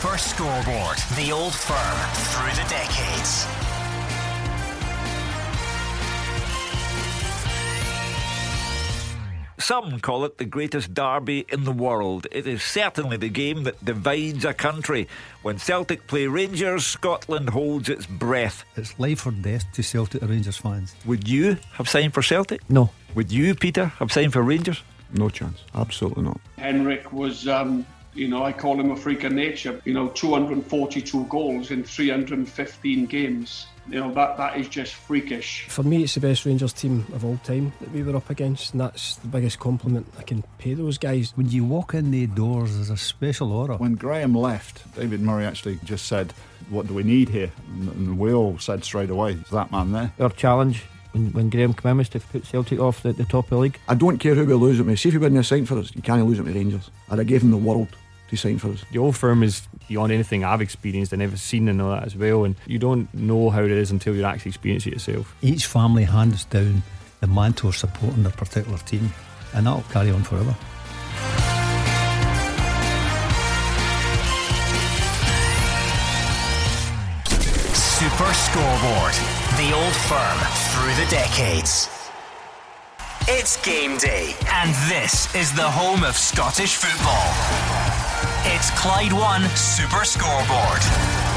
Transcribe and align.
Super 0.00 0.16
Scoreboard, 0.16 0.96
the 1.14 1.30
old 1.30 1.52
firm 1.52 1.98
through 2.14 2.62
the 2.62 2.66
decades. 2.70 3.46
Some 9.58 10.00
call 10.00 10.24
it 10.24 10.38
the 10.38 10.46
greatest 10.46 10.94
derby 10.94 11.44
in 11.50 11.64
the 11.64 11.72
world. 11.72 12.26
It 12.32 12.46
is 12.46 12.62
certainly 12.62 13.18
the 13.18 13.28
game 13.28 13.64
that 13.64 13.84
divides 13.84 14.46
a 14.46 14.54
country. 14.54 15.06
When 15.42 15.58
Celtic 15.58 16.06
play 16.06 16.26
Rangers, 16.26 16.86
Scotland 16.86 17.50
holds 17.50 17.90
its 17.90 18.06
breath. 18.06 18.64
It's 18.76 18.98
life 18.98 19.26
or 19.26 19.32
death 19.32 19.66
to 19.74 19.82
Celtic 19.82 20.22
Rangers 20.22 20.56
fans. 20.56 20.94
Would 21.04 21.28
you 21.28 21.58
have 21.74 21.90
signed 21.90 22.14
for 22.14 22.22
Celtic? 22.22 22.62
No. 22.70 22.88
Would 23.14 23.30
you, 23.30 23.54
Peter, 23.54 23.86
have 23.98 24.10
signed 24.10 24.32
for 24.32 24.40
Rangers? 24.40 24.82
No 25.12 25.28
chance. 25.28 25.62
Absolutely 25.74 26.22
not. 26.22 26.40
Henrik 26.56 27.12
was, 27.12 27.46
um, 27.46 27.84
you 28.14 28.28
know, 28.28 28.44
I 28.44 28.52
call 28.52 28.78
him 28.78 28.90
a 28.90 28.96
freak 28.96 29.24
of 29.24 29.32
nature. 29.32 29.80
You 29.84 29.94
know, 29.94 30.08
242 30.08 31.24
goals 31.24 31.70
in 31.70 31.84
315 31.84 33.06
games. 33.06 33.66
You 33.88 34.00
know, 34.00 34.12
that, 34.14 34.36
that 34.36 34.56
is 34.56 34.68
just 34.68 34.94
freakish. 34.94 35.66
For 35.68 35.82
me, 35.82 36.04
it's 36.04 36.14
the 36.14 36.20
best 36.20 36.44
Rangers 36.44 36.72
team 36.72 37.06
of 37.12 37.24
all 37.24 37.38
time 37.42 37.72
that 37.80 37.90
we 37.90 38.02
were 38.02 38.14
up 38.14 38.30
against, 38.30 38.72
and 38.72 38.80
that's 38.80 39.16
the 39.16 39.26
biggest 39.26 39.58
compliment 39.58 40.06
I 40.18 40.22
can 40.22 40.44
pay 40.58 40.74
those 40.74 40.98
guys. 40.98 41.32
When 41.34 41.50
you 41.50 41.64
walk 41.64 41.94
in 41.94 42.10
the 42.10 42.26
doors, 42.26 42.74
there's 42.74 42.90
a 42.90 42.96
special 42.96 43.52
aura. 43.52 43.76
When 43.78 43.94
Graham 43.94 44.34
left, 44.34 44.94
David 44.94 45.20
Murray 45.20 45.44
actually 45.44 45.80
just 45.82 46.06
said, 46.06 46.32
What 46.68 46.86
do 46.86 46.94
we 46.94 47.02
need 47.02 47.30
here? 47.30 47.50
And 47.68 48.18
we 48.18 48.32
all 48.32 48.58
said 48.58 48.84
straight 48.84 49.10
away, 49.10 49.32
Is 49.32 49.50
that 49.50 49.72
man 49.72 49.92
there? 49.92 50.12
Our 50.20 50.30
challenge 50.30 50.84
when, 51.12 51.32
when 51.32 51.50
Graham 51.50 51.74
came 51.74 52.00
in 52.00 52.06
to 52.06 52.20
put 52.20 52.46
Celtic 52.46 52.78
off 52.78 53.02
the, 53.02 53.12
the 53.12 53.24
top 53.24 53.44
of 53.46 53.50
the 53.50 53.58
league. 53.58 53.78
I 53.88 53.94
don't 53.94 54.18
care 54.18 54.34
who 54.34 54.44
we 54.44 54.54
lose 54.54 54.80
it 54.80 54.84
me. 54.84 54.96
See 54.96 55.08
if 55.08 55.14
he 55.14 55.18
wouldn't 55.18 55.36
have 55.36 55.46
signed 55.46 55.68
for 55.68 55.78
us, 55.78 55.94
you 55.94 56.02
can't 56.02 56.24
lose 56.26 56.38
it 56.38 56.42
with 56.42 56.54
Rangers. 56.54 56.90
I'd 57.10 57.18
have 57.18 57.26
gave 57.26 57.42
him 57.42 57.50
the 57.50 57.56
world 57.56 57.88
to 58.28 58.36
sign 58.36 58.58
for 58.58 58.68
us. 58.70 58.84
The 58.92 58.98
old 58.98 59.16
firm 59.16 59.42
is 59.42 59.66
beyond 59.88 60.12
anything 60.12 60.44
I've 60.44 60.60
experienced 60.60 61.12
and 61.12 61.20
ever 61.20 61.36
seen 61.36 61.68
and 61.68 61.82
all 61.82 61.90
that 61.90 62.04
as 62.04 62.14
well. 62.14 62.44
And 62.44 62.54
you 62.66 62.78
don't 62.78 63.12
know 63.12 63.50
how 63.50 63.62
it 63.62 63.70
is 63.70 63.90
until 63.90 64.14
you 64.14 64.24
actually 64.24 64.50
experience 64.50 64.86
it 64.86 64.92
yourself. 64.92 65.34
Each 65.42 65.66
family 65.66 66.04
hands 66.04 66.44
down 66.44 66.82
the 67.20 67.26
mantle 67.26 67.68
of 67.68 67.76
supporting 67.76 68.22
their 68.22 68.32
particular 68.32 68.78
team, 68.78 69.12
and 69.54 69.66
that'll 69.66 69.82
carry 69.90 70.10
on 70.10 70.22
forever. 70.22 70.56
Super 78.00 78.32
Scoreboard, 78.32 79.14
the 79.60 79.74
old 79.74 79.94
firm 80.08 80.38
through 80.72 81.04
the 81.04 81.10
decades. 81.10 81.90
It's 83.28 83.62
game 83.62 83.98
day, 83.98 84.34
and 84.50 84.74
this 84.88 85.34
is 85.34 85.52
the 85.52 85.68
home 85.68 86.02
of 86.02 86.16
Scottish 86.16 86.76
football. 86.76 87.28
It's 88.54 88.70
Clyde 88.70 89.12
One 89.12 89.42
Super 89.50 90.04
Scoreboard. 90.04 91.29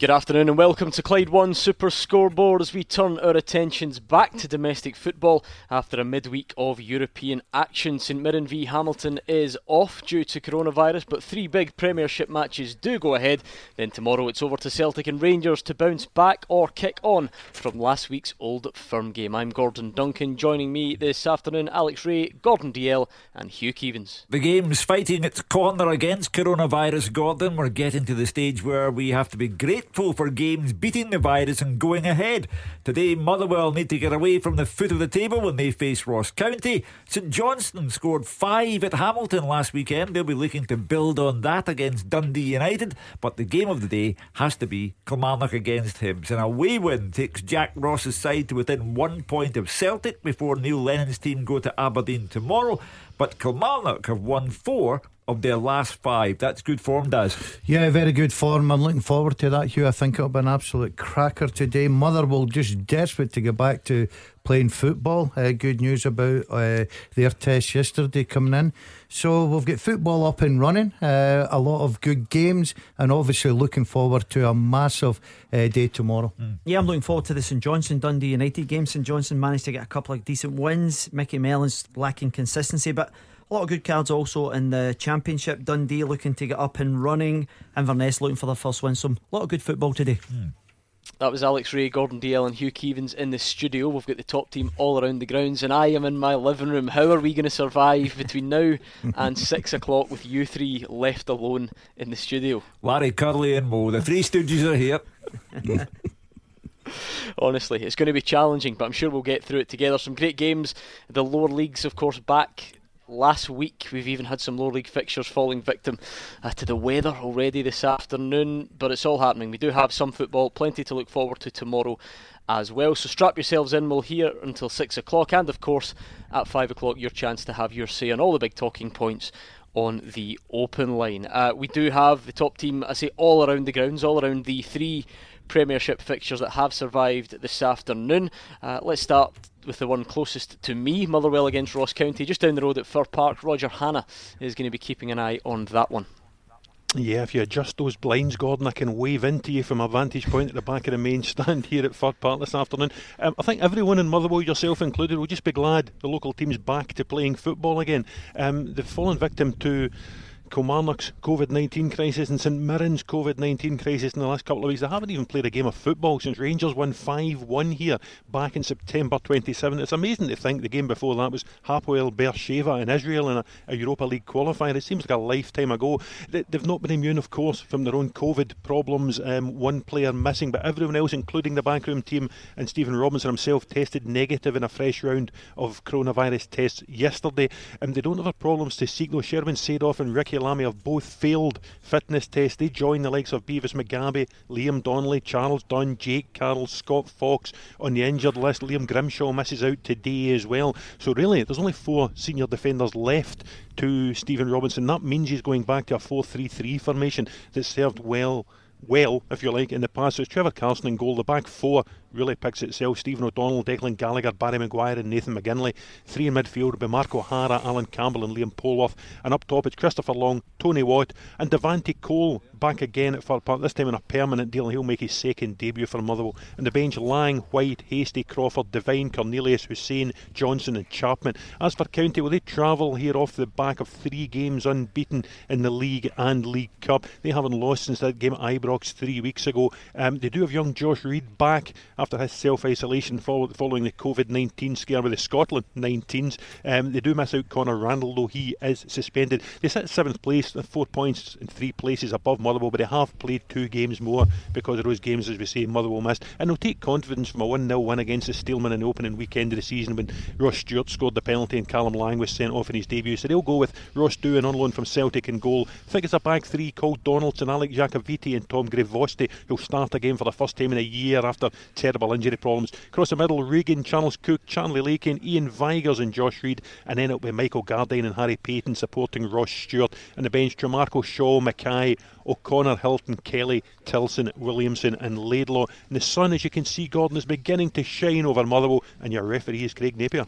Good 0.00 0.10
afternoon 0.10 0.48
and 0.48 0.58
welcome 0.58 0.90
to 0.90 1.02
Clyde 1.04 1.28
One 1.28 1.54
Super 1.54 1.88
Scoreboard 1.88 2.60
as 2.60 2.74
we 2.74 2.82
turn 2.82 3.16
our 3.20 3.36
attentions 3.36 4.00
back 4.00 4.32
to 4.38 4.48
domestic 4.48 4.96
football 4.96 5.44
after 5.70 6.00
a 6.00 6.04
midweek 6.04 6.52
of 6.56 6.80
European 6.80 7.42
action. 7.54 8.00
St 8.00 8.20
Mirren 8.20 8.44
v 8.44 8.64
Hamilton 8.64 9.20
is 9.28 9.56
off 9.68 10.04
due 10.04 10.24
to 10.24 10.40
coronavirus, 10.40 11.04
but 11.08 11.22
three 11.22 11.46
big 11.46 11.76
Premiership 11.76 12.28
matches 12.28 12.74
do 12.74 12.98
go 12.98 13.14
ahead. 13.14 13.44
Then 13.76 13.92
tomorrow 13.92 14.26
it's 14.26 14.42
over 14.42 14.56
to 14.56 14.68
Celtic 14.68 15.06
and 15.06 15.22
Rangers 15.22 15.62
to 15.62 15.74
bounce 15.74 16.06
back 16.06 16.44
or 16.48 16.66
kick 16.66 16.98
on 17.04 17.30
from 17.52 17.78
last 17.78 18.10
week's 18.10 18.34
Old 18.40 18.76
Firm 18.76 19.12
game. 19.12 19.32
I'm 19.36 19.50
Gordon 19.50 19.92
Duncan. 19.92 20.36
Joining 20.36 20.72
me 20.72 20.96
this 20.96 21.24
afternoon, 21.24 21.68
Alex 21.68 22.04
Ray, 22.04 22.30
Gordon 22.42 22.72
Dalziel, 22.72 23.08
and 23.32 23.48
Hugh 23.48 23.72
Keevins. 23.72 24.26
The 24.28 24.40
game's 24.40 24.82
fighting 24.82 25.22
its 25.22 25.40
corner 25.40 25.88
against 25.88 26.32
coronavirus, 26.32 27.12
Gordon. 27.12 27.54
We're 27.54 27.68
getting 27.68 28.04
to 28.06 28.14
the 28.16 28.26
stage 28.26 28.64
where 28.64 28.90
we 28.90 29.10
have 29.10 29.28
to 29.28 29.36
be 29.36 29.46
grateful 29.84 30.14
for 30.14 30.30
games 30.30 30.72
beating 30.72 31.10
the 31.10 31.18
virus 31.18 31.60
and 31.60 31.78
going 31.78 32.06
ahead. 32.06 32.48
Today, 32.84 33.14
Motherwell 33.14 33.70
need 33.70 33.90
to 33.90 33.98
get 33.98 34.14
away 34.14 34.38
from 34.38 34.56
the 34.56 34.64
foot 34.64 34.90
of 34.90 34.98
the 34.98 35.06
table 35.06 35.42
when 35.42 35.56
they 35.56 35.70
face 35.70 36.06
Ross 36.06 36.30
County. 36.30 36.86
St 37.06 37.28
Johnstone 37.28 37.90
scored 37.90 38.26
five 38.26 38.82
at 38.82 38.94
Hamilton 38.94 39.46
last 39.46 39.74
weekend. 39.74 40.14
They'll 40.14 40.24
be 40.24 40.32
looking 40.32 40.64
to 40.66 40.78
build 40.78 41.18
on 41.18 41.42
that 41.42 41.68
against 41.68 42.08
Dundee 42.08 42.54
United. 42.54 42.94
But 43.20 43.36
the 43.36 43.44
game 43.44 43.68
of 43.68 43.82
the 43.82 43.88
day 43.88 44.16
has 44.34 44.56
to 44.56 44.66
be 44.66 44.94
Kilmarnock 45.06 45.52
against 45.52 45.98
Hibs. 45.98 46.30
And 46.30 46.40
a 46.40 46.44
away 46.44 46.78
win 46.78 47.10
takes 47.10 47.42
Jack 47.42 47.72
Ross's 47.74 48.16
side 48.16 48.48
to 48.48 48.54
within 48.54 48.94
one 48.94 49.22
point 49.22 49.56
of 49.58 49.70
Celtic 49.70 50.22
before 50.22 50.56
Neil 50.56 50.82
Lennon's 50.82 51.18
team 51.18 51.44
go 51.44 51.58
to 51.58 51.78
Aberdeen 51.78 52.28
tomorrow. 52.28 52.80
But 53.18 53.38
Kilmarnock 53.38 54.06
have 54.06 54.22
won 54.22 54.48
four 54.50 55.02
of 55.26 55.40
their 55.42 55.56
last 55.56 55.94
five. 55.94 56.38
That's 56.38 56.60
good 56.62 56.80
form, 56.80 57.10
Daz. 57.10 57.36
Yeah, 57.64 57.88
very 57.90 58.12
good 58.12 58.32
form. 58.32 58.70
I'm 58.70 58.82
looking 58.82 59.00
forward 59.00 59.38
to 59.38 59.50
that, 59.50 59.68
Hugh. 59.68 59.86
I 59.86 59.90
think 59.90 60.16
it'll 60.16 60.28
be 60.28 60.40
an 60.40 60.48
absolute 60.48 60.96
cracker 60.96 61.48
today. 61.48 61.88
Motherwell 61.88 62.44
just 62.46 62.86
desperate 62.86 63.32
to 63.32 63.40
get 63.40 63.56
back 63.56 63.84
to 63.84 64.06
playing 64.44 64.68
football. 64.68 65.32
Uh, 65.34 65.52
good 65.52 65.80
news 65.80 66.04
about 66.04 66.44
uh, 66.50 66.84
their 67.14 67.30
test 67.30 67.74
yesterday 67.74 68.24
coming 68.24 68.52
in. 68.52 68.72
So 69.08 69.46
we've 69.46 69.64
got 69.64 69.80
football 69.80 70.26
up 70.26 70.42
and 70.42 70.60
running, 70.60 70.92
uh, 71.00 71.48
a 71.50 71.58
lot 71.58 71.82
of 71.84 72.00
good 72.02 72.28
games, 72.28 72.74
and 72.98 73.10
obviously 73.10 73.52
looking 73.52 73.86
forward 73.86 74.28
to 74.30 74.46
a 74.46 74.54
massive 74.54 75.20
uh, 75.52 75.68
day 75.68 75.88
tomorrow. 75.88 76.34
Mm. 76.38 76.58
Yeah, 76.66 76.78
I'm 76.78 76.86
looking 76.86 77.00
forward 77.00 77.24
to 77.26 77.34
the 77.34 77.40
St 77.40 77.62
Johnstone 77.62 78.00
Dundee 78.00 78.28
United 78.28 78.68
game. 78.68 78.84
St 78.84 79.06
Johnstone 79.06 79.40
managed 79.40 79.64
to 79.64 79.72
get 79.72 79.82
a 79.82 79.86
couple 79.86 80.14
of 80.14 80.22
decent 80.24 80.54
wins. 80.60 81.10
Micky 81.12 81.38
Mellon's 81.38 81.84
lacking 81.96 82.32
consistency, 82.32 82.92
but 82.92 83.08
a 83.08 83.12
lot 83.54 83.62
of 83.62 83.68
good 83.68 83.84
cards 83.84 84.10
also 84.10 84.50
in 84.50 84.70
the 84.70 84.94
Championship. 84.98 85.64
Dundee 85.64 86.04
looking 86.04 86.34
to 86.34 86.46
get 86.46 86.58
up 86.58 86.80
and 86.80 87.02
running. 87.02 87.48
Inverness 87.76 88.20
looking 88.20 88.36
for 88.36 88.46
their 88.46 88.54
first 88.54 88.82
win. 88.82 88.94
So, 88.94 89.10
a 89.10 89.16
lot 89.30 89.42
of 89.42 89.48
good 89.48 89.62
football 89.62 89.94
today. 89.94 90.18
Mm. 90.32 90.52
That 91.18 91.30
was 91.30 91.44
Alex 91.44 91.72
Ray, 91.72 91.88
Gordon 91.90 92.20
Dalziel, 92.20 92.46
and 92.46 92.54
Hugh 92.54 92.72
Keevins 92.72 93.14
in 93.14 93.30
the 93.30 93.38
studio. 93.38 93.88
We've 93.88 94.06
got 94.06 94.16
the 94.16 94.24
top 94.24 94.50
team 94.50 94.72
all 94.76 95.00
around 95.00 95.20
the 95.20 95.26
grounds, 95.26 95.62
and 95.62 95.72
I 95.72 95.86
am 95.88 96.04
in 96.04 96.18
my 96.18 96.34
living 96.34 96.68
room. 96.68 96.88
How 96.88 97.12
are 97.12 97.20
we 97.20 97.34
going 97.34 97.44
to 97.44 97.50
survive 97.50 98.16
between 98.18 98.48
now 98.48 98.76
and 99.14 99.38
six 99.38 99.72
o'clock 99.72 100.10
with 100.10 100.26
you 100.26 100.44
three 100.44 100.84
left 100.88 101.28
alone 101.28 101.70
in 101.96 102.10
the 102.10 102.16
studio? 102.16 102.62
Larry 102.82 103.12
Curly, 103.12 103.54
and 103.54 103.68
Mo, 103.68 103.90
the 103.92 104.02
three 104.02 104.22
stooges 104.22 104.64
are 104.64 104.76
here. 104.76 105.00
Honestly, 107.38 107.82
it's 107.82 107.96
going 107.96 108.06
to 108.06 108.12
be 108.12 108.20
challenging, 108.20 108.74
but 108.74 108.86
I'm 108.86 108.92
sure 108.92 109.10
we'll 109.10 109.22
get 109.22 109.44
through 109.44 109.60
it 109.60 109.68
together. 109.68 109.98
Some 109.98 110.14
great 110.14 110.36
games. 110.36 110.74
The 111.08 111.24
lower 111.24 111.48
leagues, 111.48 111.84
of 111.84 111.94
course, 111.94 112.18
back 112.18 112.74
last 113.08 113.50
week. 113.50 113.86
We've 113.92 114.08
even 114.08 114.26
had 114.26 114.40
some 114.40 114.56
lower 114.56 114.72
league 114.72 114.88
fixtures 114.88 115.26
falling 115.26 115.62
victim 115.62 115.98
uh, 116.42 116.50
to 116.50 116.66
the 116.66 116.76
weather 116.76 117.10
already 117.10 117.62
this 117.62 117.84
afternoon, 117.84 118.70
but 118.78 118.90
it's 118.90 119.06
all 119.06 119.18
happening. 119.18 119.50
We 119.50 119.58
do 119.58 119.70
have 119.70 119.92
some 119.92 120.12
football, 120.12 120.50
plenty 120.50 120.84
to 120.84 120.94
look 120.94 121.08
forward 121.08 121.40
to 121.40 121.50
tomorrow 121.50 121.98
as 122.48 122.70
well. 122.72 122.94
So 122.94 123.08
strap 123.08 123.36
yourselves 123.36 123.72
in. 123.72 123.88
We'll 123.88 124.02
hear 124.02 124.32
until 124.42 124.68
six 124.68 124.96
o'clock, 124.96 125.32
and 125.32 125.48
of 125.48 125.60
course, 125.60 125.94
at 126.32 126.48
five 126.48 126.70
o'clock, 126.70 126.98
your 126.98 127.10
chance 127.10 127.44
to 127.46 127.54
have 127.54 127.72
your 127.72 127.86
say 127.86 128.10
on 128.10 128.20
all 128.20 128.32
the 128.32 128.38
big 128.38 128.54
talking 128.54 128.90
points 128.90 129.32
on 129.74 130.12
the 130.14 130.38
open 130.50 130.96
line. 130.96 131.26
Uh, 131.26 131.52
we 131.54 131.66
do 131.66 131.90
have 131.90 132.26
the 132.26 132.32
top 132.32 132.56
team, 132.56 132.84
I 132.86 132.92
say, 132.92 133.10
all 133.16 133.44
around 133.44 133.66
the 133.66 133.72
grounds, 133.72 134.04
all 134.04 134.24
around 134.24 134.44
the 134.44 134.62
three 134.62 135.04
Premiership 135.48 136.00
fixtures 136.00 136.40
that 136.40 136.50
have 136.50 136.72
survived 136.72 137.40
this 137.40 137.62
afternoon. 137.62 138.30
Uh, 138.62 138.80
let's 138.82 139.02
start 139.02 139.32
with 139.66 139.78
the 139.78 139.86
one 139.86 140.04
closest 140.04 140.60
to 140.62 140.74
me, 140.74 141.06
Motherwell 141.06 141.46
against 141.46 141.74
Ross 141.74 141.92
County, 141.92 142.24
just 142.24 142.40
down 142.40 142.54
the 142.54 142.62
road 142.62 142.78
at 142.78 142.86
Fir 142.86 143.04
Park. 143.04 143.42
Roger 143.42 143.68
Hannah 143.68 144.06
is 144.40 144.54
going 144.54 144.66
to 144.66 144.70
be 144.70 144.78
keeping 144.78 145.10
an 145.10 145.18
eye 145.18 145.38
on 145.44 145.66
that 145.66 145.90
one. 145.90 146.06
Yeah, 146.96 147.24
if 147.24 147.34
you 147.34 147.42
adjust 147.42 147.76
those 147.76 147.96
blinds, 147.96 148.36
Gordon, 148.36 148.68
I 148.68 148.70
can 148.70 148.96
wave 148.96 149.24
into 149.24 149.50
you 149.50 149.64
from 149.64 149.80
a 149.80 149.88
vantage 149.88 150.26
point 150.26 150.50
at 150.50 150.54
the 150.54 150.62
back 150.62 150.86
of 150.86 150.92
the 150.92 150.98
main 150.98 151.24
stand 151.24 151.66
here 151.70 151.84
at 151.84 151.94
Fir 151.94 152.12
Park 152.12 152.38
this 152.38 152.54
afternoon. 152.54 152.92
Um, 153.18 153.34
I 153.36 153.42
think 153.42 153.62
everyone 153.62 153.98
in 153.98 154.08
Motherwell, 154.08 154.42
yourself 154.42 154.80
included, 154.80 155.18
will 155.18 155.26
just 155.26 155.42
be 155.42 155.50
glad 155.50 155.90
the 156.00 156.08
local 156.08 156.32
team's 156.32 156.56
back 156.56 156.94
to 156.94 157.04
playing 157.04 157.34
football 157.34 157.80
again. 157.80 158.06
Um, 158.36 158.74
they've 158.74 158.86
fallen 158.86 159.18
victim 159.18 159.54
to 159.54 159.90
Kilmarnock's 160.54 161.10
COVID 161.20 161.50
19 161.50 161.90
crisis 161.90 162.30
and 162.30 162.40
St 162.40 162.60
Mirren's 162.60 163.02
COVID 163.02 163.38
19 163.38 163.76
crisis 163.76 164.12
in 164.12 164.20
the 164.20 164.28
last 164.28 164.44
couple 164.44 164.62
of 164.62 164.68
weeks. 164.68 164.82
They 164.82 164.86
haven't 164.86 165.10
even 165.10 165.26
played 165.26 165.46
a 165.46 165.50
game 165.50 165.66
of 165.66 165.74
football 165.74 166.20
since 166.20 166.38
Rangers 166.38 166.76
won 166.76 166.92
5 166.92 167.42
1 167.42 167.72
here 167.72 167.98
back 168.30 168.54
in 168.54 168.62
September 168.62 169.18
27. 169.18 169.80
It's 169.80 169.90
amazing 169.90 170.28
to 170.28 170.36
think 170.36 170.62
the 170.62 170.68
game 170.68 170.86
before 170.86 171.16
that 171.16 171.32
was 171.32 171.44
Hapoel 171.66 172.12
Beersheva 172.12 172.80
in 172.80 172.88
Israel 172.88 173.30
in 173.30 173.38
a, 173.38 173.44
a, 173.66 173.74
Europa 173.74 174.04
League 174.04 174.26
qualifier. 174.26 174.76
It 174.76 174.84
seems 174.84 175.02
like 175.02 175.10
a 175.10 175.20
lifetime 175.20 175.72
ago. 175.72 176.00
They, 176.28 176.44
have 176.52 176.68
not 176.68 176.82
been 176.82 176.92
immune, 176.92 177.18
of 177.18 177.30
course, 177.30 177.60
from 177.60 177.82
their 177.82 177.96
own 177.96 178.10
COVID 178.10 178.52
problems. 178.62 179.18
Um, 179.18 179.58
one 179.58 179.80
player 179.80 180.12
missing, 180.12 180.52
but 180.52 180.64
everyone 180.64 180.94
else, 180.94 181.12
including 181.12 181.56
the 181.56 181.62
backroom 181.62 182.00
team 182.00 182.30
and 182.56 182.68
Stephen 182.68 182.94
Robinson 182.94 183.30
himself, 183.30 183.66
tested 183.66 184.06
negative 184.06 184.54
in 184.54 184.62
a 184.62 184.68
fresh 184.68 185.02
round 185.02 185.32
of 185.56 185.82
coronavirus 185.82 186.48
tests 186.48 186.84
yesterday. 186.86 187.48
And 187.80 187.96
they 187.96 188.02
don't 188.02 188.24
have 188.24 188.38
problems 188.38 188.76
to 188.76 188.86
seek, 188.86 189.10
though. 189.10 189.20
Sherwin 189.20 189.56
Seedorf 189.56 189.98
and 189.98 190.14
Ricky 190.14 190.43
Lamie 190.44 190.64
have 190.64 190.84
both 190.84 191.04
failed 191.04 191.58
fitness 191.80 192.26
tests. 192.26 192.56
They 192.56 192.68
join 192.68 193.02
the 193.02 193.10
likes 193.10 193.32
of 193.32 193.46
Bevis 193.46 193.72
Mugabi, 193.72 194.28
Liam 194.50 194.82
Donnelly, 194.82 195.20
Charles 195.20 195.62
Dunne, 195.62 195.96
Jake 195.96 196.32
Carroll, 196.34 196.66
Scott 196.66 197.08
Fox 197.08 197.52
on 197.80 197.94
the 197.94 198.02
injured 198.02 198.36
list. 198.36 198.60
Liam 198.60 198.86
Grimshaw 198.86 199.32
misses 199.32 199.64
out 199.64 199.82
today 199.82 200.34
as 200.34 200.46
well. 200.46 200.76
So 200.98 201.14
really, 201.14 201.42
there's 201.42 201.58
only 201.58 201.72
four 201.72 202.10
senior 202.14 202.46
defenders 202.46 202.94
left 202.94 203.44
to 203.78 204.14
Stephen 204.14 204.50
Robinson. 204.50 204.86
That 204.86 205.02
means 205.02 205.30
he's 205.30 205.42
going 205.42 205.62
back 205.62 205.86
to 205.86 205.96
a 205.96 205.98
4-3-3 205.98 206.80
formation 206.80 207.26
that 207.54 207.64
served 207.64 207.98
well 207.98 208.46
well, 208.88 209.22
if 209.30 209.42
you 209.42 209.50
like, 209.50 209.72
in 209.72 209.80
the 209.80 209.88
past. 209.88 210.18
It's 210.18 210.28
Trevor 210.28 210.50
Carson 210.50 210.88
in 210.88 210.96
goal. 210.96 211.16
The 211.16 211.24
back 211.24 211.46
four 211.46 211.84
really 212.12 212.34
picks 212.34 212.62
itself. 212.62 212.98
Stephen 212.98 213.24
O'Donnell, 213.24 213.64
Declan 213.64 213.96
Gallagher, 213.96 214.32
Barry 214.32 214.58
Maguire, 214.58 214.98
and 214.98 215.10
Nathan 215.10 215.34
McGinley. 215.34 215.74
Three 216.04 216.26
in 216.26 216.34
midfield 216.34 216.78
be 216.78 216.86
Mark 216.86 217.14
O'Hara, 217.14 217.60
Alan 217.64 217.86
Campbell, 217.86 218.24
and 218.24 218.36
Liam 218.36 218.54
Polworth. 218.54 218.94
And 219.24 219.34
up 219.34 219.46
top 219.46 219.66
it's 219.66 219.76
Christopher 219.76 220.12
Long, 220.12 220.42
Tony 220.58 220.82
Watt, 220.82 221.12
and 221.38 221.50
Devante 221.50 222.00
Cole 222.00 222.42
back 222.64 222.80
again 222.80 223.14
at 223.14 223.22
Fir 223.22 223.40
Park, 223.40 223.60
this 223.60 223.74
time 223.74 223.88
on 223.88 223.94
a 223.94 224.00
permanent 224.00 224.50
deal. 224.50 224.70
He'll 224.70 224.82
make 224.82 225.00
his 225.00 225.12
second 225.12 225.58
debut 225.58 225.84
for 225.84 226.00
Motherwell. 226.00 226.34
And 226.56 226.66
the 226.66 226.70
bench 226.70 226.96
Lang, 226.96 227.40
White, 227.50 227.82
Hastie, 227.90 228.24
Crawford, 228.24 228.72
Devine, 228.72 229.10
Cornelius, 229.10 229.64
Hussein, 229.64 230.14
Johnson, 230.32 230.74
and 230.74 230.88
Chapman. 230.88 231.34
As 231.60 231.74
for 231.74 231.84
County, 231.84 232.22
will 232.22 232.30
they 232.30 232.40
travel 232.40 232.94
here 232.94 233.18
off 233.18 233.36
the 233.36 233.46
back 233.46 233.80
of 233.80 233.88
three 233.88 234.26
games 234.26 234.64
unbeaten 234.64 235.26
in 235.50 235.60
the 235.60 235.68
League 235.68 236.10
and 236.16 236.46
League 236.46 236.70
Cup? 236.80 237.06
They 237.20 237.32
haven't 237.32 237.52
lost 237.52 237.84
since 237.84 237.98
that 237.98 238.18
game 238.18 238.32
at 238.32 238.40
Ibrox 238.40 238.94
three 238.94 239.20
weeks 239.20 239.46
ago. 239.46 239.70
Um, 239.94 240.20
they 240.20 240.30
do 240.30 240.40
have 240.40 240.50
young 240.50 240.72
Josh 240.72 241.04
Reid 241.04 241.36
back 241.36 241.74
after 241.98 242.16
his 242.16 242.32
self 242.32 242.64
isolation 242.64 243.18
following 243.18 243.84
the 243.84 243.92
COVID 243.92 244.30
19 244.30 244.74
scare 244.76 245.02
with 245.02 245.12
the 245.12 245.18
Scotland 245.18 245.66
19s. 245.76 246.38
Um, 246.64 246.92
they 246.92 247.00
do 247.00 247.14
miss 247.14 247.34
out 247.34 247.50
Connor 247.50 247.76
Randall, 247.76 248.14
though 248.14 248.26
he 248.26 248.56
is 248.62 248.86
suspended. 248.88 249.42
They 249.60 249.68
sit 249.68 249.90
seventh 249.90 250.22
place, 250.22 250.52
four 250.52 250.86
points 250.86 251.36
in 251.38 251.46
three 251.46 251.72
places 251.72 252.14
above 252.14 252.40
Motherwell, 252.40 252.53
but 252.58 252.78
they 252.78 252.84
have 252.84 253.18
played 253.18 253.42
two 253.48 253.68
games 253.68 254.00
more 254.00 254.26
because 254.52 254.78
of 254.78 254.84
those 254.84 255.00
games, 255.00 255.28
as 255.28 255.38
we 255.38 255.46
say, 255.46 255.66
Motherwell 255.66 256.00
missed. 256.00 256.24
And 256.38 256.48
they'll 256.48 256.56
take 256.56 256.80
confidence 256.80 257.28
from 257.28 257.40
a 257.40 257.46
1 257.46 257.68
0 257.68 257.80
win 257.80 257.98
against 257.98 258.26
the 258.26 258.32
Steelmen 258.32 258.72
in 258.72 258.80
the 258.80 258.86
opening 258.86 259.16
weekend 259.16 259.52
of 259.52 259.56
the 259.56 259.62
season 259.62 259.96
when 259.96 260.10
Ross 260.38 260.58
Stewart 260.58 260.90
scored 260.90 261.14
the 261.14 261.22
penalty 261.22 261.58
and 261.58 261.68
Callum 261.68 261.94
Lang 261.94 262.18
was 262.18 262.30
sent 262.30 262.52
off 262.52 262.70
in 262.70 262.76
his 262.76 262.86
debut. 262.86 263.16
So 263.16 263.28
they'll 263.28 263.42
go 263.42 263.56
with 263.56 263.72
Ross 263.94 264.16
Doohan 264.16 264.44
on 264.44 264.54
loan 264.54 264.72
from 264.72 264.84
Celtic 264.84 265.28
in 265.28 265.38
goal. 265.38 265.68
I 265.88 265.90
think 265.90 266.04
it's 266.04 266.14
a 266.14 266.20
back 266.20 266.44
three 266.44 266.72
Coll 266.72 266.96
Donaldson, 266.96 267.50
Alec 267.50 267.70
Iacovitti, 267.70 268.36
and 268.36 268.48
Tom 268.48 268.68
Grivosti 268.68 269.28
who'll 269.48 269.58
start 269.58 269.94
again 269.94 270.16
for 270.16 270.24
the 270.24 270.32
first 270.32 270.56
time 270.56 270.72
in 270.72 270.78
a 270.78 270.82
year 270.82 271.24
after 271.24 271.50
terrible 271.74 272.12
injury 272.12 272.36
problems. 272.36 272.72
Across 272.88 273.10
the 273.10 273.16
middle, 273.16 273.42
Regan, 273.42 273.82
Charles 273.82 274.16
Cook, 274.16 274.44
Charlie 274.46 274.80
Lakin, 274.80 275.20
Ian 275.24 275.48
Vigurs, 275.48 276.00
and 276.00 276.12
Josh 276.12 276.42
Reid. 276.42 276.62
And 276.86 276.98
then 276.98 277.06
it'll 277.06 277.18
be 277.18 277.30
Michael 277.32 277.64
Gardyne 277.64 278.04
and 278.04 278.14
Harry 278.14 278.36
Paton 278.36 278.74
supporting 278.74 279.30
Ross 279.30 279.50
Stewart. 279.50 279.94
And 280.16 280.24
the 280.24 280.30
bench, 280.30 280.56
Tremarco, 280.56 281.04
Shaw, 281.04 281.40
Mackay, 281.40 281.96
O'Connor, 282.26 282.76
Hilton, 282.76 283.16
Kelly, 283.16 283.62
Tillson, 283.84 284.30
Williamson, 284.36 284.94
and 284.94 285.18
Laidlaw. 285.18 285.66
And 285.88 285.96
the 285.96 286.00
sun, 286.00 286.32
as 286.32 286.44
you 286.44 286.50
can 286.50 286.64
see, 286.64 286.88
Gordon, 286.88 287.16
is 287.16 287.24
beginning 287.24 287.70
to 287.70 287.82
shine 287.82 288.26
over 288.26 288.44
Motherwell, 288.44 288.84
and 289.00 289.12
your 289.12 289.22
referee 289.22 289.64
is 289.64 289.74
Craig 289.74 289.96
Napier. 289.96 290.26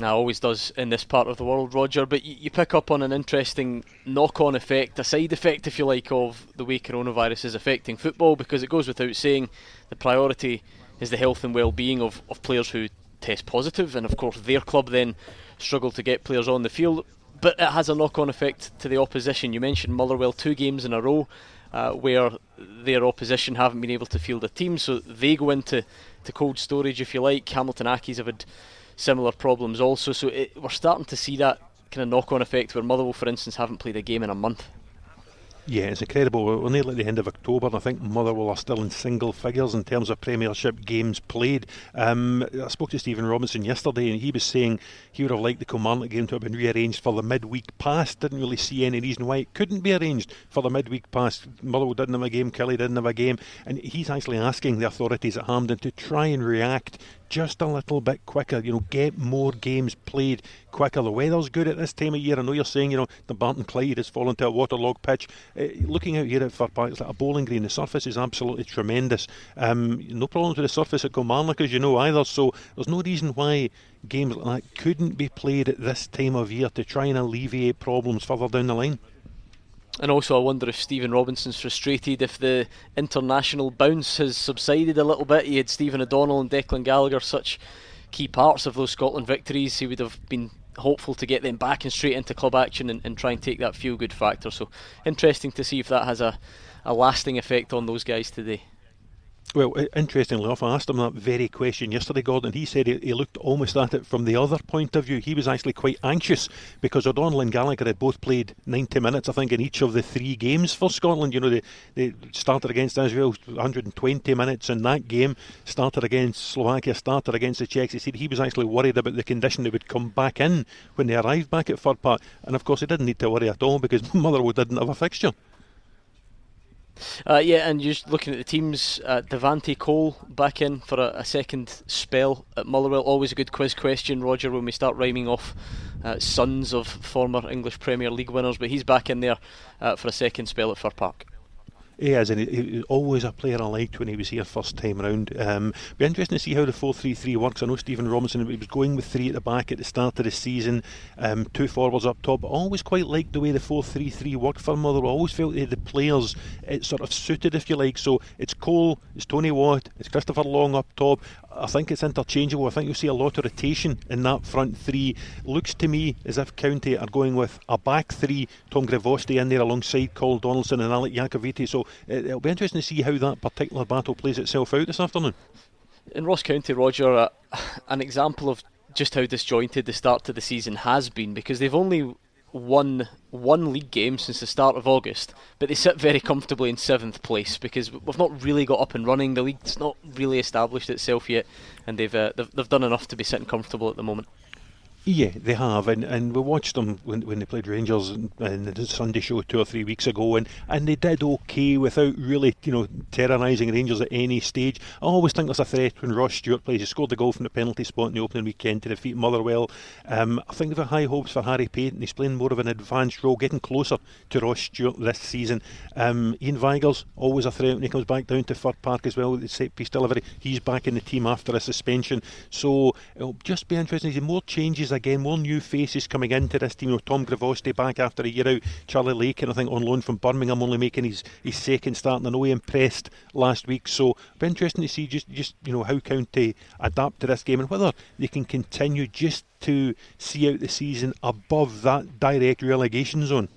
Now, 0.00 0.16
always 0.16 0.40
does 0.40 0.72
in 0.76 0.88
this 0.88 1.04
part 1.04 1.28
of 1.28 1.36
the 1.36 1.44
world, 1.44 1.74
Roger. 1.74 2.06
But 2.06 2.24
you, 2.24 2.34
you 2.38 2.50
pick 2.50 2.72
up 2.72 2.90
on 2.90 3.02
an 3.02 3.12
interesting 3.12 3.84
knock-on 4.06 4.54
effect, 4.54 4.98
a 4.98 5.04
side 5.04 5.32
effect, 5.32 5.66
if 5.66 5.78
you 5.78 5.84
like, 5.84 6.10
of 6.10 6.46
the 6.56 6.64
way 6.64 6.78
coronavirus 6.78 7.44
is 7.44 7.54
affecting 7.54 7.98
football, 7.98 8.34
because 8.34 8.62
it 8.62 8.70
goes 8.70 8.88
without 8.88 9.14
saying 9.14 9.50
the 9.90 9.96
priority 9.96 10.62
is 10.98 11.10
the 11.10 11.16
health 11.16 11.44
and 11.44 11.54
well-being 11.54 12.00
of, 12.00 12.22
of 12.30 12.42
players 12.42 12.70
who 12.70 12.88
test 13.20 13.44
positive, 13.44 13.94
and 13.94 14.06
of 14.06 14.16
course 14.16 14.40
their 14.40 14.60
club 14.60 14.88
then 14.88 15.14
struggle 15.58 15.90
to 15.92 16.02
get 16.02 16.24
players 16.24 16.48
on 16.48 16.62
the 16.62 16.68
field. 16.68 17.04
But 17.42 17.56
it 17.58 17.70
has 17.70 17.88
a 17.88 17.94
knock-on 17.94 18.30
effect 18.30 18.70
to 18.78 18.88
the 18.88 18.98
opposition. 18.98 19.52
You 19.52 19.60
mentioned 19.60 19.94
Motherwell 19.94 20.32
two 20.32 20.54
games 20.54 20.84
in 20.84 20.92
a 20.92 21.00
row 21.00 21.26
uh, 21.72 21.90
where 21.90 22.30
their 22.56 23.04
opposition 23.04 23.56
haven't 23.56 23.80
been 23.80 23.90
able 23.90 24.06
to 24.06 24.18
field 24.20 24.44
a 24.44 24.48
team, 24.48 24.78
so 24.78 25.00
they 25.00 25.34
go 25.34 25.50
into 25.50 25.84
to 26.22 26.32
cold 26.32 26.56
storage, 26.56 27.00
if 27.00 27.12
you 27.12 27.20
like. 27.20 27.48
Hamilton 27.48 27.88
Accies 27.88 28.18
have 28.18 28.26
had 28.26 28.44
similar 28.94 29.32
problems 29.32 29.80
also. 29.80 30.12
So 30.12 30.28
it, 30.28 30.56
we're 30.56 30.68
starting 30.68 31.04
to 31.06 31.16
see 31.16 31.36
that 31.38 31.58
kind 31.90 32.02
of 32.04 32.08
knock-on 32.10 32.42
effect 32.42 32.76
where 32.76 32.84
Motherwell, 32.84 33.12
for 33.12 33.28
instance, 33.28 33.56
haven't 33.56 33.78
played 33.78 33.96
a 33.96 34.02
game 34.02 34.22
in 34.22 34.30
a 34.30 34.36
month. 34.36 34.68
Yeah, 35.64 35.84
it's 35.84 36.02
incredible. 36.02 36.44
We're 36.44 36.70
nearly 36.70 36.90
at 36.90 36.96
the 36.96 37.06
end 37.06 37.20
of 37.20 37.28
October, 37.28 37.68
and 37.68 37.76
I 37.76 37.78
think 37.78 38.00
Motherwell 38.00 38.48
are 38.48 38.56
still 38.56 38.82
in 38.82 38.90
single 38.90 39.32
figures 39.32 39.74
in 39.74 39.84
terms 39.84 40.10
of 40.10 40.20
Premiership 40.20 40.84
games 40.84 41.20
played. 41.20 41.68
Um, 41.94 42.44
I 42.60 42.66
spoke 42.66 42.90
to 42.90 42.98
Stephen 42.98 43.26
Robinson 43.26 43.64
yesterday, 43.64 44.10
and 44.10 44.20
he 44.20 44.32
was 44.32 44.42
saying 44.42 44.80
he 45.12 45.22
would 45.22 45.30
have 45.30 45.38
liked 45.38 45.60
the 45.60 45.64
Kilmarnock 45.64 46.10
game 46.10 46.26
to 46.26 46.34
have 46.34 46.42
been 46.42 46.56
rearranged 46.56 47.00
for 47.00 47.12
the 47.12 47.22
midweek 47.22 47.78
pass. 47.78 48.16
Didn't 48.16 48.40
really 48.40 48.56
see 48.56 48.84
any 48.84 48.98
reason 48.98 49.24
why 49.24 49.36
it 49.36 49.54
couldn't 49.54 49.82
be 49.82 49.94
arranged 49.94 50.34
for 50.50 50.64
the 50.64 50.70
midweek 50.70 51.08
pass. 51.12 51.46
Motherwell 51.62 51.94
didn't 51.94 52.14
have 52.14 52.22
a 52.22 52.30
game, 52.30 52.50
Killie 52.50 52.76
didn't 52.76 52.96
have 52.96 53.06
a 53.06 53.14
game, 53.14 53.38
and 53.64 53.78
he's 53.78 54.10
actually 54.10 54.38
asking 54.38 54.80
the 54.80 54.88
authorities 54.88 55.36
at 55.36 55.46
Hampden 55.46 55.78
to 55.78 55.92
try 55.92 56.26
and 56.26 56.44
react 56.44 56.98
just 57.32 57.62
a 57.62 57.66
little 57.66 58.02
bit 58.02 58.24
quicker. 58.26 58.58
You 58.58 58.72
know, 58.72 58.84
get 58.90 59.16
more 59.16 59.52
games 59.52 59.94
played 59.94 60.42
quicker. 60.70 61.00
The 61.00 61.10
weather's 61.10 61.48
good 61.48 61.66
at 61.66 61.78
this 61.78 61.94
time 61.94 62.12
of 62.12 62.20
year. 62.20 62.38
I 62.38 62.42
know 62.42 62.52
you're 62.52 62.64
saying, 62.64 62.90
you 62.90 62.98
know, 62.98 63.06
the 63.26 63.32
Barton 63.32 63.64
Clyde 63.64 63.96
has 63.96 64.10
fallen 64.10 64.36
to 64.36 64.48
a 64.48 64.50
waterlogged 64.50 65.00
pitch. 65.00 65.28
Uh, 65.58 65.68
looking 65.86 66.18
out 66.18 66.26
here 66.26 66.44
at 66.44 66.52
Fir 66.52 66.68
Park, 66.68 66.90
it's 66.90 67.00
like 67.00 67.08
a 67.08 67.14
bowling 67.14 67.46
green. 67.46 67.62
The 67.62 67.70
surface 67.70 68.06
is 68.06 68.18
absolutely 68.18 68.64
tremendous. 68.64 69.26
Um, 69.56 70.06
no 70.10 70.26
problems 70.26 70.58
with 70.58 70.64
the 70.64 70.68
surface 70.68 71.06
at 71.06 71.14
Kilmarnock, 71.14 71.62
as 71.62 71.72
you 71.72 71.78
know, 71.78 71.96
either. 71.96 72.26
So 72.26 72.52
there's 72.76 72.88
no 72.88 73.00
reason 73.00 73.30
why 73.30 73.70
games 74.06 74.36
like 74.36 74.64
that 74.64 74.78
couldn't 74.78 75.16
be 75.16 75.30
played 75.30 75.70
at 75.70 75.80
this 75.80 76.08
time 76.08 76.34
of 76.34 76.52
year 76.52 76.68
to 76.68 76.84
try 76.84 77.06
and 77.06 77.16
alleviate 77.16 77.78
problems 77.78 78.24
further 78.24 78.48
down 78.48 78.66
the 78.66 78.74
line. 78.74 78.98
And 80.00 80.10
also, 80.10 80.36
I 80.36 80.42
wonder 80.42 80.68
if 80.68 80.80
Stephen 80.80 81.12
Robinson's 81.12 81.60
frustrated 81.60 82.22
if 82.22 82.38
the 82.38 82.66
international 82.96 83.70
bounce 83.70 84.16
has 84.16 84.36
subsided 84.36 84.96
a 84.96 85.04
little 85.04 85.26
bit. 85.26 85.44
He 85.44 85.58
had 85.58 85.68
Stephen 85.68 86.00
O'Donnell 86.00 86.40
and 86.40 86.50
Declan 86.50 86.82
Gallagher, 86.82 87.20
such 87.20 87.60
key 88.10 88.26
parts 88.26 88.64
of 88.64 88.74
those 88.74 88.90
Scotland 88.90 89.26
victories. 89.26 89.78
He 89.78 89.86
would 89.86 89.98
have 89.98 90.18
been 90.28 90.50
hopeful 90.78 91.14
to 91.14 91.26
get 91.26 91.42
them 91.42 91.56
back 91.56 91.84
and 91.84 91.92
straight 91.92 92.16
into 92.16 92.32
club 92.32 92.54
action 92.54 92.88
and, 92.88 93.02
and 93.04 93.18
try 93.18 93.32
and 93.32 93.42
take 93.42 93.58
that 93.58 93.76
feel 93.76 93.96
good 93.96 94.14
factor. 94.14 94.50
So, 94.50 94.70
interesting 95.04 95.52
to 95.52 95.64
see 95.64 95.78
if 95.78 95.88
that 95.88 96.06
has 96.06 96.22
a, 96.22 96.38
a 96.86 96.94
lasting 96.94 97.36
effect 97.36 97.74
on 97.74 97.84
those 97.84 98.02
guys 98.02 98.30
today. 98.30 98.62
Well, 99.54 99.74
interestingly 99.94 100.46
enough, 100.46 100.62
I 100.62 100.74
asked 100.74 100.88
him 100.88 100.96
that 100.96 101.12
very 101.12 101.46
question 101.46 101.92
yesterday, 101.92 102.22
Gordon. 102.22 102.54
He 102.54 102.64
said 102.64 102.86
he, 102.86 102.96
he, 103.02 103.12
looked 103.12 103.36
almost 103.36 103.76
at 103.76 103.92
it 103.92 104.06
from 104.06 104.24
the 104.24 104.34
other 104.34 104.56
point 104.56 104.96
of 104.96 105.04
view. 105.04 105.18
He 105.18 105.34
was 105.34 105.46
actually 105.46 105.74
quite 105.74 105.98
anxious 106.02 106.48
because 106.80 107.06
O'Donnell 107.06 107.42
and 107.42 107.52
Gallagher 107.52 107.84
had 107.84 107.98
both 107.98 108.18
played 108.22 108.54
90 108.64 109.00
minutes, 109.00 109.28
I 109.28 109.32
think, 109.32 109.52
in 109.52 109.60
each 109.60 109.82
of 109.82 109.92
the 109.92 110.00
three 110.00 110.36
games 110.36 110.72
for 110.72 110.88
Scotland. 110.88 111.34
You 111.34 111.40
know, 111.40 111.50
they, 111.50 111.62
they 111.94 112.14
started 112.32 112.70
against 112.70 112.96
Israel 112.96 113.34
120 113.44 114.34
minutes 114.34 114.70
in 114.70 114.80
that 114.84 115.06
game, 115.06 115.36
started 115.66 116.02
against 116.02 116.42
Slovakia, 116.42 116.94
started 116.94 117.34
against 117.34 117.58
the 117.58 117.66
Czechs. 117.66 117.92
He 117.92 117.98
said 117.98 118.16
he 118.16 118.28
was 118.28 118.40
actually 118.40 118.64
worried 118.64 118.96
about 118.96 119.16
the 119.16 119.22
condition 119.22 119.64
they 119.64 119.70
would 119.70 119.86
come 119.86 120.08
back 120.08 120.40
in 120.40 120.64
when 120.94 121.08
they 121.08 121.16
arrived 121.16 121.50
back 121.50 121.68
at 121.68 121.78
Fir 121.78 121.92
Park. 121.96 122.22
And 122.44 122.56
of 122.56 122.64
course, 122.64 122.80
he 122.80 122.86
didn't 122.86 123.04
need 123.04 123.18
to 123.18 123.28
worry 123.28 123.50
at 123.50 123.62
all 123.62 123.78
because 123.78 124.14
Motherwell 124.14 124.52
didn't 124.52 124.78
have 124.78 124.88
a 124.88 124.94
fixture. 124.94 125.32
Uh, 127.28 127.38
yeah, 127.38 127.68
and 127.68 127.80
just 127.80 128.08
looking 128.08 128.32
at 128.32 128.38
the 128.38 128.44
teams, 128.44 129.00
uh, 129.04 129.22
Devante 129.22 129.76
Cole 129.78 130.16
back 130.28 130.60
in 130.60 130.80
for 130.80 131.00
a, 131.00 131.12
a, 131.16 131.24
second 131.24 131.82
spell 131.86 132.44
at 132.56 132.66
Motherwell. 132.66 133.00
Always 133.00 133.32
a 133.32 133.34
good 133.34 133.52
quiz 133.52 133.74
question, 133.74 134.22
Roger, 134.22 134.50
when 134.50 134.64
we 134.64 134.72
start 134.72 134.96
rhyming 134.96 135.28
off 135.28 135.54
uh, 136.04 136.18
sons 136.18 136.72
of 136.72 136.86
former 136.86 137.50
English 137.50 137.78
Premier 137.80 138.10
League 138.10 138.30
winners. 138.30 138.58
But 138.58 138.70
he's 138.70 138.84
back 138.84 139.10
in 139.10 139.20
there 139.20 139.36
uh, 139.80 139.96
for 139.96 140.08
a 140.08 140.12
second 140.12 140.46
spell 140.46 140.70
at 140.70 140.78
Fir 140.78 140.90
Park. 140.90 141.26
He 142.02 142.14
is, 142.14 142.30
and 142.30 142.40
he, 142.40 142.46
he 142.46 142.76
was 142.78 142.84
always 142.88 143.22
a 143.22 143.30
player 143.30 143.62
I 143.62 143.66
liked 143.66 144.00
when 144.00 144.08
he 144.08 144.16
was 144.16 144.30
here 144.30 144.44
first 144.44 144.76
time 144.76 145.00
around. 145.00 145.32
Um, 145.38 145.72
be 145.98 146.04
interesting 146.04 146.34
to 146.34 146.42
see 146.42 146.52
how 146.52 146.64
the 146.64 146.72
4 146.72 146.92
3 146.92 147.14
3 147.14 147.36
works. 147.36 147.62
I 147.62 147.66
know 147.66 147.76
Stephen 147.76 148.08
Robinson 148.08 148.44
he 148.44 148.56
was 148.56 148.66
going 148.66 148.96
with 148.96 149.04
three 149.04 149.28
at 149.28 149.34
the 149.34 149.40
back 149.40 149.70
at 149.70 149.78
the 149.78 149.84
start 149.84 150.18
of 150.18 150.24
the 150.24 150.32
season, 150.32 150.82
um, 151.16 151.46
two 151.54 151.68
forwards 151.68 152.04
up 152.04 152.20
top. 152.20 152.40
But 152.40 152.48
always 152.48 152.82
quite 152.82 153.06
liked 153.06 153.32
the 153.32 153.38
way 153.38 153.52
the 153.52 153.60
4 153.60 153.84
3 153.84 154.10
3 154.10 154.34
worked 154.34 154.60
for 154.60 154.76
Motherwell. 154.76 155.12
Always 155.12 155.32
felt 155.32 155.54
the 155.54 155.76
players 155.76 156.34
it 156.66 156.84
sort 156.84 157.02
of 157.02 157.12
suited, 157.12 157.54
if 157.54 157.70
you 157.70 157.76
like. 157.76 157.98
So 157.98 158.20
it's 158.36 158.52
Cole, 158.52 158.98
it's 159.14 159.24
Tony 159.24 159.52
Watt, 159.52 159.88
it's 160.00 160.08
Christopher 160.08 160.42
Long 160.42 160.74
up 160.74 160.92
top. 160.96 161.20
I 161.54 161.66
think 161.66 161.90
it's 161.90 162.02
interchangeable. 162.02 162.66
I 162.66 162.70
think 162.70 162.86
you'll 162.86 162.94
see 162.94 163.08
a 163.08 163.14
lot 163.14 163.38
of 163.38 163.44
rotation 163.44 163.98
in 164.08 164.22
that 164.22 164.44
front 164.44 164.76
three. 164.76 165.16
Looks 165.44 165.74
to 165.74 165.88
me 165.88 166.16
as 166.24 166.38
if 166.38 166.56
County 166.56 166.96
are 166.96 167.06
going 167.06 167.36
with 167.36 167.58
a 167.68 167.78
back 167.78 168.12
three, 168.12 168.48
Tom 168.70 168.86
Grivosti 168.86 169.40
in 169.40 169.48
there 169.48 169.60
alongside 169.60 170.14
Coll 170.14 170.38
Donaldson 170.38 170.80
and 170.80 170.92
Alec 170.92 171.12
Iacovitti. 171.12 171.68
So 171.68 171.86
it'll 172.06 172.40
be 172.40 172.50
interesting 172.50 172.80
to 172.80 172.86
see 172.86 173.02
how 173.02 173.16
that 173.18 173.40
particular 173.40 173.84
battle 173.84 174.14
plays 174.14 174.38
itself 174.38 174.74
out 174.74 174.86
this 174.86 175.00
afternoon. 175.00 175.34
In 176.14 176.24
Ross 176.24 176.42
County, 176.42 176.72
Roger, 176.72 177.12
uh, 177.12 177.28
an 177.88 178.00
example 178.00 178.48
of 178.48 178.62
just 178.94 179.14
how 179.14 179.24
disjointed 179.24 179.86
the 179.86 179.92
start 179.92 180.24
to 180.24 180.32
the 180.32 180.40
season 180.40 180.76
has 180.76 181.08
been 181.08 181.34
because 181.34 181.58
they've 181.58 181.74
only 181.74 182.14
won 182.52 183.08
one 183.30 183.72
league 183.72 183.90
game 183.90 184.18
since 184.18 184.40
the 184.40 184.46
start 184.46 184.76
of 184.76 184.86
August, 184.86 185.34
but 185.58 185.68
they 185.68 185.74
sit 185.74 186.00
very 186.00 186.20
comfortably 186.20 186.70
in 186.70 186.76
seventh 186.76 187.22
place 187.22 187.58
because 187.58 187.90
we've 187.92 188.18
not 188.18 188.42
really 188.42 188.64
got 188.64 188.80
up 188.80 188.94
and 188.94 189.06
running. 189.06 189.34
The 189.34 189.42
league's 189.42 189.78
not 189.78 189.96
really 190.14 190.38
established 190.38 190.90
itself 190.90 191.30
yet, 191.30 191.46
and 191.86 191.98
they've 191.98 192.14
uh, 192.14 192.32
they've, 192.36 192.50
they've 192.50 192.68
done 192.68 192.84
enough 192.84 193.08
to 193.08 193.16
be 193.16 193.24
sitting 193.24 193.46
comfortable 193.46 193.88
at 193.88 193.96
the 193.96 194.02
moment. 194.02 194.28
Yeah, 195.04 195.30
they 195.34 195.54
have, 195.54 195.88
and, 195.88 196.04
and 196.04 196.32
we 196.32 196.40
watched 196.42 196.76
them 196.76 197.00
when, 197.02 197.22
when 197.22 197.40
they 197.40 197.44
played 197.44 197.66
Rangers 197.66 198.10
in, 198.10 198.30
the 198.38 198.86
Sunday 198.86 199.18
show 199.18 199.42
two 199.42 199.58
or 199.58 199.64
three 199.64 199.82
weeks 199.82 200.06
ago, 200.06 200.36
and, 200.36 200.48
and 200.68 200.86
they 200.86 200.94
did 200.94 201.24
okay 201.24 201.76
without 201.76 202.16
really, 202.16 202.54
you 202.62 202.70
know, 202.70 202.86
terrorising 203.10 203.72
Rangers 203.72 204.00
at 204.00 204.06
any 204.12 204.38
stage. 204.38 204.78
I 205.00 205.06
always 205.06 205.32
think 205.32 205.48
there's 205.48 205.58
a 205.58 205.64
threat 205.64 206.00
when 206.00 206.12
Ross 206.12 206.34
Stewart 206.34 206.62
plays. 206.62 206.78
He 206.78 206.86
scored 206.86 207.10
the 207.10 207.16
goal 207.16 207.32
from 207.32 207.42
the 207.42 207.50
penalty 207.50 207.82
spot 207.82 208.08
in 208.08 208.14
the 208.14 208.20
opening 208.20 208.44
weekend 208.44 208.84
to 208.84 208.90
defeat 208.90 209.16
Motherwell. 209.16 209.68
Um, 210.06 210.40
I 210.48 210.54
think 210.54 210.72
they've 210.72 210.86
high 210.86 211.06
hopes 211.06 211.32
for 211.32 211.42
Harry 211.42 211.66
Paton. 211.66 211.98
He's 211.98 212.12
playing 212.12 212.36
more 212.36 212.52
of 212.52 212.60
an 212.60 212.68
advanced 212.68 213.24
role, 213.24 213.34
getting 213.34 213.58
closer 213.58 213.98
to 214.30 214.38
Ross 214.38 214.60
Stewart 214.60 215.00
this 215.00 215.18
season. 215.18 215.62
Um, 215.96 216.36
Ian 216.40 216.58
Vigurs 216.58 217.06
always 217.16 217.44
a 217.44 217.50
threat 217.50 217.74
when 217.74 217.82
he 217.82 217.88
comes 217.88 218.04
back 218.04 218.28
down 218.28 218.44
to 218.44 218.54
Fir 218.54 218.74
Park 218.80 219.04
as 219.08 219.16
well 219.16 219.32
with 219.32 219.40
the 219.40 219.48
set 219.48 219.74
piece 219.74 219.90
delivery. 219.90 220.22
He's 220.38 220.60
back 220.60 220.86
in 220.86 220.94
the 220.94 221.00
team 221.00 221.26
after 221.26 221.56
a 221.56 221.60
suspension, 221.60 222.22
so 222.50 222.94
it'll 223.16 223.36
just 223.42 223.66
be 223.66 223.74
interesting. 223.74 224.12
There's 224.12 224.22
more 224.22 224.42
changes 224.42 224.91
again, 224.92 225.20
more 225.20 225.38
new 225.38 225.60
faces 225.60 226.06
coming 226.06 226.30
into 226.30 226.58
this 226.58 226.74
team. 226.74 226.90
You 226.90 226.96
know, 226.96 227.00
Tom 227.04 227.26
Grivosti 227.26 227.74
back 227.74 227.98
after 227.98 228.22
a 228.22 228.28
year 228.28 228.46
out, 228.46 228.62
Charlie 228.86 229.14
Lakin, 229.14 229.50
I 229.50 229.52
think, 229.52 229.70
on 229.70 229.82
loan 229.82 230.00
from 230.00 230.16
Birmingham, 230.16 230.62
only 230.62 230.78
making 230.78 231.04
his, 231.04 231.24
his 231.42 231.56
second 231.56 231.96
start. 231.96 232.20
And 232.20 232.26
I 232.26 232.30
know 232.30 232.42
he 232.42 232.50
impressed 232.50 233.10
last 233.34 233.66
week, 233.66 233.88
so 233.88 234.10
it'll 234.10 234.38
be 234.38 234.46
interesting 234.46 234.82
to 234.82 234.88
see 234.88 235.06
just, 235.06 235.28
just 235.28 235.54
you 235.64 235.72
know 235.72 235.82
how 235.82 235.98
County 235.98 236.54
adapt 236.78 237.20
to 237.20 237.26
this 237.26 237.42
game 237.42 237.60
and 237.60 237.70
whether 237.70 237.92
they 238.18 238.28
can 238.28 238.44
continue 238.44 239.06
just 239.06 239.44
to 239.60 239.94
see 240.18 240.52
out 240.52 240.60
the 240.60 240.68
season 240.68 241.14
above 241.22 241.82
that 241.82 242.20
direct 242.20 242.62
relegation 242.62 243.26
zone. 243.26 243.48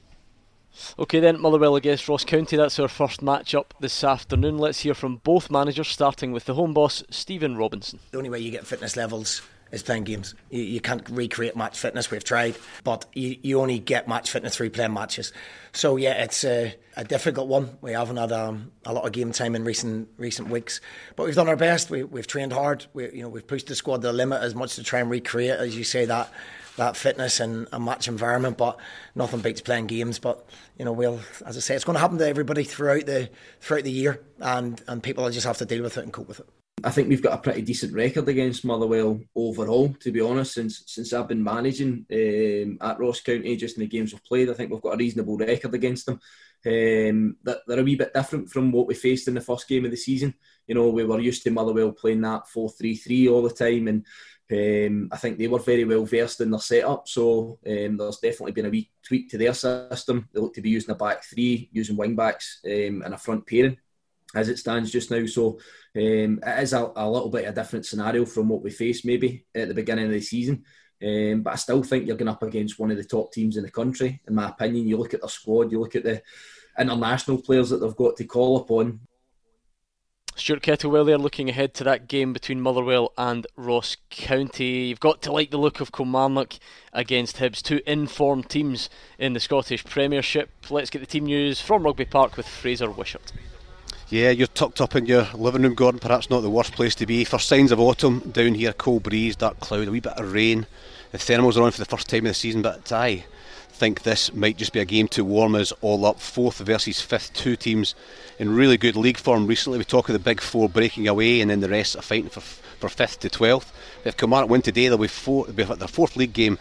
Okay, 0.99 1.21
then 1.21 1.39
Motherwell 1.39 1.77
against 1.77 2.07
Ross 2.09 2.25
County. 2.25 2.57
That's 2.57 2.79
our 2.79 2.89
first 2.89 3.21
match-up 3.21 3.73
this 3.79 4.03
afternoon. 4.03 4.57
Let's 4.57 4.81
hear 4.81 4.93
from 4.93 5.17
both 5.17 5.49
managers, 5.49 5.87
starting 5.87 6.33
with 6.33 6.45
the 6.45 6.55
home 6.55 6.73
boss, 6.73 7.01
Stephen 7.09 7.55
Robinson. 7.55 7.99
The 8.11 8.17
only 8.17 8.29
way 8.29 8.39
you 8.39 8.51
get 8.51 8.67
fitness 8.67 8.97
levels 8.97 9.41
is 9.75 9.83
playing 9.83 10.05
games. 10.05 10.33
You, 10.49 10.63
you 10.63 10.81
can't 10.81 11.07
recreate 11.09 11.55
match 11.55 11.77
fitness. 11.77 12.09
We've 12.09 12.23
tried, 12.23 12.55
but 12.83 13.05
you, 13.13 13.37
you 13.43 13.59
only 13.59 13.77
get 13.77 14.07
match 14.07 14.31
fitness 14.31 14.55
through 14.55 14.71
playing 14.71 14.93
matches. 14.93 15.33
So 15.73 15.97
yeah, 15.97 16.23
it's 16.23 16.43
a, 16.45 16.73
a 16.95 17.03
difficult 17.03 17.47
one. 17.47 17.77
We 17.81 17.91
haven't 17.91 18.17
had 18.17 18.31
um, 18.31 18.71
a 18.85 18.93
lot 18.93 19.05
of 19.05 19.11
game 19.11 19.33
time 19.33 19.53
in 19.53 19.65
recent 19.65 20.07
recent 20.17 20.49
weeks, 20.49 20.79
but 21.15 21.25
we've 21.25 21.35
done 21.35 21.49
our 21.49 21.57
best. 21.57 21.89
We, 21.89 22.03
we've 22.03 22.25
trained 22.25 22.53
hard. 22.53 22.85
We, 22.93 23.11
you 23.11 23.21
know, 23.21 23.29
we've 23.29 23.45
pushed 23.45 23.67
the 23.67 23.75
squad 23.75 23.97
to 23.97 24.07
the 24.07 24.13
limit 24.13 24.41
as 24.41 24.55
much 24.55 24.75
to 24.75 24.83
try 24.83 25.01
and 25.01 25.09
recreate, 25.09 25.59
as 25.59 25.77
you 25.77 25.83
say, 25.83 26.05
that 26.05 26.31
that 26.77 26.97
fitness 26.97 27.39
and 27.39 27.67
a 27.71 27.79
match 27.79 28.07
environment. 28.07 28.57
But 28.57 28.77
nothing 29.13 29.41
beats 29.41 29.61
playing 29.61 29.87
games. 29.87 30.19
But 30.19 30.45
you 30.79 30.85
know, 30.85 30.93
we'll, 30.93 31.19
as 31.45 31.57
I 31.57 31.59
say, 31.59 31.75
it's 31.75 31.83
going 31.83 31.95
to 31.95 31.99
happen 31.99 32.17
to 32.17 32.27
everybody 32.27 32.63
throughout 32.63 33.05
the 33.05 33.29
throughout 33.59 33.83
the 33.83 33.91
year, 33.91 34.21
and 34.39 34.81
and 34.87 35.03
people 35.03 35.25
will 35.25 35.31
just 35.31 35.45
have 35.45 35.57
to 35.57 35.65
deal 35.65 35.83
with 35.83 35.97
it 35.97 36.03
and 36.05 36.13
cope 36.13 36.29
with 36.29 36.39
it. 36.39 36.47
I 36.85 36.91
think 36.91 37.09
we've 37.09 37.21
got 37.21 37.33
a 37.33 37.41
pretty 37.41 37.63
decent 37.63 37.95
record 37.95 38.29
against 38.29 38.63
Motherwell 38.63 39.19
overall, 39.35 39.89
to 40.01 40.11
be 40.11 40.21
honest, 40.21 40.53
since 40.53 40.83
since 40.85 41.13
I've 41.13 41.27
been 41.27 41.43
managing 41.43 42.05
um, 42.13 42.77
at 42.79 42.99
Ross 42.99 43.21
County, 43.21 43.55
just 43.55 43.75
in 43.75 43.81
the 43.81 43.87
games 43.87 44.13
we've 44.13 44.23
played. 44.23 44.51
I 44.51 44.53
think 44.53 44.71
we've 44.71 44.83
got 44.83 44.93
a 44.93 44.97
reasonable 44.97 45.35
record 45.35 45.73
against 45.73 46.05
them. 46.05 46.19
Um, 46.63 47.37
that 47.43 47.61
they're 47.65 47.79
a 47.79 47.83
wee 47.83 47.95
bit 47.95 48.13
different 48.13 48.51
from 48.51 48.71
what 48.71 48.85
we 48.85 48.93
faced 48.93 49.27
in 49.27 49.33
the 49.33 49.41
first 49.41 49.67
game 49.67 49.85
of 49.85 49.91
the 49.91 49.97
season. 49.97 50.35
You 50.67 50.75
know, 50.75 50.89
we 50.89 51.03
were 51.03 51.19
used 51.19 51.41
to 51.43 51.51
Motherwell 51.51 51.91
playing 51.91 52.21
that 52.21 52.47
4 52.49 52.69
3 52.69 52.95
3 52.95 53.29
all 53.29 53.41
the 53.41 53.49
time, 53.49 53.87
and 53.87 54.05
um, 54.51 55.09
I 55.11 55.17
think 55.17 55.39
they 55.39 55.47
were 55.47 55.57
very 55.57 55.85
well 55.85 56.05
versed 56.05 56.41
in 56.41 56.51
their 56.51 56.59
setup. 56.59 57.07
So 57.07 57.57
um, 57.65 57.97
there's 57.97 58.19
definitely 58.19 58.51
been 58.51 58.67
a 58.67 58.69
wee 58.69 58.91
tweak 59.01 59.31
to 59.31 59.39
their 59.39 59.55
system. 59.55 60.29
They 60.31 60.39
look 60.39 60.53
to 60.53 60.61
be 60.61 60.69
using 60.69 60.91
a 60.91 60.95
back 60.95 61.23
three, 61.23 61.67
using 61.73 61.97
wing 61.97 62.15
backs, 62.15 62.59
um, 62.63 63.01
and 63.03 63.15
a 63.15 63.17
front 63.17 63.47
pairing 63.47 63.77
as 64.35 64.49
it 64.49 64.59
stands 64.59 64.91
just 64.91 65.09
now. 65.09 65.25
So 65.25 65.59
um, 65.95 66.39
it 66.45 66.63
is 66.63 66.73
a, 66.73 66.91
a, 66.95 67.09
little 67.09 67.29
bit 67.29 67.45
of 67.45 67.53
a 67.53 67.55
different 67.55 67.85
scenario 67.85 68.25
from 68.25 68.49
what 68.49 68.61
we 68.61 68.69
faced 68.69 69.05
maybe 69.05 69.45
at 69.55 69.69
the 69.69 69.73
beginning 69.73 70.05
of 70.05 70.11
the 70.11 70.21
season. 70.21 70.63
Um, 71.03 71.41
but 71.41 71.53
I 71.53 71.55
still 71.55 71.83
think 71.83 72.05
you're 72.05 72.17
going 72.17 72.29
up 72.29 72.43
against 72.43 72.79
one 72.79 72.91
of 72.91 72.97
the 72.97 73.03
top 73.03 73.31
teams 73.31 73.57
in 73.57 73.63
the 73.63 73.71
country, 73.71 74.21
in 74.27 74.35
my 74.35 74.49
opinion. 74.49 74.87
You 74.87 74.97
look 74.97 75.13
at 75.13 75.21
their 75.21 75.29
squad, 75.29 75.71
you 75.71 75.79
look 75.79 75.95
at 75.95 76.03
the 76.03 76.21
international 76.77 77.41
players 77.41 77.69
that 77.69 77.77
they've 77.77 77.95
got 77.95 78.17
to 78.17 78.25
call 78.25 78.57
upon. 78.57 78.99
Stuart 80.37 80.63
Kettlewell 80.63 81.05
there 81.05 81.17
looking 81.17 81.49
ahead 81.49 81.73
to 81.75 81.85
that 81.85 82.09
game 82.09 82.33
between 82.33 82.59
Motherwell 82.59 83.13
and 83.17 83.47
Ross 83.55 83.95
County. 84.09 84.87
You've 84.87 84.99
got 84.99 85.21
to 85.21 85.31
like 85.31 85.49
the 85.49 85.57
look 85.57 85.79
of 85.79 85.93
Kilmarnock 85.93 86.55
against 86.91 87.37
Hibs, 87.37 87.61
two 87.61 87.79
informed 87.87 88.49
teams 88.49 88.89
in 89.17 89.31
the 89.31 89.39
Scottish 89.39 89.85
Premiership. 89.85 90.49
Let's 90.69 90.89
get 90.89 90.99
the 90.99 91.05
team 91.05 91.25
news 91.25 91.61
from 91.61 91.83
Rugby 91.83 92.03
Park 92.03 92.35
with 92.35 92.47
Fraser 92.47 92.91
Wishart. 92.91 93.31
Yeah, 94.07 94.29
you're 94.29 94.45
tucked 94.45 94.81
up 94.81 94.95
in 94.95 95.07
your 95.07 95.27
living 95.33 95.63
room, 95.63 95.73
Gordon. 95.73 95.99
Perhaps 95.99 96.29
not 96.29 96.41
the 96.41 96.49
worst 96.49 96.73
place 96.73 96.93
to 96.95 97.07
be. 97.07 97.23
For 97.23 97.39
signs 97.39 97.71
of 97.71 97.79
autumn 97.79 98.19
down 98.19 98.53
here, 98.53 98.71
cold 98.71 99.01
breeze, 99.01 99.35
dark 99.35 99.59
cloud, 99.59 99.87
a 99.87 99.91
wee 99.91 99.99
bit 99.99 100.13
of 100.13 100.31
rain. 100.31 100.67
The 101.11 101.17
thermals 101.17 101.57
are 101.57 101.63
on 101.63 101.71
for 101.71 101.79
the 101.79 101.85
first 101.85 102.07
time 102.07 102.19
of 102.19 102.25
the 102.25 102.33
season, 102.35 102.61
but 102.61 102.91
I 102.91 103.25
think 103.69 104.03
this 104.03 104.31
might 104.31 104.57
just 104.57 104.73
be 104.73 104.79
a 104.79 104.85
game 104.85 105.07
to 105.07 105.25
warm 105.25 105.55
us 105.55 105.73
all 105.81 106.05
up. 106.05 106.19
Fourth 106.19 106.59
versus 106.59 107.01
fifth, 107.01 107.33
two 107.33 107.55
teams 107.55 107.95
in 108.37 108.55
really 108.55 108.77
good 108.77 108.95
league 108.95 109.17
form 109.17 109.47
recently. 109.47 109.79
We 109.79 109.85
talk 109.85 110.07
of 110.07 110.13
the 110.13 110.19
big 110.19 110.39
four 110.39 110.69
breaking 110.69 111.07
away, 111.07 111.41
and 111.41 111.49
then 111.49 111.61
the 111.61 111.69
rest 111.69 111.95
are 111.95 112.03
fighting 112.03 112.29
for 112.29 112.41
for 112.41 112.89
fifth 112.89 113.21
to 113.21 113.29
twelfth. 113.29 113.73
If 114.03 114.17
Kilmarnock 114.17 114.51
win 114.51 114.61
today, 114.61 114.87
they'll 114.87 114.99
be, 114.99 115.07
four, 115.07 115.47
they'll 115.47 115.67
be 115.67 115.75
their 115.75 115.87
fourth 115.87 116.15
league 116.15 116.33
game 116.33 116.59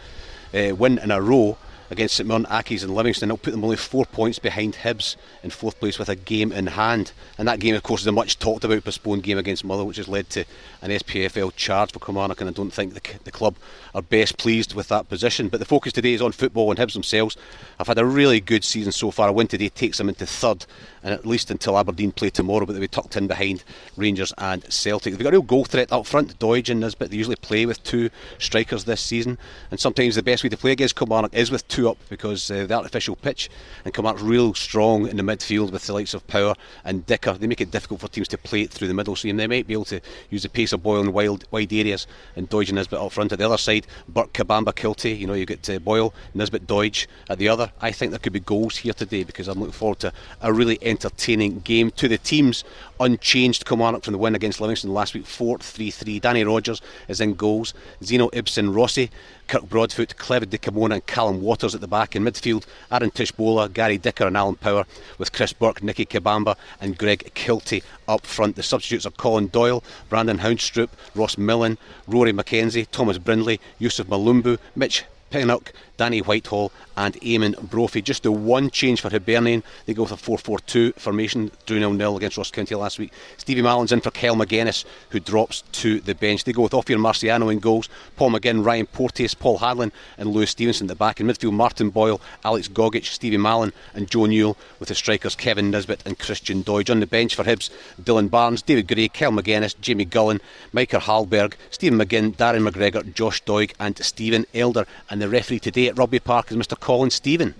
uh, 0.51 0.73
win 0.75 0.97
in 0.97 1.11
a 1.11 1.21
row 1.21 1.57
against 1.89 2.15
St 2.15 2.27
Mirren, 2.27 2.45
Accies 2.45 2.83
and 2.83 2.93
Livingston. 2.93 3.29
It'll 3.29 3.37
put 3.37 3.51
them 3.51 3.63
only 3.63 3.77
four 3.77 4.05
points 4.05 4.39
behind 4.39 4.75
Hibs 4.75 5.15
in 5.43 5.49
fourth 5.49 5.79
place 5.79 5.99
with 5.99 6.09
a 6.09 6.15
game 6.15 6.51
in 6.51 6.67
hand. 6.67 7.11
And 7.37 7.47
that 7.47 7.59
game, 7.59 7.75
of 7.75 7.83
course, 7.83 8.01
is 8.01 8.07
a 8.07 8.11
much 8.11 8.39
talked 8.39 8.63
about 8.63 8.83
postponed 8.83 9.23
game 9.23 9.37
against 9.37 9.63
Mother, 9.63 9.83
which 9.83 9.97
has 9.97 10.07
led 10.07 10.29
to 10.31 10.45
an 10.81 10.91
SPFL 10.91 11.55
charge 11.55 11.91
for 11.91 11.99
Kilmarnock. 11.99 12.41
And 12.41 12.49
I 12.49 12.53
don't 12.53 12.71
think 12.71 12.93
the, 12.93 13.01
the 13.23 13.31
club 13.31 13.55
are 13.93 14.01
best 14.01 14.37
pleased 14.37 14.73
with 14.73 14.87
that 14.89 15.09
position. 15.09 15.49
But 15.49 15.59
the 15.59 15.65
focus 15.65 15.93
today 15.93 16.13
is 16.13 16.21
on 16.21 16.31
football 16.31 16.69
and 16.71 16.79
Hibs 16.79 16.93
themselves. 16.93 17.37
I've 17.79 17.87
had 17.87 17.97
a 17.97 18.05
really 18.05 18.39
good 18.39 18.63
season 18.63 18.91
so 18.91 19.11
far. 19.11 19.29
A 19.29 19.33
win 19.33 19.47
today 19.47 19.69
takes 19.69 19.97
them 19.97 20.09
into 20.09 20.25
third, 20.25 20.65
and 21.05 21.13
at 21.13 21.25
least 21.25 21.51
until 21.51 21.77
Aberdeen 21.77 22.11
play 22.11 22.31
tomorrow, 22.31 22.65
but 22.65 22.73
they'll 22.73 22.81
be 22.81 22.87
tucked 22.87 23.15
in 23.15 23.27
behind 23.27 23.63
Rangers 23.95 24.33
and 24.39 24.63
Celtic. 24.73 25.13
They've 25.13 25.23
got 25.23 25.29
a 25.29 25.37
real 25.37 25.43
goal 25.43 25.63
threat 25.63 25.91
up 25.91 26.07
front. 26.07 26.37
Doidge 26.39 26.69
and 26.69 26.79
Nisbet, 26.79 27.11
they 27.11 27.17
usually 27.17 27.35
play 27.35 27.67
with 27.67 27.83
two 27.83 28.09
strikers 28.39 28.85
this 28.85 29.01
season, 29.01 29.37
and 29.69 29.79
sometimes 29.79 30.15
the 30.15 30.23
best 30.23 30.43
way 30.43 30.49
to 30.49 30.57
play 30.57 30.71
against 30.71 30.95
Kilmarnock 30.95 31.33
is 31.35 31.51
with 31.51 31.67
two 31.67 31.87
up 31.87 31.97
because 32.09 32.49
uh, 32.49 32.65
the 32.65 32.73
artificial 32.73 33.15
pitch, 33.15 33.51
and 33.85 33.93
Kilmarnock's 33.93 34.23
real 34.23 34.55
strong 34.55 35.07
in 35.07 35.17
the 35.17 35.23
midfield 35.23 35.71
with 35.71 35.85
the 35.85 35.93
likes 35.93 36.15
of 36.15 36.25
Power 36.27 36.55
and 36.83 37.05
Dicker. 37.05 37.33
They 37.33 37.45
make 37.45 37.61
it 37.61 37.69
difficult 37.69 38.01
for 38.01 38.07
teams 38.07 38.27
to 38.29 38.37
play 38.39 38.61
it 38.61 38.71
through 38.71 38.87
the 38.87 38.93
middle, 38.95 39.15
so 39.15 39.31
they 39.31 39.47
might 39.47 39.67
be 39.67 39.73
able 39.73 39.85
to 39.85 40.01
use 40.31 40.41
the 40.41 40.49
pace 40.49 40.73
of 40.73 40.81
Boyle 40.81 41.01
in 41.01 41.13
wild, 41.13 41.45
wide 41.51 41.71
areas 41.71 42.07
and 42.35 42.49
Doidge 42.49 42.69
and 42.69 42.77
Nisbet 42.77 42.99
up 42.99 43.11
front. 43.11 43.31
At 43.31 43.37
the 43.37 43.45
other 43.45 43.59
side, 43.59 43.85
Burke, 44.07 44.33
Kabamba, 44.33 44.73
Kiltie, 44.73 45.17
you 45.19 45.27
know, 45.27 45.33
you 45.33 45.45
get 45.45 45.69
uh, 45.69 45.77
Boyle, 45.77 46.15
Nisbet, 46.33 46.65
Doidge 46.65 47.05
at 47.29 47.37
the 47.37 47.47
other. 47.47 47.71
I 47.79 47.91
think 47.91 48.11
there 48.11 48.19
could 48.19 48.33
be 48.33 48.39
goals 48.39 48.77
here 48.77 48.93
today 48.93 49.23
because 49.23 49.47
I'm 49.47 49.59
looking 49.59 49.73
forward 49.73 49.99
to 49.99 50.11
a 50.41 50.51
really 50.51 50.79
entertaining 50.95 51.59
game. 51.59 51.91
To 51.91 52.07
the 52.07 52.17
teams 52.17 52.63
unchanged 53.01 53.65
Kilmarnock 53.65 54.03
from 54.03 54.13
the 54.13 54.17
win 54.17 54.33
against 54.33 54.61
Livingston 54.61 54.93
last 54.93 55.13
week, 55.13 55.25
4 55.25 55.59
3 55.59 55.91
3. 55.91 56.19
Danny 56.19 56.45
Rogers 56.45 56.81
is 57.09 57.19
in 57.19 57.33
goals. 57.33 57.73
Zeno 58.01 58.29
Ibsen 58.31 58.73
Rossi, 58.73 59.11
Kirk 59.47 59.67
Broadfoot, 59.67 60.15
Clevid 60.15 60.49
Dikamona, 60.49 60.93
and 60.93 61.05
Callum 61.05 61.41
Waters 61.41 61.75
at 61.75 61.81
the 61.81 61.87
back. 61.87 62.15
In 62.15 62.23
midfield, 62.23 62.65
Aaron 62.89 63.11
Tshibola, 63.11 63.71
Gary 63.73 63.97
Dicker, 63.97 64.27
and 64.27 64.37
Alan 64.37 64.55
Power, 64.55 64.85
with 65.17 65.33
Chris 65.33 65.51
Burke, 65.51 65.83
Nicky 65.83 66.05
Kabamba, 66.05 66.55
and 66.79 66.97
Greg 66.97 67.29
Kiltie 67.35 67.83
up 68.07 68.25
front. 68.25 68.55
The 68.55 68.63
substitutes 68.63 69.05
are 69.05 69.11
Colin 69.11 69.47
Doyle, 69.47 69.83
Brandon 70.07 70.39
Haunstrup, 70.39 70.89
Ross 71.13 71.37
Millen, 71.37 71.77
Rory 72.07 72.31
McKenzie, 72.31 72.87
Thomas 72.89 73.17
Brindley, 73.17 73.59
Youssouf 73.81 74.05
Mulumbu, 74.05 74.57
Mitch 74.75 75.03
Pinnock, 75.29 75.73
Danny 75.97 76.19
Whitehall, 76.19 76.71
and 76.97 77.15
Eamon 77.15 77.59
Brophy. 77.69 78.01
Just 78.01 78.23
the 78.23 78.31
one 78.31 78.69
change 78.69 79.01
for 79.01 79.09
Hibernian. 79.09 79.63
They 79.85 79.93
go 79.93 80.03
with 80.03 80.11
a 80.11 80.17
4 80.17 80.37
4 80.37 80.59
2 80.59 80.93
formation, 80.93 81.51
drew 81.65 81.79
0 81.79 81.97
0 81.97 82.17
against 82.17 82.37
Ross 82.37 82.51
County 82.51 82.75
last 82.75 82.99
week. 82.99 83.11
Stevie 83.37 83.61
Mallan's 83.61 83.91
in 83.91 84.01
for 84.01 84.11
Kyle 84.11 84.35
Magennis, 84.35 84.85
who 85.09 85.19
drops 85.19 85.63
to 85.73 85.99
the 85.99 86.15
bench. 86.15 86.43
They 86.43 86.53
go 86.53 86.63
with 86.63 86.73
Ophir 86.73 86.97
Marciano 86.97 87.51
in 87.51 87.59
goals, 87.59 87.89
Paul 88.15 88.31
McGinn, 88.31 88.65
Ryan 88.65 88.85
Porteous, 88.87 89.33
Paul 89.33 89.57
Hanlon, 89.57 89.91
and 90.17 90.29
Lewis 90.29 90.51
Stevenson 90.51 90.85
at 90.85 90.89
the 90.89 90.95
back. 90.95 91.19
In 91.19 91.27
midfield, 91.27 91.53
Martin 91.53 91.89
Boyle, 91.89 92.21
Alex 92.43 92.67
Gogic, 92.67 93.05
Stevie 93.05 93.37
Mallon, 93.37 93.73
and 93.93 94.09
Joe 94.09 94.25
Newell, 94.25 94.57
with 94.79 94.89
the 94.89 94.95
strikers 94.95 95.35
Kevin 95.35 95.71
Nisbet 95.71 96.01
and 96.05 96.17
Christian 96.19 96.63
Doidge. 96.63 96.89
On 96.89 96.99
the 96.99 97.07
bench 97.07 97.35
for 97.35 97.43
Hibs, 97.43 97.69
Dylan 98.01 98.29
Barnes, 98.29 98.61
David 98.61 98.87
Gray, 98.87 99.07
Kyle 99.07 99.31
Magennis, 99.31 99.79
Jamie 99.79 100.05
Gullan, 100.05 100.39
Micah 100.71 100.99
Hallberg, 100.99 101.53
Stephen 101.69 101.99
McGinn, 101.99 102.35
Darren 102.35 102.67
McGregor, 102.67 103.13
Josh 103.13 103.43
Doig, 103.43 103.73
and 103.79 103.97
Stephen 103.97 104.45
Elder. 104.53 104.85
And 105.09 105.21
the 105.21 105.29
referee 105.29 105.59
today 105.59 105.84
at 105.87 105.97
Rugby 105.97 106.19
Park 106.19 106.51
is 106.51 106.57
Mr. 106.57 106.79
Colin 106.79 107.09
Stephen. 107.09 107.55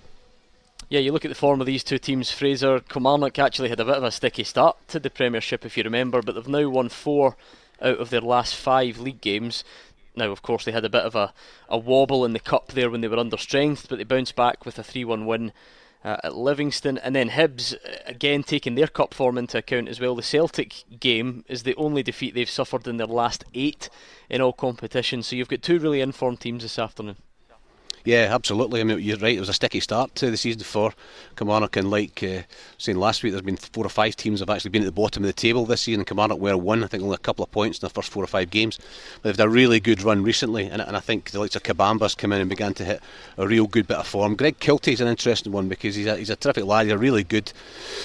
Yeah, 0.90 1.00
you 1.00 1.12
look 1.12 1.26
at 1.26 1.30
the 1.30 1.36
form 1.36 1.62
of 1.62 1.68
these 1.68 1.84
two 1.84 1.98
teams. 1.98 2.30
Fraser, 2.30 2.80
Kilmarnock 2.80 3.40
actually 3.40 3.70
had 3.70 3.80
a 3.80 3.86
bit 3.86 3.98
of 3.98 4.04
a 4.04 4.12
sticky 4.12 4.44
start 4.44 4.78
to 4.90 5.00
the 5.00 5.10
Premiership, 5.10 5.66
if 5.66 5.78
you 5.78 5.84
remember, 5.84 6.22
but 6.22 6.36
they've 6.36 6.48
now 6.48 6.70
won 6.70 6.90
four 6.90 7.36
out 7.82 7.98
of 7.98 8.12
their 8.12 8.22
last 8.22 8.56
five 8.56 9.00
league 9.00 9.22
games. 9.22 9.64
Now, 10.16 10.32
of 10.32 10.42
course, 10.42 10.64
they 10.64 10.72
had 10.72 10.86
a 10.86 10.90
bit 10.90 11.04
of 11.04 11.16
a, 11.16 11.34
a 11.68 11.78
wobble 11.78 12.24
in 12.24 12.34
the 12.34 12.40
cup 12.40 12.68
there 12.68 12.90
when 12.90 13.02
they 13.02 13.08
were 13.08 13.18
under 13.18 13.38
strength, 13.38 13.88
but 13.90 13.98
they 13.98 14.04
bounced 14.04 14.36
back 14.36 14.66
with 14.66 14.78
a 14.78 14.84
3 14.84 15.04
1 15.06 15.26
win 15.26 15.52
uh, 16.04 16.18
at 16.24 16.36
Livingston, 16.36 17.00
and 17.00 17.16
then 17.16 17.32
Hibs 17.32 17.74
uh, 17.74 17.98
again 18.06 18.44
taking 18.44 18.76
their 18.76 18.88
cup 18.88 19.14
form 19.14 19.40
into 19.40 19.58
account 19.58 19.90
as 19.90 20.00
well. 20.00 20.16
The 20.16 20.22
Celtic 20.22 20.84
game 21.00 21.44
is 21.50 21.64
the 21.64 21.76
only 21.76 22.04
defeat 22.04 22.36
they've 22.36 22.50
suffered 22.50 22.88
in 22.88 22.98
their 22.98 23.08
last 23.08 23.44
eight 23.56 23.90
in 24.30 24.40
all 24.40 24.54
competitions. 24.54 25.28
So 25.28 25.36
you've 25.36 25.50
got 25.50 25.64
two 25.64 25.80
really 25.80 26.02
informed 26.02 26.40
teams 26.40 26.62
this 26.62 26.78
afternoon. 26.78 27.18
Yeah, 28.06 28.30
absolutely. 28.30 28.82
I 28.82 28.84
mean, 28.84 29.00
you're 29.00 29.18
right. 29.18 29.36
It 29.36 29.40
was 29.40 29.50
a 29.50 29.54
sticky 29.54 29.80
start 29.80 30.14
to 30.16 30.30
the 30.30 30.38
season 30.38 30.62
for 30.62 30.94
Kilmarnock, 31.36 31.76
and 31.76 31.90
like 31.90 32.22
uh, 32.22 32.44
saying 32.78 33.00
last 33.00 33.24
week, 33.24 33.34
there's 33.34 33.42
been 33.42 33.58
four 33.58 33.84
or 33.84 33.90
five 33.90 34.16
teams 34.16 34.42
have 34.42 34.50
actually 34.52 34.70
been 34.70 34.84
at 34.84 34.86
the 34.86 34.92
bottom 34.92 35.24
of 35.24 35.28
the 35.28 35.34
table 35.34 35.66
this 35.66 35.82
season. 35.82 36.06
Kilmarnock 36.06 36.40
were 36.40 36.56
one, 36.56 36.84
I 36.84 36.88
think, 36.88 37.02
only 37.02 37.16
a 37.16 37.18
couple 37.18 37.44
of 37.44 37.50
points 37.50 37.80
in 37.80 37.86
the 37.86 37.90
first 37.90 38.12
four 38.12 38.24
or 38.24 38.28
five 38.28 38.52
games. 38.52 38.78
But 39.16 39.30
they've 39.30 39.38
had 39.38 39.48
a 39.48 39.50
really 39.50 39.80
good 39.80 40.04
run 40.04 40.22
recently, 40.22 40.68
and, 40.68 40.84
and 40.84 40.96
I 40.96 41.00
think 41.00 41.32
the 41.32 41.40
likes 41.40 41.56
of 41.56 41.64
Kabamba's 41.64 42.14
come 42.14 42.32
in 42.32 42.42
and 42.42 42.50
began 42.50 42.76
to 42.76 42.86
hit 42.86 43.02
a 43.40 43.48
real 43.48 43.66
good 43.66 43.88
bit 43.88 43.98
of 43.98 44.06
form. 44.06 44.36
Greg 44.36 44.60
Kiltie's 44.60 45.02
an 45.02 45.08
interesting 45.08 45.52
one 45.52 45.68
because 45.68 45.96
he's 45.96 46.06
a, 46.06 46.16
he's 46.16 46.30
a 46.30 46.36
terrific 46.36 46.66
lad. 46.66 46.84
He's 46.86 46.94
a 46.94 47.00
really 47.00 47.24
good 47.24 47.52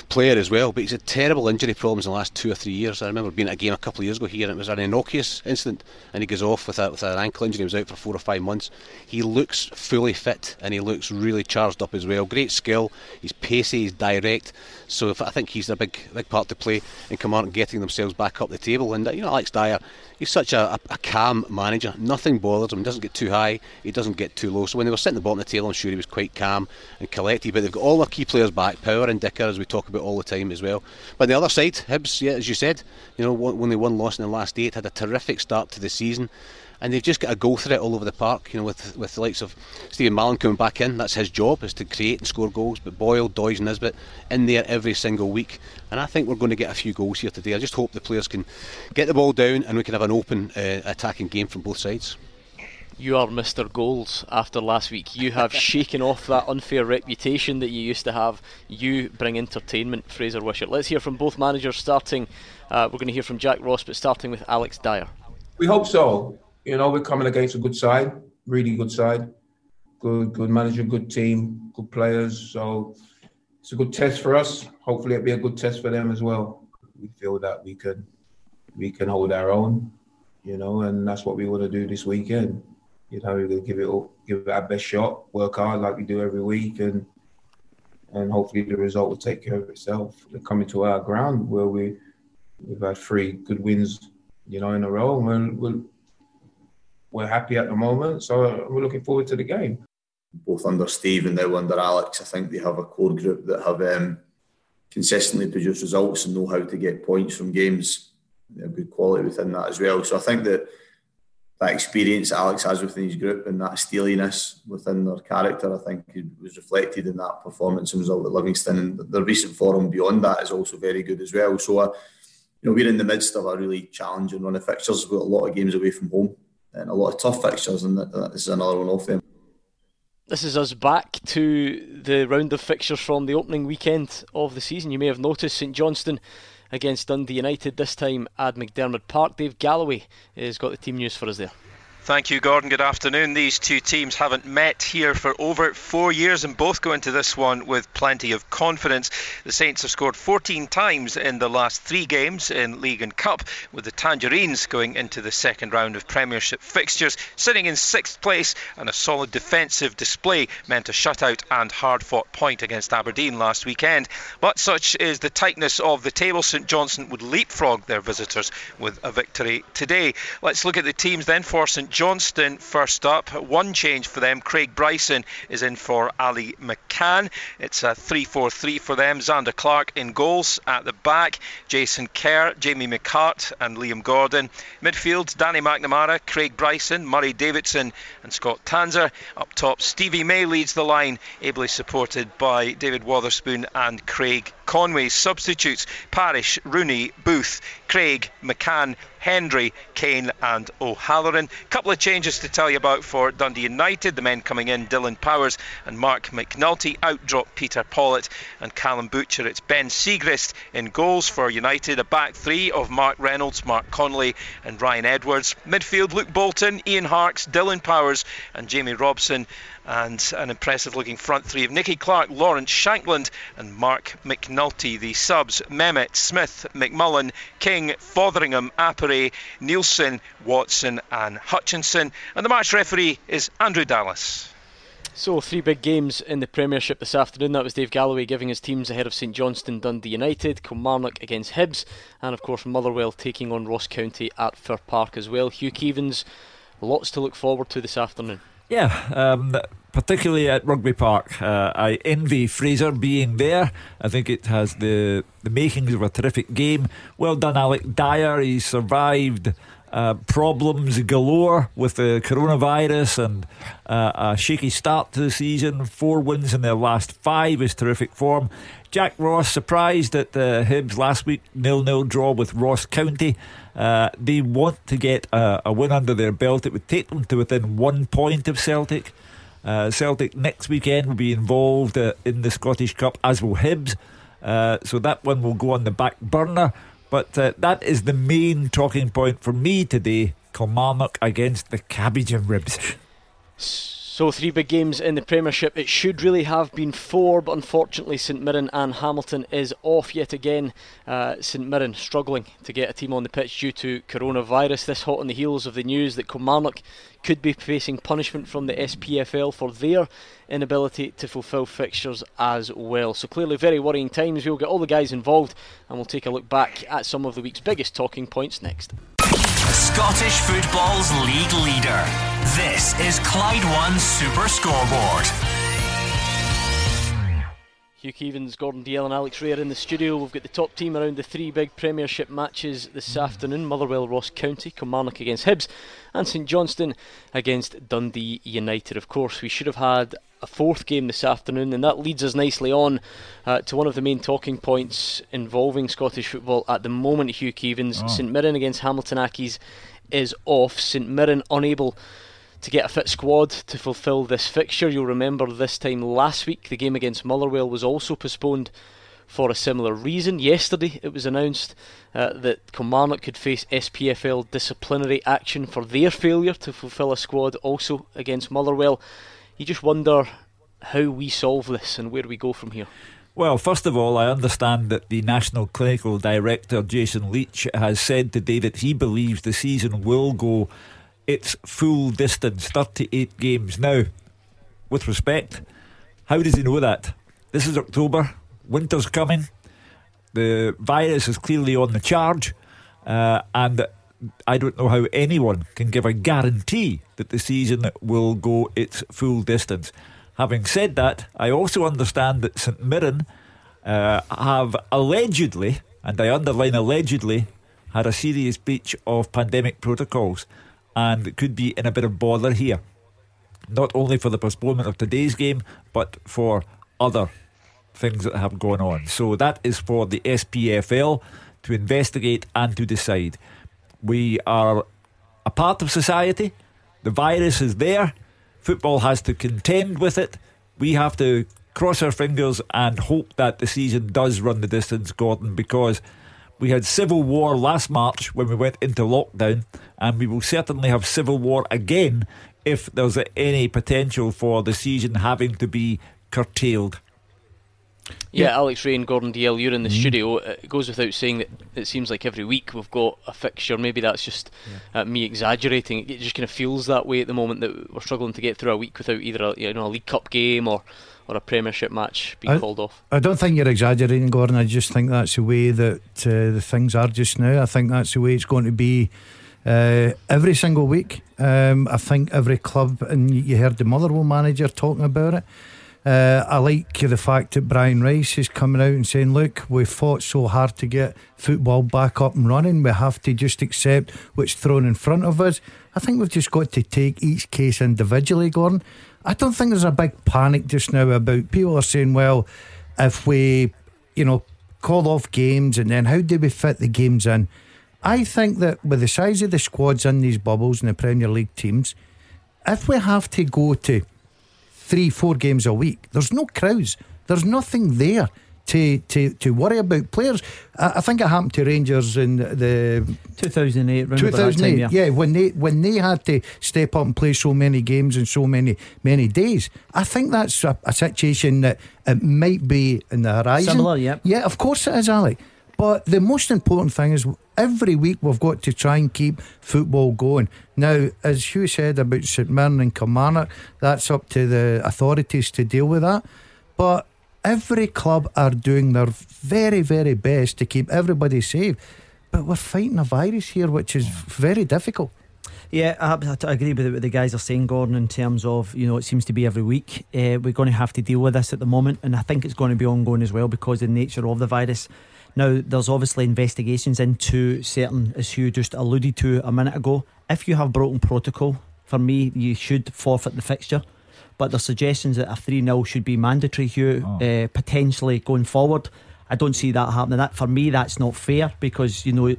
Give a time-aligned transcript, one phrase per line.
[0.09, 2.73] player as well, but he's had terrible injury problems in the last two or three
[2.73, 3.03] years.
[3.03, 4.71] I remember being at a game a couple of years ago here, and it was
[4.71, 7.59] an innocuous incident, and he goes off with, a, with an ankle injury.
[7.59, 8.71] He was out for four or five months.
[9.07, 10.55] He looks fully fit.
[10.61, 12.25] And he looks really charged up as well.
[12.25, 12.93] Great skill.
[13.21, 13.83] He's pacey.
[13.83, 14.53] He's direct.
[14.87, 16.81] So I think he's a big big part to play
[17.11, 18.95] in Kilmarnock getting themselves back up the table.
[18.95, 19.81] And uh, you know, Alex Dyer,
[20.21, 21.93] he's such a, a, a, calm manager.
[21.99, 22.79] Nothing bothers him.
[22.79, 23.59] He doesn't get too high.
[23.83, 24.67] He doesn't get too low.
[24.67, 26.07] So when they were sitting at the bottom of the table, I'm sure he was
[26.07, 26.69] quite calm
[27.01, 27.53] and collected.
[27.53, 30.03] But they've got all their key players back, Power and Dicker, as we talk about
[30.03, 30.85] all the time as well.
[31.19, 32.83] But the other side, Hibs, yeah, as you said,
[33.17, 35.81] you know, when they won, lost in the last eight, had a terrific start to
[35.81, 36.31] the season
[36.81, 38.53] and they've just got a goal threat all over the park.
[38.53, 39.55] You know, with with the likes of
[39.91, 42.79] Stephen Mallan coming back in, that's his job is to create and score goals.
[42.79, 43.95] But Boyle, Doidge, and Nisbet
[44.31, 45.59] in there every single week,
[45.91, 47.55] and I think we're going to get a few goals here today.
[47.55, 48.45] I just hope the players can
[48.95, 51.79] get the ball down and we can have an open uh, attacking game from both
[51.79, 52.17] sides.
[53.01, 53.73] You are Mr.
[53.73, 55.17] Goals after last week.
[55.17, 58.43] You have shaken off that unfair reputation that you used to have.
[58.69, 60.71] You bring entertainment, Fraser Wishart.
[60.71, 62.27] Let's hear from both managers starting.
[62.71, 65.09] Uh, we're going to hear from Jack Ross, but starting with Alex Dyer.
[65.57, 66.39] We hope so.
[66.65, 68.13] You know, we're coming against a good side,
[68.47, 69.33] really good side.
[69.99, 72.51] Good, good manager, good team, good players.
[72.53, 72.95] So
[73.61, 74.69] it's a good test for us.
[74.83, 76.69] Hopefully, it'll be a good test for them as well.
[77.01, 78.07] We feel that we can,
[78.77, 79.91] we can hold our own,
[80.45, 82.63] you know, and that's what we want to do this weekend.
[83.09, 85.97] You know, we're gonna give it all, give it our best shot, work hard like
[85.97, 87.07] we do every week, and
[88.13, 90.27] and hopefully the result will take care of itself.
[90.31, 91.97] They're coming to our ground where we
[92.63, 94.11] we've had three good wins,
[94.47, 95.85] you know, in a row, and we'll
[97.11, 98.23] we're happy at the moment.
[98.23, 99.85] So we're looking forward to the game.
[100.33, 103.65] Both under Steve and now under Alex, I think they have a core group that
[103.65, 104.19] have um,
[104.91, 108.13] consistently produced results and know how to get points from games.
[108.49, 110.05] They have good quality within that as well.
[110.05, 110.69] So I think that
[111.61, 116.05] that experience Alex has within his group and that steeliness within their character, I think,
[116.41, 118.79] was reflected in that performance and result at Livingston.
[118.79, 121.59] And the recent form beyond that is also very good as well.
[121.59, 121.93] So, uh,
[122.63, 125.05] you know, we're in the midst of a really challenging run of fixtures.
[125.05, 126.37] We've got a lot of games away from home
[126.73, 129.23] and a lot of tough fixtures, and this is another one off them.
[130.29, 134.61] This is us back to the round of fixtures from the opening weekend of the
[134.61, 134.93] season.
[134.93, 136.21] You may have noticed St Johnstone
[136.71, 139.37] against Dundee United, this time at McDiarmid Park.
[139.37, 140.05] Dave Galloway
[140.37, 141.51] has got the team news for us there.
[142.03, 142.71] Thank you, Gordon.
[142.71, 143.35] Good afternoon.
[143.35, 147.37] These two teams haven't met here for over four years and both go into this
[147.37, 149.11] one with plenty of confidence.
[149.45, 153.43] The Saints have scored 14 times in the last three games in League and Cup,
[153.71, 158.55] with the Tangerines going into the second round of Premiership fixtures, sitting in sixth place,
[158.79, 163.67] and a solid defensive display meant a shutout and hard fought point against Aberdeen last
[163.67, 164.09] weekend.
[164.41, 168.99] But such is the tightness of the table, St Johnstone would leapfrog their visitors with
[169.05, 170.15] a victory today.
[170.41, 173.31] Let's look at the teams then for St Johnstone first up.
[173.33, 174.41] One change for them.
[174.41, 177.31] Craig Bryson is in for Ali McCann.
[177.59, 179.19] It's a 3 4 3 for them.
[179.19, 181.41] Zander Clark in goals at the back.
[181.67, 184.51] Jason Kerr, Jamie McCart, and Liam Gordon.
[184.83, 189.11] Midfield Danny McNamara, Craig Bryson, Murray Davidson, and Scott Tanser.
[189.37, 195.09] Up top, Stevie May leads the line, ably supported by David Wotherspoon and Craig Conway.
[195.09, 201.45] Substitutes Parish, Rooney, Booth, Craig, McCann, Hendry, Kane, and O'Halloran.
[201.45, 204.17] A Couple of changes to tell you about for Dundee United.
[204.17, 206.97] The men coming in, Dylan Powers and Mark McNulty.
[207.03, 208.31] Out drop Peter Pawlett
[208.61, 209.47] and Callum Butcher.
[209.47, 211.99] It's Ben Siegrist in goals for United.
[211.99, 215.55] A back three of Mark Reynolds, Mark Connolly, and Ryan Edwards.
[215.69, 219.47] Midfield, Luke Bolton, Ian Harkes, Dylan Powers, and Jamie Robson
[219.91, 225.01] and an impressive looking front three of Nicky Clark, Lawrence Shankland, and Mark McNulty.
[225.01, 232.13] The subs Mehmet, Smith, McMullen, King, Fotheringham, Appere, Nielsen, Watson, and Hutchinson.
[232.37, 234.49] And the match referee is Andrew Dallas.
[235.13, 237.51] So, three big games in the Premiership this afternoon.
[237.51, 241.55] That was Dave Galloway giving his teams ahead of St Johnstone, Dundee United, Kilmarnock against
[241.55, 241.85] Hibs,
[242.23, 245.51] and of course Motherwell taking on Ross County at Fir Park as well.
[245.51, 246.25] Hugh Keevins,
[246.81, 248.41] lots to look forward to this afternoon.
[248.71, 249.57] Yeah, um,
[249.93, 251.43] particularly at Rugby Park.
[251.43, 253.73] Uh, I envy Fraser being there.
[254.01, 256.87] I think it has the, the makings of a terrific game.
[257.19, 258.41] Well done, Alec Dyer.
[258.41, 259.55] He survived
[259.93, 263.47] uh, problems galore with the coronavirus and
[263.87, 265.85] uh, a shaky start to the season.
[265.85, 268.51] Four wins in their last five is terrific form.
[268.93, 273.37] Jack Ross surprised at the Hibs last week nil nil draw with Ross County.
[273.81, 276.67] Uh, they want to get a, a, win under their belt.
[276.67, 279.15] It would take them to within one point of Celtic.
[279.65, 283.97] Uh, Celtic next weekend will be involved uh, in the Scottish Cup, as will Hibs.
[284.43, 286.75] Uh, so that one will go on the back burner.
[287.09, 290.35] But uh, that is the main talking point for me today.
[290.53, 292.97] Kilmarnock against the Cabbage and Ribs.
[294.21, 295.79] So, three big games in the Premiership.
[295.79, 300.35] It should really have been four, but unfortunately, St Mirren and Hamilton is off yet
[300.35, 300.75] again.
[301.07, 304.85] Uh, St Mirren struggling to get a team on the pitch due to coronavirus.
[304.85, 306.83] This hot on the heels of the news that Kilmarnock
[307.23, 310.07] could be facing punishment from the SPFL for their
[310.51, 313.15] inability to fulfil fixtures as well.
[313.15, 314.45] So, clearly, very worrying times.
[314.45, 315.55] We'll get all the guys involved
[315.89, 318.93] and we'll take a look back at some of the week's biggest talking points next.
[319.73, 322.05] Scottish football's league leader.
[322.57, 325.27] This is Clyde One Super Scoreboard.
[328.01, 330.17] Hugh Keevins, Gordon Dalziel, and Alex Ray are in the studio.
[330.17, 334.31] We've got the top team around the three big Premiership matches this afternoon Motherwell, Ross
[334.31, 335.69] County, Kilmarnock against Hibs,
[336.15, 336.95] and St Johnstone
[337.35, 338.97] against Dundee United.
[338.97, 342.35] Of course, we should have had a fourth game this afternoon, and that leads us
[342.35, 343.01] nicely on
[343.47, 347.31] uh, to one of the main talking points involving Scottish football at the moment.
[347.31, 348.07] Hugh Keevins, oh.
[348.09, 349.59] St Mirren against Hamilton Accies
[350.11, 350.79] is off.
[350.79, 351.97] St Mirren unable
[352.61, 354.89] to get a fit squad to fulfil this fixture.
[354.89, 358.71] You'll remember this time last week the game against Motherwell was also postponed
[359.27, 360.39] for a similar reason.
[360.39, 361.75] Yesterday it was announced
[362.15, 367.55] uh, that Kilmarnock could face SPFL disciplinary action for their failure to fulfil a squad
[367.57, 369.01] also against Motherwell.
[369.61, 370.27] You just wonder
[370.81, 372.87] how we solve this and where we go from here.
[373.35, 378.33] Well, first of all, I understand that the National Clinical Director, Jason Leitch, has said
[378.33, 380.71] today that he believes the season will go
[381.27, 383.79] its full distance 38 games.
[383.79, 384.05] Now,
[384.89, 385.61] with respect,
[386.25, 387.13] how does he know that?
[387.53, 388.35] This is October,
[388.67, 389.51] winter's coming,
[390.33, 392.55] the virus is clearly on the charge,
[393.05, 393.87] uh, and
[394.47, 399.03] I don't know how anyone can give a guarantee that the season will go its
[399.11, 399.93] full distance.
[400.35, 403.27] Having said that, I also understand that St Mirren
[403.85, 407.47] uh, have allegedly, and I underline allegedly,
[407.95, 410.47] had a serious breach of pandemic protocols
[410.95, 412.81] and could be in a bit of bother here.
[413.69, 416.65] Not only for the postponement of today's game, but for
[416.99, 417.31] other
[417.95, 419.07] things that have gone on.
[419.07, 421.23] So that is for the SPFL
[421.63, 423.37] to investigate and to decide.
[424.03, 424.85] We are
[425.45, 426.53] a part of society.
[427.03, 428.15] The virus is there.
[428.61, 430.37] Football has to contend with it.
[430.79, 435.13] We have to cross our fingers and hope that the season does run the distance,
[435.13, 436.03] Gordon, because
[436.59, 439.65] we had civil war last March when we went into lockdown,
[439.99, 442.27] and we will certainly have civil war again
[442.65, 445.99] if there's any potential for the season having to be
[446.31, 447.01] curtailed.
[448.33, 450.01] Yeah, yeah, Alex Ray and Gordon Dalziel, you're in the mm.
[450.01, 450.37] studio.
[450.39, 453.77] It goes without saying that it seems like every week we've got a fixture.
[453.79, 454.51] Maybe that's just
[454.95, 455.01] yeah.
[455.01, 456.09] uh, me exaggerating.
[456.09, 458.57] It just kind of feels that way at the moment that we're struggling to get
[458.57, 460.83] through a week without either a, you know a League Cup game or
[461.31, 463.03] or a Premiership match being I, called off.
[463.13, 464.57] I don't think you're exaggerating, Gordon.
[464.57, 467.63] I just think that's the way that uh, the things are just now.
[467.63, 469.11] I think that's the way it's going to be.
[469.65, 474.69] Uh, every single week, um, I think every club, and you heard the Motherwell manager
[474.69, 475.45] talking about it.
[476.05, 479.85] Uh, I like the fact that Brian Rice is coming out and saying, Look, we
[479.85, 482.83] fought so hard to get football back up and running.
[482.83, 485.61] We have to just accept what's thrown in front of us.
[485.95, 488.83] I think we've just got to take each case individually, Gordon.
[489.27, 492.47] I don't think there's a big panic just now about people are saying, Well,
[492.99, 493.75] if we,
[494.17, 494.43] you know,
[494.81, 497.49] call off games and then how do we fit the games in?
[498.03, 501.29] I think that with the size of the squads in these bubbles in the Premier
[501.29, 501.95] League teams,
[502.67, 504.03] if we have to go to
[504.91, 506.09] three, four games a week.
[506.11, 506.97] There's no crowds.
[507.29, 508.29] There's nothing there
[508.67, 510.11] to to, to worry about.
[510.11, 510.43] Players,
[510.77, 514.19] I, I think it happened to Rangers in the 2008.
[514.19, 514.89] 2008, yeah.
[514.91, 515.09] yeah.
[515.11, 518.47] when they when they had to step up and play so many games in so
[518.47, 519.71] many many days.
[519.95, 523.73] I think that's a, a situation that it might be in the horizon.
[523.73, 524.19] Similar, yeah.
[524.25, 525.37] Yeah, of course it is, Ali.
[525.81, 530.13] But the most important thing is every week we've got to try and keep football
[530.13, 530.51] going.
[530.77, 533.49] Now, as Hugh said about St Mirren and Kilmarnock,
[533.81, 536.23] that's up to the authorities to deal with that.
[536.77, 537.07] But
[537.43, 541.77] every club are doing their very, very best to keep everybody safe.
[542.31, 545.11] But we're fighting a virus here, which is very difficult.
[545.71, 548.87] Yeah, I, I agree with what the guys are saying, Gordon, in terms of, you
[548.87, 550.05] know, it seems to be every week.
[550.13, 552.45] Uh, we're going to have to deal with this at the moment, and I think
[552.45, 554.87] it's going to be ongoing as well because the nature of the virus
[555.37, 560.05] Now, there's obviously investigations into certain, as you just alluded to a minute ago.
[560.29, 563.83] If you have broken protocol, for me, you should forfeit the fixture.
[564.39, 567.17] But the suggestions that a 3 0 should be mandatory, Hugh, oh.
[567.17, 568.89] uh, potentially going forward,
[569.29, 570.19] I don't see that happening.
[570.19, 572.35] That For me, that's not fair because, you know,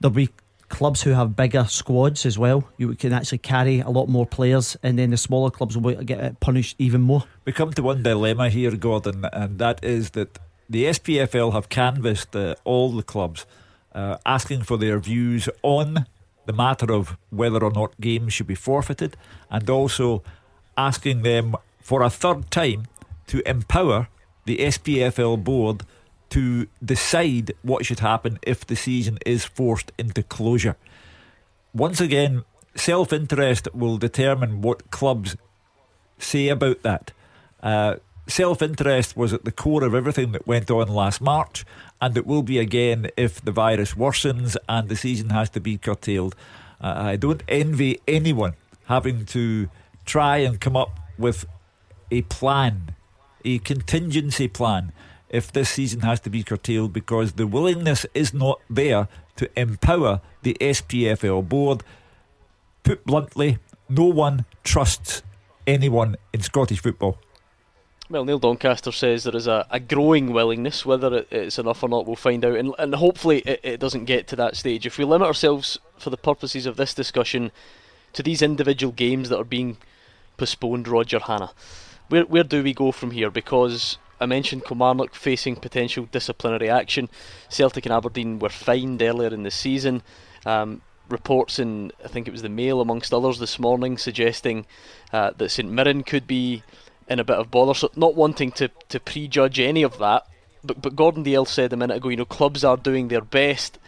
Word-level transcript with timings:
there'll 0.00 0.14
be 0.14 0.28
clubs 0.68 1.02
who 1.02 1.10
have 1.10 1.36
bigger 1.36 1.64
squads 1.64 2.26
as 2.26 2.38
well. 2.38 2.68
You 2.76 2.94
can 2.94 3.12
actually 3.12 3.38
carry 3.38 3.80
a 3.80 3.88
lot 3.88 4.08
more 4.08 4.26
players, 4.26 4.76
and 4.82 4.98
then 4.98 5.10
the 5.10 5.16
smaller 5.16 5.50
clubs 5.50 5.76
will 5.76 5.94
get 6.02 6.38
punished 6.40 6.76
even 6.78 7.00
more. 7.00 7.24
We 7.44 7.52
come 7.52 7.72
to 7.72 7.82
one 7.82 8.02
dilemma 8.02 8.48
here, 8.48 8.72
Gordon, 8.76 9.24
and 9.32 9.58
that 9.58 9.84
is 9.84 10.10
that 10.10 10.38
the 10.68 10.84
SPFL 10.84 11.52
have 11.52 11.68
canvassed 11.68 12.34
uh, 12.34 12.54
all 12.64 12.90
the 12.90 13.02
clubs, 13.02 13.46
uh, 13.94 14.16
asking 14.26 14.62
for 14.62 14.76
their 14.76 14.98
views 14.98 15.48
on 15.62 16.06
the 16.46 16.52
matter 16.52 16.92
of 16.92 17.16
whether 17.30 17.62
or 17.62 17.72
not 17.72 18.00
games 18.00 18.32
should 18.32 18.46
be 18.46 18.54
forfeited, 18.54 19.16
and 19.50 19.68
also 19.68 20.22
asking 20.76 21.22
them 21.22 21.56
for 21.80 22.02
a 22.02 22.10
third 22.10 22.50
time 22.50 22.86
to 23.26 23.48
empower 23.48 24.08
the 24.44 24.58
SPFL 24.58 25.42
board 25.42 25.82
to 26.30 26.66
decide 26.84 27.52
what 27.62 27.84
should 27.84 28.00
happen 28.00 28.38
if 28.42 28.66
the 28.66 28.76
season 28.76 29.18
is 29.24 29.44
forced 29.44 29.92
into 29.98 30.22
closure. 30.22 30.76
Once 31.72 32.00
again, 32.00 32.44
self 32.74 33.12
interest 33.12 33.68
will 33.74 33.98
determine 33.98 34.62
what 34.62 34.90
clubs 34.90 35.36
say 36.18 36.48
about 36.48 36.82
that. 36.82 37.12
Uh, 37.62 37.96
self 38.26 38.62
interest 38.62 39.16
was 39.16 39.32
at 39.32 39.44
the 39.44 39.52
core 39.52 39.84
of 39.84 39.94
everything 39.94 40.32
that 40.32 40.46
went 40.46 40.70
on 40.70 40.88
last 40.88 41.20
March, 41.20 41.64
and 42.00 42.16
it 42.16 42.26
will 42.26 42.42
be 42.42 42.58
again 42.58 43.08
if 43.16 43.40
the 43.40 43.52
virus 43.52 43.94
worsens 43.94 44.56
and 44.68 44.88
the 44.88 44.96
season 44.96 45.30
has 45.30 45.50
to 45.50 45.60
be 45.60 45.78
curtailed. 45.78 46.34
Uh, 46.80 46.94
I 46.96 47.16
don't 47.16 47.42
envy 47.48 48.00
anyone 48.06 48.54
having 48.86 49.24
to 49.26 49.68
try 50.04 50.38
and 50.38 50.60
come 50.60 50.76
up 50.76 50.98
with 51.18 51.46
a 52.10 52.22
plan, 52.22 52.94
a 53.44 53.58
contingency 53.58 54.48
plan 54.48 54.92
if 55.28 55.50
this 55.50 55.70
season 55.70 56.00
has 56.00 56.20
to 56.20 56.30
be 56.30 56.42
curtailed 56.42 56.92
because 56.92 57.32
the 57.32 57.46
willingness 57.46 58.06
is 58.14 58.32
not 58.32 58.60
there 58.70 59.08
to 59.36 59.50
empower 59.58 60.20
the 60.42 60.56
SPFL 60.60 61.48
board. 61.48 61.82
Put 62.84 63.04
bluntly, 63.04 63.58
no 63.88 64.04
one 64.04 64.44
trusts 64.62 65.22
anyone 65.66 66.16
in 66.32 66.42
Scottish 66.42 66.80
football. 66.80 67.18
Well, 68.08 68.24
Neil 68.24 68.38
Doncaster 68.38 68.92
says 68.92 69.24
there 69.24 69.34
is 69.34 69.48
a, 69.48 69.66
a 69.68 69.80
growing 69.80 70.32
willingness. 70.32 70.86
Whether 70.86 71.12
it, 71.16 71.28
it's 71.32 71.58
enough 71.58 71.82
or 71.82 71.88
not, 71.88 72.06
we'll 72.06 72.14
find 72.14 72.44
out. 72.44 72.54
And, 72.54 72.72
and 72.78 72.94
hopefully, 72.94 73.40
it, 73.40 73.60
it 73.64 73.80
doesn't 73.80 74.04
get 74.04 74.28
to 74.28 74.36
that 74.36 74.54
stage. 74.54 74.86
If 74.86 74.96
we 74.96 75.04
limit 75.04 75.26
ourselves, 75.26 75.80
for 75.98 76.10
the 76.10 76.16
purposes 76.16 76.66
of 76.66 76.76
this 76.76 76.94
discussion, 76.94 77.50
to 78.12 78.22
these 78.22 78.42
individual 78.42 78.92
games 78.92 79.28
that 79.28 79.40
are 79.40 79.44
being 79.44 79.78
postponed, 80.36 80.86
Roger 80.86 81.18
Hannah, 81.18 81.50
where, 82.08 82.24
where 82.24 82.44
do 82.44 82.62
we 82.62 82.74
go 82.74 82.92
from 82.92 83.10
here? 83.10 83.28
Because 83.28 83.98
I 84.20 84.26
mentioned 84.26 84.64
Kilmarnock 84.64 85.16
facing 85.16 85.56
potential 85.56 86.06
disciplinary 86.12 86.70
action. 86.70 87.08
Celtic 87.48 87.86
and 87.86 87.92
Aberdeen 87.92 88.38
were 88.38 88.50
fined 88.50 89.02
earlier 89.02 89.34
in 89.34 89.42
the 89.42 89.50
season. 89.50 90.02
Um, 90.44 90.82
reports 91.08 91.58
in, 91.58 91.90
I 92.04 92.08
think 92.08 92.28
it 92.28 92.32
was 92.32 92.42
the 92.42 92.48
Mail, 92.48 92.80
amongst 92.80 93.12
others, 93.12 93.40
this 93.40 93.58
morning 93.58 93.98
suggesting 93.98 94.64
uh, 95.12 95.32
that 95.36 95.50
St 95.50 95.68
Mirren 95.68 96.04
could 96.04 96.28
be 96.28 96.62
in 97.08 97.18
a 97.18 97.24
bit 97.24 97.36
of 97.36 97.50
bother. 97.50 97.74
So, 97.74 97.90
not 97.96 98.14
wanting 98.14 98.52
to, 98.52 98.68
to 98.88 99.00
prejudge 99.00 99.60
any 99.60 99.82
of 99.82 99.98
that, 99.98 100.26
but, 100.64 100.82
but 100.82 100.96
Gordon 100.96 101.24
Dalziel 101.24 101.46
said 101.46 101.72
a 101.72 101.76
minute 101.76 101.98
ago, 101.98 102.08
you 102.08 102.16
know, 102.16 102.24
clubs 102.24 102.64
are 102.64 102.76
doing 102.76 103.08
their 103.08 103.20
best 103.20 103.78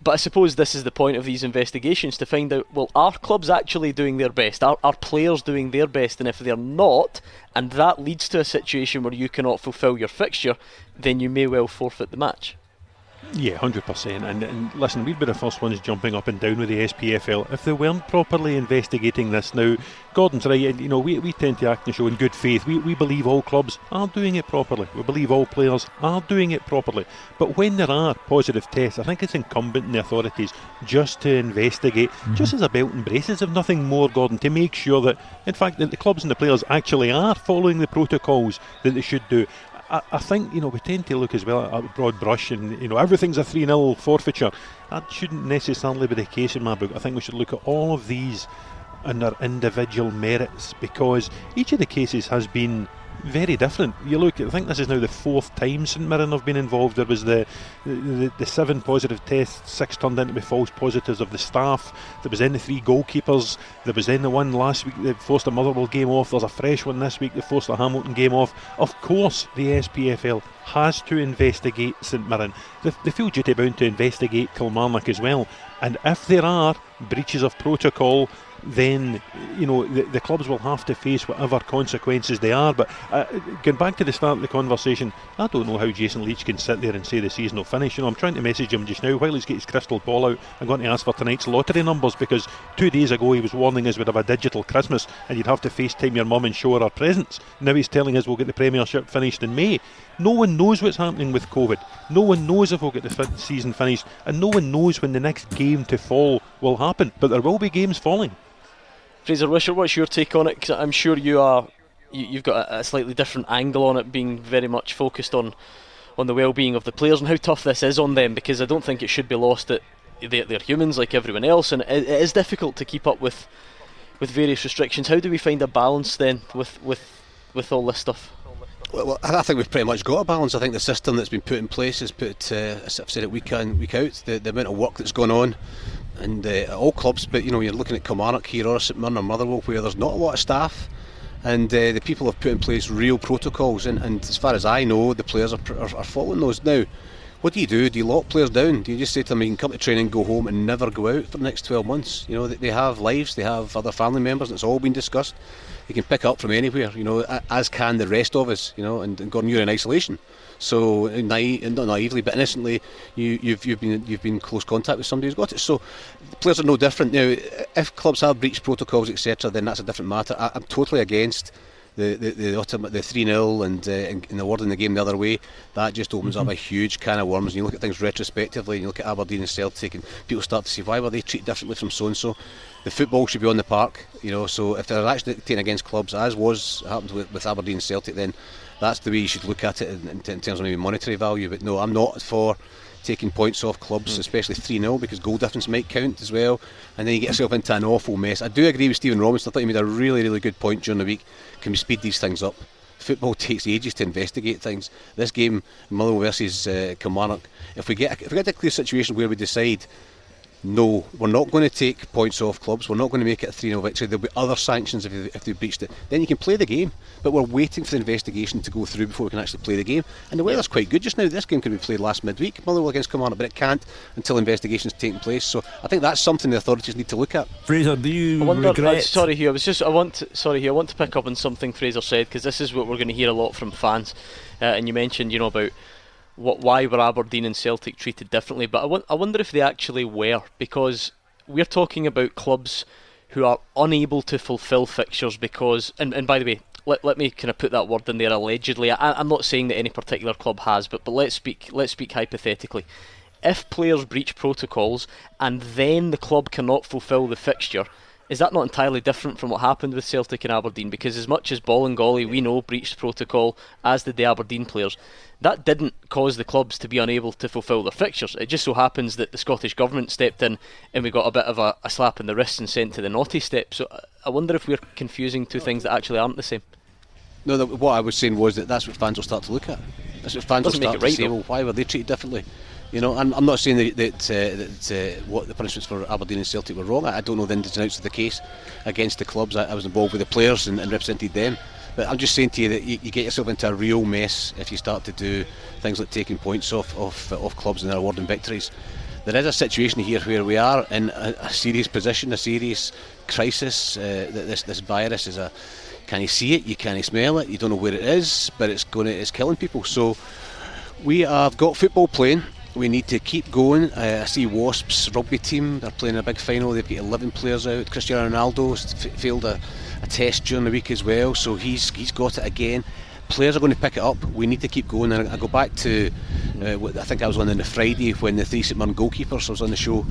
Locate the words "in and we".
270.42-271.10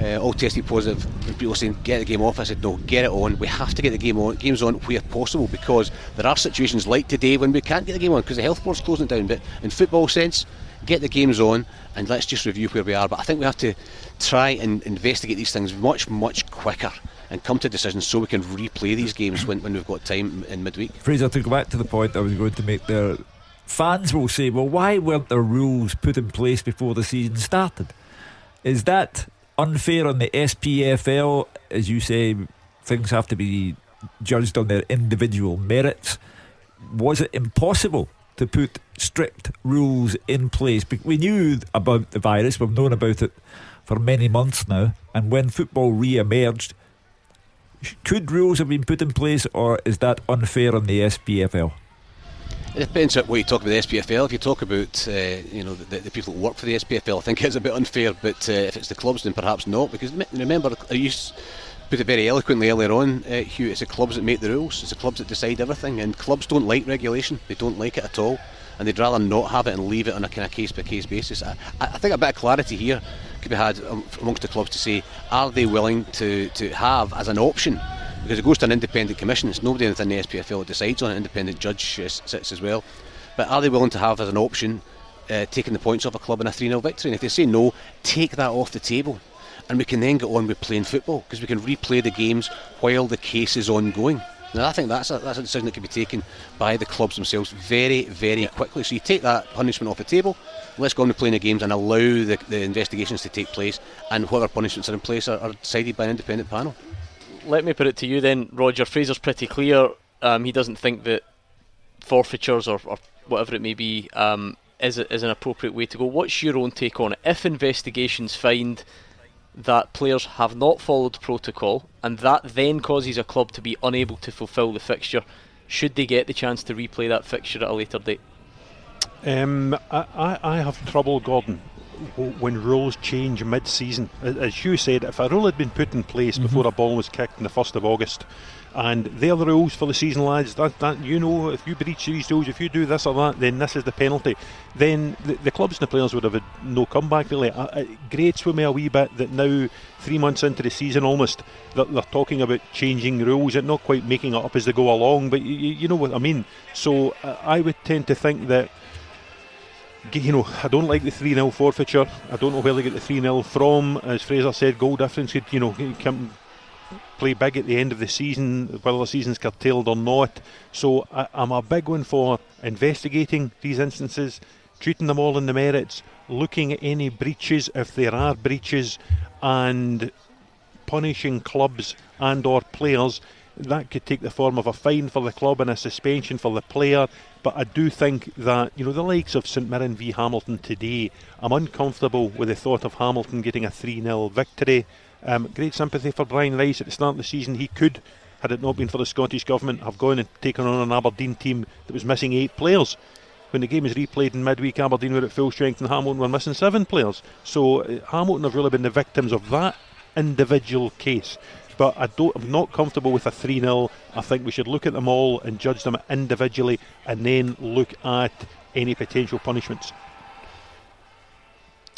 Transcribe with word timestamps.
uh, 0.00 0.16
all 0.16 0.32
tested 0.32 0.66
positive. 0.66 1.06
People 1.26 1.48
were 1.48 1.56
saying, 1.56 1.76
get 1.84 1.98
the 1.98 2.06
game 2.06 2.22
off. 2.22 2.40
I 2.40 2.44
said, 2.44 2.62
no, 2.62 2.78
get 2.78 3.04
it 3.04 3.10
on. 3.10 3.38
We 3.38 3.48
have 3.48 3.74
to 3.74 3.82
get 3.82 3.90
the 3.90 3.98
game 3.98 4.18
on. 4.18 4.36
Games 4.36 4.62
on 4.62 4.76
where 4.76 5.02
possible 5.02 5.46
because 5.48 5.90
there 6.16 6.26
are 6.26 6.38
situations 6.38 6.86
like 6.86 7.06
today 7.06 7.36
when 7.36 7.52
we 7.52 7.60
can't 7.60 7.84
get 7.84 7.92
the 7.92 7.98
game 7.98 8.12
on 8.12 8.22
because 8.22 8.36
the 8.36 8.42
health 8.42 8.64
board's 8.64 8.80
closing 8.80 9.04
it 9.04 9.10
down. 9.10 9.26
But 9.26 9.40
in 9.62 9.68
football 9.68 10.08
sense, 10.08 10.46
get 10.84 11.00
the 11.00 11.08
games 11.08 11.40
on 11.40 11.66
and 11.96 12.08
let's 12.08 12.26
just 12.26 12.46
review 12.46 12.68
where 12.68 12.84
we 12.84 12.94
are. 12.94 13.08
But 13.08 13.20
I 13.20 13.22
think 13.22 13.40
we 13.40 13.46
have 13.46 13.56
to 13.58 13.74
try 14.20 14.50
and 14.50 14.82
investigate 14.82 15.36
these 15.36 15.52
things 15.52 15.74
much, 15.74 16.08
much 16.08 16.50
quicker 16.50 16.92
and 17.30 17.42
come 17.42 17.58
to 17.58 17.68
decisions 17.68 18.06
so 18.06 18.18
we 18.18 18.26
can 18.26 18.42
replay 18.42 18.94
these 18.94 19.12
games 19.12 19.46
when, 19.46 19.62
when 19.62 19.72
we've 19.72 19.86
got 19.86 20.04
time 20.04 20.44
in 20.48 20.62
midweek. 20.62 20.92
Fraser, 20.94 21.28
to 21.28 21.40
go 21.40 21.50
back 21.50 21.68
to 21.70 21.76
the 21.76 21.84
point 21.84 22.16
I 22.16 22.20
was 22.20 22.34
going 22.34 22.52
to 22.52 22.62
make 22.62 22.86
there, 22.86 23.16
fans 23.66 24.14
will 24.14 24.28
say, 24.28 24.50
well, 24.50 24.68
why 24.68 24.98
weren't 24.98 25.28
there 25.28 25.42
rules 25.42 25.94
put 25.94 26.16
in 26.16 26.30
place 26.30 26.62
before 26.62 26.94
the 26.94 27.04
season 27.04 27.36
started? 27.36 27.88
Is 28.62 28.84
that 28.84 29.28
unfair 29.58 30.06
on 30.06 30.18
the 30.18 30.30
SPFL? 30.30 31.48
As 31.70 31.88
you 31.88 32.00
say, 32.00 32.36
things 32.84 33.10
have 33.10 33.26
to 33.28 33.36
be 33.36 33.76
judged 34.22 34.58
on 34.58 34.68
their 34.68 34.84
individual 34.88 35.56
merits. 35.56 36.18
Was 36.94 37.20
it 37.20 37.30
impossible 37.32 38.08
to 38.36 38.46
put 38.46 38.78
strict 38.98 39.50
rules 39.62 40.16
in 40.26 40.50
place. 40.50 40.84
We 41.04 41.16
knew 41.16 41.58
about 41.74 42.10
the 42.10 42.18
virus, 42.18 42.58
we've 42.58 42.70
known 42.70 42.92
about 42.92 43.22
it 43.22 43.32
for 43.84 43.98
many 43.98 44.28
months 44.28 44.66
now, 44.66 44.94
and 45.14 45.30
when 45.30 45.50
football 45.50 45.92
re 45.92 46.16
emerged, 46.16 46.74
could 48.02 48.30
rules 48.30 48.58
have 48.58 48.68
been 48.68 48.84
put 48.84 49.02
in 49.02 49.12
place, 49.12 49.46
or 49.52 49.78
is 49.84 49.98
that 49.98 50.20
unfair 50.28 50.74
on 50.74 50.86
the 50.86 51.00
SPFL? 51.00 51.72
It 52.74 52.80
depends 52.80 53.14
what 53.14 53.36
you 53.36 53.44
talk 53.44 53.62
about 53.62 53.70
the 53.70 53.78
SPFL. 53.78 54.24
If 54.24 54.32
you 54.32 54.38
talk 54.38 54.62
about 54.62 55.06
uh, 55.06 55.12
you 55.52 55.62
know 55.62 55.74
the, 55.74 56.00
the, 56.00 56.10
people 56.10 56.32
that 56.32 56.40
work 56.40 56.56
for 56.56 56.66
the 56.66 56.74
SPFL, 56.74 57.18
I 57.18 57.20
think 57.20 57.42
it's 57.44 57.54
a 57.54 57.60
bit 57.60 57.72
unfair. 57.72 58.14
But 58.14 58.48
uh, 58.48 58.52
if 58.52 58.76
it's 58.76 58.88
the 58.88 58.96
clubs, 58.96 59.22
then 59.22 59.32
perhaps 59.32 59.68
not. 59.68 59.92
Because 59.92 60.12
remember, 60.32 60.74
I 60.90 60.94
used 60.94 61.34
put 61.90 62.00
it 62.00 62.06
very 62.06 62.28
eloquently 62.28 62.70
earlier 62.70 62.92
on, 62.92 63.24
uh, 63.24 63.42
Hugh. 63.42 63.70
It's 63.70 63.80
the 63.80 63.86
clubs 63.86 64.16
that 64.16 64.22
make 64.22 64.40
the 64.40 64.50
rules. 64.50 64.82
It's 64.82 64.90
the 64.90 64.96
clubs 64.96 65.18
that 65.18 65.28
decide 65.28 65.60
everything, 65.60 66.00
and 66.00 66.16
clubs 66.16 66.46
don't 66.46 66.66
like 66.66 66.86
regulation. 66.86 67.40
They 67.48 67.54
don't 67.54 67.78
like 67.78 67.98
it 67.98 68.04
at 68.04 68.18
all, 68.18 68.38
and 68.78 68.88
they'd 68.88 68.98
rather 68.98 69.18
not 69.18 69.50
have 69.50 69.66
it 69.66 69.74
and 69.74 69.86
leave 69.86 70.08
it 70.08 70.14
on 70.14 70.24
a 70.24 70.28
kind 70.28 70.44
of 70.44 70.50
case 70.50 70.72
by 70.72 70.82
case 70.82 71.06
basis. 71.06 71.42
I, 71.42 71.56
I 71.80 71.98
think 71.98 72.14
a 72.14 72.18
bit 72.18 72.30
of 72.30 72.34
clarity 72.34 72.76
here 72.76 73.00
could 73.42 73.50
be 73.50 73.56
had 73.56 73.78
amongst 74.20 74.42
the 74.42 74.48
clubs 74.48 74.70
to 74.70 74.78
say, 74.78 75.02
are 75.30 75.50
they 75.50 75.66
willing 75.66 76.04
to, 76.06 76.48
to 76.50 76.70
have 76.70 77.12
as 77.12 77.28
an 77.28 77.38
option? 77.38 77.80
Because 78.22 78.38
it 78.38 78.44
goes 78.44 78.58
to 78.58 78.64
an 78.64 78.72
independent 78.72 79.18
commission. 79.18 79.50
It's 79.50 79.62
nobody 79.62 79.86
within 79.86 80.08
the 80.08 80.16
SPFL 80.16 80.60
that 80.60 80.68
decides 80.68 81.02
on 81.02 81.10
it. 81.10 81.12
An 81.12 81.16
independent 81.18 81.58
judge 81.58 81.84
sits 81.84 82.52
as 82.52 82.60
well. 82.62 82.82
But 83.36 83.48
are 83.48 83.60
they 83.60 83.68
willing 83.68 83.90
to 83.90 83.98
have 83.98 84.20
as 84.20 84.28
an 84.28 84.38
option 84.38 84.80
uh, 85.28 85.44
taking 85.50 85.74
the 85.74 85.78
points 85.78 86.06
off 86.06 86.14
a 86.14 86.18
club 86.18 86.40
in 86.40 86.46
a 86.46 86.52
3 86.52 86.68
0 86.68 86.80
victory? 86.80 87.10
And 87.10 87.14
if 87.14 87.20
they 87.20 87.28
say 87.28 87.44
no, 87.44 87.74
take 88.02 88.32
that 88.36 88.50
off 88.50 88.70
the 88.70 88.80
table 88.80 89.20
and 89.68 89.78
we 89.78 89.84
can 89.84 90.00
then 90.00 90.18
get 90.18 90.26
on 90.26 90.46
with 90.46 90.60
playing 90.60 90.84
football 90.84 91.20
because 91.20 91.40
we 91.40 91.46
can 91.46 91.60
replay 91.60 92.02
the 92.02 92.10
games 92.10 92.48
while 92.80 93.06
the 93.06 93.16
case 93.16 93.56
is 93.56 93.70
ongoing. 93.70 94.20
Now 94.54 94.68
I 94.68 94.72
think 94.72 94.88
that's 94.88 95.10
a, 95.10 95.18
that's 95.18 95.38
a 95.38 95.42
decision 95.42 95.66
that 95.66 95.74
can 95.74 95.82
be 95.82 95.88
taken 95.88 96.22
by 96.58 96.76
the 96.76 96.86
clubs 96.86 97.16
themselves 97.16 97.50
very, 97.50 98.04
very 98.04 98.46
quickly. 98.46 98.84
So 98.84 98.94
you 98.94 99.00
take 99.00 99.22
that 99.22 99.46
punishment 99.52 99.90
off 99.90 99.98
the 99.98 100.04
table, 100.04 100.36
let's 100.78 100.94
go 100.94 101.02
on 101.02 101.08
to 101.08 101.14
playing 101.14 101.32
the 101.32 101.40
games 101.40 101.62
and 101.62 101.72
allow 101.72 101.98
the, 101.98 102.38
the 102.48 102.62
investigations 102.62 103.22
to 103.22 103.28
take 103.28 103.48
place, 103.48 103.80
and 104.12 104.30
whatever 104.30 104.48
punishments 104.48 104.88
are 104.88 104.94
in 104.94 105.00
place 105.00 105.26
are, 105.26 105.38
are, 105.40 105.52
decided 105.52 105.96
by 105.96 106.04
an 106.04 106.10
independent 106.10 106.48
panel. 106.48 106.74
Let 107.46 107.64
me 107.64 107.72
put 107.72 107.88
it 107.88 107.96
to 107.96 108.06
you 108.06 108.20
then, 108.20 108.48
Roger. 108.52 108.84
Fraser's 108.84 109.18
pretty 109.18 109.48
clear. 109.48 109.90
Um, 110.22 110.44
he 110.44 110.52
doesn't 110.52 110.76
think 110.76 111.02
that 111.04 111.22
forfeitures 112.00 112.68
or, 112.68 112.80
or 112.84 112.98
whatever 113.26 113.56
it 113.56 113.60
may 113.60 113.74
be 113.74 114.08
um, 114.12 114.56
is, 114.78 114.98
a, 114.98 115.12
is 115.12 115.24
an 115.24 115.30
appropriate 115.30 115.72
way 115.72 115.86
to 115.86 115.98
go. 115.98 116.04
What's 116.04 116.42
your 116.42 116.56
own 116.58 116.70
take 116.70 117.00
on 117.00 117.12
it? 117.12 117.18
If 117.24 117.44
investigations 117.44 118.36
find 118.36 118.82
that 119.54 119.92
players 119.92 120.26
have 120.26 120.56
not 120.56 120.80
followed 120.80 121.20
protocol, 121.20 121.88
and 122.02 122.18
that 122.18 122.42
then 122.42 122.80
causes 122.80 123.18
a 123.18 123.24
club 123.24 123.52
to 123.52 123.60
be 123.60 123.76
unable 123.82 124.16
to 124.16 124.32
fulfil 124.32 124.72
the 124.72 124.80
fixture. 124.80 125.22
Should 125.66 125.94
they 125.94 126.06
get 126.06 126.26
the 126.26 126.34
chance 126.34 126.62
to 126.64 126.74
replay 126.74 127.08
that 127.08 127.24
fixture 127.24 127.62
at 127.62 127.70
a 127.70 127.72
later 127.72 127.98
date? 127.98 128.20
Um, 129.24 129.74
I, 129.90 130.38
I 130.42 130.56
have 130.58 130.84
trouble, 130.90 131.20
Gordon, 131.20 131.60
when 132.16 132.62
rules 132.62 132.96
change 132.96 133.42
mid-season. 133.42 134.10
As 134.22 134.64
you 134.64 134.76
said, 134.76 135.04
if 135.04 135.18
a 135.18 135.28
rule 135.28 135.46
had 135.46 135.56
been 135.56 135.70
put 135.70 135.94
in 135.94 136.02
place 136.02 136.34
mm-hmm. 136.34 136.46
before 136.46 136.66
a 136.66 136.70
ball 136.70 136.96
was 136.96 137.08
kicked 137.08 137.38
on 137.38 137.44
the 137.44 137.48
first 137.48 137.76
of 137.76 137.84
August, 137.84 138.26
and 138.74 139.06
they're 139.06 139.36
the 139.36 139.46
rules 139.46 139.74
for 139.74 139.86
the 139.86 139.94
season, 139.94 140.24
lads. 140.24 140.54
That, 140.56 140.78
that 140.80 140.98
you 141.00 141.20
know, 141.20 141.50
if 141.50 141.66
you 141.66 141.74
breach 141.74 142.06
these 142.06 142.30
rules, 142.30 142.48
if 142.48 142.60
you 142.60 142.68
do 142.68 142.86
this 142.86 143.06
or 143.06 143.14
that, 143.14 143.38
then 143.38 143.58
this 143.58 143.76
is 143.76 143.84
the 143.84 143.92
penalty. 143.92 144.36
Then 144.74 145.16
the, 145.24 145.34
the 145.34 145.50
clubs 145.50 145.78
and 145.78 145.82
the 145.82 145.90
players 145.90 146.12
would 146.12 146.24
have 146.24 146.32
had 146.34 146.42
no 146.64 146.84
comeback 146.84 147.30
really. 147.30 147.50
Uh, 147.50 147.66
it 147.78 148.10
grates 148.10 148.44
with 148.44 148.56
me 148.56 148.64
a 148.64 148.72
wee 148.72 148.88
bit 148.88 149.16
that 149.16 149.30
now, 149.30 149.68
three 150.00 150.18
months 150.18 150.42
into 150.42 150.62
the 150.62 150.70
season, 150.70 151.04
almost 151.04 151.42
that 151.76 151.92
they're 151.92 152.02
talking 152.02 152.42
about 152.42 152.60
changing 152.72 153.20
rules 153.24 153.54
and 153.54 153.66
not 153.66 153.82
quite 153.84 154.04
making 154.04 154.34
it 154.34 154.44
up 154.44 154.56
as 154.56 154.64
they 154.64 154.72
go 154.72 154.92
along. 154.92 155.30
But 155.30 155.42
you, 155.42 155.54
you 155.54 155.88
know 155.88 155.96
what 155.96 156.12
I 156.12 156.18
mean. 156.18 156.44
So 156.72 157.14
uh, 157.22 157.36
I 157.42 157.60
would 157.60 157.76
tend 157.84 158.08
to 158.08 158.14
think 158.14 158.48
that 158.48 158.70
you 160.12 160.32
know, 160.32 160.46
I 160.62 160.68
don't 160.68 160.86
like 160.86 161.02
the 161.02 161.10
3 161.10 161.32
0 161.32 161.50
forfeiture. 161.50 162.06
I 162.30 162.36
don't 162.36 162.52
know 162.52 162.60
where 162.60 162.74
they 162.74 162.82
get 162.82 162.92
the 162.92 163.00
3 163.00 163.20
0 163.20 163.42
from. 163.42 163.98
As 164.02 164.22
Fraser 164.22 164.52
said, 164.52 164.78
goal 164.78 164.96
difference 164.96 165.32
could, 165.32 165.44
you 165.50 165.60
know, 165.60 165.74
come 166.00 166.30
play 167.18 167.34
big 167.34 167.56
at 167.56 167.66
the 167.66 167.76
end 167.76 167.92
of 167.92 167.98
the 167.98 168.08
season, 168.08 168.80
whether 168.82 168.98
the 168.98 169.06
season's 169.06 169.38
curtailed 169.38 169.88
or 169.88 169.96
not. 169.96 170.40
So 170.72 171.06
I, 171.12 171.28
I'm 171.34 171.52
a 171.52 171.62
big 171.62 171.88
one 171.88 172.04
for 172.04 172.38
investigating 172.62 173.52
these 173.60 173.78
instances, 173.78 174.40
treating 174.80 175.06
them 175.06 175.18
all 175.18 175.38
in 175.38 175.46
the 175.46 175.52
merits, 175.52 176.02
looking 176.28 176.72
at 176.72 176.78
any 176.82 177.08
breaches 177.08 177.70
if 177.74 177.94
there 177.94 178.14
are 178.14 178.34
breaches, 178.34 178.98
and 179.42 180.10
punishing 180.86 181.40
clubs 181.40 181.94
and 182.18 182.46
or 182.46 182.60
players. 182.60 183.20
That 183.56 183.90
could 183.90 184.04
take 184.04 184.20
the 184.20 184.30
form 184.30 184.58
of 184.58 184.66
a 184.66 184.72
fine 184.72 185.08
for 185.08 185.22
the 185.22 185.32
club 185.32 185.60
and 185.60 185.70
a 185.70 185.76
suspension 185.76 186.38
for 186.38 186.52
the 186.52 186.62
player. 186.62 187.06
But 187.42 187.56
I 187.56 187.64
do 187.64 187.88
think 187.88 188.34
that, 188.36 188.72
you 188.74 188.84
know, 188.84 188.92
the 188.92 189.04
likes 189.04 189.34
of 189.34 189.46
St 189.46 189.68
Mirren 189.68 189.94
v 189.94 190.10
Hamilton 190.12 190.58
today, 190.58 191.10
I'm 191.38 191.52
uncomfortable 191.52 192.30
with 192.30 192.48
the 192.48 192.56
thought 192.56 192.84
of 192.84 192.94
Hamilton 192.94 193.42
getting 193.42 193.64
a 193.64 193.70
3 193.70 194.02
0 194.02 194.28
victory. 194.28 194.86
Um, 195.24 195.50
great 195.54 195.74
sympathy 195.74 196.10
for 196.10 196.26
Brian 196.26 196.56
Rice 196.58 196.80
at 196.80 196.86
the 196.86 196.92
start 196.92 197.14
of 197.14 197.16
the 197.16 197.24
season. 197.24 197.54
He 197.54 197.68
could, 197.68 198.02
had 198.40 198.52
it 198.52 198.60
not 198.60 198.76
been 198.76 198.88
for 198.88 198.98
the 198.98 199.06
Scottish 199.06 199.44
Government, 199.44 199.82
have 199.82 199.96
gone 199.96 200.18
and 200.18 200.28
taken 200.42 200.66
on 200.66 200.82
an 200.82 200.92
Aberdeen 200.92 201.34
team 201.34 201.64
that 201.86 201.94
was 201.94 202.04
missing 202.04 202.34
eight 202.34 202.54
players. 202.56 202.96
When 203.50 203.62
the 203.62 203.66
game 203.66 203.84
was 203.84 203.94
replayed 203.94 204.34
in 204.34 204.44
midweek, 204.44 204.78
Aberdeen 204.78 205.14
were 205.14 205.24
at 205.24 205.32
full 205.32 205.50
strength 205.50 205.80
and 205.80 205.88
Hamilton 205.88 206.20
were 206.20 206.28
missing 206.28 206.54
seven 206.54 206.84
players. 206.84 207.22
So 207.42 207.82
uh, 207.82 208.00
Hamilton 208.06 208.44
have 208.44 208.54
really 208.54 208.70
been 208.70 208.82
the 208.82 208.90
victims 208.90 209.32
of 209.32 209.48
that 209.50 209.76
individual 210.16 210.90
case. 210.90 211.38
But 211.76 211.94
I 211.96 212.06
don't, 212.06 212.34
I'm 212.36 212.50
not 212.50 212.72
comfortable 212.72 213.12
with 213.12 213.26
a 213.26 213.30
3 213.30 213.60
0. 213.60 213.90
I 214.14 214.20
think 214.20 214.44
we 214.44 214.52
should 214.52 214.68
look 214.68 214.86
at 214.86 214.92
them 214.92 215.08
all 215.08 215.40
and 215.40 215.58
judge 215.58 215.82
them 215.82 215.96
individually 216.10 216.78
and 217.06 217.24
then 217.24 217.56
look 217.58 217.94
at 218.04 218.32
any 218.74 218.94
potential 218.94 219.38
punishments. 219.38 219.92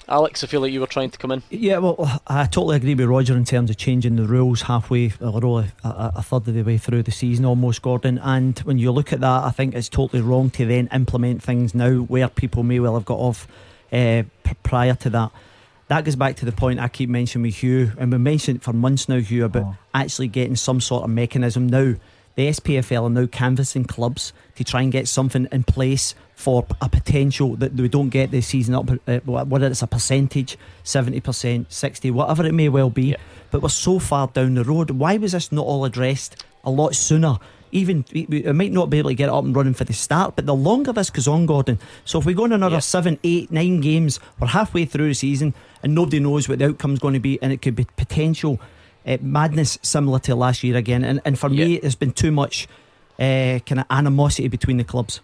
Alex, 0.09 0.45
I 0.45 0.47
feel 0.47 0.61
like 0.61 0.73
you 0.73 0.81
were 0.81 0.87
trying 0.87 1.11
to 1.11 1.19
come 1.19 1.33
in. 1.33 1.43
Yeah, 1.51 1.79
well, 1.79 2.21
I 2.27 2.47
totally 2.47 2.77
agree 2.77 2.95
with 2.95 3.09
Roger 3.09 3.37
in 3.37 3.45
terms 3.45 3.71
of 3.71 3.77
changing 3.77 4.17
the 4.17 4.25
rules 4.25 4.63
halfway, 4.63 5.13
or 5.21 5.65
a, 5.65 5.73
a, 5.85 6.23
third 6.23 6.47
of 6.49 6.55
the 6.55 6.63
way 6.63 6.79
through 6.79 7.03
the 7.03 7.11
season 7.11 7.45
almost, 7.45 7.83
Gordon. 7.83 8.19
And 8.19 8.57
when 8.61 8.79
you 8.79 8.93
look 8.93 9.13
at 9.13 9.21
that, 9.21 9.45
I 9.45 9.51
think 9.51 9.75
it's 9.75 9.89
totally 9.89 10.23
wrong 10.23 10.51
to 10.51 10.65
then 10.65 10.89
implement 10.93 11.43
things 11.43 11.75
now 11.75 11.97
where 11.97 12.29
people 12.29 12.63
may 12.63 12.79
well 12.79 12.95
have 12.95 13.05
got 13.05 13.19
off 13.19 13.49
uh, 13.93 14.23
prior 14.63 14.95
to 14.95 15.11
that. 15.11 15.33
That 15.89 16.05
goes 16.05 16.17
back 16.17 16.37
to 16.37 16.45
the 16.45 16.53
point 16.53 16.81
I 16.81 16.89
keep 16.89 17.09
mentioning 17.09 17.45
with 17.45 17.57
Hugh, 17.57 17.93
and 17.99 18.13
we 18.13 18.19
mentioned 18.19 18.59
it 18.59 18.63
for 18.63 18.73
months 18.73 19.09
now, 19.09 19.19
Hugh, 19.19 19.45
about 19.45 19.65
oh. 19.65 19.77
actually 19.93 20.29
getting 20.29 20.57
some 20.57 20.81
sort 20.81 21.03
of 21.03 21.11
mechanism 21.11 21.67
now. 21.67 21.95
The 22.37 22.49
SPFL 22.49 23.05
are 23.05 23.11
now 23.11 23.27
canvassing 23.27 23.87
clubs 23.87 24.35
to 24.57 24.65
try 24.65 24.83
and 24.83 24.93
get 24.93 25.09
something 25.09 25.49
in 25.51 25.65
place 25.65 26.15
for 26.35 26.67
a 26.83 26.89
potential 26.89 27.57
that 27.57 27.73
we 27.73 27.89
don't 27.89 28.11
get 28.11 28.31
this 28.31 28.47
season 28.47 28.75
up, 28.75 28.91
uh, 29.09 29.21
whether 29.21 29.67
it's 29.67 29.81
a 29.81 29.87
percentage, 29.87 30.59
70%, 30.85 31.65
60 31.67 32.11
whatever 32.11 32.45
it 32.45 32.53
may 32.53 32.69
well 32.69 32.91
be. 32.91 33.05
Yeah. 33.05 33.17
But 33.51 33.63
we're 33.63 33.71
so 33.71 33.99
far 33.99 34.29
down 34.29 34.55
the 34.55 34.65
road. 34.65 34.91
Why 34.91 35.17
was 35.17 35.33
this 35.33 35.51
not 35.51 35.65
all 35.65 35.87
addressed 35.87 36.45
a 36.63 36.71
lot 36.71 36.95
sooner? 36.95 37.39
Even 37.73 38.05
we 38.13 38.43
might 38.53 38.71
not 38.71 38.91
be 38.91 38.99
able 38.99 39.11
to 39.11 39.15
get 39.15 39.31
up 39.31 39.43
and 39.43 39.57
running 39.57 39.75
for 39.75 39.85
the 39.85 39.95
start, 39.95 40.37
but 40.37 40.45
the 40.45 40.55
longer 40.55 40.93
this 40.93 41.09
goes 41.09 41.27
on, 41.27 41.47
Gordon. 41.47 41.79
So 42.05 42.19
if 42.19 42.27
we 42.27 42.35
go 42.35 42.45
on 42.45 42.53
another 42.53 42.77
yeah. 42.77 42.81
seven, 42.81 43.19
eight, 43.25 43.51
nine 43.51 43.81
games, 43.81 44.21
we're 44.39 44.49
halfway 44.49 44.85
through 44.85 45.09
the 45.09 45.15
season 45.15 45.55
and 45.83 45.95
nobody 45.95 46.21
knows 46.21 46.51
what 46.51 46.59
the 46.59 46.67
outcome's 46.67 46.99
going 46.99 47.15
to 47.15 47.21
be, 47.21 47.41
and 47.41 47.51
it 47.51 47.63
could 47.63 47.77
be 47.77 47.87
potential 47.97 48.61
uh, 49.07 49.17
madness 49.21 49.79
similar 49.83 50.19
to 50.21 50.35
last 50.35 50.65
year 50.65 50.77
again. 50.77 51.05
And, 51.05 51.21
and 51.25 51.39
for 51.39 51.51
yeah. 51.51 51.65
me, 51.65 51.79
there's 51.79 51.95
been 51.95 52.13
too 52.13 52.33
much 52.33 52.67
uh, 53.19 53.61
kind 53.67 53.81
of 53.81 53.87
animosity 53.91 54.49
between 54.49 54.77
the 54.77 54.85
clubs. 54.85 55.21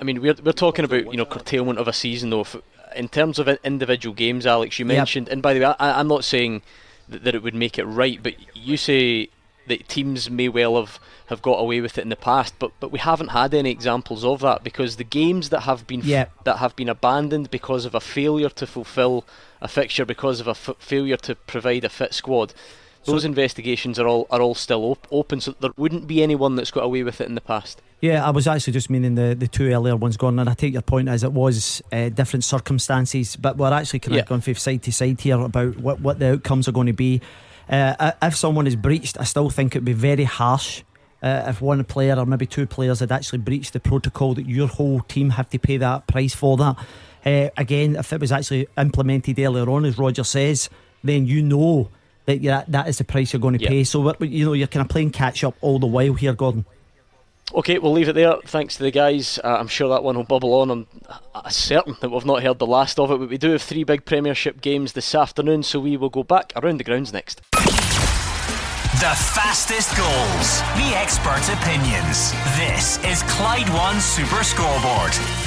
I 0.00 0.04
mean, 0.04 0.20
we're 0.20 0.34
we're 0.44 0.52
talking 0.52 0.84
about 0.84 1.10
you 1.12 1.16
know 1.16 1.24
curtailment 1.24 1.78
of 1.78 1.86
a 1.86 1.92
season 1.92 2.30
though. 2.30 2.40
If, 2.40 2.56
in 2.96 3.08
terms 3.08 3.38
of 3.38 3.48
individual 3.64 4.14
games, 4.14 4.46
Alex, 4.46 4.78
you 4.78 4.84
mentioned, 4.84 5.28
yep. 5.28 5.32
and 5.32 5.42
by 5.42 5.54
the 5.54 5.60
way, 5.60 5.74
I, 5.78 6.00
am 6.00 6.08
not 6.08 6.24
saying 6.24 6.60
that, 7.08 7.24
that, 7.24 7.34
it 7.34 7.42
would 7.42 7.54
make 7.54 7.78
it 7.78 7.84
right, 7.84 8.22
but 8.22 8.34
you 8.54 8.76
say 8.76 9.30
that 9.66 9.88
teams 9.88 10.28
may 10.28 10.48
well 10.48 10.76
have, 10.76 10.98
have 11.26 11.40
got 11.40 11.54
away 11.54 11.80
with 11.80 11.96
it 11.96 12.02
in 12.02 12.08
the 12.08 12.16
past, 12.16 12.54
but 12.58 12.72
but 12.80 12.90
we 12.90 12.98
haven't 12.98 13.28
had 13.28 13.54
any 13.54 13.70
examples 13.70 14.24
of 14.24 14.40
that 14.40 14.64
because 14.64 14.96
the 14.96 15.04
games 15.04 15.50
that 15.50 15.60
have 15.60 15.86
been 15.86 16.00
yep. 16.02 16.32
that 16.44 16.58
have 16.58 16.74
been 16.74 16.88
abandoned 16.88 17.50
because 17.50 17.84
of 17.84 17.94
a 17.94 18.00
failure 18.00 18.50
to 18.50 18.66
fulfil 18.66 19.24
a 19.60 19.68
fixture, 19.68 20.04
because 20.04 20.40
of 20.40 20.48
a 20.48 20.50
f- 20.50 20.76
failure 20.80 21.16
to 21.16 21.34
provide 21.34 21.84
a 21.84 21.88
fit 21.88 22.12
squad, 22.12 22.52
those 23.04 23.22
so 23.22 23.26
investigations 23.26 23.98
are 23.98 24.06
all 24.06 24.26
are 24.30 24.40
all 24.40 24.54
still 24.54 24.84
op- 24.84 25.08
open, 25.10 25.40
so 25.40 25.54
there 25.60 25.72
wouldn't 25.76 26.06
be 26.06 26.22
anyone 26.22 26.56
that's 26.56 26.70
got 26.70 26.84
away 26.84 27.02
with 27.02 27.20
it 27.20 27.28
in 27.28 27.34
the 27.34 27.40
past. 27.40 27.82
Yeah, 28.00 28.26
I 28.26 28.30
was 28.30 28.48
actually 28.48 28.72
just 28.72 28.90
meaning 28.90 29.14
the, 29.14 29.34
the 29.34 29.46
two 29.46 29.70
earlier 29.70 29.94
ones 29.94 30.16
gone, 30.16 30.38
and 30.38 30.48
I 30.48 30.54
take 30.54 30.72
your 30.72 30.82
point 30.82 31.08
as 31.08 31.22
it 31.22 31.32
was 31.32 31.80
uh, 31.92 32.08
different 32.08 32.42
circumstances, 32.42 33.36
but 33.36 33.56
we're 33.56 33.72
actually 33.72 34.00
kind 34.00 34.14
of 34.14 34.18
yeah. 34.18 34.24
going 34.24 34.40
from 34.40 34.54
side 34.56 34.82
to 34.82 34.92
side 34.92 35.20
here 35.20 35.40
about 35.40 35.76
what, 35.76 36.00
what 36.00 36.18
the 36.18 36.32
outcomes 36.32 36.66
are 36.66 36.72
going 36.72 36.88
to 36.88 36.92
be. 36.92 37.20
Uh, 37.68 38.12
if 38.20 38.36
someone 38.36 38.66
is 38.66 38.74
breached, 38.74 39.20
I 39.20 39.24
still 39.24 39.50
think 39.50 39.76
it 39.76 39.78
would 39.78 39.84
be 39.84 39.92
very 39.92 40.24
harsh 40.24 40.82
uh, 41.22 41.44
if 41.46 41.60
one 41.60 41.84
player 41.84 42.18
or 42.18 42.26
maybe 42.26 42.46
two 42.46 42.66
players 42.66 43.00
had 43.00 43.12
actually 43.12 43.38
breached 43.38 43.72
the 43.72 43.80
protocol 43.80 44.34
that 44.34 44.48
your 44.48 44.66
whole 44.66 45.00
team 45.02 45.30
have 45.30 45.48
to 45.50 45.58
pay 45.58 45.76
that 45.76 46.06
price 46.08 46.34
for 46.34 46.56
that. 46.56 46.76
Uh, 47.24 47.50
again, 47.56 47.94
if 47.94 48.12
it 48.12 48.20
was 48.20 48.32
actually 48.32 48.66
implemented 48.76 49.38
earlier 49.38 49.68
on, 49.70 49.84
as 49.84 49.96
Roger 49.96 50.24
says, 50.24 50.68
then 51.04 51.26
you 51.26 51.40
know 51.40 51.88
that 52.26 52.42
that, 52.42 52.70
that 52.70 52.88
is 52.88 52.98
the 52.98 53.04
price 53.04 53.32
you're 53.32 53.40
going 53.40 53.58
to 53.58 53.66
pay. 53.66 53.84
So 53.84 54.14
you 54.20 54.44
know 54.44 54.52
you're 54.52 54.68
kind 54.68 54.84
of 54.84 54.90
playing 54.90 55.10
catch 55.10 55.44
up 55.44 55.54
all 55.60 55.78
the 55.78 55.86
while 55.86 56.14
here, 56.14 56.32
Gordon. 56.34 56.64
Okay, 57.54 57.78
we'll 57.78 57.92
leave 57.92 58.08
it 58.08 58.14
there. 58.14 58.36
Thanks 58.46 58.76
to 58.76 58.82
the 58.82 58.90
guys. 58.90 59.38
Uh, 59.44 59.56
I'm 59.58 59.68
sure 59.68 59.90
that 59.90 60.02
one 60.02 60.16
will 60.16 60.24
bubble 60.24 60.54
on. 60.54 60.70
I'm 60.70 60.86
uh, 61.34 61.48
certain 61.50 61.96
that 62.00 62.10
we've 62.10 62.24
not 62.24 62.42
heard 62.42 62.58
the 62.58 62.66
last 62.66 62.98
of 62.98 63.10
it, 63.10 63.18
but 63.18 63.28
we 63.28 63.36
do 63.36 63.50
have 63.50 63.60
three 63.60 63.84
big 63.84 64.06
Premiership 64.06 64.62
games 64.62 64.94
this 64.94 65.14
afternoon, 65.14 65.62
so 65.62 65.78
we 65.78 65.98
will 65.98 66.08
go 66.08 66.22
back 66.22 66.52
around 66.56 66.78
the 66.78 66.84
grounds 66.84 67.12
next. 67.12 67.42
The 67.52 69.14
fastest 69.34 69.96
goals, 69.96 70.60
the 70.78 70.96
expert 70.96 71.42
opinions. 71.52 72.32
This 72.56 73.04
is 73.04 73.22
Clyde 73.24 73.68
One 73.70 74.00
Super 74.00 74.44
Scoreboard. 74.44 75.41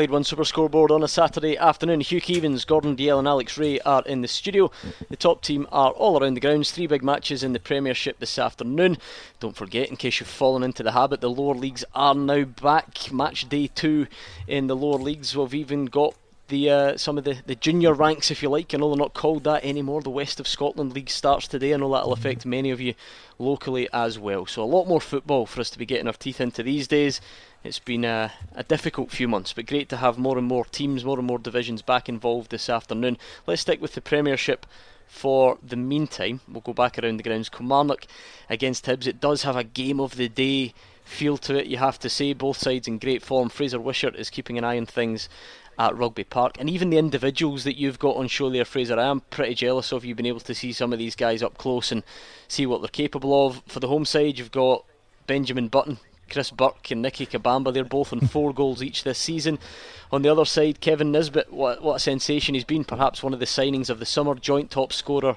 Clyde 0.00 0.10
One 0.12 0.24
Super 0.24 0.46
Scoreboard 0.46 0.90
on 0.90 1.02
a 1.02 1.08
Saturday 1.08 1.58
afternoon. 1.58 2.00
Hugh 2.00 2.22
Keevins, 2.22 2.66
Gordon 2.66 2.96
Dalziel, 2.96 3.18
and 3.18 3.28
Alex 3.28 3.58
Rae 3.58 3.80
are 3.80 4.02
in 4.06 4.22
the 4.22 4.28
studio. 4.28 4.70
The 5.10 5.16
top 5.16 5.42
team 5.42 5.66
are 5.70 5.90
all 5.90 6.18
around 6.18 6.32
the 6.32 6.40
grounds. 6.40 6.72
Three 6.72 6.86
big 6.86 7.04
matches 7.04 7.42
in 7.42 7.52
the 7.52 7.60
Premiership 7.60 8.18
this 8.18 8.38
afternoon. 8.38 8.96
Don't 9.40 9.54
forget, 9.54 9.90
in 9.90 9.96
case 9.96 10.18
you've 10.18 10.26
fallen 10.30 10.62
into 10.62 10.82
the 10.82 10.92
habit, 10.92 11.20
the 11.20 11.28
lower 11.28 11.54
leagues 11.54 11.84
are 11.94 12.14
now 12.14 12.44
back. 12.44 13.12
Match 13.12 13.46
day 13.50 13.66
two 13.66 14.06
in 14.48 14.68
the 14.68 14.74
lower 14.74 14.96
leagues. 14.96 15.36
We've 15.36 15.52
even 15.52 15.84
got 15.84 16.14
the 16.48 16.70
uh, 16.70 16.96
some 16.96 17.18
of 17.18 17.24
the, 17.24 17.36
the 17.46 17.54
junior 17.54 17.92
ranks, 17.92 18.30
if 18.30 18.42
you 18.42 18.48
like. 18.48 18.72
I 18.72 18.78
know 18.78 18.88
they're 18.88 18.96
not 18.96 19.12
called 19.12 19.44
that 19.44 19.62
anymore. 19.66 20.00
The 20.00 20.08
West 20.08 20.40
of 20.40 20.48
Scotland 20.48 20.94
League 20.94 21.10
starts 21.10 21.46
today. 21.46 21.74
I 21.74 21.76
know 21.76 21.92
that'll 21.92 22.14
affect 22.14 22.46
many 22.46 22.70
of 22.70 22.80
you 22.80 22.94
locally 23.38 23.86
as 23.92 24.18
well. 24.18 24.46
So 24.46 24.62
a 24.62 24.64
lot 24.64 24.88
more 24.88 25.00
football 25.02 25.44
for 25.44 25.60
us 25.60 25.68
to 25.70 25.78
be 25.78 25.84
getting 25.84 26.06
our 26.06 26.14
teeth 26.14 26.40
into 26.40 26.62
these 26.62 26.88
days. 26.88 27.20
It's 27.62 27.78
been 27.78 28.06
a, 28.06 28.32
a, 28.54 28.64
difficult 28.64 29.10
few 29.10 29.28
months, 29.28 29.52
but 29.52 29.66
great 29.66 29.90
to 29.90 29.98
have 29.98 30.16
more 30.16 30.38
and 30.38 30.46
more 30.46 30.64
teams, 30.64 31.04
more 31.04 31.18
and 31.18 31.26
more 31.26 31.38
divisions 31.38 31.82
back 31.82 32.08
involved 32.08 32.50
this 32.50 32.70
afternoon. 32.70 33.18
Let's 33.46 33.60
stick 33.60 33.82
with 33.82 33.92
the 33.92 34.00
Premiership 34.00 34.64
for 35.06 35.58
the 35.62 35.76
meantime. 35.76 36.40
We'll 36.48 36.62
go 36.62 36.72
back 36.72 36.98
around 36.98 37.18
the 37.18 37.22
grounds. 37.22 37.50
Kilmarnock 37.50 38.06
against 38.48 38.86
Hibs. 38.86 39.06
It 39.06 39.20
does 39.20 39.42
have 39.42 39.56
a 39.56 39.64
game 39.64 40.00
of 40.00 40.16
the 40.16 40.30
day 40.30 40.72
feel 41.04 41.36
to 41.36 41.58
it, 41.58 41.66
you 41.66 41.76
have 41.76 41.98
to 41.98 42.08
say. 42.08 42.32
Both 42.32 42.56
sides 42.56 42.88
in 42.88 42.96
great 42.96 43.22
form. 43.22 43.50
Fraser 43.50 43.78
Wishart 43.78 44.16
is 44.16 44.30
keeping 44.30 44.56
an 44.56 44.64
eye 44.64 44.78
on 44.78 44.86
things 44.86 45.28
at 45.78 45.94
Rugby 45.94 46.24
Park. 46.24 46.56
And 46.58 46.70
even 46.70 46.88
the 46.88 46.96
individuals 46.96 47.64
that 47.64 47.76
you've 47.76 47.98
got 47.98 48.16
on 48.16 48.28
show 48.28 48.48
there, 48.48 48.64
Fraser, 48.64 48.98
I 48.98 49.04
am 49.04 49.20
pretty 49.28 49.54
jealous 49.54 49.92
of 49.92 50.06
you 50.06 50.14
being 50.14 50.28
able 50.28 50.40
to 50.40 50.54
see 50.54 50.72
some 50.72 50.94
of 50.94 50.98
these 50.98 51.14
guys 51.14 51.42
up 51.42 51.58
close 51.58 51.92
and 51.92 52.04
see 52.48 52.64
what 52.64 52.80
they're 52.80 52.88
capable 52.88 53.46
of. 53.46 53.62
For 53.66 53.80
the 53.80 53.88
home 53.88 54.06
side, 54.06 54.38
you've 54.38 54.50
got 54.50 54.86
Benjamin 55.26 55.68
Button 55.68 55.98
Chris 56.30 56.50
Burke 56.50 56.90
and 56.90 57.02
Nicky 57.02 57.26
Kabamba. 57.26 57.72
They're 57.72 57.84
both 57.84 58.12
on 58.12 58.20
four 58.20 58.54
goals 58.60 58.82
each 58.82 59.04
this 59.04 59.18
season. 59.18 59.58
On 60.12 60.22
the 60.22 60.28
other 60.28 60.44
side, 60.44 60.80
Kevin 60.80 61.12
Nisbet, 61.12 61.52
what, 61.52 61.82
what 61.82 61.96
a 61.96 62.00
sensation 62.00 62.54
he's 62.54 62.64
been. 62.64 62.84
Perhaps 62.84 63.22
one 63.22 63.34
of 63.34 63.40
the 63.40 63.46
signings 63.46 63.90
of 63.90 63.98
the 63.98 64.06
summer, 64.06 64.34
joint 64.34 64.70
top 64.70 64.92
scorer 64.92 65.36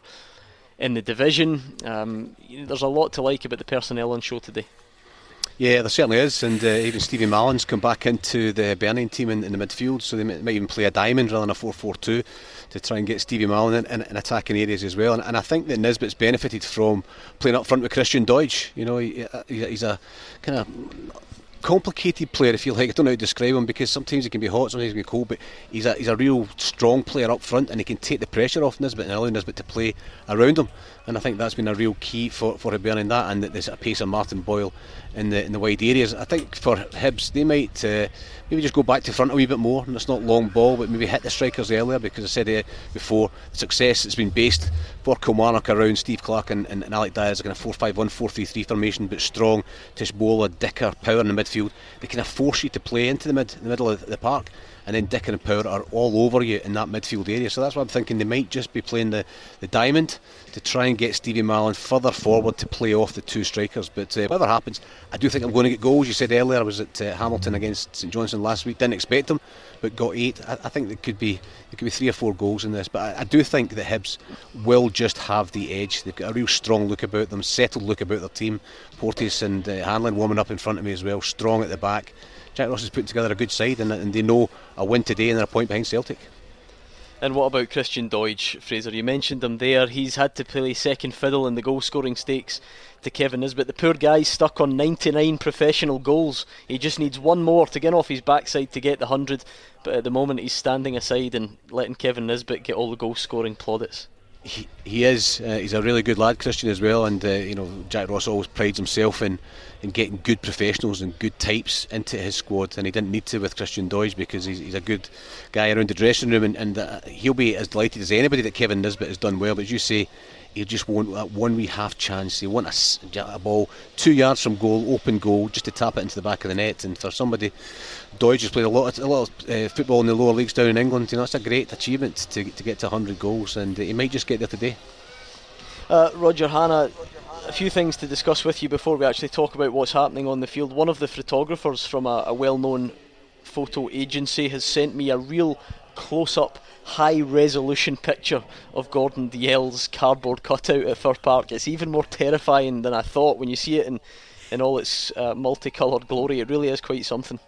in 0.78 0.94
the 0.94 1.02
division. 1.02 1.62
Um, 1.84 2.36
there's 2.50 2.82
a 2.82 2.88
lot 2.88 3.14
to 3.14 3.22
like 3.22 3.46
about 3.46 3.60
the 3.60 3.66
personnel 3.66 4.12
on 4.12 4.22
show 4.22 4.40
today. 4.40 4.66
Yeah, 5.60 5.84
there 5.84 5.90
certainly 5.90 6.18
is, 6.18 6.42
and 6.42 6.64
uh, 6.64 6.68
even 6.68 7.00
Stevie 7.00 7.28
Mallan's 7.28 7.64
come 7.64 7.80
back 7.80 8.08
into 8.08 8.54
the 8.54 8.70
Hibernian 8.70 9.10
team 9.10 9.30
in, 9.30 9.44
in, 9.44 9.52
the 9.52 9.58
midfield, 9.60 10.02
so 10.02 10.18
they 10.18 10.24
might, 10.24 10.56
even 10.56 10.68
play 10.68 10.86
a 10.86 10.92
diamond 10.92 11.32
rather 11.32 11.46
than 11.46 11.52
a 11.52 11.54
4-4-2 11.54 12.24
to 12.72 12.80
try 12.80 12.98
and 12.98 13.06
get 13.06 13.22
Stevie 13.22 13.46
Mallan 13.46 13.86
in, 13.86 13.86
in, 13.86 14.02
in 14.02 14.18
attacking 14.18 14.58
areas 14.58 14.84
as 14.84 14.96
well. 14.96 15.14
And, 15.14 15.22
and, 15.22 15.38
I 15.38 15.42
think 15.42 15.68
that 15.68 15.78
Nisbet's 15.78 16.16
benefited 16.16 16.64
from 16.64 17.04
playing 17.38 17.56
up 17.56 17.68
front 17.68 17.84
with 17.84 17.92
Christian 17.92 18.26
Doidge. 18.26 18.72
You 18.74 18.86
know, 18.86 18.98
he, 18.98 19.28
he's 19.48 19.84
a 19.84 20.00
kind 20.42 20.58
of 20.58 20.68
complicated 21.62 22.32
player, 22.32 22.54
if 22.54 22.66
you 22.66 22.74
like. 22.74 22.90
I 22.90 22.94
don't 22.94 23.06
know 23.06 23.12
how 23.12 23.14
to 23.14 23.18
describe 23.18 23.56
him 23.56 23.68
because 23.68 23.92
sometimes 23.92 24.24
he 24.24 24.32
can 24.32 24.42
be 24.42 24.48
hot, 24.48 24.72
sometimes 24.72 24.90
he 24.90 24.94
can 24.94 25.00
be 25.02 25.04
cold, 25.04 25.28
but 25.28 25.38
he's 25.72 25.86
a, 25.86 25.94
he's 25.94 26.08
a 26.08 26.16
real 26.16 26.48
strong 26.58 27.04
player 27.04 27.32
up 27.32 27.42
front 27.42 27.70
and 27.70 27.80
he 27.80 27.84
can 27.84 27.98
take 27.98 28.20
the 28.20 28.28
pressure 28.28 28.64
off 28.64 28.80
Nisbet 28.80 29.06
and 29.06 29.14
allow 29.14 29.30
Nisbet 29.30 29.56
to 29.56 29.64
play 29.64 29.94
around 30.28 30.58
him. 30.58 30.68
And 31.06 31.18
I 31.18 31.20
think 31.20 31.38
that's 31.38 31.56
been 31.56 31.68
a 31.68 31.74
real 31.74 31.98
key 32.00 32.30
for, 32.30 32.58
for 32.58 32.72
Hibernian 32.72 33.10
that 33.10 33.30
and 33.30 33.44
that 33.44 33.52
there's 33.52 33.68
a 33.68 33.76
pace 33.76 34.00
of 34.00 34.08
Martin 34.08 34.40
Boyle 34.40 34.72
in 35.16 35.30
the 35.30 35.44
in 35.44 35.52
the 35.52 35.60
wide 35.60 35.84
areas. 35.84 36.14
I 36.14 36.24
think 36.24 36.56
for 36.56 36.78
Hibs, 36.78 37.34
they 37.34 37.44
might 37.44 37.84
uh, 37.84 38.08
maybe 38.50 38.62
just 38.62 38.74
go 38.74 38.84
back 38.84 39.04
to 39.04 39.14
front 39.14 39.32
a 39.32 39.36
wee 39.36 39.46
bit 39.46 39.60
more 39.60 39.84
and 39.86 39.96
it's 39.96 40.08
not 40.08 40.24
long 40.24 40.48
ball, 40.48 40.78
but 40.78 40.90
maybe 40.90 41.06
hit 41.06 41.22
the 41.22 41.30
strikers 41.30 41.72
earlier 41.72 42.00
because 42.00 42.24
I 42.24 42.28
said 42.28 42.48
uh, 42.48 42.64
before, 42.94 43.30
the 43.52 43.58
success 43.58 44.04
has 44.04 44.16
been 44.16 44.30
based 44.30 44.72
for 45.04 45.18
Kilmarnock 45.18 45.70
around 45.70 45.98
Steve 45.98 46.24
Clarke 46.24 46.52
and, 46.52 46.66
and, 46.68 46.84
and 46.84 46.94
Alec 46.94 47.14
Dyer 47.14 47.32
as 47.32 47.42
a 47.42 47.44
kind 47.44 47.52
of 47.52 47.58
4 47.58 47.74
5 47.74 47.98
1 47.98 48.10
4 48.10 48.30
3 48.30 48.46
3 48.46 48.64
formation, 48.64 49.08
but 49.08 49.20
strong, 49.20 49.64
Tshibola, 49.96 50.58
Dicker, 50.58 50.94
Power 51.02 51.20
in 51.20 51.28
the 51.28 51.34
midfield. 51.34 51.72
They 52.00 52.08
kind 52.08 52.22
of 52.22 52.28
force 52.28 52.64
you 52.64 52.70
to 52.70 52.80
play 52.80 53.10
into 53.10 53.28
the 53.28 53.34
mid, 53.34 53.50
the 53.50 53.70
middle 53.70 53.90
of 53.90 54.06
the 54.06 54.18
park 54.18 54.50
and 54.86 54.96
then 54.96 55.06
Dick 55.06 55.28
and 55.28 55.42
Power 55.42 55.68
are 55.68 55.84
all 55.92 56.26
over 56.26 56.44
you 56.44 56.60
in 56.64 56.74
that 56.74 56.88
midfield 56.88 57.30
area. 57.30 57.50
So 57.50 57.62
that's 57.62 57.76
why 57.76 57.82
I'm 57.82 57.88
thinking 57.88 58.18
they 58.18 58.26
might 58.26 58.50
just 58.50 58.74
be 58.74 58.82
playing 58.82 59.12
the, 59.12 59.26
the 59.60 59.68
diamond 59.68 60.20
to 60.52 60.60
try 60.60 60.86
and 60.88 60.98
get 60.98 61.16
Stevie 61.16 61.42
Mallan 61.42 61.76
further 61.76 62.12
forward 62.12 62.58
to 62.58 62.68
play 62.68 62.94
off 62.94 63.14
the 63.14 63.22
two 63.22 63.44
strikers. 63.44 63.90
But 63.90 64.18
uh, 64.18 64.24
whatever 64.24 64.48
happens, 64.48 64.82
I 65.12 65.18
do 65.18 65.30
think 65.30 65.44
I'm 65.44 65.52
going 65.52 65.66
to 65.66 65.70
get 65.70 65.82
goals. 65.82 66.08
You 66.08 66.14
said 66.14 66.32
earlier 66.32 66.60
I 66.60 66.64
was 66.64 66.80
at 66.80 67.02
uh, 67.02 67.16
Hamilton 67.16 67.56
against 67.56 67.96
St 67.96 68.12
Johnstone 68.12 68.44
last 68.44 68.66
week. 68.66 68.78
Didn't 68.78 68.94
expect 68.94 69.28
them, 69.28 69.40
but 69.82 69.96
got 69.96 70.16
eight. 70.16 70.42
I, 70.48 70.54
I 70.64 70.70
think 70.70 70.90
there 70.90 70.98
could 70.98 71.18
be 71.18 71.34
there 71.34 71.78
could 71.78 71.86
be 71.86 71.92
three 71.92 72.10
or 72.10 72.14
four 72.14 72.34
goals 72.34 72.66
in 72.66 72.74
this. 72.74 72.88
But 72.88 73.18
I, 73.18 73.22
I, 73.22 73.24
do 73.24 73.42
think 73.44 73.72
that 73.76 73.86
Hibs 73.86 74.18
will 74.64 74.90
just 74.90 75.18
have 75.18 75.52
the 75.52 75.74
edge. 75.74 76.04
They've 76.04 76.16
got 76.16 76.32
a 76.32 76.34
real 76.34 76.48
strong 76.48 76.88
look 76.88 77.04
about 77.04 77.30
them, 77.30 77.42
settled 77.42 77.84
look 77.84 78.02
about 78.02 78.20
their 78.20 78.30
team. 78.30 78.60
Porteous 78.98 79.42
and 79.42 79.68
uh, 79.68 79.84
Hanlon 79.84 80.16
warming 80.16 80.40
up 80.40 80.52
in 80.52 80.58
front 80.58 80.78
of 80.78 80.86
me 80.86 80.92
as 80.92 81.04
well, 81.04 81.22
strong 81.22 81.64
at 81.64 81.70
the 81.70 81.78
back. 81.78 82.14
Jack 82.54 82.70
Ross 82.70 82.82
has 82.82 82.90
put 82.90 83.08
together 83.08 83.32
a 83.32 83.36
good 83.36 83.52
side, 83.52 83.80
and, 83.80 83.92
and 83.92 84.14
they 84.14 84.22
know 84.22 84.50
a 84.78 84.86
win 84.86 85.04
today 85.04 85.30
and 85.30 85.38
they're 85.38 85.46
a 85.46 85.48
point 85.48 85.70
behind 85.70 85.88
Celtic. 85.88 86.20
And 87.24 87.36
what 87.36 87.46
about 87.46 87.70
Christian 87.70 88.10
Doidge, 88.10 88.62
Fraser? 88.62 88.90
You 88.90 89.02
mentioned 89.02 89.46
him 89.46 89.58
there. 89.58 89.88
He's 89.88 90.16
had 90.16 90.36
to 90.36 90.44
play 90.44 90.74
second 90.74 91.14
fiddle 91.14 91.48
in 91.48 91.56
the 91.56 91.62
goal 91.62 91.80
scoring 91.80 92.18
stakes 92.18 92.60
to 93.02 93.10
Kevin 93.10 93.40
Nisbet. 93.40 93.66
The 93.66 93.72
poor 93.72 93.94
guy's 93.94 94.28
stuck 94.28 94.60
on 94.60 94.76
99 94.76 95.38
professional 95.38 96.00
goals. 96.00 96.46
He 96.68 96.78
just 96.78 97.00
needs 97.00 97.18
one 97.18 97.42
more 97.42 97.66
to 97.68 97.80
get 97.80 97.94
off 97.94 98.10
his 98.10 98.20
backside 98.20 98.74
to 98.74 98.82
get 98.82 99.00
the 99.00 99.06
100. 99.06 99.46
But 99.86 99.94
at 99.94 100.04
the 100.04 100.12
moment, 100.12 100.42
he's 100.42 100.52
standing 100.52 100.98
aside 100.98 101.34
and 101.34 101.56
letting 101.70 101.96
Kevin 101.96 102.28
Nisbet 102.28 102.64
get 102.64 102.76
all 102.76 102.90
the 102.90 102.98
goal 102.98 103.16
scoring 103.16 103.56
plaudits. 103.56 104.10
He, 104.44 104.68
he 104.84 105.06
is. 105.06 105.42
Uh, 105.42 105.58
he's 105.58 105.74
a 105.74 105.82
really 105.82 106.04
good 106.04 106.18
lad, 106.18 106.40
Christian, 106.40 106.70
as 106.70 106.82
well. 106.82 107.06
And, 107.06 107.24
uh, 107.24 107.30
you 107.30 107.56
know, 107.56 107.70
Jack 107.90 108.10
Ross 108.10 108.28
always 108.28 108.48
prides 108.48 108.78
himself 108.78 109.22
in 109.22 109.40
in 109.84 109.92
getting 109.92 110.20
good 110.24 110.42
professionals 110.42 111.02
and 111.02 111.18
good 111.20 111.38
types 111.40 111.86
into 111.92 112.18
his 112.18 112.36
squad, 112.36 112.78
and 112.78 112.88
he 112.88 112.92
didn't 112.92 113.12
need 113.12 113.26
to 113.26 113.40
with 113.40 113.58
Christian 113.58 113.90
Doidge 113.90 114.16
because 114.16 114.46
he's, 114.46 114.60
he's 114.60 114.74
a 114.74 114.82
good 114.82 115.10
guy 115.52 115.72
around 115.72 115.90
the 115.90 115.94
dressing 115.94 116.30
room, 116.30 116.44
and, 116.44 116.56
and 116.56 116.78
uh, 116.78 117.02
he'll 117.02 117.34
be 117.34 117.58
as 117.58 117.68
delighted 117.68 118.02
as 118.02 118.12
anybody 118.12 118.42
that 118.42 118.54
Kevin 118.54 118.82
Nisbet 118.82 119.10
has 119.10 119.18
done 119.18 119.40
well. 119.40 119.56
But 119.56 119.64
as 119.64 119.72
you 119.72 119.80
say, 119.80 120.08
he 120.54 120.64
just 120.64 120.88
want 120.88 121.12
that 121.14 121.32
one 121.32 121.58
wee 121.58 121.66
half 121.66 121.98
chance. 121.98 122.40
He 122.40 122.48
want 122.48 122.68
a, 122.68 123.34
a, 123.34 123.40
ball 123.40 123.70
two 123.98 124.14
yards 124.14 124.42
from 124.42 124.56
goal, 124.56 124.94
open 124.94 125.20
goal, 125.20 125.50
just 125.50 125.66
to 125.66 125.72
tap 125.72 125.98
it 125.98 126.02
into 126.02 126.16
the 126.16 126.22
back 126.22 126.46
of 126.46 126.50
the 126.50 126.56
net. 126.56 126.86
And 126.86 126.98
for 126.98 127.12
somebody, 127.12 127.52
Doidge 128.20 128.42
has 128.42 128.52
played 128.52 128.66
a 128.66 128.70
lot, 128.70 128.98
of, 128.98 129.04
a 129.04 129.08
lot 129.08 129.30
of 129.30 129.50
uh, 129.50 129.70
football 129.70 130.02
in 130.02 130.08
the 130.08 130.16
lower 130.16 130.34
leagues 130.34 130.54
down 130.54 130.68
in 130.68 130.78
England. 130.78 131.12
You 131.12 131.18
know, 131.18 131.24
it's 131.24 131.36
a 131.36 131.40
great 131.40 131.74
achievement 131.74 132.28
to, 132.32 132.44
to 132.44 132.64
get 132.64 132.80
to 132.80 132.88
100 132.88 133.20
goals, 133.20 133.58
and 133.58 133.78
he 133.78 133.94
might 133.94 134.12
just 134.12 134.28
get 134.28 134.40
there 134.40 134.48
today. 134.48 134.76
Uh, 135.90 136.10
Roger 136.16 136.48
Hannah, 136.48 136.90
a 137.48 137.52
few 137.52 137.70
things 137.70 137.98
to 137.98 138.08
discuss 138.08 138.46
with 138.46 138.64
you 138.64 138.70
before 138.70 138.98
we 138.98 139.06
actually 139.06 139.30
talk 139.30 139.56
about 139.56 139.74
what's 139.74 139.92
happening 139.92 140.28
on 140.28 140.40
the 140.40 140.48
field. 140.48 140.72
One 140.72 140.90
of 140.90 141.00
the 141.00 141.08
photographers 141.08 141.86
from 141.86 142.06
a, 142.06 142.24
a 142.28 142.34
well 142.34 142.58
known 142.58 142.92
photo 143.44 143.90
agency 143.90 144.48
has 144.50 144.64
sent 144.64 144.96
me 144.96 145.10
a 145.10 145.18
real 145.18 145.60
close 145.96 146.38
up, 146.38 146.60
high 146.84 147.22
resolution 147.22 147.98
picture 147.98 148.44
of 148.74 148.90
Gordon 148.90 149.30
Dalziel's 149.30 149.88
cardboard 149.88 150.44
cutout 150.44 150.86
at 150.86 150.98
Fir 150.98 151.16
Park. 151.16 151.52
It's 151.52 151.68
even 151.68 151.92
more 151.92 152.06
terrifying 152.06 152.82
than 152.82 152.94
I 152.94 153.02
thought 153.02 153.38
when 153.38 153.50
you 153.50 153.56
see 153.56 153.80
it 153.80 153.88
in, 153.88 154.00
in 154.52 154.62
all 154.62 154.78
its 154.78 155.12
uh, 155.16 155.36
multicoloured 155.36 156.08
glory. 156.08 156.40
It 156.40 156.50
really 156.50 156.70
is 156.70 156.82
quite 156.82 157.06
something. 157.06 157.40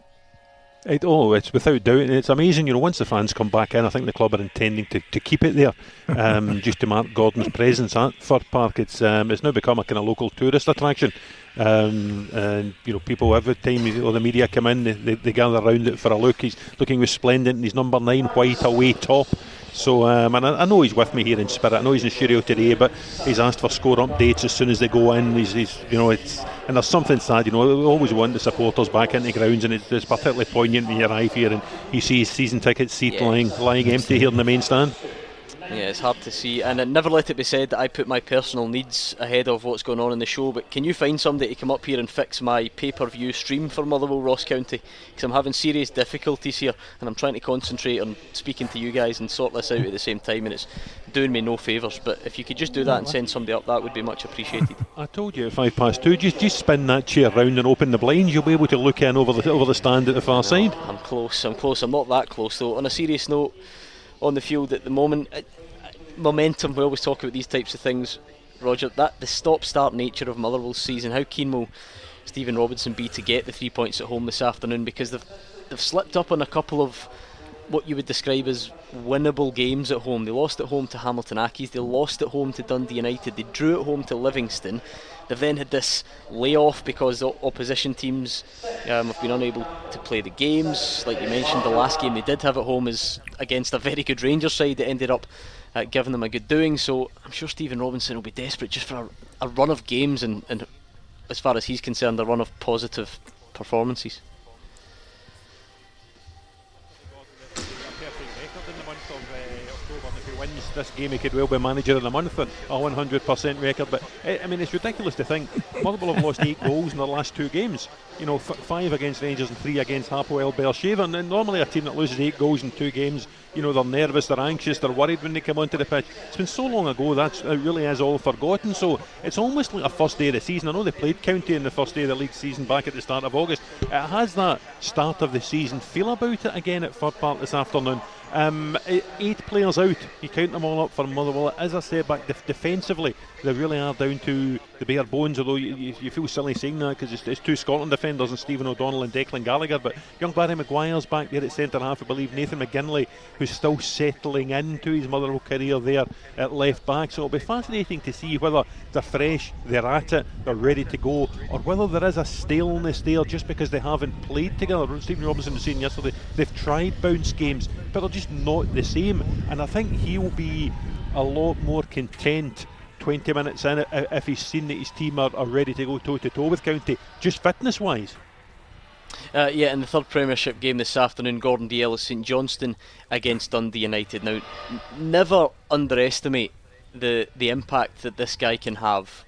It, 0.86 1.04
oh, 1.04 1.34
it's 1.34 1.52
without 1.52 1.84
doubt. 1.84 2.12
It's 2.12 2.30
amazing. 2.30 2.68
You 2.68 2.74
know, 2.74 2.80
once 2.80 3.00
the 3.00 3.06
fans 3.06 3.34
come 3.34 3.50
back 3.50 3.74
in, 3.74 3.86
I 3.86 3.90
think 3.90 4.06
the 4.06 4.14
club 4.14 4.36
are 4.36 4.42
intending 4.42 4.86
to, 4.88 5.00
to 5.00 5.20
keep 5.20 5.44
it 5.44 5.56
there, 5.56 5.74
um, 6.10 6.62
just 6.62 6.80
to 6.82 6.88
mark 6.88 7.08
Gordon's 7.14 7.50
presence 7.50 7.96
at 7.96 8.14
Fir 8.22 8.40
Park. 8.52 8.78
It's 8.78 9.02
um, 9.02 9.32
it's 9.32 9.42
now 9.42 9.52
become 9.52 9.80
a 9.80 9.84
kind 9.84 9.98
of 9.98 10.06
local 10.06 10.30
tourist 10.30 10.68
attraction. 10.68 11.12
Um, 11.58 12.30
and 12.34 12.74
you 12.84 12.94
know, 12.94 13.00
people 13.00 13.34
every 13.36 13.56
time 13.56 14.04
all 14.04 14.12
the 14.12 14.20
media 14.20 14.48
come 14.48 14.68
in, 14.68 14.84
they, 14.84 14.92
they, 14.92 15.16
they 15.16 15.34
gather 15.34 15.58
around 15.58 15.88
it 15.88 16.00
for 16.00 16.12
a 16.12 16.18
look. 16.18 16.42
He's 16.42 16.58
looking 16.80 17.00
resplendent 17.00 17.64
his 17.64 17.76
number 17.76 18.00
nine 18.00 18.26
white 18.26 18.64
away 18.64 18.94
top. 18.94 19.28
So, 19.72 20.08
um, 20.08 20.36
and 20.36 20.48
I, 20.48 20.62
I, 20.62 20.66
know 20.66 20.82
he's 20.82 20.94
with 20.94 21.14
me 21.14 21.26
here 21.26 21.38
in 21.38 21.50
spirit. 21.50 21.74
I 21.74 21.82
know 21.82 21.92
he's 21.92 22.06
in 22.06 22.10
studio 22.10 22.40
today, 22.40 22.76
but 22.76 22.92
he's 23.26 23.40
asked 23.40 23.60
for 23.60 23.70
score 23.70 23.98
updates 23.98 24.46
as 24.46 24.54
soon 24.54 24.70
as 24.70 24.80
they 24.80 24.88
go 24.88 25.12
in. 25.12 25.36
He's, 25.36 25.52
he's 25.52 25.78
you 25.92 25.98
know, 25.98 26.12
it's 26.12 26.46
and 26.68 26.78
there's 26.78 26.88
something 26.88 27.20
sad. 27.20 27.46
You 27.46 27.52
know, 27.52 27.78
we 27.78 27.84
always 27.84 28.14
want 28.14 28.34
the 28.34 28.40
supporters 28.40 28.88
back 28.88 29.14
into 29.14 29.34
grounds, 29.34 29.66
and 29.66 29.74
it's, 29.74 29.92
it's 29.92 30.06
particularly 30.06 30.46
poignant 30.46 30.88
when 30.88 30.98
you 30.98 31.06
arrive 31.06 31.34
here 31.34 31.52
and 31.52 31.62
you 31.92 32.00
see 32.00 32.24
season 32.24 32.62
ticket 32.62 32.90
seat 32.90 33.16
yeah. 33.16 33.26
lying 33.26 33.50
lying 33.60 33.90
empty 33.90 34.18
here 34.18 34.30
in 34.30 34.38
the 34.38 34.44
main 34.44 34.62
stand. 34.62 34.96
Yeah, 35.70 35.90
it's 35.90 36.00
hard 36.00 36.22
to 36.22 36.32
see, 36.32 36.62
and 36.62 36.80
uh, 36.80 36.86
never 36.86 37.10
let 37.10 37.30
it 37.30 37.38
be 37.38 37.44
said 37.44 37.72
that 37.72 37.80
I 37.80 37.88
put 37.88 38.08
my 38.08 38.20
personal 38.20 38.68
needs 38.68 39.16
ahead 39.20 39.48
of 39.48 39.64
what's 39.64 39.82
going 39.82 40.00
on 40.00 40.12
in 40.12 40.20
the 40.20 40.26
show. 40.26 40.52
But 40.52 40.70
can 40.70 40.84
you 40.84 40.94
find 40.94 41.20
somebody 41.20 41.54
to 41.54 41.60
come 41.60 41.72
up 41.72 41.86
here 41.86 42.00
and 42.00 42.08
fix 42.08 42.40
my 42.40 42.70
pay-per-view 42.76 43.34
stream 43.34 43.70
for 43.70 43.84
Motherwell 43.86 44.22
Ross 44.22 44.46
County? 44.46 44.82
Because 45.08 45.24
I'm 45.24 45.32
having 45.32 45.54
serious 45.54 45.90
difficulties 45.90 46.60
here, 46.60 46.74
and 47.00 47.10
I'm 47.10 47.16
trying 47.16 47.34
to 47.34 47.40
concentrate 47.40 48.00
on 48.00 48.16
speaking 48.34 48.68
to 48.70 48.80
you 48.80 48.92
guys 48.92 49.20
and 49.20 49.30
sort 49.30 49.54
this 49.54 49.72
out 49.72 49.80
at 49.80 49.92
the 49.92 50.00
same 50.00 50.20
time, 50.20 50.46
and 50.46 50.54
it's 50.54 50.68
doing 51.14 51.32
me 51.32 51.42
no 51.42 51.58
favours. 51.58 52.00
But 52.04 52.20
if 52.26 52.38
you 52.38 52.46
could 52.46 52.58
just 52.58 52.74
do 52.74 52.84
that 52.84 53.00
and 53.00 53.08
send 53.08 53.30
somebody 53.30 53.54
up, 53.54 53.66
that 53.66 53.82
would 53.82 53.94
be 53.94 54.04
much 54.04 54.24
appreciated. 54.24 54.76
I 54.98 55.08
told 55.08 55.36
you 55.36 55.48
at 55.48 55.54
five 55.54 55.76
past 55.76 56.04
two. 56.04 56.16
Just 56.16 56.40
just 56.40 56.60
spin 56.60 56.86
that 56.88 57.08
chair 57.08 57.32
round 57.32 57.58
and 57.58 57.68
open 57.68 57.90
the 57.90 57.98
blinds. 57.98 58.34
You'll 58.34 58.44
be 58.44 58.54
able 58.54 58.68
to 58.68 58.78
look 58.78 59.02
in 59.02 59.18
over 59.18 59.34
the 59.34 59.50
over 59.50 59.66
the 59.66 59.76
stand 59.76 60.08
at 60.10 60.16
the 60.16 60.22
far 60.22 60.38
no, 60.38 60.42
side. 60.44 60.74
I'm 60.84 60.98
close. 61.00 61.44
I'm 61.44 61.56
close. 61.56 61.82
I'm 61.82 61.92
not 61.92 62.08
that 62.10 62.30
close 62.30 62.60
though. 62.60 62.78
On 62.78 62.86
a 62.86 62.90
serious 62.90 63.28
note 63.28 63.56
on 64.22 64.34
the 64.34 64.42
field 64.42 64.74
at 64.74 64.84
the 64.84 64.90
moment. 64.90 65.28
Uh, 65.34 65.38
uh, 65.84 65.92
momentum. 66.18 66.76
We 66.76 66.84
always 66.84 67.02
talk 67.02 67.24
about 67.24 67.34
these 67.34 67.48
types 67.48 67.74
of 67.74 67.80
things, 67.80 68.20
Roger. 68.62 68.90
That 68.90 69.20
the 69.20 69.28
stop-start 69.28 69.94
nature 69.94 70.30
of 70.30 70.38
Motherwell's 70.38 70.78
season. 70.78 71.12
How 71.12 71.24
keen 71.24 71.52
will 71.52 71.70
Stephen 72.26 72.58
Robinson 72.58 72.94
be 72.94 73.08
to 73.10 73.22
get 73.22 73.46
the 73.46 73.52
three 73.52 73.70
points 73.70 74.02
at 74.02 74.08
home 74.08 74.26
this 74.26 74.42
afternoon? 74.42 74.86
Because 74.86 75.12
they've 75.12 75.26
they've 75.70 75.82
slipped 75.82 76.16
up 76.16 76.32
on 76.32 76.42
a 76.42 76.46
couple 76.46 76.82
of 76.82 77.08
what 77.68 77.88
you 77.88 77.96
would 77.96 78.06
describe 78.06 78.48
as 78.48 78.72
winnable 78.94 79.54
games 79.54 79.92
at 79.92 80.00
home. 80.00 80.26
They 80.26 80.32
lost 80.32 80.60
at 80.60 80.68
home 80.68 80.88
to 80.88 81.00
Hamilton 81.00 81.38
Accies. 81.38 81.72
They 81.72 81.80
lost 81.80 82.22
at 82.22 82.30
home 82.30 82.54
to 82.54 82.64
Dundee 82.64 82.96
United. 82.96 83.36
They 83.36 83.44
drew 83.44 83.80
at 83.80 83.86
home 83.86 84.04
to 84.06 84.16
Livingston. 84.16 84.82
They've 85.28 85.40
then 85.40 85.58
had 85.58 85.72
this 85.72 86.04
layoff 86.30 86.86
because 86.86 87.20
the 87.20 87.30
opposition 87.42 87.94
teams 87.94 88.44
um, 88.90 89.08
have 89.08 89.22
been 89.22 89.32
unable 89.32 89.66
to 89.92 90.00
play 90.00 90.22
the 90.22 90.30
games. 90.30 91.04
Like 91.08 91.22
you 91.22 91.28
mentioned, 91.28 91.64
the 91.64 91.70
last 91.70 92.00
game 92.00 92.14
they 92.14 92.22
did 92.22 92.42
have 92.44 92.58
at 92.58 92.64
home 92.64 92.88
is 92.88 93.20
against 93.40 93.74
a 93.74 93.80
very 93.80 94.04
good 94.04 94.22
Rangers 94.22 94.54
side 94.54 94.78
that 94.78 94.88
ended 94.88 95.10
up 95.10 95.26
uh, 95.74 95.84
giving 95.84 96.12
them 96.12 96.24
a 96.24 96.30
good 96.30 96.48
doing. 96.48 96.78
So 96.78 97.10
I'm 97.24 97.32
sure 97.32 97.48
Stephen 97.48 97.80
Robinson 97.80 98.16
will 98.16 98.22
be 98.22 98.32
desperate 98.32 98.72
just 98.72 98.88
for 98.88 99.10
a, 99.42 99.46
a 99.46 99.48
run 99.48 99.70
of 99.70 99.86
games 99.86 100.24
and, 100.24 100.44
and, 100.48 100.66
as 101.28 101.40
far 101.40 101.58
as 101.58 101.66
he's 101.66 101.82
concerned, 101.82 102.20
a 102.20 102.26
run 102.26 102.40
of 102.40 102.58
positive 102.60 103.20
performances. 103.54 104.22
This 110.76 110.92
game, 110.92 111.12
he 111.12 111.18
could 111.18 111.34
well 111.34 111.48
be 111.48 111.58
manager 111.58 111.96
of 111.96 112.04
the 112.04 112.12
month, 112.12 112.38
a 112.38 112.46
100% 112.70 113.62
record. 113.62 113.88
But 113.90 114.04
I 114.24 114.46
mean, 114.48 114.62
it's 114.62 114.74
ridiculous 114.74 115.16
to 115.16 115.24
think 115.24 115.50
Motherwell 115.84 116.14
have 116.14 116.24
lost 116.24 116.42
eight 116.44 116.62
goals 116.62 116.92
in 116.92 116.98
their 116.98 117.08
last 117.08 117.36
two 117.36 117.50
games. 117.50 117.88
You 118.20 118.26
know, 118.26 118.36
f- 118.36 118.56
five 118.58 118.94
against 118.94 119.22
Rangers 119.22 119.50
and 119.50 119.58
three 119.58 119.80
against 119.80 120.10
Hapoel 120.10 120.54
Beersheva. 120.54 121.04
And 121.04 121.14
then 121.14 121.30
normally 121.30 121.62
a 121.62 121.66
team 121.66 121.86
that 121.86 121.96
loses 121.96 122.20
eight 122.20 122.38
goals 122.38 122.64
in 122.64 122.72
two 122.72 122.92
games, 122.92 123.28
you 123.54 123.62
know, 123.62 123.74
they're 123.74 123.84
nervous, 123.84 124.28
they're 124.28 124.40
anxious, 124.40 124.80
they're 124.80 124.92
worried 124.92 125.22
when 125.24 125.34
they 125.34 125.42
come 125.42 125.58
onto 125.58 125.78
the 125.78 125.86
pitch. 125.86 126.06
It's 126.28 126.38
been 126.38 126.48
so 126.48 126.66
long 126.66 126.88
ago 126.88 127.14
that 127.16 127.44
it 127.44 127.58
really 127.58 127.86
is 127.86 128.02
all 128.02 128.18
forgotten. 128.18 128.74
So 128.74 129.00
it's 129.24 129.38
almost 129.38 129.74
like 129.74 129.86
a 129.86 129.90
first 129.90 130.18
day 130.18 130.28
of 130.28 130.34
the 130.34 130.42
season. 130.42 130.70
I 130.70 130.72
know 130.74 130.84
they 130.84 130.92
played 130.92 131.22
County 131.22 131.56
in 131.56 131.64
the 131.64 131.72
first 131.72 131.96
day 131.96 132.04
of 132.04 132.10
the 132.10 132.16
league 132.16 132.34
season 132.34 132.66
back 132.66 132.88
at 132.88 132.94
the 132.94 133.02
start 133.02 133.24
of 133.24 133.36
August. 133.36 133.62
It 133.82 133.90
has 133.90 134.36
that 134.36 134.62
start 134.80 135.22
of 135.22 135.32
the 135.32 135.42
season 135.42 135.80
feel 135.80 136.12
about 136.12 136.46
it 136.46 136.56
again 136.56 136.84
at 136.84 136.96
Fir 136.96 137.12
Park 137.12 137.40
this 137.40 137.54
afternoon. 137.54 138.02
Um, 138.34 138.78
eight 139.20 139.38
players 139.46 139.78
out. 139.78 139.98
You 140.22 140.30
count 140.30 140.52
them 140.52 140.66
all 140.66 140.84
up 140.84 140.92
for 140.92 141.08
Motherwell. 141.08 141.54
As 141.58 141.74
I 141.74 141.80
said 141.80 142.08
back 142.08 142.28
def- 142.28 142.46
defensively, 142.46 143.16
they 143.44 143.54
really 143.54 143.80
are 143.80 143.94
down 143.94 144.20
to 144.20 144.60
the 144.80 144.86
bare 144.86 145.04
bones. 145.04 145.40
Although 145.40 145.56
you, 145.56 145.76
you, 145.76 145.96
you 146.02 146.12
feel 146.12 146.28
silly 146.28 146.54
saying 146.54 146.80
that 146.80 146.90
because 146.90 147.14
it's, 147.14 147.26
it's, 147.28 147.40
two 147.40 147.56
Scotland 147.56 147.92
defenders 147.92 148.32
and 148.32 148.40
Stephen 148.40 148.68
O'Donnell 148.68 149.04
and 149.04 149.14
Declan 149.14 149.46
Gallagher. 149.46 149.80
But 149.80 149.96
young 150.20 150.32
Barry 150.32 150.56
Maguire's 150.56 151.06
back 151.06 151.30
there 151.30 151.44
at 151.44 151.52
centre 151.52 151.80
half. 151.80 152.02
I 152.02 152.06
believe 152.06 152.34
Nathan 152.34 152.60
McGinley, 152.60 153.08
who's 153.38 153.52
still 153.52 153.80
settling 153.80 154.50
into 154.50 154.92
his 154.92 155.08
Motherwell 155.08 155.40
career 155.40 155.80
there 155.80 156.06
at 156.38 156.52
left 156.52 156.86
back. 156.86 157.12
So 157.12 157.22
it'll 157.22 157.30
be 157.30 157.40
fascinating 157.40 158.02
to 158.02 158.12
see 158.12 158.38
whether 158.38 158.64
they're 158.92 159.02
fresh, 159.02 159.54
they're 159.66 159.86
at 159.86 160.12
it, 160.12 160.26
they're 160.44 160.56
ready 160.56 160.84
to 160.84 160.98
go, 160.98 161.30
or 161.50 161.60
whether 161.60 161.88
there 161.88 162.08
is 162.08 162.18
a 162.18 162.26
staleness 162.26 163.02
there 163.02 163.24
just 163.24 163.48
because 163.48 163.70
they 163.70 163.80
haven't 163.80 164.20
played 164.24 164.58
together. 164.60 165.00
Stephen 165.00 165.26
Robinson 165.26 165.54
was 165.54 165.64
saying 165.64 165.80
yesterday 165.80 166.12
they've 166.36 166.56
tried 166.56 167.00
bounce 167.02 167.32
games, 167.32 167.70
but 167.96 168.02
they're 168.02 168.10
just 168.10 168.30
not 168.30 168.72
the 168.76 168.84
same. 168.84 169.24
And 169.50 169.62
I 169.62 169.66
think 169.66 169.90
he'll 169.94 170.30
be 170.32 170.70
a 171.16 171.24
lot 171.24 171.58
more 171.64 171.82
content 171.84 172.66
20 173.00 173.32
minutes 173.32 173.64
in 173.64 173.86
if 173.94 174.26
he's 174.28 174.46
seen 174.46 174.68
that 174.68 174.78
his 174.78 174.92
team 174.92 175.18
are, 175.18 175.34
are 175.34 175.46
ready 175.46 175.74
to 175.74 175.86
go 175.86 175.98
toe 175.98 176.18
to 176.18 176.30
toe 176.30 176.48
with 176.48 176.62
County, 176.62 176.98
just 177.22 177.42
fitness 177.42 177.80
wise. 177.80 178.18
Uh, 179.34 179.50
yeah, 179.54 179.72
in 179.72 179.80
the 179.80 179.88
third 179.88 180.10
Premiership 180.10 180.60
game 180.60 180.78
this 180.78 180.98
afternoon, 180.98 181.40
Gordon 181.40 181.70
Dalziel 181.70 181.98
St 181.98 182.26
Johnstone 182.26 182.76
against 183.10 183.52
Dundee 183.52 183.80
United. 183.80 184.26
Now, 184.26 184.42
n- 184.70 184.82
never 185.00 185.48
underestimate 185.72 186.52
the 186.94 187.30
the 187.34 187.50
impact 187.50 188.02
that 188.02 188.18
this 188.18 188.36
guy 188.36 188.58
can 188.58 188.76
have. 188.76 189.24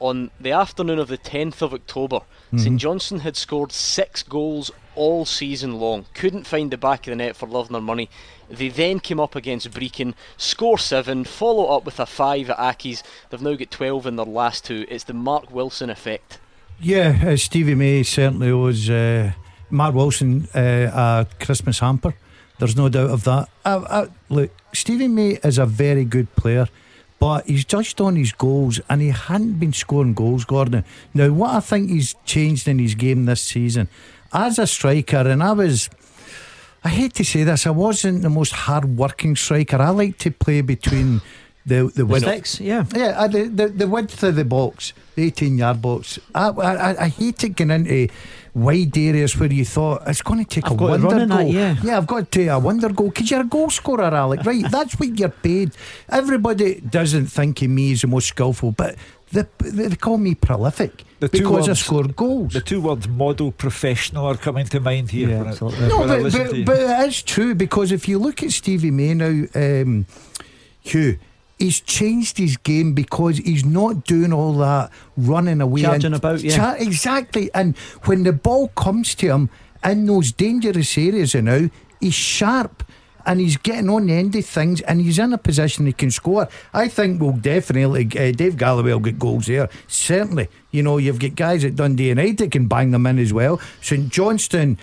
On 0.00 0.30
the 0.40 0.50
afternoon 0.50 0.98
of 0.98 1.08
the 1.08 1.18
10th 1.18 1.62
of 1.62 1.74
October, 1.74 2.16
mm-hmm. 2.16 2.58
St 2.58 2.80
Johnstone 2.80 3.20
had 3.20 3.36
scored 3.36 3.70
six 3.70 4.22
goals 4.22 4.70
all 4.94 5.24
season 5.24 5.78
long. 5.78 6.06
Couldn't 6.14 6.46
find 6.46 6.70
the 6.70 6.78
back 6.78 7.06
of 7.06 7.12
the 7.12 7.16
net 7.16 7.36
for 7.36 7.46
love 7.46 7.70
nor 7.70 7.80
money. 7.80 8.08
They 8.48 8.68
then 8.68 8.98
came 8.98 9.20
up 9.20 9.36
against 9.36 9.70
Brechin, 9.70 10.14
score 10.36 10.78
seven, 10.78 11.24
follow 11.24 11.66
up 11.66 11.84
with 11.84 12.00
a 12.00 12.06
five 12.06 12.50
at 12.50 12.56
Accies. 12.58 13.02
They've 13.28 13.40
now 13.40 13.54
got 13.54 13.70
12 13.70 14.06
in 14.06 14.16
their 14.16 14.26
last 14.26 14.64
two. 14.64 14.86
It's 14.88 15.04
the 15.04 15.14
Mark 15.14 15.50
Wilson 15.50 15.90
effect. 15.90 16.38
Yeah, 16.80 17.20
uh, 17.24 17.36
Stevie 17.36 17.74
May 17.74 18.02
certainly 18.02 18.52
was 18.52 18.88
uh, 18.88 19.32
Mark 19.68 19.94
Wilson 19.94 20.48
uh, 20.54 20.58
a 20.58 21.44
Christmas 21.44 21.78
hamper. 21.78 22.14
There's 22.58 22.76
no 22.76 22.88
doubt 22.88 23.10
of 23.10 23.24
that. 23.24 23.48
Uh, 23.64 23.84
uh, 23.88 24.06
look, 24.28 24.50
Stevie 24.72 25.08
May 25.08 25.38
is 25.44 25.58
a 25.58 25.66
very 25.66 26.04
good 26.04 26.34
player, 26.36 26.68
but 27.20 27.46
he's 27.46 27.64
judged 27.64 28.00
on 28.00 28.16
his 28.16 28.32
goals 28.32 28.80
and 28.88 29.00
he 29.00 29.10
hadn't 29.10 29.60
been 29.60 29.72
scoring 29.72 30.14
goals, 30.14 30.44
Gordon. 30.44 30.84
Now, 31.14 31.30
what 31.30 31.54
I 31.54 31.60
think 31.60 31.90
he's 31.90 32.14
changed 32.24 32.66
in 32.66 32.80
his 32.80 32.96
game 32.96 33.26
this 33.26 33.42
season, 33.42 33.88
as 34.32 34.58
a 34.58 34.66
striker, 34.66 35.18
and 35.18 35.42
I 35.42 35.52
was 35.52 35.90
I 36.82 36.88
hate 36.88 37.14
to 37.14 37.24
say 37.24 37.44
this, 37.44 37.66
I 37.66 37.70
wasn't 37.70 38.22
the 38.22 38.30
most 38.30 38.52
hard 38.52 38.96
working 38.96 39.36
striker. 39.36 39.76
I 39.76 39.90
like 39.90 40.16
to 40.18 40.30
play 40.30 40.62
between 40.62 41.20
the 41.66 41.92
the, 41.94 42.06
width, 42.06 42.24
six, 42.24 42.58
yeah, 42.58 42.84
yeah, 42.96 43.08
uh, 43.08 43.28
the, 43.28 43.44
the 43.44 43.68
the 43.68 43.86
width 43.86 44.22
of 44.22 44.34
the 44.34 44.46
box, 44.46 44.94
the 45.20 45.26
eighteen 45.26 45.58
yard 45.58 45.80
box. 45.82 46.18
I, 46.34 46.48
I 46.48 47.04
I 47.04 47.08
hate 47.08 47.44
it 47.44 47.56
getting 47.56 47.70
into 47.70 48.08
wide 48.54 48.96
areas 48.96 49.36
where 49.36 49.52
you 49.52 49.64
thought 49.64 50.02
it's 50.06 50.22
going 50.22 50.44
to 50.44 50.48
take 50.48 50.66
I've 50.66 50.72
a 50.72 50.74
wonder 50.74 51.26
goal. 51.26 51.26
That, 51.26 51.50
yeah. 51.50 51.76
yeah, 51.82 51.96
I've 51.98 52.06
got 52.06 52.30
to 52.30 52.38
take 52.38 52.48
a 52.48 52.58
wonder 52.58 52.88
goal 52.88 53.08
because 53.08 53.30
you're 53.30 53.40
a 53.40 53.44
goal 53.44 53.70
scorer, 53.70 54.04
Alec. 54.04 54.44
Right, 54.44 54.64
that's 54.70 54.98
what 54.98 55.18
you're 55.18 55.28
paid. 55.28 55.72
Everybody 56.08 56.80
doesn't 56.80 57.26
think 57.26 57.62
of 57.62 57.70
me 57.70 57.92
as 57.92 58.02
the 58.02 58.08
most 58.08 58.28
skillful, 58.28 58.72
but 58.72 58.96
they, 59.32 59.44
they 59.60 59.94
call 59.96 60.18
me 60.18 60.34
prolific 60.34 61.04
the 61.20 61.28
because 61.28 61.68
words, 61.68 61.68
I 61.68 61.74
score 61.74 62.04
goals. 62.04 62.52
The 62.52 62.60
two 62.60 62.80
words 62.80 63.06
model 63.06 63.52
professional 63.52 64.26
are 64.26 64.36
coming 64.36 64.66
to 64.66 64.80
mind 64.80 65.10
here. 65.10 65.28
Yeah, 65.28 65.44
absolutely. 65.44 65.88
No, 65.88 66.06
but, 66.06 66.32
but, 66.32 66.64
but, 66.64 66.80
it 66.80 67.08
is 67.08 67.22
true 67.22 67.54
because 67.54 67.92
if 67.92 68.08
you 68.08 68.18
look 68.18 68.42
at 68.42 68.50
Stevie 68.50 68.90
May 68.90 69.14
now, 69.14 69.46
um, 69.54 70.06
Hugh, 70.80 71.18
he's 71.60 71.80
changed 71.80 72.38
his 72.38 72.56
game 72.56 72.94
because 72.94 73.38
he's 73.38 73.64
not 73.64 74.04
doing 74.04 74.32
all 74.32 74.54
that 74.54 74.90
running 75.16 75.60
away. 75.60 75.82
Charging 75.82 76.06
and 76.06 76.14
about, 76.16 76.40
yeah. 76.40 76.56
Cha- 76.56 76.76
exactly. 76.78 77.50
And 77.54 77.76
when 78.04 78.24
the 78.24 78.32
ball 78.32 78.68
comes 78.68 79.14
to 79.16 79.26
him 79.26 79.50
in 79.84 80.06
those 80.06 80.32
dangerous 80.32 80.96
areas 80.98 81.34
now, 81.34 81.68
he's 82.00 82.14
sharp 82.14 82.82
and 83.26 83.38
he's 83.38 83.58
getting 83.58 83.90
on 83.90 84.06
the 84.06 84.14
end 84.14 84.34
of 84.34 84.46
things 84.46 84.80
and 84.80 85.02
he's 85.02 85.18
in 85.18 85.34
a 85.34 85.38
position 85.38 85.86
he 85.86 85.92
can 85.92 86.10
score. 86.10 86.48
I 86.72 86.88
think 86.88 87.20
we'll 87.20 87.32
definitely, 87.32 88.06
uh, 88.06 88.32
Dave 88.32 88.56
Galloway 88.56 88.92
will 88.92 89.00
get 89.00 89.18
goals 89.18 89.46
there. 89.46 89.68
Certainly. 89.86 90.48
You 90.70 90.82
know, 90.82 90.96
you've 90.96 91.18
got 91.20 91.34
guys 91.34 91.64
at 91.64 91.76
Dundee 91.76 92.08
United 92.08 92.38
that 92.38 92.52
can 92.52 92.66
bang 92.66 92.90
them 92.90 93.06
in 93.06 93.18
as 93.18 93.32
well. 93.32 93.60
St 93.82 94.08
Johnstone, 94.08 94.78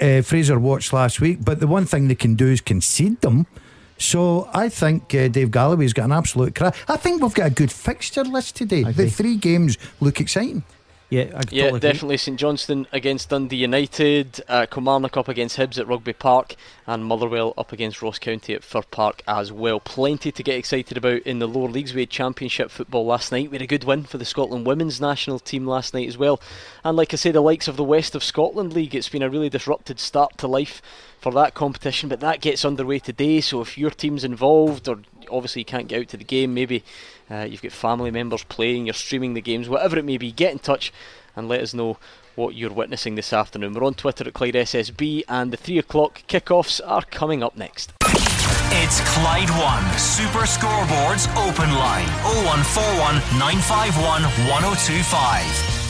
uh, 0.00 0.22
Fraser 0.22 0.60
watched 0.60 0.92
last 0.92 1.20
week, 1.20 1.38
but 1.44 1.58
the 1.58 1.66
one 1.66 1.86
thing 1.86 2.06
they 2.06 2.14
can 2.14 2.36
do 2.36 2.46
is 2.46 2.60
concede 2.60 3.20
them. 3.22 3.46
So 4.00 4.48
I 4.54 4.70
think 4.70 5.14
uh, 5.14 5.28
Dave 5.28 5.50
Galloway's 5.50 5.92
got 5.92 6.06
an 6.06 6.12
absolute 6.12 6.54
crack. 6.54 6.74
I 6.88 6.96
think 6.96 7.22
we've 7.22 7.34
got 7.34 7.46
a 7.48 7.50
good 7.50 7.70
fixture 7.70 8.24
list 8.24 8.56
today. 8.56 8.82
The 8.82 9.10
three 9.10 9.36
games 9.36 9.76
look 10.00 10.20
exciting. 10.20 10.64
Yeah, 11.10 11.42
yeah, 11.50 11.70
definitely. 11.72 12.18
St 12.18 12.38
Johnstone 12.38 12.86
against 12.92 13.30
Dundee 13.30 13.56
United, 13.56 14.40
uh, 14.48 14.66
Kilmarnock 14.66 15.16
up 15.16 15.26
against 15.26 15.56
Hibs 15.56 15.76
at 15.76 15.88
Rugby 15.88 16.12
Park, 16.12 16.54
and 16.86 17.04
Motherwell 17.04 17.52
up 17.58 17.72
against 17.72 18.00
Ross 18.00 18.20
County 18.20 18.54
at 18.54 18.62
Fir 18.62 18.82
Park 18.82 19.22
as 19.26 19.50
well. 19.50 19.80
Plenty 19.80 20.30
to 20.30 20.42
get 20.44 20.56
excited 20.56 20.96
about 20.96 21.22
in 21.22 21.40
the 21.40 21.48
lower 21.48 21.68
leagues. 21.68 21.94
We 21.94 22.02
had 22.02 22.10
Championship 22.10 22.70
football 22.70 23.06
last 23.06 23.32
night. 23.32 23.50
We 23.50 23.56
had 23.56 23.62
a 23.62 23.66
good 23.66 23.82
win 23.82 24.04
for 24.04 24.18
the 24.18 24.24
Scotland 24.24 24.66
women's 24.66 25.00
national 25.00 25.40
team 25.40 25.66
last 25.66 25.94
night 25.94 26.06
as 26.06 26.16
well. 26.16 26.40
And 26.84 26.96
like 26.96 27.12
I 27.12 27.16
say, 27.16 27.32
the 27.32 27.40
likes 27.40 27.66
of 27.66 27.76
the 27.76 27.82
West 27.82 28.14
of 28.14 28.22
Scotland 28.22 28.72
League, 28.72 28.94
it's 28.94 29.08
been 29.08 29.22
a 29.22 29.30
really 29.30 29.50
disrupted 29.50 29.98
start 29.98 30.38
to 30.38 30.46
life 30.46 30.80
for 31.20 31.32
that 31.32 31.54
competition, 31.54 32.08
but 32.08 32.20
that 32.20 32.40
gets 32.40 32.64
underway 32.64 33.00
today. 33.00 33.40
So 33.40 33.60
if 33.60 33.76
your 33.76 33.90
team's 33.90 34.24
involved, 34.24 34.88
or 34.88 35.00
obviously 35.30 35.60
you 35.60 35.66
can't 35.66 35.88
get 35.88 36.00
out 36.00 36.08
to 36.08 36.16
the 36.16 36.24
game, 36.24 36.54
maybe 36.54 36.84
uh, 37.30 37.46
you've 37.48 37.62
got 37.62 37.72
family 37.72 38.10
members 38.10 38.44
playing, 38.44 38.86
you're 38.86 38.94
streaming 38.94 39.34
the 39.34 39.40
games, 39.40 39.68
whatever 39.68 39.98
it 39.98 40.04
may 40.04 40.18
be, 40.18 40.32
get 40.32 40.52
in 40.52 40.58
touch 40.58 40.92
and 41.36 41.48
let 41.48 41.60
us 41.60 41.74
know 41.74 41.96
what 42.34 42.54
you're 42.54 42.72
witnessing 42.72 43.14
this 43.14 43.32
afternoon. 43.32 43.74
We're 43.74 43.84
on 43.84 43.94
Twitter 43.94 44.26
at 44.26 44.34
Clyde 44.34 44.54
SSB, 44.54 45.24
and 45.28 45.52
the 45.52 45.56
3 45.56 45.78
o'clock 45.78 46.22
kickoffs 46.28 46.80
are 46.84 47.02
coming 47.02 47.42
up 47.42 47.56
next. 47.56 47.92
It's 48.72 49.00
Clyde 49.14 49.50
One 49.50 49.98
Super 49.98 50.46
Scoreboards 50.46 51.28
Open 51.36 51.74
Line 51.74 52.06
0141 52.44 53.16
951 53.38 54.22
1025. 54.48 55.80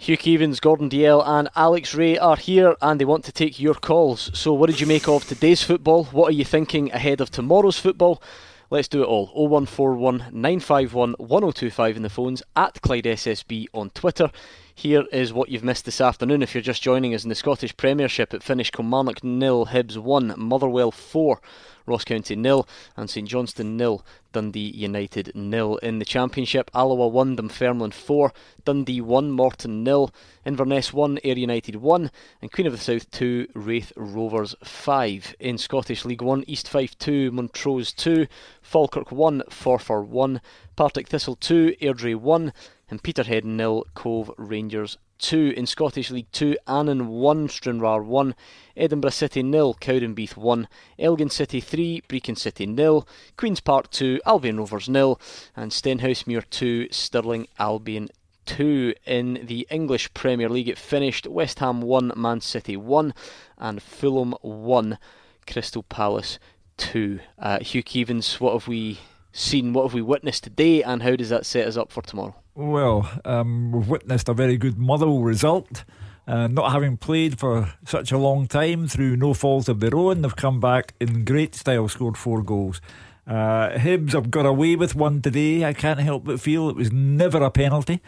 Hugh 0.00 0.16
Keevins, 0.16 0.60
Gordon 0.60 0.88
Dalziel, 0.88 1.22
and 1.26 1.50
Alex 1.54 1.94
Rae 1.94 2.16
are 2.16 2.36
here 2.36 2.76
and 2.80 2.98
they 2.98 3.04
want 3.04 3.24
to 3.26 3.32
take 3.32 3.60
your 3.60 3.74
calls. 3.74 4.30
So, 4.32 4.54
what 4.54 4.70
did 4.70 4.80
you 4.80 4.86
make 4.86 5.06
of 5.06 5.26
today's 5.26 5.62
football? 5.62 6.04
What 6.04 6.30
are 6.30 6.34
you 6.34 6.44
thinking 6.44 6.90
ahead 6.92 7.20
of 7.20 7.30
tomorrow's 7.30 7.78
football? 7.78 8.22
Let's 8.70 8.88
do 8.88 9.02
it 9.02 9.06
all. 9.06 9.28
0141 9.28 10.18
951 10.30 11.14
1025 11.18 11.96
in 11.96 12.02
the 12.02 12.10
phones, 12.10 12.42
at 12.54 12.82
Clyde 12.82 13.04
SSB 13.04 13.66
on 13.72 13.88
Twitter. 13.90 14.30
Here 14.78 15.06
is 15.10 15.32
what 15.32 15.48
you've 15.48 15.64
missed 15.64 15.86
this 15.86 16.00
afternoon 16.00 16.40
if 16.40 16.54
you're 16.54 16.62
just 16.62 16.84
joining 16.84 17.12
us 17.12 17.24
in 17.24 17.30
the 17.30 17.34
Scottish 17.34 17.76
Premiership. 17.76 18.32
It 18.32 18.44
finished 18.44 18.72
Kilmarnock 18.72 19.24
nil, 19.24 19.66
Hibs 19.66 19.96
1, 19.96 20.34
Motherwell 20.36 20.92
4. 20.92 21.40
Ross 21.88 22.04
County 22.04 22.36
nil 22.36 22.68
and 22.96 23.08
St 23.08 23.26
Johnstone 23.26 23.76
nil, 23.76 24.04
Dundee 24.32 24.70
United 24.70 25.32
nil. 25.34 25.78
In 25.78 25.98
the 25.98 26.04
Championship, 26.04 26.70
Alloa 26.74 27.08
1, 27.08 27.36
Dunfermline 27.36 27.90
4, 27.90 28.32
Dundee 28.64 29.00
1, 29.00 29.30
Morton 29.30 29.82
nil, 29.82 30.12
Inverness 30.44 30.92
1, 30.92 31.18
Ayr 31.24 31.38
United 31.38 31.76
1, 31.76 32.10
and 32.42 32.52
Queen 32.52 32.66
of 32.66 32.72
the 32.72 32.78
South 32.78 33.10
2, 33.10 33.48
Raith 33.54 33.92
Rovers 33.96 34.54
5. 34.62 35.34
In 35.40 35.58
Scottish 35.58 36.04
League 36.04 36.22
1, 36.22 36.44
East 36.46 36.68
Fife 36.68 36.96
2, 36.98 37.32
Montrose 37.32 37.92
2, 37.92 38.26
Falkirk 38.60 39.10
1, 39.10 39.42
Forfar 39.48 40.06
1, 40.06 40.40
Partick 40.78 41.08
Thistle 41.08 41.34
2, 41.34 41.74
Airdrie 41.82 42.14
1, 42.14 42.52
and 42.88 43.02
Peterhead 43.02 43.44
nil, 43.44 43.84
Cove 43.94 44.30
Rangers 44.38 44.96
2. 45.18 45.52
In 45.56 45.66
Scottish 45.66 46.12
League 46.12 46.30
2, 46.30 46.56
Annan 46.68 47.08
1, 47.08 47.48
Stranraer 47.48 48.00
1, 48.00 48.32
Edinburgh 48.76 49.10
City 49.10 49.42
nil, 49.42 49.74
Cowdenbeath 49.74 50.36
1, 50.36 50.68
Elgin 51.00 51.30
City 51.30 51.60
3, 51.60 52.02
Brechin 52.08 52.38
City 52.38 52.64
nil, 52.64 53.08
Queen's 53.36 53.58
Park 53.58 53.90
2, 53.90 54.20
Albion 54.24 54.58
Rovers 54.58 54.88
nil, 54.88 55.20
and 55.56 55.72
Stenhousemuir 55.72 56.44
2, 56.48 56.92
Stirling 56.92 57.48
Albion 57.58 58.08
2 58.46 58.94
in 59.04 59.46
the 59.46 59.66
English 59.72 60.14
Premier 60.14 60.48
League. 60.48 60.68
It 60.68 60.78
finished 60.78 61.26
West 61.26 61.58
Ham 61.58 61.82
1, 61.82 62.12
Man 62.14 62.40
City 62.40 62.76
1, 62.76 63.14
and 63.58 63.82
Fulham 63.82 64.32
1, 64.42 64.96
Crystal 65.44 65.82
Palace 65.82 66.38
2. 66.76 67.18
Uh, 67.36 67.58
Hugh 67.58 67.82
Keevins, 67.82 68.38
what 68.38 68.52
have 68.52 68.68
we 68.68 69.00
seen, 69.38 69.72
what 69.72 69.84
have 69.84 69.94
we 69.94 70.02
witnessed 70.02 70.44
today, 70.44 70.82
and 70.82 71.02
how 71.02 71.16
does 71.16 71.30
that 71.30 71.46
set 71.46 71.66
us 71.66 71.76
up 71.76 71.92
for 71.92 72.02
tomorrow? 72.02 72.34
Well, 72.54 73.08
um, 73.24 73.72
we've 73.72 73.88
witnessed 73.88 74.28
a 74.28 74.34
very 74.34 74.56
good 74.56 74.78
Motherwell 74.78 75.20
result. 75.20 75.84
Uh, 76.26 76.46
not 76.46 76.72
having 76.72 76.96
played 76.98 77.38
for 77.38 77.72
such 77.86 78.12
a 78.12 78.18
long 78.18 78.46
time 78.46 78.86
through 78.86 79.16
no 79.16 79.32
fault 79.32 79.68
of 79.68 79.80
their 79.80 79.96
own, 79.96 80.20
they've 80.20 80.36
come 80.36 80.60
back 80.60 80.92
in 81.00 81.24
great 81.24 81.54
style, 81.54 81.88
scored 81.88 82.18
four 82.18 82.42
goals. 82.42 82.82
Uh, 83.26 83.70
Hibs 83.70 84.12
have 84.12 84.30
got 84.30 84.44
away 84.44 84.74
with 84.76 84.94
one 84.94 85.22
today. 85.22 85.64
I 85.64 85.72
can't 85.72 86.00
help 86.00 86.24
but 86.24 86.40
feel 86.40 86.68
it 86.68 86.76
was 86.76 86.90
never 86.92 87.42
a 87.42 87.50
penalty, 87.50 88.02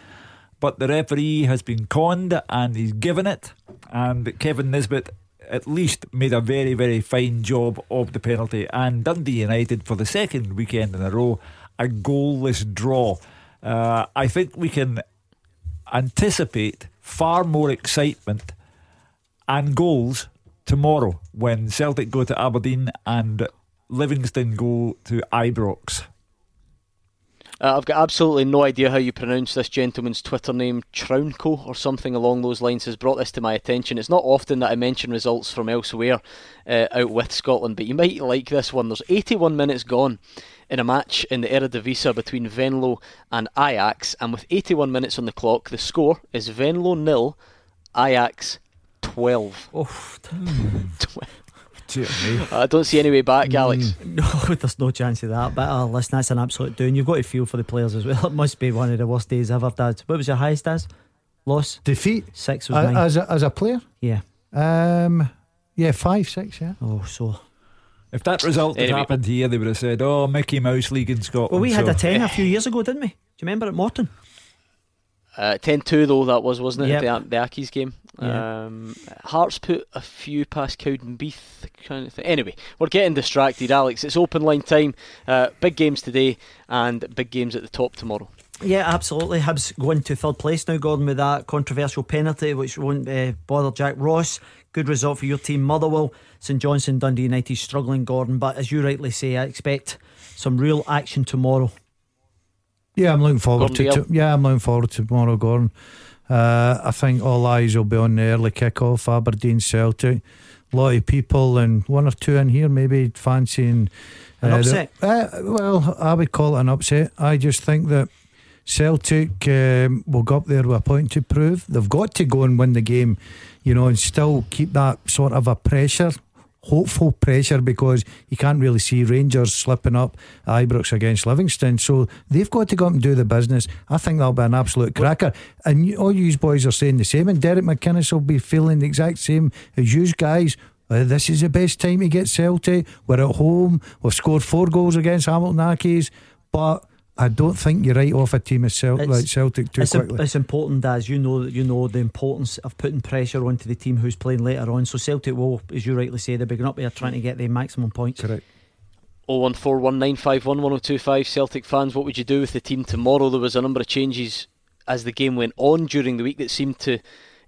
but 0.61 0.79
the 0.79 0.89
referee 0.89 1.43
has 1.45 1.63
been 1.63 1.87
conned 1.87 2.41
and 2.49 2.77
he's 2.77 2.93
given 2.93 3.27
it. 3.27 3.53
And 3.91 4.39
Kevin 4.39 4.71
Nisbet 4.71 5.11
at 5.51 5.67
least 5.67 6.07
made 6.13 6.33
a 6.33 6.41
very, 6.41 6.75
very 6.75 7.01
fine 7.01 7.43
job 7.43 7.85
of 7.91 8.13
the 8.13 8.21
penalty. 8.21 8.67
And 8.73 9.05
Dundee 9.05 9.43
United, 9.43 9.85
for 9.85 9.97
the 9.97 10.07
second 10.07 10.55
weekend 10.57 10.95
in 10.95 11.03
a 11.03 11.11
row, 11.11 11.39
a 11.79 11.89
goalless 11.89 12.65
draw. 12.73 13.17
Uh, 13.63 14.07
I 14.17 14.29
think 14.29 14.57
we 14.57 14.69
can 14.69 15.01
anticipate 15.93 16.89
far 17.01 17.45
more 17.45 17.71
excitement 17.71 18.53
and 19.49 19.75
goals 19.75 20.29
tomorrow 20.65 21.21
when 21.33 21.69
Celtic 21.69 22.11
go 22.11 22.25
to 22.25 22.41
Aberdeen 22.41 22.91
and 23.05 23.47
Livingston 23.89 24.55
go 24.55 24.97
to 25.05 25.21
Ibrox. 25.33 26.05
Uh, 27.61 27.77
I've 27.77 27.85
got 27.85 28.01
absolutely 28.01 28.47
no 28.47 28.65
idea 28.65 28.91
how 28.91 28.97
you 28.97 29.13
pronounce 29.13 29.53
this 29.53 29.69
gentleman's 29.69 30.23
Twitter 30.23 30.53
name. 30.53 30.83
Trounco 30.95 31.67
or 31.67 31.75
something 31.75 32.15
along 32.15 32.41
those 32.41 32.63
lines 32.63 32.87
has 32.87 32.97
brought 32.97 33.17
this 33.17 33.31
to 33.33 33.43
my 33.43 33.53
attention. 33.53 33.99
It's 33.99 34.09
not 34.09 34.23
often 34.25 34.61
that 34.61 34.71
I 34.71 34.77
mention 34.77 35.11
results 35.11 35.53
from 35.53 35.69
elsewhere 35.69 36.23
uh, 36.67 36.87
out 36.91 37.11
with 37.11 37.33
Scotland, 37.33 37.77
but 37.77 37.85
you 37.85 37.95
might 37.95 38.19
like 38.21 38.49
this 38.49 38.73
one. 38.73 38.89
There's 38.89 39.03
81 39.11 39.57
minutes 39.57 39.85
gone 39.85 40.19
in 40.71 40.79
a 40.79 40.85
match 40.85 41.25
in 41.25 41.43
the 41.43 41.49
Eredivisie 41.49 42.15
between 42.15 42.49
Venlo 42.49 42.99
and 43.31 43.49
Ajax, 43.59 44.17
and 44.21 44.33
with 44.33 44.47
81 44.49 44.91
minutes 44.91 45.19
on 45.19 45.27
the 45.27 45.33
clock, 45.33 45.69
the 45.69 45.77
score 45.77 46.23
is 46.33 46.49
Venlo 46.49 46.95
nil, 46.95 47.37
Ajax 47.95 48.59
12. 49.03 49.69
Oh, 49.75 49.85
I 51.97 52.67
don't 52.67 52.85
see 52.85 52.99
any 52.99 53.11
way 53.11 53.21
back, 53.23 53.53
Alex. 53.55 53.95
No, 54.05 54.23
there's 54.49 54.79
no 54.79 54.91
chance 54.91 55.23
of 55.23 55.31
that. 55.31 55.55
But 55.55 55.69
uh, 55.69 55.87
listen, 55.87 56.17
that's 56.19 56.31
an 56.31 56.39
absolute 56.39 56.77
doing. 56.77 56.95
You've 56.95 57.07
got 57.07 57.17
to 57.17 57.23
feel 57.23 57.47
for 57.47 57.57
the 57.57 57.65
players 57.65 57.95
as 57.95 58.05
well. 58.05 58.27
It 58.27 58.33
must 58.33 58.59
be 58.59 58.73
one 58.73 58.91
of 58.93 58.99
the 58.99 59.07
worst 59.07 59.29
days 59.29 59.51
ever, 59.51 59.71
Dad. 59.71 60.03
What 60.07 60.19
was 60.19 60.27
your 60.29 60.37
highest, 60.37 60.65
Dad? 60.65 60.85
Loss? 61.47 61.81
Defeat? 61.85 62.25
Six 62.33 62.69
was 62.69 62.79
A- 62.79 62.83
mine. 62.93 62.97
as 62.97 63.17
a, 63.17 63.31
as 63.31 63.43
a 63.43 63.51
player. 63.51 63.81
Yeah. 64.01 64.21
Um. 64.53 65.29
Yeah, 65.77 65.93
five, 65.93 66.29
six. 66.29 66.61
Yeah. 66.61 66.75
Oh, 66.83 67.03
so. 67.07 67.37
If 68.13 68.25
that 68.25 68.43
result 68.43 68.77
had 68.77 68.85
Anyway. 68.85 68.99
happened 68.99 69.25
here, 69.25 69.47
they 69.49 69.57
would 69.57 69.69
have 69.69 69.79
said, 69.79 70.03
"Oh, 70.03 70.27
Mickey 70.27 70.59
Mouse 70.61 70.91
League 70.91 71.11
in 71.11 71.23
Scotland." 71.23 71.53
Well, 71.53 71.61
we 71.61 71.73
had 71.73 71.89
a 71.89 71.95
10 71.95 72.23
a 72.23 72.29
few 72.29 72.45
years 72.45 72.67
ago, 72.67 72.83
didn't 72.83 73.03
we? 73.03 73.07
Do 73.09 73.15
you 73.15 73.47
remember 73.47 73.67
at 73.69 73.75
Morton? 73.75 74.09
Uh, 75.37 75.59
10-2 75.61 76.07
though 76.07 76.25
that 76.25 76.43
was, 76.43 76.61
wasn't 76.61 76.89
it? 76.89 77.03
Yep. 77.03 77.25
The, 77.25 77.29
the 77.29 77.37
Accies 77.37 77.71
game. 77.71 77.95
Yeah. 78.21 78.65
Um, 78.65 78.95
Hearts 79.25 79.59
put 79.59 79.89
a 79.95 80.01
few 80.01 80.45
past 80.45 80.79
Cowdenbeath 80.79 81.67
kind 81.85 82.07
of 82.07 82.13
thing. 82.13 82.25
Anyway, 82.25 82.55
we're 82.79 82.89
getting 82.89 83.15
distracted, 83.15 83.71
Alex. 83.71 84.05
It's 84.05 84.17
open 84.17 84.43
line 84.43 84.63
time. 84.63 84.95
Uh, 85.27 85.49
big 85.61 85.77
games 85.77 86.03
today 86.03 86.37
and 86.69 87.15
big 87.15 87.31
games 87.31 87.57
at 87.57 87.63
the 87.63 87.69
top 87.69 87.97
tomorrow. 87.97 88.29
Yeah, 88.63 88.87
absolutely. 88.87 89.41
Hibs 89.41 89.77
going 89.79 90.03
to 90.03 90.17
third 90.17 90.39
place 90.39 90.69
now, 90.69 90.77
Gordon, 90.77 91.07
with 91.07 91.17
that 91.17 91.47
controversial 91.47 92.03
penalty, 92.03 92.53
which 92.53 92.77
won't 92.77 93.09
uh, 93.09 93.33
bother 93.47 93.71
Jack 93.71 93.95
Ross. 93.97 94.39
Good 94.73 94.89
result 94.89 95.19
for 95.19 95.27
your 95.27 95.39
team, 95.39 95.63
Motherwell. 95.63 96.13
St 96.41 96.61
Johnstone, 96.61 96.99
Dundee 96.99 97.23
United 97.23 97.57
struggling, 97.57 98.05
Gordon. 98.05 98.39
But 98.39 98.57
as 98.57 98.71
you 98.71 98.85
rightly 98.85 99.11
say, 99.11 99.39
I 99.39 99.45
expect 99.45 99.97
some 100.37 100.59
real 100.59 100.85
action 100.87 101.25
tomorrow. 101.25 101.71
Yeah, 102.97 103.13
I'm 103.13 103.23
looking 103.23 103.39
forward 103.39 103.77
Gordon 103.77 104.05
to. 104.05 104.13
Yeah, 104.13 104.35
I'm 104.35 104.43
looking 104.43 104.59
forward 104.59 104.91
to 104.93 105.05
tomorrow, 105.07 105.37
Gordon. 105.37 105.71
Uh, 106.29 106.81
I 106.85 106.91
think 106.91 107.23
all 107.23 107.45
eyes 107.47 107.77
will 107.77 107.85
be 107.85 107.97
on 107.97 108.17
the 108.17 108.23
early 108.23 108.51
kick-off, 108.51 109.09
Aberdeen 109.09 109.61
Celtic. 109.61 110.23
A 110.73 110.77
lot 110.77 110.95
of 110.95 111.07
people 111.07 111.59
and 111.59 111.83
one 111.89 112.07
or 112.07 112.13
two 112.13 112.37
in 112.37 112.49
here 112.51 112.69
maybe 112.69 113.11
fancying 113.15 113.89
An 114.43 114.51
the- 114.51 114.57
upset? 114.59 114.93
uh, 115.03 115.27
well, 115.43 115.97
I 115.99 116.15
would 116.15 116.31
call 116.31 116.57
it 116.57 116.61
an 116.61 116.69
upset. 116.69 117.11
I 117.19 117.37
just 117.37 117.63
think 117.63 117.89
that 117.89 118.09
Celtic 118.65 119.49
um, 119.49 120.05
will 120.07 120.23
go 120.23 120.37
up 120.37 120.47
there 120.47 120.63
with 120.63 120.77
a 120.77 120.81
point 120.81 121.11
to 121.13 121.23
prove. 121.23 121.65
They've 121.69 121.89
got 121.89 122.15
to 122.15 122.25
go 122.25 122.45
and 122.45 122.57
win 122.57 122.75
the 122.75 122.81
game, 122.81 123.17
you 123.65 123.75
know, 123.75 123.89
and 123.89 123.99
still 123.99 124.45
keep 124.51 124.73
that 124.75 124.99
sort 125.11 125.33
of 125.33 125.49
a 125.49 125.57
pressure, 125.57 126.13
hopeful 126.65 127.13
pressure, 127.13 127.61
because 127.61 128.05
you 128.29 128.37
can't 128.37 128.61
really 128.61 128.79
see 128.79 129.03
Rangers 129.05 129.55
slipping 129.55 129.97
up 129.97 130.17
Ibrox 130.47 130.93
against 130.93 131.27
Livingston. 131.27 131.79
So 131.79 132.07
they've 132.29 132.51
got 132.51 132.69
to 132.69 132.77
go 132.77 132.87
up 132.87 132.93
and 132.93 133.03
do 133.03 133.15
the 133.15 133.25
business. 133.25 133.67
I 133.89 133.97
think 133.97 134.19
that'll 134.19 134.33
be 134.33 134.43
an 134.43 134.55
absolute 134.55 134.95
cracker. 134.95 135.33
And 135.65 135.87
you, 135.87 135.97
all 135.97 136.13
you 136.13 136.37
boys 136.37 136.67
are 136.67 136.73
saying 136.73 136.99
the 136.99 137.05
same, 137.05 137.29
and 137.29 137.41
Derek 137.41 137.65
McInnes 137.65 138.13
will 138.13 138.21
be 138.21 138.39
feeling 138.39 138.81
the 138.81 138.87
exact 138.87 139.19
same 139.19 139.53
as 139.77 139.95
you 139.95 140.07
guys. 140.13 140.57
Uh, 140.91 141.05
this 141.05 141.31
is 141.31 141.41
the 141.41 141.49
best 141.49 141.81
time 141.81 142.01
to 142.01 142.09
get 142.09 142.29
Celtic. 142.29 142.87
We're 143.07 143.21
at 143.21 143.37
home. 143.37 143.81
We've 144.03 144.13
scored 144.13 144.43
four 144.43 144.67
goals 144.67 144.97
against 144.97 145.27
Hamilton 145.27 145.59
Accies, 145.59 146.11
but 146.51 146.85
I 147.21 147.29
don't 147.29 147.53
think 147.53 147.85
you 147.85 147.93
write 147.93 148.15
off 148.15 148.33
a 148.33 148.39
team 148.39 148.65
of 148.65 148.73
Cel- 148.73 148.97
like 148.97 149.27
Celtic 149.27 149.71
too 149.73 149.83
it's, 149.83 149.95
im- 149.95 150.07
quickly. 150.07 150.25
it's 150.25 150.35
important 150.35 150.83
as 150.87 151.07
you 151.07 151.19
know 151.19 151.45
that 151.45 151.53
you 151.53 151.63
know 151.65 151.87
the 151.87 151.99
importance 151.99 152.57
of 152.59 152.79
putting 152.79 153.03
pressure 153.03 153.47
onto 153.47 153.69
the 153.69 153.75
team 153.75 153.99
who's 153.99 154.17
playing 154.17 154.43
later 154.43 154.73
on. 154.73 154.87
So 154.87 154.97
Celtic 154.97 155.37
will, 155.37 155.61
as 155.71 155.85
you 155.85 155.95
rightly 155.95 156.19
say, 156.19 156.37
they're 156.37 156.47
beginning 156.47 156.71
up 156.71 156.77
there 156.77 156.89
trying 156.89 157.13
to 157.13 157.21
get 157.21 157.37
the 157.37 157.47
maximum 157.49 157.91
points. 157.91 158.23
Correct. 158.23 158.43
01419511025 159.29 161.27
Celtic 161.27 161.67
fans, 161.67 161.95
what 161.95 162.07
would 162.07 162.17
you 162.17 162.25
do 162.25 162.41
with 162.41 162.53
the 162.53 162.61
team 162.61 162.85
tomorrow? 162.85 163.29
There 163.29 163.39
was 163.39 163.55
a 163.55 163.61
number 163.61 163.81
of 163.81 163.87
changes 163.87 164.47
as 164.89 165.05
the 165.05 165.13
game 165.13 165.37
went 165.37 165.53
on 165.59 165.85
during 165.87 166.17
the 166.17 166.25
week 166.25 166.39
that 166.39 166.51
seemed 166.51 166.79
to 166.81 167.01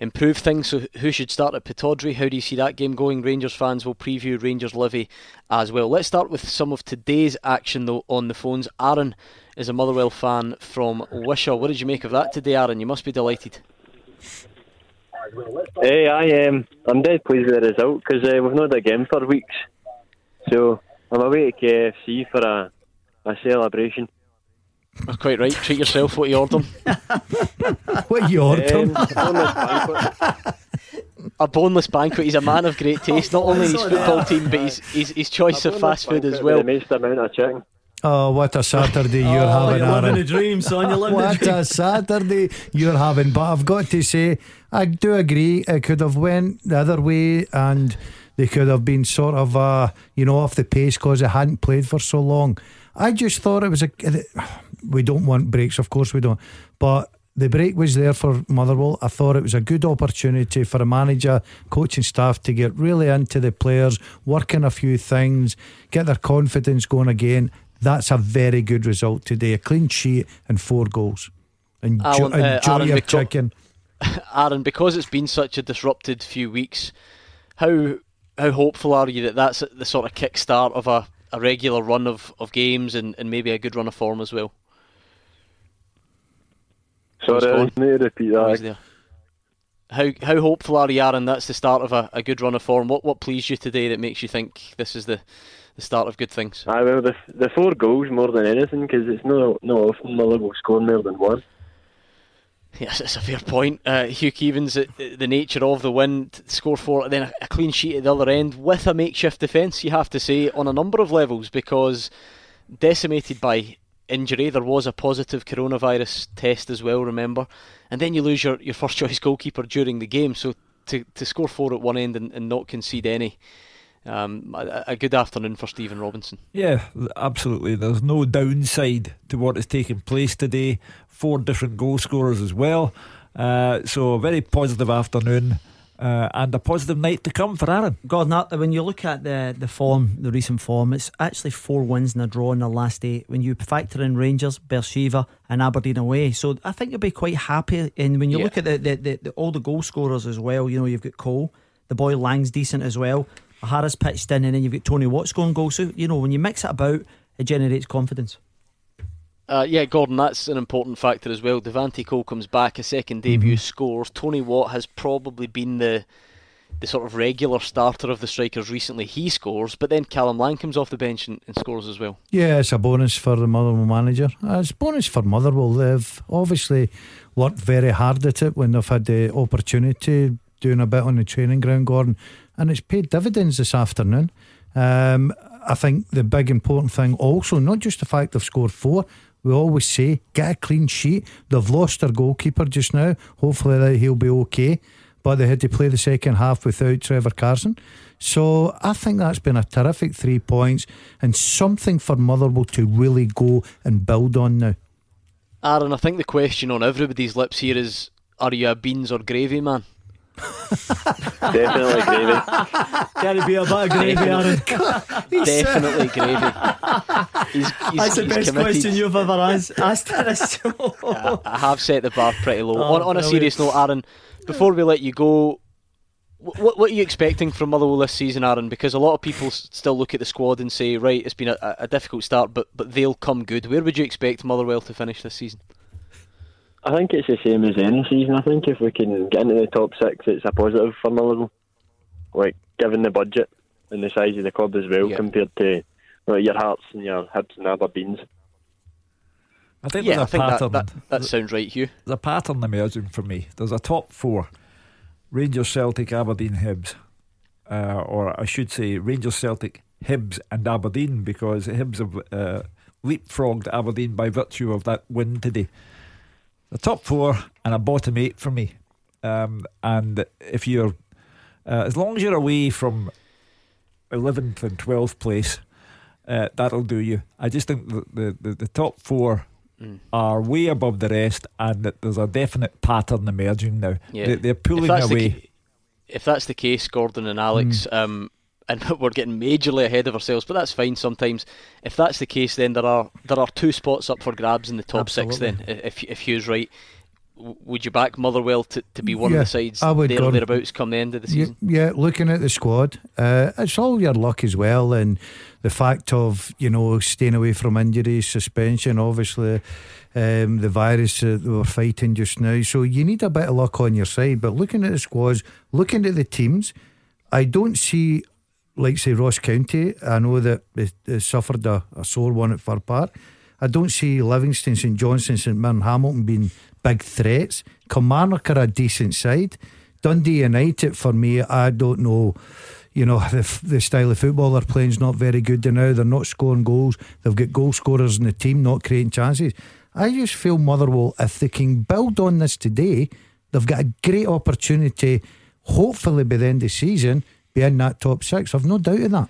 improve 0.02 0.36
things. 0.36 0.66
So, 0.66 0.82
who 0.98 1.12
should 1.12 1.30
start 1.30 1.54
at 1.54 1.64
Pittodrie? 1.64 2.16
How 2.16 2.28
do 2.28 2.36
you 2.36 2.40
see 2.42 2.56
that 2.56 2.74
game 2.76 2.94
going? 2.94 3.22
Rangers 3.22 3.54
fans 3.54 3.86
will 3.86 3.94
preview 3.94 4.42
Rangers 4.42 4.74
Livy 4.74 5.08
as 5.48 5.70
well. 5.70 5.88
Let's 5.88 6.08
start 6.08 6.28
with 6.28 6.46
some 6.46 6.72
of 6.72 6.84
today's 6.84 7.36
action 7.44 7.86
though 7.86 8.04
on 8.08 8.26
the 8.26 8.34
phones. 8.34 8.68
Aaron 8.80 9.14
is 9.56 9.68
a 9.68 9.72
Motherwell 9.72 10.10
fan 10.10 10.56
from 10.58 11.06
Wishaw. 11.12 11.54
What 11.54 11.68
did 11.68 11.80
you 11.80 11.86
make 11.86 12.02
of 12.02 12.10
that 12.10 12.32
today, 12.32 12.56
Aaron? 12.56 12.80
You 12.80 12.86
must 12.86 13.04
be 13.04 13.12
delighted. 13.12 13.60
Hey, 15.80 16.08
I 16.08 16.48
um, 16.48 16.66
I'm 16.86 17.00
dead 17.02 17.22
pleased 17.24 17.46
with 17.46 17.62
the 17.62 17.68
result 17.70 18.02
because 18.04 18.28
uh, 18.28 18.42
we've 18.42 18.54
not 18.54 18.74
had 18.74 18.78
a 18.78 18.80
game 18.80 19.06
for 19.08 19.24
weeks. 19.24 19.54
So 20.50 20.80
I'm 21.12 21.22
away 21.22 21.52
to 21.52 21.92
KFC 22.06 22.28
for 22.28 22.40
a 22.40 22.72
a 23.24 23.36
celebration. 23.44 24.08
Oh, 25.08 25.14
quite 25.18 25.38
right. 25.40 25.52
Treat 25.52 25.78
yourself. 25.78 26.16
What 26.16 26.28
you 26.30 26.36
ordering? 26.36 26.64
what 28.08 28.30
you 28.30 28.42
ordering? 28.42 28.96
Um, 29.16 29.36
a 31.40 31.48
boneless 31.48 31.86
banquet. 31.86 32.24
He's 32.24 32.34
a 32.34 32.40
man 32.40 32.64
of 32.66 32.76
great 32.76 33.02
taste, 33.02 33.32
not 33.32 33.44
only 33.44 33.62
his 33.68 33.74
football 33.82 34.24
team, 34.24 34.44
but 34.50 34.60
his, 34.60 34.78
his, 34.90 35.08
his 35.10 35.30
choice 35.30 35.64
of 35.64 35.78
fast 35.80 36.08
food 36.08 36.24
as 36.24 36.42
well. 36.42 36.58
The 36.58 36.64
most 36.64 36.90
amount 36.90 37.18
of 37.18 37.32
chicken. 37.32 37.62
Oh, 38.04 38.32
what 38.32 38.54
a 38.56 38.62
Saturday 38.62 39.20
you're 39.22 39.28
Oh, 39.44 39.66
having, 39.68 39.78
you're 39.78 39.88
Aaron. 39.88 40.04
living 40.04 40.20
a 40.20 40.24
dream, 40.24 40.60
son, 40.60 40.88
you're 40.88 40.96
living 40.98 41.18
a 41.20 41.22
what 41.22 41.38
dream. 41.38 41.54
a 41.54 41.64
Saturday 41.64 42.50
you're 42.72 42.96
having. 42.98 43.30
But 43.30 43.52
I've 43.52 43.64
got 43.64 43.86
to 43.86 44.02
say, 44.02 44.38
I 44.72 44.84
do 44.86 45.14
agree. 45.14 45.64
It 45.68 45.82
could 45.84 46.00
have 46.00 46.16
went 46.16 46.62
the 46.64 46.78
other 46.78 47.00
way, 47.00 47.46
and 47.52 47.96
they 48.36 48.46
could 48.48 48.68
have 48.68 48.84
been 48.84 49.04
sort 49.04 49.34
of, 49.36 49.56
uh, 49.56 49.92
you 50.16 50.24
know, 50.24 50.36
off 50.38 50.54
the 50.56 50.64
pace 50.64 50.96
because 50.96 51.20
they 51.20 51.28
hadn't 51.28 51.58
played 51.60 51.86
for 51.88 51.98
so 52.00 52.20
long. 52.20 52.58
I 52.94 53.12
just 53.12 53.40
thought 53.40 53.64
it 53.64 53.68
was 53.68 53.82
a. 53.82 53.90
We 54.88 55.02
don't 55.02 55.26
want 55.26 55.50
breaks, 55.50 55.78
of 55.78 55.90
course 55.90 56.12
we 56.14 56.20
don't, 56.20 56.40
but. 56.78 57.10
The 57.34 57.48
break 57.48 57.76
was 57.78 57.94
there 57.94 58.12
for 58.12 58.44
Motherwell. 58.46 58.98
I 59.00 59.08
thought 59.08 59.36
it 59.36 59.42
was 59.42 59.54
a 59.54 59.60
good 59.62 59.86
opportunity 59.86 60.64
for 60.64 60.82
a 60.82 60.84
manager, 60.84 61.40
coaching 61.70 62.04
staff 62.04 62.42
to 62.42 62.52
get 62.52 62.74
really 62.74 63.08
into 63.08 63.40
the 63.40 63.50
players, 63.50 63.98
work 64.26 64.54
on 64.54 64.64
a 64.64 64.70
few 64.70 64.98
things, 64.98 65.56
get 65.90 66.04
their 66.04 66.16
confidence 66.16 66.84
going 66.84 67.08
again. 67.08 67.50
That's 67.80 68.10
a 68.10 68.18
very 68.18 68.60
good 68.60 68.84
result 68.84 69.24
today. 69.24 69.54
A 69.54 69.58
clean 69.58 69.88
sheet 69.88 70.26
and 70.46 70.60
four 70.60 70.84
goals. 70.84 71.30
Enjoy, 71.82 72.04
Alan, 72.04 72.32
uh, 72.34 72.36
enjoy 72.56 72.72
Aaron, 72.74 72.88
your 72.88 72.96
beca- 72.98 73.06
chicken. 73.06 73.52
Aaron, 74.34 74.62
because 74.62 74.96
it's 74.96 75.08
been 75.08 75.26
such 75.26 75.56
a 75.56 75.62
disrupted 75.62 76.22
few 76.22 76.50
weeks, 76.50 76.92
how 77.56 77.94
how 78.38 78.50
hopeful 78.50 78.94
are 78.94 79.08
you 79.08 79.22
that 79.22 79.34
that's 79.34 79.62
the 79.72 79.84
sort 79.84 80.04
of 80.04 80.14
kick 80.14 80.36
start 80.36 80.72
of 80.74 80.86
a, 80.86 81.06
a 81.32 81.40
regular 81.40 81.82
run 81.82 82.06
of, 82.06 82.32
of 82.38 82.52
games 82.52 82.94
and, 82.94 83.14
and 83.18 83.30
maybe 83.30 83.50
a 83.50 83.58
good 83.58 83.74
run 83.74 83.88
of 83.88 83.94
form 83.94 84.20
as 84.20 84.32
well? 84.32 84.52
Sorry, 87.26 87.52
I 87.52 87.64
need 87.64 87.74
to 87.74 87.98
repeat 87.98 88.32
that. 88.32 88.76
How 89.90 90.10
how 90.22 90.40
hopeful 90.40 90.78
are 90.78 90.90
you, 90.90 91.02
Aaron? 91.02 91.26
That's 91.26 91.46
the 91.46 91.54
start 91.54 91.82
of 91.82 91.92
a, 91.92 92.08
a 92.12 92.22
good 92.22 92.40
run 92.40 92.54
of 92.54 92.62
form. 92.62 92.88
What 92.88 93.04
what 93.04 93.20
pleased 93.20 93.50
you 93.50 93.56
today 93.58 93.88
that 93.88 94.00
makes 94.00 94.22
you 94.22 94.28
think 94.28 94.74
this 94.78 94.96
is 94.96 95.04
the, 95.04 95.20
the 95.76 95.82
start 95.82 96.08
of 96.08 96.16
good 96.16 96.30
things? 96.30 96.64
Aye, 96.66 96.82
well, 96.82 97.02
the 97.02 97.14
the 97.28 97.50
four 97.50 97.74
goals 97.74 98.10
more 98.10 98.32
than 98.32 98.46
anything 98.46 98.82
because 98.82 99.06
it's 99.06 99.24
no 99.24 99.58
no 99.62 99.88
often 99.88 100.16
Motherwell 100.16 100.52
score 100.56 100.80
more 100.80 101.02
than 101.02 101.18
one. 101.18 101.42
Yes, 102.80 103.00
it's 103.02 103.16
a 103.16 103.20
fair 103.20 103.38
point. 103.38 103.80
Uh, 103.84 104.06
Hugh 104.06 104.32
Keevins, 104.32 104.76
uh, 104.76 105.16
the 105.16 105.26
nature 105.26 105.64
of 105.64 105.82
the 105.82 105.92
win, 105.92 106.30
score 106.46 106.78
four, 106.78 107.08
then 107.08 107.24
a, 107.24 107.32
a 107.42 107.48
clean 107.48 107.70
sheet 107.70 107.96
at 107.96 108.04
the 108.04 108.14
other 108.14 108.30
end 108.30 108.54
with 108.54 108.86
a 108.86 108.94
makeshift 108.94 109.40
defence, 109.40 109.84
you 109.84 109.90
have 109.90 110.08
to 110.10 110.18
say, 110.18 110.48
on 110.50 110.66
a 110.66 110.72
number 110.72 111.00
of 111.00 111.12
levels 111.12 111.50
because 111.50 112.10
decimated 112.80 113.40
by 113.40 113.76
injury. 114.08 114.50
There 114.50 114.62
was 114.62 114.86
a 114.86 114.92
positive 114.92 115.44
coronavirus 115.44 116.28
test 116.36 116.70
as 116.70 116.82
well, 116.82 117.04
remember? 117.04 117.46
And 117.90 118.00
then 118.00 118.14
you 118.14 118.22
lose 118.22 118.44
your, 118.44 118.60
your 118.60 118.74
first 118.74 118.96
choice 118.98 119.18
goalkeeper 119.18 119.62
during 119.62 119.98
the 119.98 120.06
game. 120.06 120.34
So 120.34 120.54
to, 120.86 121.04
to 121.14 121.24
score 121.24 121.48
four 121.48 121.72
at 121.74 121.80
one 121.80 121.96
end 121.96 122.16
and, 122.16 122.32
and 122.32 122.48
not 122.48 122.68
concede 122.68 123.06
any, 123.06 123.38
um, 124.06 124.54
a, 124.56 124.84
a 124.88 124.96
good 124.96 125.14
afternoon 125.14 125.56
for 125.56 125.66
Stephen 125.66 126.00
Robinson. 126.00 126.38
Yeah, 126.52 126.84
absolutely. 127.16 127.74
There's 127.74 128.02
no 128.02 128.24
downside 128.24 129.14
to 129.28 129.38
what 129.38 129.56
has 129.56 129.66
taken 129.66 130.00
place 130.00 130.36
today. 130.36 130.78
Four 131.08 131.38
different 131.38 131.76
goal 131.76 131.98
scorers 131.98 132.40
as 132.40 132.52
well. 132.52 132.92
Uh, 133.34 133.80
so 133.84 134.14
a 134.14 134.18
very 134.18 134.40
positive 134.40 134.90
afternoon. 134.90 135.58
uh, 136.02 136.28
and 136.34 136.52
a 136.52 136.58
positive 136.58 136.98
night 136.98 137.22
to 137.22 137.30
come 137.30 137.54
for 137.56 137.70
Aaron. 137.70 137.96
God, 138.06 138.50
when 138.58 138.72
you 138.72 138.82
look 138.82 139.04
at 139.04 139.22
the 139.22 139.54
the 139.56 139.68
form, 139.68 140.16
the 140.18 140.32
recent 140.32 140.60
form, 140.60 140.92
it's 140.92 141.12
actually 141.20 141.52
four 141.52 141.84
wins 141.84 142.14
and 142.14 142.22
a 142.22 142.26
draw 142.26 142.50
in 142.52 142.58
the 142.58 142.68
last 142.68 143.04
eight. 143.04 143.24
When 143.28 143.40
you 143.40 143.54
factor 143.54 144.02
in 144.02 144.16
Rangers, 144.16 144.58
Beersheba, 144.58 145.28
and 145.48 145.62
Aberdeen 145.62 145.96
away, 145.96 146.32
so 146.32 146.58
I 146.64 146.72
think 146.72 146.90
you'll 146.90 146.98
be 146.98 147.12
quite 147.12 147.36
happy. 147.36 147.92
And 147.96 148.18
when 148.18 148.30
you 148.30 148.38
yeah. 148.38 148.44
look 148.44 148.58
at 148.58 148.64
the, 148.64 148.78
the, 148.78 148.96
the, 148.96 149.18
the, 149.22 149.30
all 149.32 149.52
the 149.52 149.60
goal 149.60 149.82
scorers 149.82 150.26
as 150.26 150.40
well, 150.40 150.68
you 150.68 150.80
know 150.80 150.86
you've 150.86 151.02
got 151.02 151.16
Cole, 151.16 151.54
the 151.86 151.94
boy 151.94 152.16
Lang's 152.16 152.50
decent 152.50 152.82
as 152.82 152.98
well. 152.98 153.28
Harris 153.62 153.94
pitched 153.94 154.30
in, 154.30 154.44
and 154.44 154.54
then 154.54 154.62
you've 154.62 154.72
got 154.72 154.84
Tony 154.84 155.06
Watt 155.06 155.28
scoring 155.28 155.52
goals. 155.52 155.76
So 155.76 155.92
you 155.94 156.08
know 156.08 156.18
when 156.18 156.32
you 156.32 156.38
mix 156.38 156.64
it 156.64 156.70
about, 156.70 157.02
it 157.38 157.44
generates 157.44 157.86
confidence. 157.86 158.38
Uh, 159.48 159.66
yeah, 159.68 159.84
Gordon, 159.84 160.16
that's 160.16 160.48
an 160.48 160.56
important 160.56 160.98
factor 160.98 161.30
as 161.30 161.42
well. 161.42 161.60
Devante 161.60 162.06
Cole 162.06 162.24
comes 162.24 162.46
back, 162.46 162.78
a 162.78 162.82
second 162.82 163.22
debut, 163.22 163.54
mm-hmm. 163.54 163.58
scores. 163.58 164.08
Tony 164.10 164.40
Watt 164.40 164.70
has 164.70 164.86
probably 164.86 165.46
been 165.46 165.78
the 165.78 166.04
the 166.80 166.86
sort 166.86 167.04
of 167.04 167.14
regular 167.14 167.60
starter 167.60 168.10
of 168.10 168.20
the 168.20 168.26
strikers 168.26 168.70
recently. 168.70 169.04
He 169.04 169.28
scores, 169.28 169.74
but 169.74 169.90
then 169.90 170.04
Callum 170.04 170.38
Lang 170.38 170.56
comes 170.56 170.76
off 170.76 170.90
the 170.90 170.96
bench 170.96 171.28
and, 171.28 171.40
and 171.46 171.56
scores 171.56 171.86
as 171.86 172.00
well. 172.00 172.18
Yeah, 172.30 172.58
it's 172.58 172.72
a 172.72 172.78
bonus 172.78 173.16
for 173.16 173.36
the 173.36 173.46
Motherwell 173.46 173.84
manager. 173.84 174.28
Uh, 174.42 174.58
it's 174.60 174.70
a 174.70 174.74
bonus 174.74 175.06
for 175.06 175.22
Motherwell. 175.22 175.72
They've 175.74 176.22
obviously 176.28 176.90
worked 177.36 177.58
very 177.58 177.90
hard 177.90 178.24
at 178.26 178.42
it 178.42 178.56
when 178.56 178.72
they've 178.72 178.88
had 178.88 179.04
the 179.04 179.32
opportunity, 179.32 180.38
doing 180.60 180.80
a 180.80 180.86
bit 180.86 181.02
on 181.02 181.16
the 181.16 181.24
training 181.24 181.60
ground, 181.60 181.86
Gordon, 181.86 182.16
and 182.62 182.70
it's 182.70 182.80
paid 182.80 183.10
dividends 183.10 183.56
this 183.56 183.74
afternoon. 183.74 184.30
Um, 184.76 185.34
I 185.66 185.74
think 185.74 186.08
the 186.10 186.22
big 186.22 186.48
important 186.48 186.92
thing 186.92 187.14
also, 187.14 187.58
not 187.58 187.80
just 187.80 187.98
the 187.98 188.06
fact 188.06 188.32
they've 188.32 188.42
scored 188.42 188.70
four, 188.70 189.04
we 189.42 189.52
always 189.52 189.84
say 189.84 190.20
get 190.32 190.52
a 190.52 190.54
clean 190.54 190.86
sheet. 190.86 191.26
They've 191.48 191.68
lost 191.68 192.00
their 192.00 192.12
goalkeeper 192.12 192.64
just 192.66 192.94
now. 192.94 193.16
Hopefully 193.38 193.98
he'll 193.98 194.14
be 194.14 194.28
okay. 194.28 194.80
But 195.24 195.36
they 195.36 195.48
had 195.48 195.60
to 195.62 195.68
play 195.68 195.88
the 195.88 195.98
second 195.98 196.36
half 196.36 196.64
without 196.64 197.00
Trevor 197.00 197.30
Carson. 197.30 197.76
So 198.20 198.78
I 198.80 198.92
think 198.92 199.18
that's 199.18 199.40
been 199.40 199.56
a 199.56 199.64
terrific 199.64 200.14
three 200.14 200.38
points 200.38 200.86
and 201.20 201.34
something 201.34 201.98
for 201.98 202.14
Motherwell 202.14 202.64
to 202.66 202.86
really 202.86 203.26
go 203.26 203.64
and 203.84 204.06
build 204.06 204.36
on 204.36 204.58
now. 204.58 204.76
Aaron, 205.64 205.92
I 205.92 205.96
think 205.96 206.16
the 206.16 206.24
question 206.24 206.70
on 206.70 206.84
everybody's 206.84 207.34
lips 207.34 207.58
here 207.58 207.76
is 207.76 208.10
are 208.38 208.54
you 208.54 208.68
a 208.68 208.76
beans 208.76 209.10
or 209.10 209.18
gravy 209.18 209.60
man? 209.60 209.82
Definitely 210.36 212.02
gravy. 212.02 212.40
Can 213.20 213.38
it 213.38 213.46
be 213.46 213.54
a 213.56 213.62
bit 213.64 213.72
of 213.72 213.90
gravy, 213.90 214.16
Aaron? 214.16 214.62
Definitely 215.44 216.08
gravy. 216.08 216.46
He's, 217.52 217.70
he's, 217.70 217.92
That's 217.94 218.16
the 218.16 218.26
best 218.26 218.48
committed. 218.48 218.54
question 218.54 218.94
you've 218.94 219.14
ever 219.14 219.32
asked, 219.32 219.78
asked 219.78 220.10
in 220.10 220.26
a 220.26 220.36
show. 220.36 220.96
I, 221.04 221.38
I 221.44 221.58
have 221.58 221.80
set 221.80 222.02
the 222.02 222.10
bar 222.10 222.32
pretty 222.42 222.62
low. 222.62 222.78
Oh, 222.78 222.94
on, 222.94 223.02
on 223.02 223.16
a 223.16 223.22
serious 223.22 223.58
note, 223.58 223.74
Aaron, 223.74 224.04
before 224.46 224.72
we 224.72 224.82
let 224.82 225.00
you 225.00 225.12
go, 225.12 225.60
what, 226.38 226.78
what 226.78 226.90
are 226.90 226.94
you 226.94 227.02
expecting 227.02 227.52
from 227.52 227.70
Motherwell 227.70 227.98
this 227.98 228.12
season, 228.12 228.42
Aaron? 228.42 228.68
Because 228.68 228.94
a 228.94 228.98
lot 228.98 229.14
of 229.14 229.20
people 229.20 229.50
still 229.50 229.96
look 229.96 230.14
at 230.14 230.20
the 230.20 230.26
squad 230.26 230.60
and 230.60 230.72
say, 230.72 230.96
right, 230.96 231.22
it's 231.24 231.34
been 231.34 231.48
a, 231.48 231.76
a 231.78 231.86
difficult 231.86 232.24
start, 232.24 232.52
but 232.52 232.68
but 232.74 232.92
they'll 232.92 233.14
come 233.14 233.44
good. 233.44 233.66
Where 233.66 233.82
would 233.82 233.98
you 233.98 234.04
expect 234.04 234.42
Motherwell 234.44 234.80
to 234.82 234.94
finish 234.94 235.22
this 235.22 235.34
season? 235.34 235.60
I 236.84 236.96
think 236.96 237.12
it's 237.12 237.28
the 237.28 237.38
same 237.44 237.64
as 237.64 237.78
any 237.78 238.04
season. 238.10 238.34
I 238.34 238.42
think 238.42 238.66
if 238.66 238.80
we 238.80 238.90
can 238.90 239.28
get 239.28 239.42
into 239.42 239.54
the 239.54 239.68
top 239.68 239.92
six, 240.02 240.26
it's 240.26 240.44
a 240.44 240.52
positive 240.52 240.94
for 241.00 241.10
Motherwell. 241.10 241.50
Like, 242.34 242.56
given 242.78 243.02
the 243.02 243.10
budget 243.10 243.48
and 243.90 244.02
the 244.02 244.10
size 244.10 244.36
of 244.36 244.42
the 244.42 244.50
club 244.50 244.74
as 244.74 244.88
well, 244.88 245.10
compared 245.10 245.54
to 245.56 245.84
well, 246.26 246.38
your 246.38 246.54
Hearts 246.54 246.82
and 246.92 247.04
your 247.04 247.24
Hibs 247.26 247.56
and 247.56 247.66
Aberdeen's. 247.66 248.18
I 249.84 249.88
think 249.88 250.06
yeah, 250.06 250.16
there's 250.16 250.18
a 250.18 250.22
I 250.22 250.26
think 250.26 250.44
pattern. 250.44 250.72
That, 250.72 250.86
that, 250.86 251.08
that, 251.08 251.24
sounds 251.24 251.52
right, 251.52 251.68
Hugh. 251.68 251.88
There's 252.04 252.14
a 252.14 252.16
pattern 252.16 252.62
emerging 252.62 253.08
for 253.08 253.22
me. 253.22 253.48
There's 253.56 253.72
a 253.72 253.78
top 253.78 254.12
four 254.12 254.48
Rangers, 255.30 255.68
Celtic, 255.68 256.12
Aberdeen, 256.12 256.56
Hibs. 256.56 256.94
Uh, 257.70 258.02
or 258.06 258.38
I 258.40 258.44
should 258.44 258.70
say 258.70 258.98
Rangers, 258.98 259.34
Celtic, 259.34 259.82
Hibs, 260.04 260.38
and 260.50 260.66
Aberdeen 260.66 261.22
because 261.22 261.66
Hibs 261.66 261.98
have 261.98 262.16
uh, 262.32 262.62
leapfrogged 263.04 263.68
Aberdeen 263.72 264.14
by 264.14 264.30
virtue 264.30 264.72
of 264.72 264.84
that 264.84 265.04
win 265.08 265.40
today 265.40 265.68
the 266.72 266.78
top 266.78 267.04
four 267.04 267.38
and 267.64 267.74
a 267.74 267.78
bottom 267.78 268.16
eight 268.16 268.40
for 268.40 268.50
me. 268.50 268.72
Um, 269.22 269.64
and 269.82 270.24
if 270.40 270.66
you're, 270.66 270.94
uh, 271.66 271.84
as 271.86 271.96
long 271.96 272.16
as 272.16 272.22
you're 272.22 272.34
away 272.34 272.70
from 272.70 273.10
11th 274.10 274.62
and 274.62 274.78
12th 274.78 275.18
place, 275.18 275.60
uh, 276.26 276.48
that'll 276.56 276.82
do 276.82 276.96
you. 276.96 277.22
I 277.38 277.50
just 277.50 277.68
think 277.68 277.88
the, 277.88 278.36
the, 278.40 278.54
the, 278.54 278.68
top 278.68 279.00
four 279.00 279.44
mm. 279.80 280.00
are 280.12 280.40
way 280.40 280.68
above 280.68 281.00
the 281.00 281.08
rest, 281.08 281.46
and 281.58 281.84
that 281.84 282.00
there's 282.00 282.18
a 282.18 282.26
definite 282.26 282.80
pattern 282.80 283.28
emerging 283.28 283.80
now. 283.80 283.96
Yeah. 284.10 284.36
They, 284.36 284.50
are 284.50 284.54
pulling 284.54 284.90
away. 284.90 285.28
The, 285.28 285.50
if 286.08 286.24
that's 286.24 286.46
the 286.46 286.54
case, 286.54 286.88
Gordon 286.88 287.26
and 287.26 287.38
Alex, 287.38 287.86
mm. 287.92 287.96
um, 287.96 288.30
and 288.68 288.82
we're 289.00 289.10
getting 289.10 289.40
majorly 289.40 289.84
ahead 289.84 290.08
of 290.08 290.14
ourselves, 290.14 290.44
but 290.44 290.54
that's 290.54 290.72
fine 290.72 290.96
sometimes. 290.96 291.46
If 291.82 291.96
that's 291.96 292.18
the 292.18 292.26
case, 292.26 292.56
then 292.56 292.72
there 292.72 292.86
are 292.86 293.10
there 293.24 293.38
are 293.38 293.48
two 293.48 293.72
spots 293.72 294.10
up 294.10 294.22
for 294.22 294.32
grabs 294.32 294.70
in 294.70 294.76
the 294.76 294.82
top 294.82 295.02
Absolutely. 295.02 295.36
six. 295.36 295.58
Then, 295.58 295.80
if 295.84 296.02
if 296.04 296.20
Hugh's 296.20 296.48
right, 296.48 296.70
would 297.36 297.84
you 297.84 297.90
back 297.90 298.18
Motherwell 298.18 298.64
to, 298.64 298.82
to 298.94 299.02
be 299.02 299.14
one 299.14 299.32
yeah, 299.32 299.40
of 299.40 299.42
the 299.44 299.50
sides 299.50 299.82
I 299.82 299.90
would 299.90 300.10
there 300.10 300.22
or 300.22 300.30
thereabouts 300.30 300.70
come 300.70 300.90
the 300.90 300.98
end 300.98 301.14
of 301.14 301.22
the 301.22 301.28
season? 301.28 301.56
Yeah, 301.60 301.86
yeah 301.86 301.92
looking 301.94 302.28
at 302.28 302.40
the 302.40 302.48
squad, 302.48 303.00
uh, 303.18 303.52
it's 303.58 303.78
all 303.78 304.00
your 304.00 304.14
luck 304.14 304.44
as 304.44 304.56
well, 304.56 304.92
and 304.92 305.18
the 305.62 305.70
fact 305.70 306.12
of 306.12 306.52
you 306.58 306.70
know 306.70 306.98
staying 307.00 307.34
away 307.34 307.52
from 307.52 307.76
injuries, 307.76 308.26
suspension, 308.26 308.98
obviously. 308.98 309.60
Um, 310.14 310.58
the 310.58 310.68
virus 310.68 311.20
that 311.20 311.42
we're 311.42 311.64
fighting 311.64 312.14
just 312.14 312.38
now, 312.38 312.60
so 312.60 312.82
you 312.82 313.02
need 313.02 313.22
a 313.22 313.30
bit 313.30 313.48
of 313.48 313.54
luck 313.54 313.80
on 313.80 313.94
your 313.94 314.04
side. 314.04 314.42
But 314.42 314.54
looking 314.54 314.84
at 314.84 314.90
the 314.90 314.98
squads, 314.98 315.42
looking 315.72 316.04
at 316.04 316.16
the 316.16 316.24
teams, 316.24 316.74
I 317.32 317.44
don't 317.44 317.78
see 317.78 318.22
like 318.76 318.98
say 318.98 319.12
Ross 319.12 319.38
County, 319.38 319.94
I 320.02 320.18
know 320.18 320.40
that 320.40 320.62
they, 320.74 320.88
they 321.04 321.18
suffered 321.18 321.64
a, 321.66 321.84
a, 321.96 322.04
sore 322.04 322.32
one 322.32 322.52
at 322.52 322.60
Fir 322.60 322.80
Park. 322.80 323.16
I 323.60 323.66
don't 323.66 323.90
see 323.90 324.22
Livingston, 324.22 324.76
St 324.76 324.96
Johnstone, 324.96 325.36
St 325.36 325.56
Mirren, 325.56 325.82
Hamilton 325.82 326.22
being 326.24 326.50
big 326.82 327.02
threats. 327.02 327.62
Kilmarnock 327.88 328.50
are 328.50 328.60
a 328.60 328.66
decent 328.66 329.14
side. 329.14 329.56
Dundee 330.00 330.42
United, 330.42 330.96
for 330.96 331.12
me, 331.12 331.42
I 331.42 331.70
don't 331.70 332.00
know. 332.00 332.34
You 332.92 333.06
know, 333.06 333.18
the, 333.30 333.60
the 333.62 333.80
style 333.80 334.10
of 334.10 334.18
football 334.18 334.52
they're 334.52 334.62
playing 334.62 334.90
is 334.90 335.00
not 335.00 335.14
very 335.14 335.40
good 335.40 335.64
now. 335.72 335.92
They're 335.92 336.04
not 336.04 336.26
scoring 336.26 336.64
goals. 336.64 336.96
They've 337.22 337.36
got 337.36 337.52
goal 337.52 337.72
scorers 337.72 338.18
in 338.18 338.24
the 338.24 338.32
team, 338.32 338.62
not 338.62 338.84
creating 338.84 339.10
chances. 339.10 339.52
I 339.94 340.10
just 340.10 340.34
feel 340.34 340.58
Motherwell, 340.58 341.14
if 341.18 341.38
they 341.38 341.48
can 341.48 341.82
build 341.82 342.18
on 342.18 342.38
this 342.38 342.56
today, 342.56 343.10
they've 343.50 343.66
got 343.66 343.80
a 343.80 343.92
great 344.02 344.26
opportunity, 344.26 345.22
hopefully 345.62 346.24
by 346.24 346.38
the 346.38 346.46
end 346.46 346.62
of 346.62 346.62
the 346.62 346.68
season, 346.68 347.24
be 347.54 347.62
in 347.62 347.76
that 347.78 348.00
top 348.00 348.24
six. 348.24 348.54
I've 348.54 348.64
no 348.64 348.78
doubt 348.78 349.00
of 349.00 349.10
that. 349.10 349.28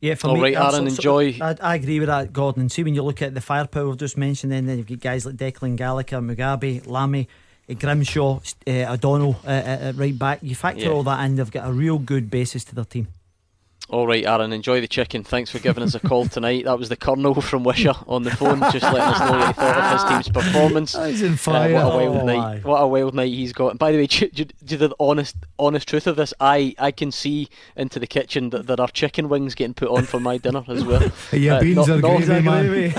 Yeah, 0.00 0.14
for 0.14 0.28
All 0.28 0.34
me, 0.34 0.40
right, 0.40 0.56
Aaron, 0.56 0.86
enjoy. 0.86 1.36
I, 1.42 1.56
I, 1.60 1.74
agree 1.74 2.00
with 2.00 2.08
that, 2.08 2.32
Gordon. 2.32 2.62
And 2.62 2.72
see, 2.72 2.82
when 2.82 2.94
you 2.94 3.02
look 3.02 3.20
at 3.20 3.34
the 3.34 3.40
firepower 3.42 3.86
we've 3.86 3.98
just 3.98 4.16
mentioned, 4.16 4.50
then, 4.50 4.64
then 4.64 4.78
you've 4.78 4.86
got 4.86 5.00
guys 5.00 5.26
like 5.26 5.36
Declan 5.36 5.76
Gallagher, 5.76 6.20
Mugabi, 6.20 6.86
Lamie, 6.86 7.28
uh, 7.68 7.74
Grimshaw, 7.74 8.40
uh, 8.66 8.70
O'Donnell 8.70 9.36
uh, 9.46 9.50
uh, 9.50 9.92
right 9.96 10.18
back. 10.18 10.38
You 10.42 10.54
factor 10.54 10.84
yeah. 10.84 10.90
all 10.90 11.02
that 11.02 11.22
in, 11.26 11.36
they've 11.36 11.50
got 11.50 11.68
a 11.68 11.72
real 11.72 11.98
good 11.98 12.30
basis 12.30 12.64
to 12.64 12.74
their 12.74 12.86
team. 12.86 13.08
All 13.90 14.06
right, 14.06 14.24
Aaron, 14.24 14.52
enjoy 14.52 14.80
the 14.80 14.86
chicken. 14.86 15.24
Thanks 15.24 15.50
for 15.50 15.58
giving 15.58 15.82
us 15.82 15.96
a 15.96 16.00
call 16.00 16.26
tonight. 16.26 16.64
That 16.64 16.78
was 16.78 16.88
the 16.88 16.96
Colonel 16.96 17.34
from 17.40 17.64
Wishaw 17.64 18.04
on 18.06 18.22
the 18.22 18.30
phone, 18.30 18.60
just 18.70 18.84
letting 18.84 19.00
us 19.00 19.18
know 19.18 19.32
what 19.32 19.46
he 19.48 19.52
thought 19.52 19.76
of 19.76 19.92
his 19.92 20.10
team's 20.10 20.28
performance. 20.44 20.96
He's 21.06 21.22
in 21.22 21.36
fire. 21.36 21.74
Uh, 21.74 21.84
what 21.86 21.92
a 21.92 21.96
wild 21.96 22.16
oh, 22.18 22.24
night! 22.24 22.64
What 22.64 22.78
a 22.78 22.86
wild 22.86 23.14
night 23.16 23.32
he's 23.32 23.52
got. 23.52 23.70
And 23.70 23.80
by 23.80 23.90
the 23.90 23.98
way, 23.98 24.06
do, 24.06 24.28
do, 24.28 24.44
do 24.64 24.76
the 24.76 24.94
honest, 25.00 25.34
honest 25.58 25.88
truth 25.88 26.06
of 26.06 26.14
this, 26.14 26.32
I, 26.38 26.72
I 26.78 26.92
can 26.92 27.10
see 27.10 27.48
into 27.74 27.98
the 27.98 28.06
kitchen 28.06 28.50
that 28.50 28.68
there 28.68 28.80
are 28.80 28.86
chicken 28.86 29.28
wings 29.28 29.56
getting 29.56 29.74
put 29.74 29.88
on 29.88 30.04
for 30.04 30.20
my 30.20 30.38
dinner 30.38 30.62
as 30.68 30.84
well. 30.84 31.10
yeah, 31.32 31.56
uh, 31.56 31.60
beans 31.60 31.76
not, 31.76 31.90
are 31.90 32.00
not, 32.00 32.22
gravy, 32.22 32.42
man. 32.42 32.92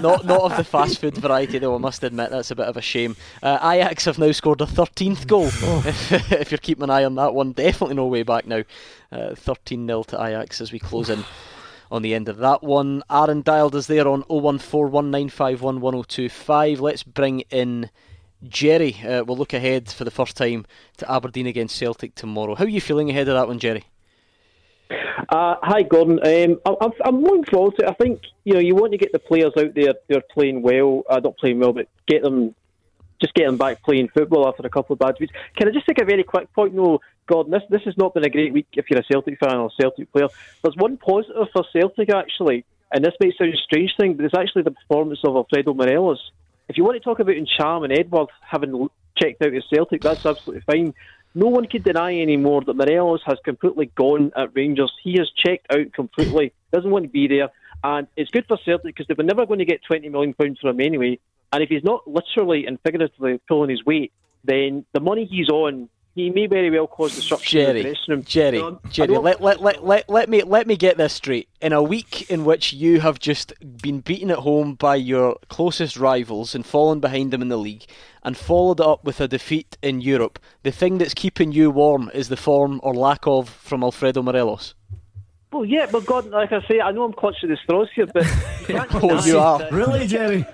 not, 0.00 0.24
not 0.24 0.40
of 0.40 0.56
the 0.56 0.64
fast 0.64 1.00
food 1.00 1.18
variety, 1.18 1.58
though. 1.58 1.74
I 1.74 1.78
must 1.78 2.02
admit 2.02 2.30
that's 2.30 2.50
a 2.50 2.56
bit 2.56 2.66
of 2.66 2.78
a 2.78 2.82
shame. 2.82 3.14
Uh, 3.42 3.58
Ajax 3.62 4.06
have 4.06 4.18
now 4.18 4.32
scored 4.32 4.62
a 4.62 4.66
13th 4.66 5.26
goal. 5.26 5.50
Oh. 5.52 5.82
If 6.30 6.50
you're 6.50 6.58
keeping 6.58 6.84
an 6.84 6.90
eye 6.90 7.04
on 7.04 7.16
that 7.16 7.34
one, 7.34 7.52
definitely 7.52 7.96
no 7.96 8.06
way 8.06 8.22
back 8.22 8.46
now. 8.46 8.62
13 9.10 9.86
0 9.86 10.02
to 10.04 10.22
Ajax 10.22 10.60
as 10.60 10.72
we 10.72 10.78
close 10.78 11.10
in 11.10 11.24
on 11.90 12.02
the 12.02 12.14
end 12.14 12.28
of 12.28 12.36
that 12.38 12.62
one. 12.62 13.02
Aaron 13.10 13.42
dialed 13.42 13.74
us 13.74 13.86
there 13.86 14.06
on 14.06 14.22
01419511025. 14.24 16.80
Let's 16.80 17.02
bring 17.02 17.40
in 17.50 17.90
Jerry. 18.46 18.96
Uh, 19.06 19.24
we'll 19.24 19.36
look 19.36 19.52
ahead 19.52 19.90
for 19.90 20.04
the 20.04 20.10
first 20.10 20.36
time 20.36 20.64
to 20.98 21.10
Aberdeen 21.10 21.46
against 21.46 21.76
Celtic 21.76 22.14
tomorrow. 22.14 22.54
How 22.54 22.64
are 22.64 22.68
you 22.68 22.80
feeling 22.80 23.10
ahead 23.10 23.28
of 23.28 23.34
that 23.34 23.48
one, 23.48 23.58
Jerry? 23.58 23.84
Uh, 25.28 25.56
hi, 25.62 25.82
Gordon. 25.82 26.18
Um, 26.24 26.58
I, 26.64 27.08
am 27.08 27.22
looking 27.22 27.44
forward 27.44 27.76
to 27.76 27.84
it. 27.84 27.90
I 27.90 27.92
think 27.92 28.22
you 28.44 28.54
know 28.54 28.60
you 28.60 28.74
want 28.74 28.90
to 28.92 28.98
get 28.98 29.12
the 29.12 29.20
players 29.20 29.52
out 29.56 29.74
there. 29.74 29.94
They're 30.08 30.22
playing 30.32 30.62
well, 30.62 31.02
uh, 31.08 31.20
not 31.20 31.36
playing 31.36 31.60
well, 31.60 31.72
but 31.72 31.86
get 32.06 32.22
them 32.22 32.56
just 33.20 33.34
getting 33.34 33.56
back 33.56 33.82
playing 33.82 34.08
football 34.08 34.48
after 34.48 34.66
a 34.66 34.70
couple 34.70 34.94
of 34.94 34.98
bad 34.98 35.16
weeks. 35.20 35.32
Can 35.56 35.68
I 35.68 35.72
just 35.72 35.86
take 35.86 36.00
a 36.00 36.04
very 36.04 36.24
quick 36.24 36.52
point? 36.52 36.74
No, 36.74 37.00
Gordon, 37.26 37.52
this 37.52 37.62
this 37.70 37.82
has 37.82 37.96
not 37.96 38.14
been 38.14 38.24
a 38.24 38.30
great 38.30 38.52
week 38.52 38.66
if 38.72 38.86
you're 38.90 39.00
a 39.00 39.04
Celtic 39.04 39.38
fan 39.38 39.56
or 39.56 39.66
a 39.66 39.82
Celtic 39.82 40.12
player. 40.12 40.28
There's 40.62 40.76
one 40.76 40.96
positive 40.96 41.48
for 41.52 41.64
Celtic 41.72 42.10
actually, 42.10 42.64
and 42.92 43.04
this 43.04 43.14
might 43.20 43.36
sound 43.36 43.54
a 43.54 43.56
strange 43.56 43.94
thing, 43.98 44.14
but 44.14 44.24
it's 44.24 44.36
actually 44.36 44.62
the 44.62 44.72
performance 44.72 45.20
of 45.24 45.36
Alfredo 45.36 45.74
Morelos. 45.74 46.30
If 46.68 46.76
you 46.76 46.84
want 46.84 46.96
to 46.96 47.04
talk 47.04 47.18
about 47.18 47.34
Ntcham 47.34 47.84
and 47.84 47.92
Edouard 47.92 48.28
having 48.40 48.88
checked 49.16 49.42
out 49.42 49.54
at 49.54 49.62
Celtic, 49.72 50.02
that's 50.02 50.24
absolutely 50.24 50.62
fine. 50.62 50.94
no 51.34 51.46
one 51.46 51.66
could 51.66 51.84
deny 51.84 52.18
anymore 52.20 52.62
that 52.62 52.76
Morelos 52.76 53.22
has 53.26 53.38
completely 53.44 53.86
gone 53.94 54.32
at 54.36 54.54
Rangers. 54.54 54.92
He 55.02 55.18
has 55.18 55.30
checked 55.36 55.66
out 55.72 55.92
completely, 55.92 56.52
doesn't 56.72 56.90
want 56.90 57.04
to 57.04 57.08
be 57.08 57.28
there. 57.28 57.50
And 57.82 58.06
it's 58.16 58.30
good 58.30 58.46
for 58.46 58.58
Celtic 58.64 58.94
because 58.94 59.06
they 59.06 59.14
were 59.14 59.24
never 59.24 59.46
going 59.46 59.58
to 59.58 59.64
get 59.64 59.80
£20 59.90 60.10
million 60.10 60.34
from 60.34 60.56
him 60.62 60.80
anyway. 60.80 61.18
And 61.52 61.62
if 61.62 61.68
he's 61.68 61.84
not 61.84 62.06
literally 62.06 62.66
and 62.66 62.78
figuratively 62.80 63.40
pulling 63.48 63.70
his 63.70 63.84
weight, 63.84 64.12
then 64.44 64.84
the 64.92 65.00
money 65.00 65.24
he's 65.24 65.48
on 65.48 65.88
he 66.14 66.30
may 66.30 66.46
very 66.46 66.70
well 66.70 66.86
cause 66.86 67.14
disruption 67.14 67.60
Jerry, 67.60 67.70
in 67.70 67.76
the 67.76 67.82
dressing 67.94 68.14
room. 68.14 68.22
Jerry, 68.24 68.60
um, 68.60 68.80
So, 68.84 68.90
Jerry, 68.90 69.16
let, 69.16 69.40
let, 69.40 69.62
let, 69.62 69.84
let, 69.84 70.08
let 70.10 70.28
me 70.28 70.42
let 70.42 70.66
me 70.66 70.76
get 70.76 70.96
this 70.96 71.12
straight. 71.12 71.48
In 71.60 71.72
a 71.72 71.82
week 71.82 72.30
in 72.30 72.44
which 72.44 72.72
you 72.72 73.00
have 73.00 73.18
just 73.18 73.52
been 73.80 74.00
beaten 74.00 74.30
at 74.30 74.38
home 74.38 74.74
by 74.74 74.96
your 74.96 75.36
closest 75.48 75.96
rivals 75.96 76.54
and 76.54 76.66
fallen 76.66 77.00
behind 77.00 77.32
them 77.32 77.42
in 77.42 77.48
the 77.48 77.56
league, 77.56 77.84
and 78.24 78.36
followed 78.36 78.80
up 78.80 79.04
with 79.04 79.20
a 79.20 79.28
defeat 79.28 79.78
in 79.82 80.00
Europe, 80.00 80.38
the 80.62 80.72
thing 80.72 80.98
that's 80.98 81.14
keeping 81.14 81.52
you 81.52 81.70
warm 81.70 82.10
is 82.12 82.28
the 82.28 82.36
form 82.36 82.80
or 82.82 82.92
lack 82.92 83.26
of 83.26 83.48
from 83.48 83.84
Alfredo 83.84 84.22
Morelos. 84.22 84.74
Well, 85.52 85.64
yeah, 85.64 85.86
but 85.90 86.06
God, 86.06 86.26
like 86.30 86.52
I 86.52 86.60
say, 86.68 86.80
I 86.80 86.92
know 86.92 87.02
I'm 87.04 87.12
clutching 87.12 87.48
the 87.48 87.56
straws 87.56 87.88
here, 87.94 88.06
but 88.06 88.24
you 88.68 88.74
can't 88.76 88.94
Oh, 89.02 89.24
you 89.24 89.38
are. 89.38 89.68
Really, 89.72 90.06
Jerry? 90.06 90.44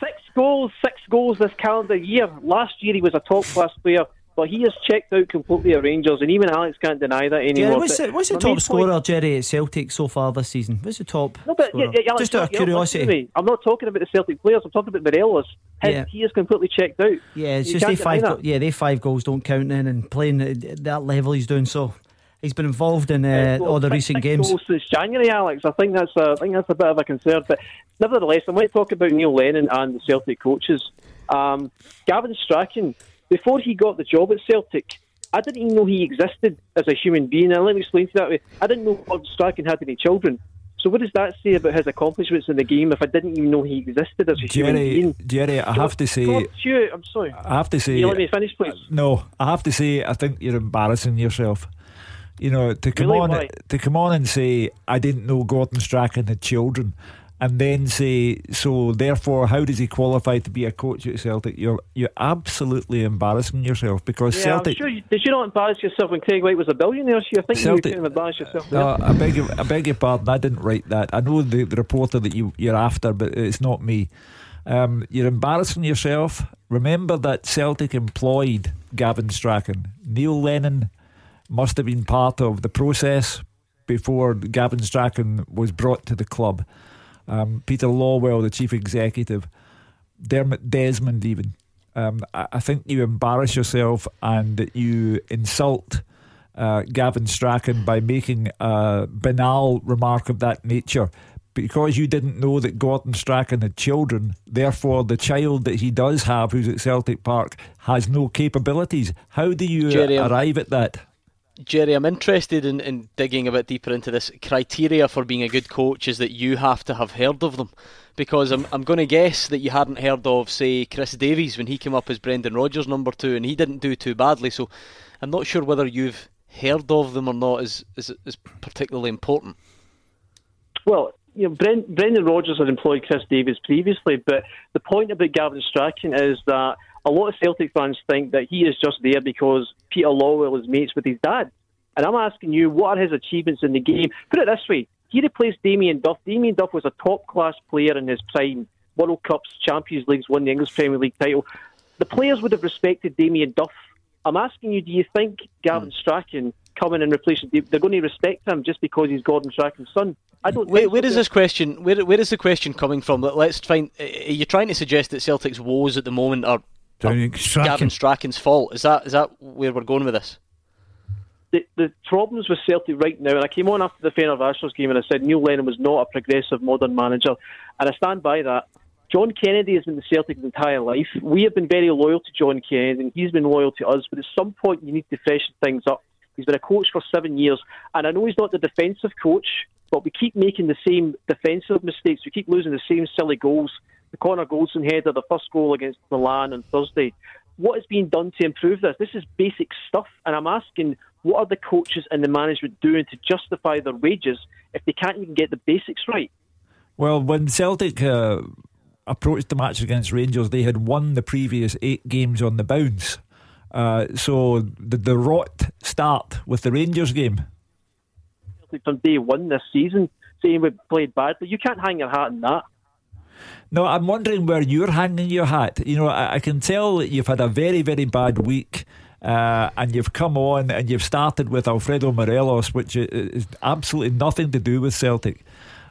six 0.00 0.12
goals, 0.34 0.70
six 0.84 1.00
goals 1.10 1.38
this 1.38 1.52
calendar 1.58 1.96
year. 1.96 2.28
Last 2.42 2.74
year 2.80 2.94
he 2.94 3.00
was 3.00 3.14
a 3.14 3.20
top 3.20 3.44
class 3.46 3.70
player, 3.82 4.04
but 4.36 4.48
he 4.48 4.62
has 4.62 4.72
checked 4.88 5.12
out 5.12 5.28
completely 5.28 5.74
at 5.74 5.82
Rangers, 5.82 6.18
and 6.20 6.30
even 6.30 6.50
Alex 6.50 6.78
can't 6.80 7.00
deny 7.00 7.28
that 7.28 7.40
anymore. 7.40 7.54
Jerry, 7.70 7.76
what's 7.80 7.96
But 7.98 8.06
the, 8.06 8.12
what's 8.12 8.28
the 8.28 8.38
top 8.38 8.50
main 8.50 8.60
scorer, 8.60 8.92
point- 8.92 9.04
Jerry, 9.06 9.36
at 9.38 9.44
Celtic 9.44 9.90
so 9.90 10.06
far 10.06 10.30
this 10.32 10.48
season? 10.50 10.78
What's 10.82 10.98
the 10.98 11.04
top 11.04 11.38
No, 11.46 11.54
but 11.56 11.74
yeah, 11.74 11.86
scorer? 11.86 11.92
yeah, 11.94 12.10
Alex, 12.10 12.20
Just 12.20 12.34
out 12.36 12.42
of 12.44 12.52
you're- 12.52 12.60
you're 12.60 12.66
curiosity. 12.66 13.06
listening 13.06 13.26
to. 13.26 13.32
I'm 13.34 13.44
not 13.44 13.62
talking 13.64 13.88
about 13.88 14.00
the 14.00 14.06
Celtic 14.12 14.40
players. 14.40 14.62
I'm 14.64 14.70
talking 14.70 14.94
about 14.94 15.02
Morelos. 15.02 15.46
His, 15.82 15.92
Yeah. 15.94 16.04
He 16.08 16.22
is 16.22 16.30
completely 16.32 16.68
checked 16.68 17.00
out. 17.00 17.12
Yeah, 17.34 17.56
it's 17.56 17.68
You 17.68 17.80
just 17.80 17.86
they 17.86 17.96
can't 17.96 18.00
five. 18.04 18.22
Go- 18.22 18.38
yeah, 18.42 18.58
they 18.58 18.70
five 18.70 19.00
goals 19.00 19.24
don't 19.24 19.42
count 19.42 19.72
in 19.72 19.86
and 19.88 20.08
playing 20.08 20.40
at 20.42 20.84
that 20.84 21.02
level 21.02 21.32
he's 21.32 21.46
doing 21.48 21.66
so. 21.66 21.92
He's 22.42 22.52
been 22.52 22.66
involved 22.66 23.10
in 23.10 23.24
uh, 23.24 23.58
all 23.60 23.80
the 23.80 23.86
Six- 23.88 23.94
recent 23.94 24.16
six 24.18 24.22
games. 24.22 24.48
goals 24.48 24.62
since 24.68 24.84
January, 24.88 25.30
Alex. 25.30 25.64
I 25.64 25.70
think 25.72 25.94
that's 25.94 26.12
a, 26.16 26.32
I 26.32 26.34
think 26.36 26.54
that's 26.54 26.68
a 26.70 26.74
bit 26.74 26.86
of 26.86 26.98
a 26.98 27.04
concern. 27.04 27.42
But 27.48 27.58
nevertheless, 27.98 28.42
I 28.48 28.52
might 28.52 28.72
talk 28.72 28.92
about 28.92 29.10
Neil 29.10 29.34
Lennon 29.34 29.68
and 29.70 29.94
the 29.96 30.00
Celtic 30.06 30.40
coaches. 30.40 30.90
Um, 31.28 31.70
Gavin 32.06 32.34
Strachan, 32.44 32.94
before 33.28 33.58
he 33.58 33.74
got 33.74 33.96
the 33.96 34.04
job 34.04 34.30
at 34.32 34.38
Celtic, 34.48 34.98
I 35.32 35.40
didn't 35.40 35.60
even 35.62 35.74
know 35.74 35.84
he 35.86 36.02
existed 36.02 36.58
as 36.76 36.86
a 36.86 36.94
human 36.94 37.26
being. 37.26 37.52
And 37.52 37.64
let 37.64 37.74
me 37.74 37.80
explain 37.80 38.06
to 38.06 38.12
you 38.14 38.20
that 38.20 38.28
way. 38.30 38.40
I 38.60 38.66
didn't 38.66 38.84
know 38.84 38.94
Gordon 38.94 39.26
Strachan 39.32 39.64
had 39.64 39.78
any 39.82 39.96
children. 39.96 40.38
So 40.78 40.90
what 40.90 41.00
does 41.00 41.10
that 41.14 41.34
say 41.42 41.54
about 41.54 41.74
his 41.74 41.86
accomplishments 41.88 42.48
in 42.48 42.56
the 42.56 42.62
game 42.62 42.92
if 42.92 43.02
I 43.02 43.06
didn't 43.06 43.36
even 43.36 43.50
know 43.50 43.62
he 43.64 43.78
existed 43.78 44.28
as 44.28 44.38
a 44.40 44.46
human 44.46 44.76
being? 44.76 45.16
Jerry, 45.26 45.58
I 45.60 45.72
have 45.72 45.96
to 45.96 46.06
say, 46.06 46.26
God, 46.26 46.46
Stuart, 46.60 46.90
I'm 46.92 47.02
sorry. 47.04 47.32
I 47.44 47.56
have 47.56 47.70
to 47.70 47.80
say, 47.80 47.96
you 47.98 48.06
let 48.06 48.18
me 48.18 48.28
finish, 48.28 48.56
please. 48.56 48.74
no, 48.88 49.24
I 49.40 49.50
have 49.50 49.64
to 49.64 49.72
say, 49.72 50.04
I 50.04 50.12
think 50.12 50.36
you're 50.40 50.54
embarrassing 50.56 51.18
yourself. 51.18 51.66
You 52.38 52.50
know, 52.50 52.74
to 52.74 52.92
come 52.92 53.06
Really? 53.08 53.20
on, 53.20 53.30
Why? 53.30 53.48
to 53.68 53.78
come 53.78 53.96
on 53.96 54.12
and 54.12 54.28
say 54.28 54.70
I 54.86 54.98
didn't 54.98 55.26
know 55.26 55.44
Gordon 55.44 55.80
Strachan 55.80 56.26
had 56.26 56.40
children, 56.42 56.94
and 57.40 57.58
then 57.58 57.86
say 57.86 58.40
so. 58.50 58.92
Therefore, 58.92 59.46
how 59.46 59.64
does 59.64 59.78
he 59.78 59.86
qualify 59.86 60.38
to 60.40 60.50
be 60.50 60.64
a 60.66 60.72
coach 60.72 61.06
at 61.06 61.18
Celtic? 61.18 61.56
You're 61.58 61.80
you're 61.94 62.10
absolutely 62.18 63.04
embarrassing 63.04 63.64
yourself 63.64 64.04
because 64.04 64.36
Yeah, 64.36 64.42
Celtic. 64.44 64.76
Sure 64.78 64.88
you, 64.88 65.02
did 65.10 65.22
you 65.24 65.30
not 65.30 65.44
embarrass 65.44 65.82
yourself 65.82 66.10
when 66.10 66.20
Craig 66.20 66.42
Whyte 66.42 66.56
was 66.58 66.68
a 66.68 66.74
billionaire? 66.74 67.22
So 67.22 67.40
I 67.40 67.42
think 67.42 67.58
Celtic- 67.58 67.86
you 67.86 67.92
kind 67.92 68.06
of 68.06 68.12
embarrassed 68.12 68.40
yourself. 68.40 68.70
No, 68.72 68.96
there. 68.98 69.08
I 69.08 69.12
beg, 69.12 69.36
your, 69.36 69.46
I 69.58 69.62
beg 69.62 69.86
your 69.86 69.96
pardon. 69.96 70.28
I 70.28 70.38
didn't 70.38 70.60
write 70.60 70.88
that. 70.90 71.10
I 71.14 71.20
know 71.20 71.40
the, 71.42 71.64
the 71.64 71.76
reporter 71.76 72.18
that 72.20 72.34
you, 72.34 72.52
you're 72.58 72.76
after, 72.76 73.12
but 73.12 73.36
it's 73.36 73.60
not 73.60 73.82
me. 73.82 74.08
Um, 74.66 75.04
you're 75.10 75.26
embarrassing 75.28 75.84
yourself. 75.84 76.42
Remember 76.68 77.16
that 77.18 77.46
Celtic 77.46 77.94
employed 77.94 78.72
Gavin 78.94 79.28
Strachan. 79.30 79.92
Neil 80.04 80.40
Lennon 80.42 80.90
must 81.48 81.76
have 81.76 81.86
been 81.86 82.04
part 82.04 82.40
of 82.40 82.62
the 82.62 82.68
process 82.68 83.42
before 83.86 84.34
Gavin 84.34 84.82
Strachan 84.82 85.44
was 85.48 85.72
brought 85.72 86.06
to 86.06 86.16
the 86.16 86.24
club. 86.24 86.64
Um, 87.28 87.62
Peter 87.66 87.86
Lawwell, 87.86 88.42
the 88.42 88.50
chief 88.50 88.72
executive, 88.72 89.48
Dermot 90.20 90.70
Desmond, 90.70 91.24
even. 91.24 91.54
Um, 91.94 92.20
I, 92.34 92.46
I 92.52 92.60
think 92.60 92.82
you 92.86 93.02
embarrass 93.02 93.56
yourself 93.56 94.06
and 94.22 94.70
you 94.74 95.20
insult 95.30 96.02
uh, 96.54 96.82
Gavin 96.82 97.26
Strachan 97.26 97.84
by 97.84 98.00
making 98.00 98.50
a 98.60 99.06
banal 99.08 99.80
remark 99.80 100.28
of 100.28 100.40
that 100.40 100.64
nature. 100.64 101.10
Because 101.54 101.96
you 101.96 102.06
didn't 102.06 102.38
know 102.38 102.60
that 102.60 102.78
Gordon 102.78 103.14
Strachan 103.14 103.62
had 103.62 103.78
children, 103.78 104.34
therefore 104.46 105.04
the 105.04 105.16
child 105.16 105.64
that 105.64 105.76
he 105.76 105.90
does 105.90 106.24
have, 106.24 106.52
who's 106.52 106.68
at 106.68 106.80
Celtic 106.82 107.24
Park, 107.24 107.56
has 107.78 108.10
no 108.10 108.28
capabilities. 108.28 109.14
How 109.30 109.54
do 109.54 109.64
you 109.64 109.88
arrive 110.20 110.58
at 110.58 110.68
that? 110.68 111.05
Jerry, 111.64 111.94
I'm 111.94 112.04
interested 112.04 112.64
in, 112.64 112.80
in 112.80 113.08
digging 113.16 113.48
a 113.48 113.52
bit 113.52 113.66
deeper 113.66 113.92
into 113.92 114.10
this. 114.10 114.30
Criteria 114.42 115.08
for 115.08 115.24
being 115.24 115.42
a 115.42 115.48
good 115.48 115.70
coach 115.70 116.06
is 116.06 116.18
that 116.18 116.32
you 116.32 116.56
have 116.58 116.84
to 116.84 116.94
have 116.94 117.12
heard 117.12 117.42
of 117.42 117.56
them. 117.56 117.70
Because 118.14 118.50
I'm, 118.50 118.66
I'm 118.72 118.82
going 118.82 118.98
to 118.98 119.06
guess 119.06 119.48
that 119.48 119.58
you 119.58 119.70
hadn't 119.70 119.98
heard 119.98 120.26
of, 120.26 120.48
say, 120.50 120.86
Chris 120.86 121.12
Davies 121.12 121.58
when 121.58 121.66
he 121.66 121.76
came 121.76 121.94
up 121.94 122.08
as 122.08 122.18
Brendan 122.18 122.54
Rodgers 122.54 122.88
number 122.88 123.10
two 123.10 123.36
and 123.36 123.44
he 123.44 123.54
didn't 123.54 123.78
do 123.78 123.94
too 123.94 124.14
badly. 124.14 124.50
So 124.50 124.70
I'm 125.20 125.30
not 125.30 125.46
sure 125.46 125.62
whether 125.62 125.86
you've 125.86 126.28
heard 126.48 126.90
of 126.90 127.12
them 127.12 127.28
or 127.28 127.34
not 127.34 127.62
is, 127.62 127.84
is, 127.96 128.10
is 128.24 128.36
particularly 128.36 129.10
important. 129.10 129.56
Well, 130.86 131.12
you 131.34 131.48
know, 131.48 131.54
Brent, 131.54 131.94
Brendan 131.94 132.24
Rodgers 132.24 132.58
had 132.58 132.68
employed 132.68 133.04
Chris 133.06 133.22
Davies 133.28 133.58
previously, 133.64 134.16
but 134.24 134.44
the 134.72 134.80
point 134.80 135.10
about 135.10 135.32
Gavin 135.32 135.62
Strachan 135.68 136.14
is 136.14 136.38
that 136.46 136.76
a 137.06 137.10
lot 137.10 137.28
of 137.28 137.34
Celtic 137.40 137.72
fans 137.72 137.96
think 138.10 138.32
that 138.32 138.48
he 138.50 138.62
is 138.62 138.76
just 138.78 138.98
there 139.00 139.20
because 139.20 139.72
Peter 139.90 140.08
Lawwell 140.08 140.60
is 140.60 140.68
mates 140.68 140.94
with 140.94 141.04
his 141.04 141.18
dad. 141.22 141.50
And 141.96 142.04
I'm 142.04 142.16
asking 142.16 142.52
you, 142.52 142.68
what 142.68 142.98
are 142.98 143.00
his 143.00 143.12
achievements 143.12 143.62
in 143.62 143.72
the 143.72 143.80
game? 143.80 144.10
Put 144.28 144.40
it 144.40 144.46
this 144.46 144.68
way: 144.68 144.88
he 145.08 145.20
replaced 145.20 145.62
Damien 145.62 146.00
Duff. 146.00 146.18
Damien 146.26 146.54
Duff 146.54 146.74
was 146.74 146.84
a 146.84 146.92
top 147.02 147.26
class 147.26 147.54
player 147.70 147.96
in 147.96 148.08
his 148.08 148.20
prime. 148.34 148.66
World 148.96 149.22
Cups, 149.22 149.50
Champions 149.62 150.08
Leagues, 150.08 150.28
won 150.28 150.44
the 150.44 150.50
English 150.50 150.74
Premier 150.74 150.98
League 150.98 151.14
title. 151.18 151.46
The 151.98 152.06
players 152.06 152.42
would 152.42 152.52
have 152.52 152.62
respected 152.62 153.16
Damien 153.16 153.52
Duff. 153.56 153.72
I'm 154.24 154.36
asking 154.36 154.72
you, 154.72 154.82
do 154.82 154.90
you 154.90 155.04
think 155.14 155.40
Gavin 155.62 155.90
hmm. 155.90 155.94
Strachan 156.00 156.52
coming 156.74 157.02
and 157.02 157.12
replacing 157.12 157.50
they're 157.52 157.80
going 157.80 157.92
to 157.92 158.00
respect 158.00 158.46
him 158.48 158.62
just 158.62 158.80
because 158.80 159.08
he's 159.08 159.22
Gordon 159.22 159.52
Strachan's 159.52 159.88
son? 159.94 160.16
I 160.42 160.50
don't. 160.50 160.68
Where, 160.68 160.88
where 160.88 161.02
so. 161.02 161.08
is 161.08 161.14
this 161.14 161.28
question? 161.28 161.82
Where, 161.82 162.04
where 162.04 162.20
is 162.20 162.30
the 162.30 162.36
question 162.36 162.74
coming 162.74 163.00
from? 163.00 163.20
Let's 163.20 163.60
find. 163.60 163.90
Are 164.00 164.04
you 164.04 164.44
trying 164.44 164.68
to 164.68 164.74
suggest 164.74 165.10
that 165.12 165.20
Celtic's 165.20 165.60
woes 165.60 165.96
at 165.96 166.04
the 166.04 166.12
moment 166.12 166.44
are, 166.44 166.62
are 167.04 167.14
Gavin 167.64 167.90
Strachan's 167.90 168.38
fault? 168.38 168.74
Is 168.74 168.82
that 168.82 169.06
is 169.06 169.12
that 169.12 169.30
where 169.40 169.72
we're 169.72 169.84
going 169.84 170.04
with 170.04 170.14
this? 170.14 170.38
the, 171.52 171.66
the 171.76 171.92
problems 172.06 172.48
with 172.48 172.58
Celtic 172.68 173.00
right 173.02 173.20
now, 173.20 173.36
and 173.36 173.44
I 173.44 173.48
came 173.48 173.68
on 173.68 173.82
after 173.82 174.02
the 174.02 174.10
Fenerbahce 174.10 174.74
game 174.74 174.90
and 174.90 174.98
I 174.98 175.02
said 175.10 175.22
Neil 175.22 175.42
Lennon 175.42 175.66
was 175.66 175.78
not 175.78 176.02
a 176.02 176.06
progressive 176.06 176.62
modern 176.62 176.94
manager, 176.94 177.34
and 177.78 177.88
I 177.88 177.92
stand 177.92 178.22
by 178.22 178.42
that. 178.42 178.64
John 179.12 179.32
Kennedy 179.32 179.74
has 179.74 179.84
been 179.84 179.96
the 179.96 180.02
Celtic 180.12 180.36
his 180.36 180.44
entire 180.44 180.80
life. 180.80 181.06
We 181.22 181.44
have 181.44 181.54
been 181.54 181.68
very 181.68 181.90
loyal 181.90 182.18
to 182.20 182.32
John 182.36 182.60
Kennedy, 182.68 183.00
and 183.00 183.12
he's 183.14 183.30
been 183.30 183.44
loyal 183.44 183.70
to 183.72 183.86
us. 183.86 184.04
But 184.10 184.18
at 184.18 184.24
some 184.36 184.52
point, 184.52 184.82
you 184.82 184.92
need 184.92 185.06
to 185.10 185.16
freshen 185.24 185.54
things 185.62 185.84
up. 185.86 186.02
He's 186.34 186.44
been 186.44 186.56
a 186.56 186.60
coach 186.60 186.88
for 186.92 187.00
seven 187.14 187.38
years, 187.38 187.60
and 187.94 188.06
I 188.06 188.10
know 188.10 188.26
he's 188.26 188.36
not 188.36 188.50
the 188.50 188.58
defensive 188.58 189.12
coach, 189.22 189.46
but 189.92 190.04
we 190.04 190.10
keep 190.10 190.34
making 190.34 190.66
the 190.66 190.76
same 190.86 191.14
defensive 191.28 191.84
mistakes. 191.84 192.22
We 192.24 192.32
keep 192.32 192.48
losing 192.48 192.72
the 192.72 192.80
same 192.90 193.06
silly 193.16 193.36
goals. 193.36 193.70
The 194.16 194.28
Connor 194.28 194.46
Goldson 194.46 194.82
header, 194.82 195.12
the 195.12 195.20
first 195.28 195.50
goal 195.52 195.74
against 195.74 195.98
Milan 196.10 196.54
on 196.54 196.62
Thursday. 196.72 197.12
What 197.58 197.78
is 197.78 197.84
being 197.84 198.08
done 198.08 198.32
to 198.40 198.46
improve 198.46 198.80
this? 198.80 198.96
This 198.98 199.10
is 199.12 199.24
basic 199.36 199.68
stuff, 199.88 200.06
and 200.24 200.34
I'm 200.34 200.46
asking, 200.46 200.96
what 201.20 201.40
are 201.40 201.44
the 201.44 201.56
coaches 201.56 202.06
and 202.10 202.24
the 202.24 202.28
management 202.28 202.80
doing 202.80 203.04
to 203.10 203.18
justify 203.28 203.80
their 203.80 203.92
wages 203.92 204.38
if 204.72 204.82
they 204.86 204.94
can't 204.94 205.18
even 205.18 205.34
get 205.34 205.50
the 205.50 205.58
basics 205.58 206.00
right? 206.08 206.30
Well, 206.96 207.22
when 207.22 207.48
Celtic 207.48 208.02
uh, 208.02 208.40
approached 209.06 209.50
the 209.50 209.54
match 209.54 209.82
against 209.82 210.12
Rangers, 210.12 210.48
they 210.48 210.62
had 210.62 210.88
won 210.88 211.12
the 211.12 211.22
previous 211.22 211.76
eight 211.82 212.08
games 212.08 212.40
on 212.40 212.56
the 212.56 212.64
bounce. 212.64 213.18
Uh, 213.70 214.06
so 214.14 214.60
the, 214.60 214.96
the 214.96 215.18
rot 215.18 215.64
start 215.82 216.40
with 216.46 216.62
the 216.62 216.72
Rangers 216.72 217.12
game. 217.12 217.42
From 218.82 218.96
day 218.96 219.18
one 219.18 219.50
this 219.50 219.60
season, 219.74 220.08
saying 220.40 220.62
we 220.62 220.70
played 220.88 221.14
badly. 221.14 221.48
You 221.48 221.58
can't 221.58 221.78
hang 221.78 221.98
your 221.98 222.08
hat 222.08 222.28
on 222.28 222.40
that. 222.40 222.62
No, 223.70 223.84
I'm 223.84 224.06
wondering 224.06 224.46
where 224.46 224.62
you're 224.62 224.90
hanging 224.90 225.30
your 225.30 225.46
hat. 225.46 225.80
You 225.86 225.96
know, 225.96 226.08
I, 226.08 226.34
I 226.34 226.38
can 226.38 226.60
tell 226.60 226.98
that 226.98 227.08
you've 227.08 227.26
had 227.26 227.40
a 227.40 227.48
very, 227.48 227.82
very 227.82 228.04
bad 228.04 228.38
week. 228.38 228.84
Uh, 229.22 229.70
and 229.76 229.94
you've 229.94 230.12
come 230.12 230.36
on 230.36 230.70
and 230.70 230.88
you've 230.88 231.02
started 231.02 231.48
with 231.48 231.66
Alfredo 231.66 232.12
Morelos, 232.12 232.72
which 232.74 232.94
is 232.94 233.46
absolutely 233.62 234.16
nothing 234.16 234.52
to 234.52 234.60
do 234.60 234.80
with 234.80 234.94
Celtic. 234.94 235.42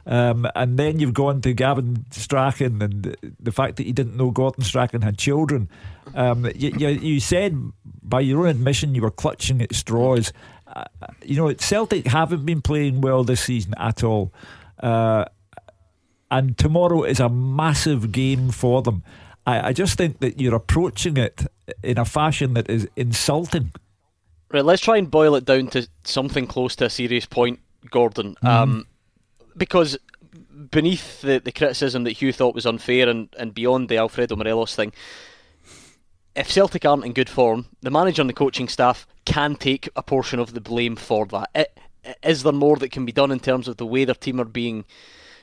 Um, 0.06 0.48
and 0.54 0.78
then 0.78 1.00
you've 1.00 1.12
gone 1.12 1.40
to 1.42 1.52
Gavin 1.52 2.06
Strachan 2.12 2.80
and 2.80 3.16
the 3.40 3.52
fact 3.52 3.76
that 3.76 3.86
you 3.86 3.92
didn't 3.92 4.16
know 4.16 4.30
Gordon 4.30 4.62
Strachan 4.62 5.02
had 5.02 5.18
children. 5.18 5.68
Um, 6.14 6.48
you, 6.54 6.72
you, 6.78 6.88
you 6.88 7.20
said, 7.20 7.60
by 8.02 8.20
your 8.20 8.42
own 8.42 8.48
admission, 8.48 8.94
you 8.94 9.02
were 9.02 9.10
clutching 9.10 9.60
at 9.60 9.74
straws. 9.74 10.32
Uh, 10.68 10.84
you 11.24 11.36
know, 11.36 11.52
Celtic 11.54 12.06
haven't 12.06 12.46
been 12.46 12.62
playing 12.62 13.00
well 13.00 13.24
this 13.24 13.40
season 13.40 13.74
at 13.76 14.04
all. 14.04 14.32
Uh, 14.80 15.24
and 16.30 16.56
tomorrow 16.58 17.02
is 17.04 17.20
a 17.20 17.28
massive 17.28 18.12
game 18.12 18.50
for 18.50 18.82
them. 18.82 19.02
I, 19.46 19.68
I 19.68 19.72
just 19.72 19.96
think 19.96 20.20
that 20.20 20.40
you're 20.40 20.54
approaching 20.54 21.16
it 21.16 21.46
in 21.82 21.98
a 21.98 22.04
fashion 22.04 22.54
that 22.54 22.68
is 22.68 22.88
insulting 22.96 23.72
Right, 24.52 24.64
let's 24.64 24.82
try 24.82 24.96
and 24.96 25.10
boil 25.10 25.34
it 25.34 25.44
down 25.44 25.68
to 25.68 25.88
something 26.04 26.46
close 26.46 26.76
to 26.76 26.86
a 26.86 26.90
serious 26.90 27.26
point, 27.26 27.60
Gordon. 27.90 28.36
Mm-hmm. 28.36 28.46
Um, 28.46 28.86
because 29.56 29.98
beneath 30.70 31.20
the, 31.22 31.40
the 31.40 31.52
criticism 31.52 32.04
that 32.04 32.12
Hugh 32.12 32.32
thought 32.32 32.54
was 32.54 32.66
unfair 32.66 33.08
and, 33.08 33.28
and 33.38 33.52
beyond 33.52 33.88
the 33.88 33.98
Alfredo 33.98 34.36
Morelos 34.36 34.74
thing, 34.74 34.92
if 36.36 36.50
Celtic 36.50 36.84
aren't 36.84 37.04
in 37.04 37.12
good 37.12 37.28
form, 37.28 37.66
the 37.80 37.90
manager 37.90 38.22
and 38.22 38.28
the 38.28 38.34
coaching 38.34 38.68
staff 38.68 39.06
can 39.24 39.56
take 39.56 39.88
a 39.96 40.02
portion 40.02 40.38
of 40.38 40.54
the 40.54 40.60
blame 40.60 40.94
for 40.94 41.26
that. 41.26 41.50
I- 41.54 42.16
Is 42.22 42.42
there 42.44 42.52
more 42.52 42.76
that 42.76 42.92
can 42.92 43.04
be 43.04 43.12
done 43.12 43.32
in 43.32 43.40
terms 43.40 43.66
of 43.66 43.78
the 43.78 43.86
way 43.86 44.04
their 44.04 44.14
team 44.14 44.40
are 44.40 44.44
being 44.44 44.84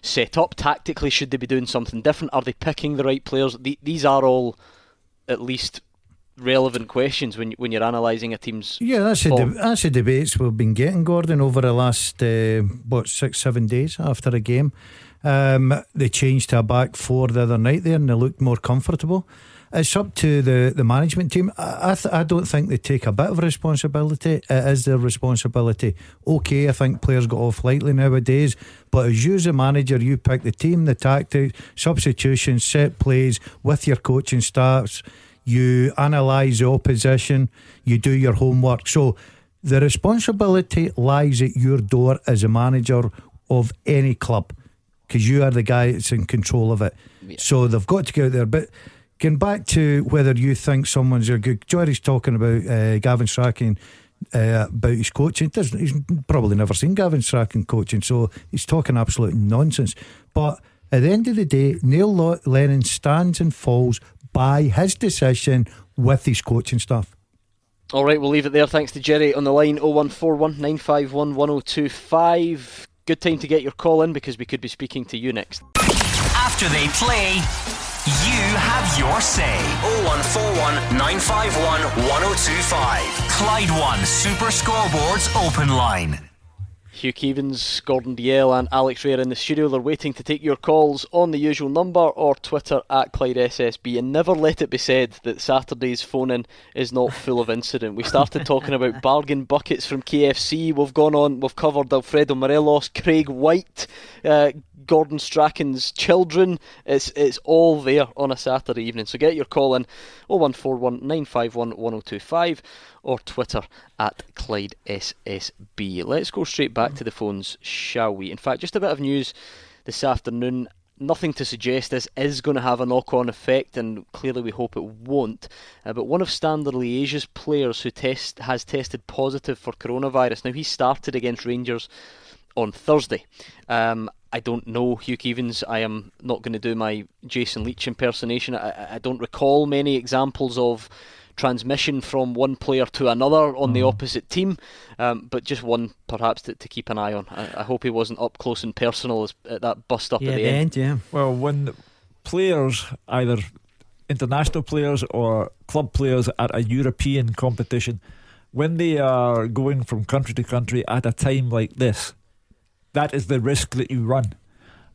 set 0.04 0.38
up 0.38 0.54
tactically? 0.56 1.10
Should 1.10 1.32
they 1.32 1.38
be 1.38 1.48
doing 1.48 1.66
something 1.66 2.02
different? 2.04 2.34
Are 2.34 2.44
they 2.44 2.54
picking 2.54 2.98
the 2.98 3.04
right 3.04 3.24
players? 3.24 3.58
The- 3.60 3.80
These 3.82 4.06
are 4.06 4.24
all 4.24 4.56
at 5.28 5.42
least 5.42 5.82
relevant 6.38 6.88
questions 6.88 7.38
when 7.38 7.54
when 7.58 7.72
you're 7.72 7.84
analysing 7.84 8.34
a 8.34 8.38
team's 8.38 8.78
Yeah, 8.82 9.00
that's 9.04 9.24
the, 9.24 9.36
de- 9.36 9.54
that's 9.54 9.84
the 9.84 9.90
debates 9.90 10.38
we've 10.38 10.58
been 10.58 10.74
getting, 10.74 11.04
Gordon, 11.04 11.42
over 11.42 11.62
the 11.62 11.74
last, 11.74 12.22
uh, 12.24 12.62
what, 12.90 13.08
six, 13.08 13.40
seven 13.40 13.68
days 13.68 13.98
after 14.00 14.30
a 14.36 14.40
game. 14.40 14.72
Um, 15.24 15.74
they 15.96 16.10
changed 16.10 16.50
to 16.50 16.60
a 16.60 16.64
back 16.64 16.96
four 16.98 17.28
the 17.30 17.42
other 17.44 17.58
night 17.58 17.84
there 17.84 17.96
and 17.96 18.10
they 18.10 18.14
looked 18.14 18.42
more 18.42 18.58
comfortable. 18.58 19.26
It's 19.76 19.96
up 19.96 20.14
to 20.16 20.44
the, 20.44 20.72
the 20.76 20.84
management 20.84 21.32
team. 21.32 21.52
I, 21.58 21.92
I, 21.92 21.96
th- 21.96 22.14
I 22.14 22.24
don't 22.24 22.46
think 22.46 22.70
they 22.70 22.78
take 22.78 23.08
a 23.08 23.12
bit 23.12 23.32
of 23.32 23.40
responsibility. 23.40 24.34
It 24.48 24.68
is 24.68 24.86
their 24.86 25.00
responsibility. 25.00 25.96
Okay, 26.28 26.70
I 26.70 26.74
think 26.74 27.02
players 27.02 27.26
got 27.26 27.40
off 27.40 27.64
lightly 27.64 27.92
nowadays, 27.92 28.56
but 28.92 29.08
as 29.08 29.26
you 29.26 29.34
as 29.34 29.48
a 29.48 29.54
manager, 29.54 29.98
you 29.98 30.18
pick 30.18 30.44
the 30.44 30.52
team, 30.52 30.86
the 30.86 30.94
tactics, 30.94 31.60
substitutions, 31.76 32.64
set 32.64 33.00
plays 33.00 33.40
with 33.64 33.88
your 33.88 33.96
coaching 33.96 34.42
staffs. 34.42 35.02
You 35.44 35.92
analyse 35.98 36.60
the 36.60 36.70
opposition. 36.70 37.50
You 37.84 37.98
do 37.98 38.12
your 38.12 38.34
homework. 38.34 38.88
So 38.88 39.16
the 39.64 39.82
responsibility 39.82 40.92
lies 40.96 41.42
at 41.42 41.56
your 41.56 41.80
door 41.80 42.20
as 42.28 42.44
a 42.44 42.48
manager 42.48 43.10
of 43.50 43.72
any 43.88 44.14
club 44.14 44.54
because 45.08 45.28
you 45.28 45.44
are 45.44 45.52
the 45.52 45.64
guy 45.64 45.92
that's 45.92 46.12
in 46.12 46.26
control 46.26 46.72
of 46.72 46.82
it. 46.82 46.94
So 47.40 47.68
they've 47.68 47.86
got 47.86 48.08
to 48.08 48.14
go 48.14 48.26
out 48.26 48.32
there. 48.32 48.46
But 48.46 48.70
getting 49.20 49.38
back 49.38 49.66
to 49.68 50.04
whether 50.04 50.32
you 50.34 50.56
think 50.56 50.88
someone's 50.88 51.30
a 51.30 51.38
good, 51.38 51.66
Jory's 51.68 52.00
talking 52.00 52.36
about 52.36 52.66
uh, 52.68 53.00
Gavin 53.00 53.28
Strachan. 53.28 53.78
Uh, 54.34 54.68
about 54.70 54.94
his 54.94 55.10
coaching, 55.10 55.50
Doesn't, 55.50 55.78
he's 55.78 55.94
probably 56.28 56.56
never 56.56 56.74
seen 56.74 56.94
Gavin 56.94 57.22
Strachan 57.22 57.66
coaching, 57.66 58.02
so 58.02 58.32
he's 58.52 58.66
talking 58.66 58.96
absolute 58.96 59.34
nonsense. 59.34 59.96
But 60.34 60.62
at 60.94 61.02
the 61.02 61.12
end 61.12 61.28
of 61.28 61.36
the 61.36 61.44
day, 61.44 61.76
Neil 61.82 62.40
Lennon 62.46 62.84
stands 62.84 63.42
and 63.42 63.54
falls 63.54 64.00
by 64.32 64.64
his 64.64 64.96
decision 64.96 65.68
with 65.98 66.24
his 66.24 66.42
coaching 66.42 66.80
staff. 66.80 67.16
All 67.94 68.06
right, 68.06 68.20
we'll 68.20 68.32
leave 68.32 68.46
it 68.46 68.54
there. 68.54 68.66
Thanks 68.66 68.92
to 68.94 69.00
Jerry 69.00 69.34
on 69.34 69.44
the 69.44 69.54
line 69.54 69.78
0141 69.78 70.54
951 70.54 71.36
1025. 71.36 72.88
Good 73.06 73.22
time 73.22 73.40
to 73.40 73.48
get 73.48 73.62
your 73.62 73.72
call 73.72 74.02
in 74.02 74.14
because 74.14 74.38
we 74.38 74.46
could 74.46 74.62
be 74.62 74.68
speaking 74.68 75.06
to 75.06 75.18
you 75.18 75.34
next. 75.34 75.62
After 76.36 76.68
they 76.70 76.88
play, 76.88 77.34
you 77.36 77.42
have 77.42 77.93
your 78.98 79.22
say. 79.22 79.58
0141 80.06 80.98
951 80.98 81.82
1025. 82.08 83.02
Clyde 83.30 83.72
One 83.80 84.06
Super 84.06 84.52
Scoreboards 84.52 85.34
Open 85.36 85.70
Line. 85.70 86.30
Hugh 86.94 87.12
Keevins, 87.12 87.84
Gordon 87.84 88.16
Dalziel, 88.16 88.58
and 88.58 88.68
Alex 88.72 89.04
Rae 89.04 89.14
in 89.14 89.30
the 89.30 89.36
studio. 89.36 89.68
They're 89.68 89.82
waiting 89.82 90.14
to 90.14 90.24
take 90.24 90.44
your 90.44 90.56
calls 90.56 91.08
on 91.12 91.32
the 91.32 91.40
usual 91.40 91.68
number 91.68 92.00
or 92.00 92.36
Twitter 92.36 92.82
at 92.90 93.12
Clyde 93.12 93.36
SSB. 93.36 93.98
And 93.98 94.12
never 94.14 94.32
let 94.32 94.62
it 94.62 94.70
be 94.70 94.78
said 94.78 95.18
that 95.24 95.42
Saturday's 95.42 96.04
phone 96.04 96.30
in 96.30 96.46
is 96.76 96.94
not 96.94 97.12
full 97.12 97.42
of 97.42 97.50
incident. 97.50 97.96
We 97.96 98.04
started 98.04 98.46
talking 98.46 98.76
about 98.76 99.02
bargain 99.02 99.44
buckets 99.44 99.88
from 99.88 100.04
KFC. 100.04 100.74
We've 100.74 100.94
gone 100.94 101.16
on, 101.16 101.40
we've 101.40 101.56
covered 101.56 101.92
Alfredo 101.92 102.36
Morelos, 102.36 102.90
Craig 102.90 103.28
Whyte, 103.28 103.88
uh, 104.24 104.52
Gordon 104.86 105.20
Strachan's 105.20 105.92
children. 105.92 106.60
It's 106.86 107.12
it's 107.16 107.40
all 107.44 107.82
there 107.82 108.08
on 108.16 108.32
a 108.32 108.38
Saturday 108.38 108.84
evening. 108.84 109.06
So 109.06 109.18
get 109.18 109.36
your 109.36 109.46
call 109.46 109.76
in 109.76 109.86
0141 110.28 110.96
951 110.96 111.70
1025 111.70 112.62
or 113.04 113.20
Twitter 113.20 113.62
at 114.00 114.24
Clyde 114.36 114.76
SSB. 114.88 116.04
Let's 116.06 116.32
go 116.32 116.44
straight 116.44 116.74
back 116.74 116.96
to 116.96 117.04
the 117.04 117.12
phones, 117.12 117.58
shall 117.62 118.16
we? 118.16 118.32
In 118.32 118.38
fact, 118.38 118.62
just 118.62 118.76
a 118.76 118.80
bit 118.80 118.92
of 118.92 119.00
news 119.00 119.34
this 119.86 120.04
afternoon. 120.04 120.68
Nothing 121.00 121.34
to 121.34 121.44
suggest 121.44 121.90
this 121.90 122.08
is 122.16 122.42
going 122.42 122.56
to 122.56 122.62
have 122.62 122.80
a 122.80 122.86
knock 122.86 123.14
on 123.14 123.28
effect, 123.28 123.78
and 123.78 124.10
clearly 124.12 124.44
we 124.44 124.52
hope 124.52 124.78
it 124.78 124.84
won't. 124.84 125.50
Uh, 125.84 125.92
but 125.92 126.06
one 126.06 126.22
of 126.22 126.30
Standard 126.30 126.76
Liège's 126.76 127.26
players 127.26 127.82
who 127.82 127.90
test 127.90 128.40
has 128.40 128.64
tested 128.64 129.06
positive 129.08 129.58
for 129.58 129.74
coronavirus. 129.74 130.46
Now, 130.46 130.52
he 130.52 130.64
started 130.64 131.16
against 131.16 131.46
Rangers 131.46 131.90
on 132.56 132.72
Thursday. 132.72 133.26
Um, 133.68 134.10
I 134.32 134.40
don't 134.40 134.66
know 134.66 134.96
Hugh 134.96 135.18
Keevins. 135.18 135.64
I 135.68 135.80
am 135.80 136.12
not 136.22 136.42
going 136.42 136.54
to 136.54 136.60
do 136.60 136.76
my 136.76 137.06
Jason 137.26 137.64
Leitch 137.64 137.88
impersonation. 137.88 138.56
I, 138.56 138.96
I 138.96 139.00
don't 139.00 139.20
recall 139.20 139.66
many 139.68 139.96
examples 139.96 140.58
of 140.58 140.90
transmission 141.36 142.02
from 142.02 142.34
one 142.34 142.56
player 142.56 142.86
to 142.86 143.10
another 143.10 143.56
on 143.56 143.74
the 143.74 143.82
opposite 143.82 144.30
team, 144.30 144.58
um, 145.00 145.28
but 145.30 145.44
just 145.44 145.64
one 145.64 145.94
perhaps 146.08 146.44
to, 146.44 146.56
to 146.56 146.68
keep 146.68 146.90
an 146.90 146.98
eye 146.98 147.14
on. 147.14 147.26
I, 147.30 147.62
I 147.62 147.64
hope 147.64 147.84
he 147.84 147.90
wasn't 147.90 148.20
up 148.20 148.38
close 148.38 148.64
and 148.64 148.76
personal 148.76 149.24
as, 149.24 149.34
at 149.50 149.62
that 149.62 149.88
bust 149.88 150.14
up 150.14 150.22
at 150.22 150.36
the, 150.36 150.44
end. 150.44 150.76
yeah. 150.76 150.98
Well, 151.12 151.34
when 151.34 151.74
players, 152.24 152.86
either 153.08 153.38
international 154.10 154.64
players 154.64 155.04
or 155.12 155.52
club 155.68 155.94
players 155.94 156.30
at 156.38 156.54
a 156.54 156.64
European 156.64 157.34
competition, 157.34 158.00
when 158.52 158.78
they 158.78 159.00
are 159.00 159.48
going 159.48 159.84
from 159.84 160.06
country 160.06 160.34
to 160.36 160.44
country 160.44 160.88
at 160.88 161.06
a 161.06 161.12
time 161.12 161.50
like 161.50 161.74
this, 161.76 162.14
that 162.94 163.14
is 163.14 163.28
the 163.28 163.40
risk 163.40 163.76
that 163.76 163.92
you 163.92 164.04
run. 164.04 164.34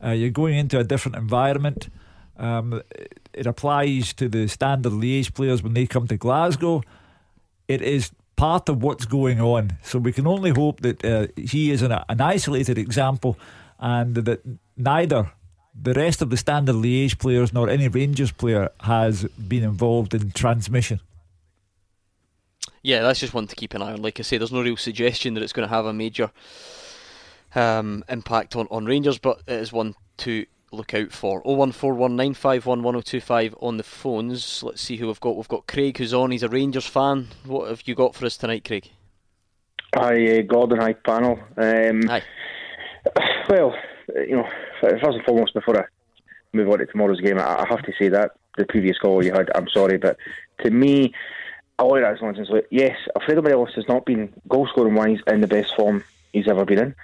Uh, 0.03 0.11
you're 0.11 0.30
going 0.30 0.57
into 0.57 0.78
a 0.78 0.84
different 0.84 1.16
environment. 1.16 1.88
Um, 2.36 2.82
it 3.32 3.46
applies 3.46 4.12
to 4.14 4.28
the 4.28 4.46
standard 4.49 4.92
Liège 4.92 5.34
players 5.34 5.62
when 5.62 5.74
they 5.74 5.86
come 5.86 6.07
to 6.07 6.16
Glasgow. 6.16 6.82
It 7.66 7.82
is 7.82 8.12
part 8.36 8.68
of 8.68 8.82
what's 8.82 9.05
going 9.05 9.40
on. 9.40 9.76
So 9.82 9.99
we 9.99 10.12
can 10.12 10.26
only 10.26 10.51
hope 10.51 10.80
that 10.80 11.05
uh, 11.05 11.26
he 11.36 11.72
is 11.72 11.82
an, 11.82 11.92
an 12.09 12.20
isolated 12.20 12.78
example 12.78 13.36
and 13.80 14.14
that 14.14 14.40
neither 14.76 15.32
the 15.80 15.94
rest 15.94 16.22
of 16.22 16.30
the 16.30 16.36
standard 16.36 16.76
Liège 16.76 17.18
players 17.18 17.53
nor 17.53 17.68
any 17.68 17.88
Rangers 17.88 18.32
player 18.32 18.70
has 18.80 19.24
been 19.24 19.64
involved 19.64 20.14
in 20.14 20.30
transmission. 20.30 21.01
Yeah, 22.82 23.03
that's 23.03 23.20
just 23.20 23.34
one 23.34 23.46
to 23.49 23.57
keep 23.57 23.74
an 23.74 23.82
eye 23.82 23.92
on. 23.92 24.03
Like 24.03 24.18
I 24.18 24.22
say, 24.22 24.38
there's 24.38 24.53
no 24.53 24.62
real 24.62 24.76
suggestion 24.76 25.34
that 25.34 25.42
it's 25.42 25.53
going 25.53 25.68
to 25.68 25.74
have 25.74 25.86
a 25.86 25.92
major 25.92 26.30
um, 27.55 28.03
impact 28.09 28.57
on, 28.57 28.66
on 28.70 28.86
Rangers, 28.86 29.18
but 29.18 29.42
it 29.46 29.61
is 29.61 29.72
one 29.72 29.94
to 30.18 30.46
look 30.72 30.94
out 30.94 31.12
for. 31.12 31.42
01419511025 31.44 33.62
on 33.62 33.76
the 33.76 33.82
phones. 33.82 34.62
Let's 34.62 34.82
see 34.82 34.96
who 34.96 35.09
we've 35.09 35.20
got. 35.20 35.36
We've 35.36 35.49
got 35.49 35.66
Craig 35.66 35.99
who's 35.99 36.14
on. 36.14 36.30
He's 36.30 36.42
a 36.42 36.49
Rangers 36.49 36.86
fan. 36.86 37.28
What 37.44 37.68
have 37.68 37.82
you 37.86 37.94
got 37.94 38.14
for 38.14 38.26
us 38.26 38.36
tonight, 38.36 38.64
Craig? 38.64 38.90
Hi, 39.94 40.38
uh, 40.38 40.42
Gordon. 40.42 40.80
Hi, 40.80 40.92
panel. 40.92 41.38
Um, 41.57 42.03
hi. 42.03 42.22
Well, 43.49 43.74
you 44.14 44.36
know, 44.36 44.49
first 44.80 45.03
and 45.03 45.24
foremost, 45.24 45.55
before 45.55 45.80
I 45.80 45.84
move 46.53 46.68
on 46.68 46.78
to 46.78 46.86
tomorrow's 46.86 47.20
game, 47.20 47.38
I 47.38 47.66
have 47.68 47.82
to 47.82 47.92
say 47.99 48.09
that 48.11 48.32
the 48.59 48.66
previous 48.66 48.99
call 48.99 49.24
you 49.24 49.32
had, 49.32 49.51
I'm 49.55 49.68
sorry, 49.68 49.96
but 49.96 50.18
to 50.62 50.70
me, 50.70 51.14
all 51.78 51.96
of 51.96 52.03
that's 52.03 52.20
nonsense. 52.20 52.51
Yes, 52.70 52.96
Alfredo 53.16 53.42
Morelos 53.42 53.74
has 53.76 53.88
not 53.88 54.05
been 54.05 54.32
goal 54.49 54.66
scoring 54.66 54.94
wise 54.94 55.18
in 55.26 55.40
the 55.40 55.46
best 55.46 55.74
form 55.76 56.05
he's 56.32 56.49
ever 56.49 56.64
been 56.64 56.78
in. 56.78 56.94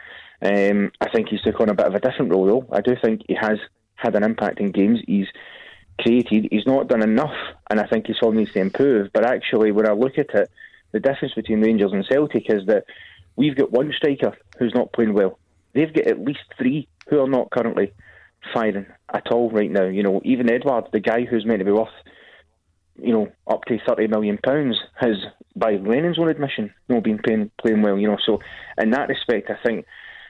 Um, 0.45 0.93
I 1.01 1.09
think 1.09 1.29
he's 1.29 1.41
took 1.43 1.61
on 1.61 1.71
a 1.71 1.75
bit 1.75 1.87
of 1.87 1.95
a 1.95 2.01
different 2.01 2.31
role, 2.31 2.47
though. 2.47 2.67
I 2.71 2.81
do 2.81 2.95
think 3.03 3.23
he 3.27 3.35
has 3.35 3.59
had 3.95 4.15
an 4.15 4.25
impact 4.25 4.61
in 4.61 4.73
games. 4.73 5.01
He's 5.07 5.29
created. 5.99 6.49
He's 6.51 6.67
not 6.67 6.89
done 6.89 7.03
enough, 7.03 7.35
and 7.71 7.81
I 7.81 7.87
think 7.87 8.07
his 8.07 8.17
still 8.17 8.33
needs 8.33 8.53
to 8.53 8.61
improve. 8.61 9.11
But 9.13 9.25
actually, 9.25 9.73
when 9.73 9.89
I 9.89 9.93
look 9.93 10.19
at 10.19 10.35
it, 10.35 10.51
the 10.93 11.01
difference 11.01 11.35
between 11.35 11.63
Rangers 11.63 11.93
and 11.93 12.07
Celtic 12.07 12.51
is 12.51 12.67
that 12.67 12.85
we've 13.37 13.57
got 13.57 13.73
one 13.73 13.93
striker 13.97 14.37
who's 14.59 14.75
not 14.75 14.93
playing 14.93 15.15
well. 15.15 15.39
They've 15.73 15.93
got 15.93 16.07
at 16.07 16.21
least 16.21 16.41
three 16.59 16.89
who 17.09 17.21
are 17.21 17.29
not 17.29 17.51
currently 17.51 17.93
firing 18.53 18.87
at 19.13 19.33
all 19.33 19.51
right 19.51 19.71
now. 19.71 19.87
You 19.87 20.03
know, 20.03 20.21
even 20.25 20.51
Edouard, 20.51 20.89
the 20.93 21.01
guy 21.01 21.25
who's 21.25 21.47
meant 21.47 21.61
to 21.61 21.65
be 21.65 21.73
worth, 21.73 21.89
you 23.01 23.13
know, 23.13 23.33
up 23.47 23.65
to 23.65 23.79
thirty 23.87 24.07
million 24.07 24.39
pounds, 24.39 24.79
has, 24.97 25.17
by 25.57 25.77
Lennon's 25.77 26.19
own 26.19 26.29
admission, 26.29 26.73
not 26.89 27.03
been 27.03 27.19
playing 27.19 27.51
playing 27.59 27.83
well. 27.83 27.99
You 27.99 28.09
know, 28.09 28.19
so 28.25 28.41
in 28.79 28.91
that 28.91 29.09
respect, 29.09 29.51
I 29.51 29.57
think, 29.67 29.87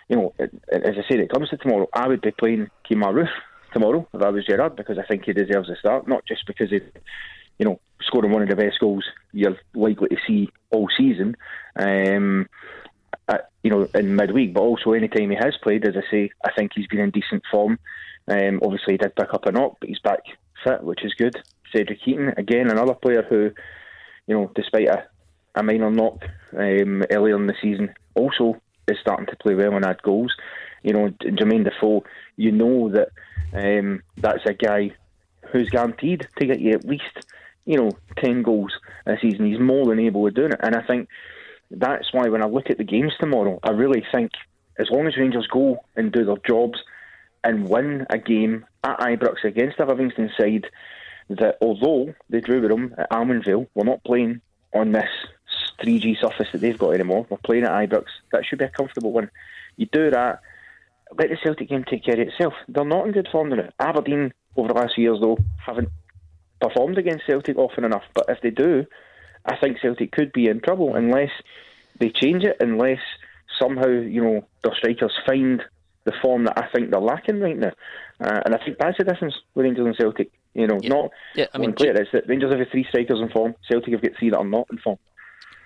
you 0.08 0.16
know, 0.16 0.34
as 0.38 0.48
I 0.70 1.04
said, 1.08 1.20
it 1.20 1.32
comes 1.32 1.48
to 1.50 1.56
tomorrow. 1.56 1.88
I 1.92 2.08
would 2.08 2.20
be 2.20 2.30
playing 2.30 2.70
Kemar 2.88 3.12
Roofe 3.12 3.28
tomorrow 3.72 4.06
if 4.12 4.22
I 4.22 4.30
was 4.30 4.46
Gerrard 4.46 4.76
because 4.76 4.98
I 4.98 5.04
think 5.04 5.24
he 5.24 5.32
deserves 5.32 5.70
a 5.70 5.76
start, 5.76 6.06
not 6.06 6.24
just 6.26 6.46
because 6.46 6.70
he, 6.70 6.80
you 7.58 7.64
know, 7.64 7.80
scoring 8.02 8.32
one 8.32 8.42
of 8.42 8.48
the 8.48 8.56
best 8.56 8.78
goals 8.80 9.04
you're 9.32 9.56
likely 9.74 10.08
to 10.08 10.16
see 10.26 10.50
all 10.70 10.88
season. 10.96 11.36
Um, 11.76 12.48
at, 13.28 13.48
you 13.62 13.70
know, 13.70 13.88
in 13.94 14.16
midweek, 14.16 14.52
but 14.52 14.60
also 14.60 14.92
any 14.92 15.08
time 15.08 15.30
he 15.30 15.36
has 15.36 15.56
played, 15.62 15.86
as 15.86 15.96
I 15.96 16.10
say, 16.10 16.30
I 16.44 16.50
think 16.52 16.72
he's 16.74 16.86
been 16.86 17.00
in 17.00 17.10
decent 17.10 17.42
form. 17.50 17.78
Um, 18.28 18.60
obviously, 18.62 18.94
he 18.94 18.98
did 18.98 19.16
pick 19.16 19.32
up 19.32 19.46
a 19.46 19.52
knock, 19.52 19.78
but 19.80 19.88
he's 19.88 19.98
back 20.00 20.20
fit, 20.62 20.82
which 20.82 21.04
is 21.04 21.14
good. 21.14 21.36
Cedric 21.74 22.02
Itten, 22.02 22.36
again, 22.36 22.70
another 22.70 22.94
player 22.94 23.22
who, 23.22 23.50
you 24.26 24.34
know, 24.34 24.50
despite 24.54 24.88
a 24.88 25.06
a 25.54 25.62
minor 25.62 25.90
knock 25.90 26.24
um, 26.56 27.04
earlier 27.10 27.36
in 27.36 27.46
the 27.46 27.54
season, 27.62 27.94
also 28.14 28.60
is 28.88 28.98
starting 29.00 29.26
to 29.26 29.36
play 29.36 29.54
well 29.54 29.74
and 29.74 29.84
add 29.84 30.02
goals. 30.02 30.32
You 30.82 30.92
know, 30.92 31.08
Jermaine 31.22 31.64
Defoe, 31.64 32.04
you 32.36 32.52
know 32.52 32.90
that 32.90 33.08
um, 33.52 34.02
that's 34.16 34.44
a 34.46 34.54
guy 34.54 34.92
who's 35.52 35.70
guaranteed 35.70 36.26
to 36.38 36.46
get 36.46 36.60
you 36.60 36.72
at 36.72 36.84
least, 36.84 37.26
you 37.64 37.78
know, 37.78 37.90
10 38.18 38.42
goals 38.42 38.72
a 39.06 39.16
season. 39.20 39.46
He's 39.46 39.60
more 39.60 39.86
than 39.86 40.00
able 40.00 40.26
of 40.26 40.34
doing 40.34 40.52
it. 40.52 40.60
And 40.62 40.74
I 40.74 40.82
think 40.82 41.08
that's 41.70 42.12
why 42.12 42.28
when 42.28 42.42
I 42.42 42.46
look 42.46 42.70
at 42.70 42.78
the 42.78 42.84
games 42.84 43.12
tomorrow, 43.18 43.58
I 43.62 43.70
really 43.70 44.04
think 44.12 44.32
as 44.78 44.90
long 44.90 45.06
as 45.06 45.16
Rangers 45.16 45.46
go 45.46 45.78
and 45.96 46.12
do 46.12 46.24
their 46.24 46.36
jobs 46.46 46.78
and 47.42 47.68
win 47.68 48.06
a 48.10 48.18
game 48.18 48.66
at 48.82 48.98
Ibrox 48.98 49.44
against 49.44 49.78
a 49.78 49.86
Livingston 49.86 50.30
side 50.38 50.66
that 51.28 51.56
although 51.60 52.14
they 52.28 52.40
drew 52.40 52.60
with 52.60 52.70
them 52.70 52.94
at 52.98 53.10
Almondvale, 53.10 53.68
we're 53.74 53.84
not 53.84 54.04
playing 54.04 54.40
on 54.72 54.92
this 54.92 55.08
3G 55.82 56.20
surface 56.20 56.48
that 56.52 56.60
they've 56.60 56.78
got 56.78 56.94
anymore. 56.94 57.26
We're 57.28 57.38
playing 57.38 57.64
at 57.64 57.72
Ibrox. 57.72 58.06
That 58.32 58.44
should 58.44 58.58
be 58.58 58.64
a 58.64 58.70
comfortable 58.70 59.12
one. 59.12 59.30
You 59.76 59.86
do 59.86 60.10
that, 60.10 60.40
let 61.18 61.28
the 61.28 61.36
Celtic 61.42 61.68
game 61.68 61.84
take 61.84 62.04
care 62.04 62.20
of 62.20 62.28
itself. 62.28 62.54
They're 62.68 62.84
not 62.84 63.06
in 63.06 63.12
good 63.12 63.28
form 63.30 63.50
now. 63.50 63.68
Aberdeen, 63.78 64.32
over 64.56 64.68
the 64.68 64.74
last 64.74 64.96
years, 64.98 65.18
though, 65.20 65.38
haven't 65.64 65.88
performed 66.60 66.98
against 66.98 67.26
Celtic 67.26 67.56
often 67.56 67.84
enough. 67.84 68.04
But 68.14 68.26
if 68.28 68.40
they 68.42 68.50
do, 68.50 68.86
I 69.44 69.56
think 69.56 69.78
Celtic 69.80 70.12
could 70.12 70.32
be 70.32 70.48
in 70.48 70.60
trouble 70.60 70.94
unless 70.94 71.30
they 71.98 72.10
change 72.10 72.44
it, 72.44 72.56
unless 72.60 73.00
somehow, 73.58 73.88
you 73.88 74.22
know, 74.22 74.46
their 74.62 74.74
strikers 74.76 75.12
find 75.26 75.62
the 76.04 76.12
form 76.22 76.44
that 76.44 76.58
I 76.58 76.68
think 76.74 76.90
they're 76.90 77.00
lacking 77.00 77.40
right 77.40 77.56
now. 77.56 77.72
Uh, 78.20 78.40
and 78.44 78.54
I 78.54 78.58
think 78.64 78.78
that's 78.78 78.98
the 78.98 79.04
difference 79.04 79.34
with 79.54 79.64
Rangers 79.64 79.86
and 79.86 79.96
Celtic. 79.96 80.30
You 80.54 80.66
know, 80.66 80.78
Yeah. 80.80 80.88
not 80.88 81.10
Yeah, 81.34 81.46
I 81.52 81.58
mean, 81.58 81.72
player. 81.72 81.92
It's 81.94 82.12
that 82.12 82.28
Rangers 82.28 82.52
have 82.52 82.68
three 82.70 82.84
strikers 82.84 83.20
in 83.20 83.28
form. 83.30 83.54
Celtic 83.68 83.92
have 83.92 84.02
got 84.02 84.16
three 84.18 84.30
that 84.30 84.38
are 84.38 84.44
not 84.44 84.66
in 84.70 84.78
form. 84.78 84.98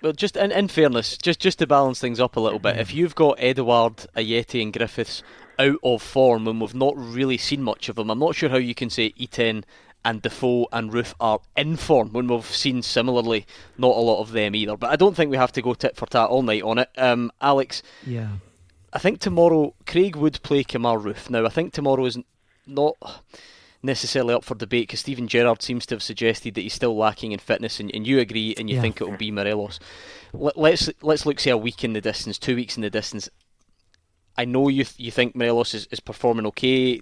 Well, 0.01 0.13
just 0.13 0.37
in, 0.37 0.51
in 0.51 0.67
fairness, 0.69 1.17
just 1.17 1.39
just 1.39 1.59
to 1.59 1.67
balance 1.67 1.99
things 1.99 2.19
up 2.19 2.35
a 2.35 2.39
little 2.39 2.59
bit, 2.59 2.77
if 2.77 2.93
you've 2.93 3.15
got 3.15 3.37
Edouard, 3.39 3.97
Ajeti, 4.15 4.61
and 4.61 4.71
Griffiths 4.73 5.23
out 5.57 5.77
of 5.83 6.01
form 6.01 6.47
and 6.47 6.61
we've 6.61 6.73
not 6.73 6.93
really 6.95 7.37
seen 7.37 7.61
much 7.63 7.89
of 7.89 7.95
them, 7.97 8.09
I'm 8.09 8.19
not 8.19 8.35
sure 8.35 8.49
how 8.49 8.57
you 8.57 8.73
can 8.73 8.89
say 8.89 9.11
Itten 9.19 9.63
and 10.05 10.21
Defoe 10.21 10.67
and 10.71 10.93
Roofe 10.93 11.13
are 11.19 11.39
in 11.57 11.75
form 11.75 12.13
when 12.13 12.27
we've 12.27 12.45
seen 12.45 12.81
similarly 12.81 13.45
not 13.77 13.97
a 13.97 13.99
lot 13.99 14.21
of 14.21 14.31
them 14.31 14.55
either. 14.55 14.77
But 14.77 14.91
I 14.91 14.95
don't 14.95 15.15
think 15.15 15.29
we 15.29 15.35
have 15.35 15.51
to 15.51 15.61
go 15.61 15.73
tit 15.73 15.97
for 15.97 16.05
tat 16.05 16.29
all 16.29 16.43
night 16.43 16.63
on 16.63 16.77
it. 16.77 16.89
Um, 16.97 17.31
Alex, 17.41 17.83
Yeah. 18.05 18.29
I 18.93 18.99
think 18.99 19.19
tomorrow 19.19 19.75
Craig 19.85 20.15
would 20.15 20.41
play 20.41 20.63
Kemar 20.63 20.99
Roofe. 21.03 21.29
Now 21.29 21.45
I 21.45 21.49
think 21.49 21.73
tomorrow 21.73 22.05
is 22.05 22.17
not 22.65 22.95
necessarily 23.81 24.33
up 24.33 24.43
for 24.43 24.55
debate 24.55 24.87
because 24.87 24.99
Steven 24.99 25.27
Gerrard 25.27 25.61
seems 25.61 25.85
to 25.87 25.95
have 25.95 26.03
suggested 26.03 26.53
that 26.55 26.61
he's 26.61 26.73
still 26.73 26.95
lacking 26.95 27.31
in 27.31 27.39
fitness, 27.39 27.79
and, 27.79 27.89
and 27.93 28.05
you 28.05 28.19
agree, 28.19 28.53
and 28.57 28.69
you 28.69 28.75
Yeah. 28.75 28.81
think 28.81 28.99
it 29.01 29.09
will 29.09 29.17
be 29.17 29.31
Morelos. 29.31 29.79
Let, 30.33 30.57
let's 30.57 30.89
let's 31.01 31.25
look 31.25 31.39
say 31.39 31.51
a 31.51 31.57
week 31.57 31.83
in 31.83 31.93
the 31.93 32.01
distance, 32.01 32.37
two 32.37 32.55
weeks 32.55 32.75
in 32.75 32.81
the 32.81 32.89
distance. 32.89 33.29
I 34.37 34.45
know 34.45 34.67
you 34.67 34.83
th- 34.83 34.99
you 34.99 35.11
think 35.11 35.35
Morelos 35.35 35.73
is, 35.73 35.87
is 35.91 35.99
performing 35.99 36.45
okay, 36.47 37.01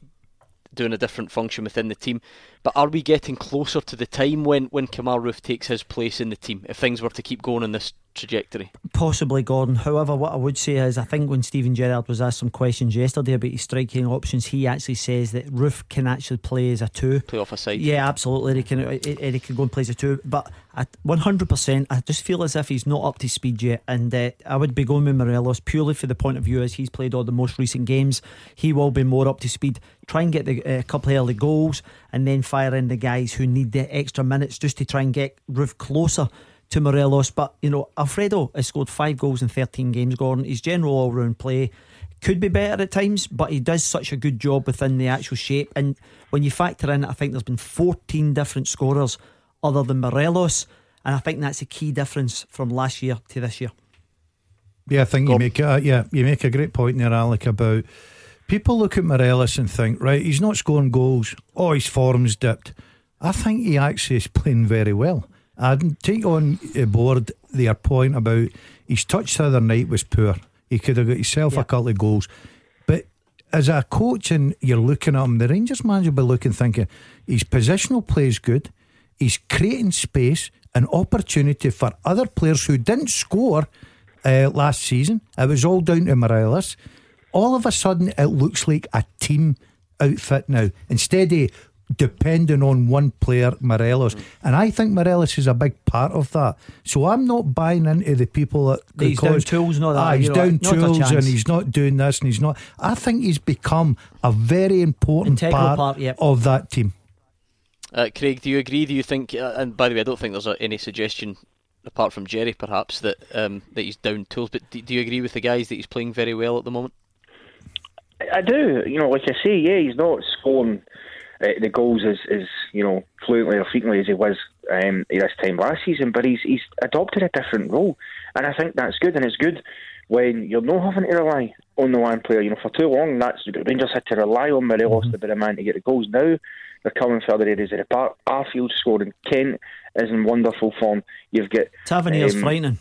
doing 0.74 0.94
a 0.94 0.98
different 0.98 1.32
function 1.32 1.64
within 1.64 1.88
the 1.88 1.96
team, 1.96 2.22
but 2.68 2.78
are 2.78 2.90
we 2.90 3.02
getting 3.02 3.38
closer 3.38 3.80
to 3.80 3.96
the 3.96 4.06
time 4.06 4.44
when 4.44 4.66
when 4.66 4.88
Kemar 4.88 5.22
Roofe 5.22 5.40
takes 5.40 5.68
his 5.68 5.84
place 5.84 6.20
in 6.20 6.30
the 6.30 6.36
team 6.36 6.66
if 6.68 6.76
things 6.76 7.02
were 7.02 7.10
to 7.10 7.22
keep 7.22 7.42
going 7.42 7.64
in 7.64 7.72
this 7.72 7.94
trajectory? 8.14 8.74
Possibly 8.92 9.42
Gordon. 9.42 9.76
However, 9.76 10.18
what 10.18 10.34
I 10.34 10.36
would 10.36 10.58
say 10.58 10.76
is 10.76 10.98
I 10.98 11.06
think 11.06 11.30
when 11.30 11.44
Steven 11.44 11.76
Gerrard 11.76 12.10
was 12.10 12.20
asked 12.20 12.40
some 12.40 12.50
questions 12.50 12.94
yesterday 12.94 13.34
about 13.34 13.52
his 13.52 13.62
striking 13.62 14.06
options, 14.06 14.48
he 14.48 14.68
actually 14.68 14.96
says 14.96 15.32
that 15.32 15.48
Roofe 15.48 15.88
can 15.88 16.08
actually 16.08 16.38
play 16.38 16.74
as 16.74 16.82
a 16.82 16.90
two. 16.90 17.22
Play 17.22 17.40
off 17.40 17.54
a 17.54 17.58
side. 17.58 17.80
Yeah, 17.80 18.06
absolutely. 18.06 18.56
He 18.56 18.64
can 18.64 19.00
he 19.02 19.40
can 19.40 19.56
go 19.56 19.64
and 19.64 19.72
play 19.72 19.82
as 19.82 19.90
a 19.90 19.96
two. 19.96 20.20
But 20.26 20.52
at 20.76 20.90
100%, 21.06 21.88
I 21.90 22.02
just 22.02 22.22
feel 22.22 22.44
as 22.44 22.56
if 22.56 22.70
he's 22.70 22.86
not 22.86 23.04
up 23.04 23.18
to 23.20 23.30
speed 23.30 23.64
yet. 23.64 23.82
And 23.88 24.14
uh, 24.14 24.32
I 24.46 24.58
would 24.58 24.76
be 24.76 24.84
going 24.84 25.06
with 25.06 25.16
Morelos 25.16 25.60
purely 25.60 25.96
for 25.96 26.06
the 26.06 26.14
point 26.14 26.38
of 26.38 26.44
view 26.44 26.62
as 26.62 26.74
he's 26.76 26.90
played 26.90 27.16
all 27.16 27.24
the 27.24 27.32
most 27.32 27.58
recent 27.58 27.86
games. 27.86 28.22
He 28.54 28.74
will 28.74 28.92
be 28.92 29.04
more 29.04 29.28
up 29.28 29.40
to 29.40 29.50
speed. 29.50 29.80
Try 30.06 30.22
and 30.22 30.32
get 30.32 30.46
the 30.46 30.62
a 30.62 30.84
couple 30.84 31.12
of 31.12 31.18
early 31.18 31.34
goals 31.34 31.82
and 32.12 32.28
then 32.28 32.42
fire 32.42 32.57
in 32.66 32.88
the 32.88 32.98
guys 32.98 33.34
who 33.34 33.48
need 33.48 33.72
the 33.72 33.96
extra 33.96 34.24
minutes 34.24 34.58
just 34.58 34.78
to 34.78 34.86
try 34.86 35.02
and 35.02 35.14
get 35.14 35.38
Roofe 35.52 35.78
closer 35.78 36.28
to 36.70 36.82
Morelos. 36.82 37.32
But, 37.32 37.56
you 37.62 37.70
know, 37.70 37.90
Alfredo 37.98 38.52
has 38.56 38.68
scored 38.68 38.90
five 38.90 39.18
goals 39.18 39.42
in 39.42 39.48
13 39.48 39.92
games, 39.92 40.16
Gordon. 40.16 40.46
His 40.46 40.62
general 40.62 40.94
all 40.94 41.12
round 41.12 41.38
play 41.38 41.72
could 42.22 42.40
be 42.40 42.48
better 42.48 42.82
at 42.82 42.92
times, 42.92 43.28
but 43.28 43.52
he 43.52 43.60
does 43.60 43.84
such 43.84 44.12
a 44.12 44.18
good 44.18 44.40
job 44.40 44.66
within 44.66 44.98
the 44.98 45.08
actual 45.08 45.38
shape. 45.38 45.72
And 45.76 45.98
when 46.32 46.44
you 46.44 46.52
factor 46.52 46.92
in, 46.92 47.06
I 47.06 47.14
think 47.14 47.32
there's 47.32 47.44
been 47.44 47.58
14 47.58 48.34
different 48.34 48.68
scorers 48.68 49.18
other 49.64 49.84
than 49.84 50.00
Morelos. 50.00 50.68
And 51.06 51.16
I 51.16 51.20
think 51.20 51.40
that's 51.40 51.62
a 51.62 51.66
key 51.66 51.92
difference 51.92 52.46
from 52.50 52.70
last 52.70 53.02
year 53.02 53.20
to 53.30 53.42
this 53.42 53.62
year. 53.62 53.72
Yeah, 54.90 55.02
I 55.02 55.06
think 55.06 55.30
you 55.30 55.38
make 55.38 55.60
a, 55.60 55.80
yeah 55.84 56.06
you 56.12 56.24
make 56.24 56.44
a 56.44 56.50
great 56.50 56.74
point 56.74 56.98
there, 56.98 57.12
Alec, 57.12 57.46
about 57.46 57.84
people 58.48 58.78
look 58.78 58.98
at 58.98 59.04
Morelos 59.04 59.58
and 59.58 59.70
think, 59.70 60.02
right, 60.02 60.22
he's 60.22 60.42
not 60.42 60.58
scoring 60.58 60.92
goals. 60.92 61.36
Oh, 61.56 61.74
his 61.74 61.88
form's 61.88 62.36
dipped. 62.36 62.74
I 63.22 63.32
think 63.32 63.66
he 63.66 63.78
actually 63.78 64.18
is 64.18 64.28
playing 64.28 64.66
very 64.68 64.94
well. 64.94 65.30
I'd 65.58 66.00
take 66.02 66.26
on 66.26 66.60
board 66.88 67.32
their 67.52 67.74
point 67.74 68.16
about 68.16 68.50
his 68.88 69.04
touch 69.04 69.38
the 69.38 69.46
other 69.46 69.62
night 69.62 69.90
was 69.90 70.04
poor. 70.04 70.36
He 70.70 70.80
could 70.80 70.98
have 70.98 71.08
got 71.08 71.16
himself 71.16 71.58
a 71.58 71.64
couple 71.64 71.90
of 71.90 71.98
goals. 71.98 72.28
But 72.86 73.06
as 73.52 73.70
a 73.70 73.84
coach 73.84 74.32
and 74.32 74.56
you're 74.60 74.78
looking 74.78 75.16
at 75.16 75.24
him, 75.24 75.38
the 75.40 75.48
Rangers 75.48 75.84
manager 75.84 76.12
will 76.12 76.18
be 76.18 76.22
looking 76.24 76.52
thinking 76.52 76.88
his 77.26 77.44
positional 77.44 78.06
play 78.06 78.28
is 78.28 78.40
good. 78.40 78.70
He's 79.18 79.40
creating 79.50 79.92
space 79.92 80.52
and 80.76 80.88
opportunity 80.94 81.72
for 81.72 81.92
other 82.06 82.28
players 82.28 82.66
who 82.66 82.78
didn't 82.78 83.10
score 83.10 83.68
uh, 84.24 84.52
last 84.54 84.82
season. 84.82 85.22
It 85.38 85.48
was 85.48 85.66
all 85.66 85.82
down 85.82 86.06
to 86.06 86.16
Morelos. 86.16 86.78
All 87.38 87.56
of 87.56 87.66
a 87.68 87.72
sudden, 87.72 88.12
it 88.18 88.26
looks 88.28 88.68
like 88.68 88.88
a 88.94 89.04
team 89.20 89.56
outfit 90.00 90.50
now 90.50 90.70
instead 90.90 91.32
of 91.32 91.50
depending 91.96 92.64
on 92.64 92.88
one 92.88 93.12
player, 93.12 93.54
Morelos. 93.60 94.16
And 94.44 94.56
I 94.56 94.72
think 94.72 94.92
Morelos 94.92 95.38
is 95.38 95.48
a 95.48 95.54
big 95.54 95.74
part 95.86 96.12
of 96.12 96.32
that. 96.32 96.58
So 96.84 97.06
I'm 97.06 97.26
not 97.26 97.54
buying 97.54 97.86
into 97.86 98.16
the 98.16 98.26
people 98.26 98.68
that 98.68 98.80
That 98.96 99.06
he's 99.06 99.20
down 99.20 99.32
because- 99.34 99.46
tools, 99.46 99.80
not 99.80 99.94
that, 99.94 100.00
Ah, 100.00 100.14
he's 100.14 100.24
you 100.28 100.30
know, 100.30 100.36
down 100.36 100.60
not 100.64 100.74
a 100.74 100.76
tools 100.76 101.12
and 101.12 101.24
he's 101.24 101.48
not 101.48 101.72
doing 101.72 101.98
this 101.98 102.20
and 102.20 102.28
he's 102.28 102.42
not. 102.42 102.58
I 102.80 102.96
think 102.96 103.24
he's 103.24 103.38
become 103.38 103.96
a 104.24 104.32
very 104.32 104.82
important 104.82 105.42
Integral 105.42 105.62
part, 105.62 105.78
part, 105.78 105.98
yep. 106.00 106.18
of 106.20 106.44
that 106.44 106.72
team. 106.72 106.94
Uh, 107.94 108.10
Craig, 108.14 108.42
do 108.42 108.50
you 108.50 108.58
agree? 108.58 108.86
Do 108.86 108.94
you 108.94 109.04
think? 109.04 109.34
Uh, 109.34 109.54
and 109.56 109.78
by 109.78 109.88
the 109.88 109.96
way, 109.96 110.02
I 110.02 110.04
don't 110.04 110.20
think 110.20 110.34
there's 110.34 110.46
uh, 110.48 110.56
any 110.60 110.78
suggestion, 110.78 111.38
apart 111.86 112.12
from 112.12 112.28
Jerry, 112.28 112.54
perhaps, 112.54 113.00
that 113.00 113.16
um, 113.34 113.62
that 113.76 113.84
he's 113.84 113.96
down 113.96 114.26
tools. 114.26 114.50
But 114.50 114.70
do, 114.72 114.82
do 114.82 114.94
you 114.94 115.00
agree 115.00 115.22
with 115.22 115.32
the 115.34 115.40
guys 115.40 115.70
that 115.70 115.76
he's 115.76 115.88
playing 115.88 116.12
very 116.12 116.34
well 116.34 116.58
at 116.58 116.66
the 116.66 116.72
moment? 116.72 116.94
I 118.20 118.42
do. 118.42 118.84
You 118.86 119.00
know, 119.00 119.10
like 119.10 119.24
I 119.24 119.34
say, 119.44 119.58
yeah, 119.58 119.80
he's 119.80 119.96
not 119.96 120.20
scoring 120.40 120.82
uh, 121.42 121.48
the 121.62 121.70
goals 121.70 122.04
as, 122.08 122.18
as 122.32 122.48
you 122.74 122.84
know 122.84 123.04
fluently 123.26 123.58
or 123.58 123.66
frequently 123.66 124.00
as 124.00 124.08
he 124.08 124.14
was 124.14 124.38
um, 124.72 125.06
this 125.10 125.32
time 125.42 125.58
last 125.58 125.82
season, 125.86 126.12
but 126.12 126.26
he's 126.26 126.40
he's 126.44 126.62
adopted 126.82 127.24
a 127.24 127.30
different 127.30 127.72
role, 127.72 127.98
and 128.36 128.46
I 128.46 128.54
think 128.54 128.76
that's 128.76 128.98
good. 129.00 129.16
And 129.16 129.26
it's 129.26 129.36
good 129.38 129.62
when 130.08 130.50
you're 130.50 130.62
not 130.62 130.94
having 130.94 131.10
to 131.10 131.18
rely 131.18 131.54
on 131.78 131.92
the 131.92 132.00
one 132.00 132.22
player. 132.22 132.42
You 132.42 132.52
know, 132.52 132.58
for 132.62 132.72
too 132.72 132.88
long, 132.88 133.20
that's 133.20 133.46
Rangers 133.66 133.92
had 133.94 134.06
to 134.08 134.16
rely 134.16 134.50
on 134.50 134.66
Morelos 134.66 135.12
to 135.12 135.18
be 135.18 135.28
the 135.28 135.36
man 135.36 135.58
to 135.58 135.64
get 135.64 135.76
the 135.76 135.82
goals. 135.82 136.08
Now 136.10 136.38
they're 136.84 136.92
coming 136.98 137.22
for 137.22 137.36
other 137.36 137.48
areas 137.48 137.72
of 137.72 137.80
the 137.80 137.86
park. 137.86 138.18
Arfield 138.28 138.72
scoring. 138.76 139.14
Kent 139.30 139.60
is 139.96 140.10
in 140.10 140.24
wonderful 140.24 140.74
form. 140.80 141.04
You've 141.32 141.50
got 141.50 141.68
Tavernier's 141.86 142.36
um, 142.36 142.42
frightening. 142.42 142.80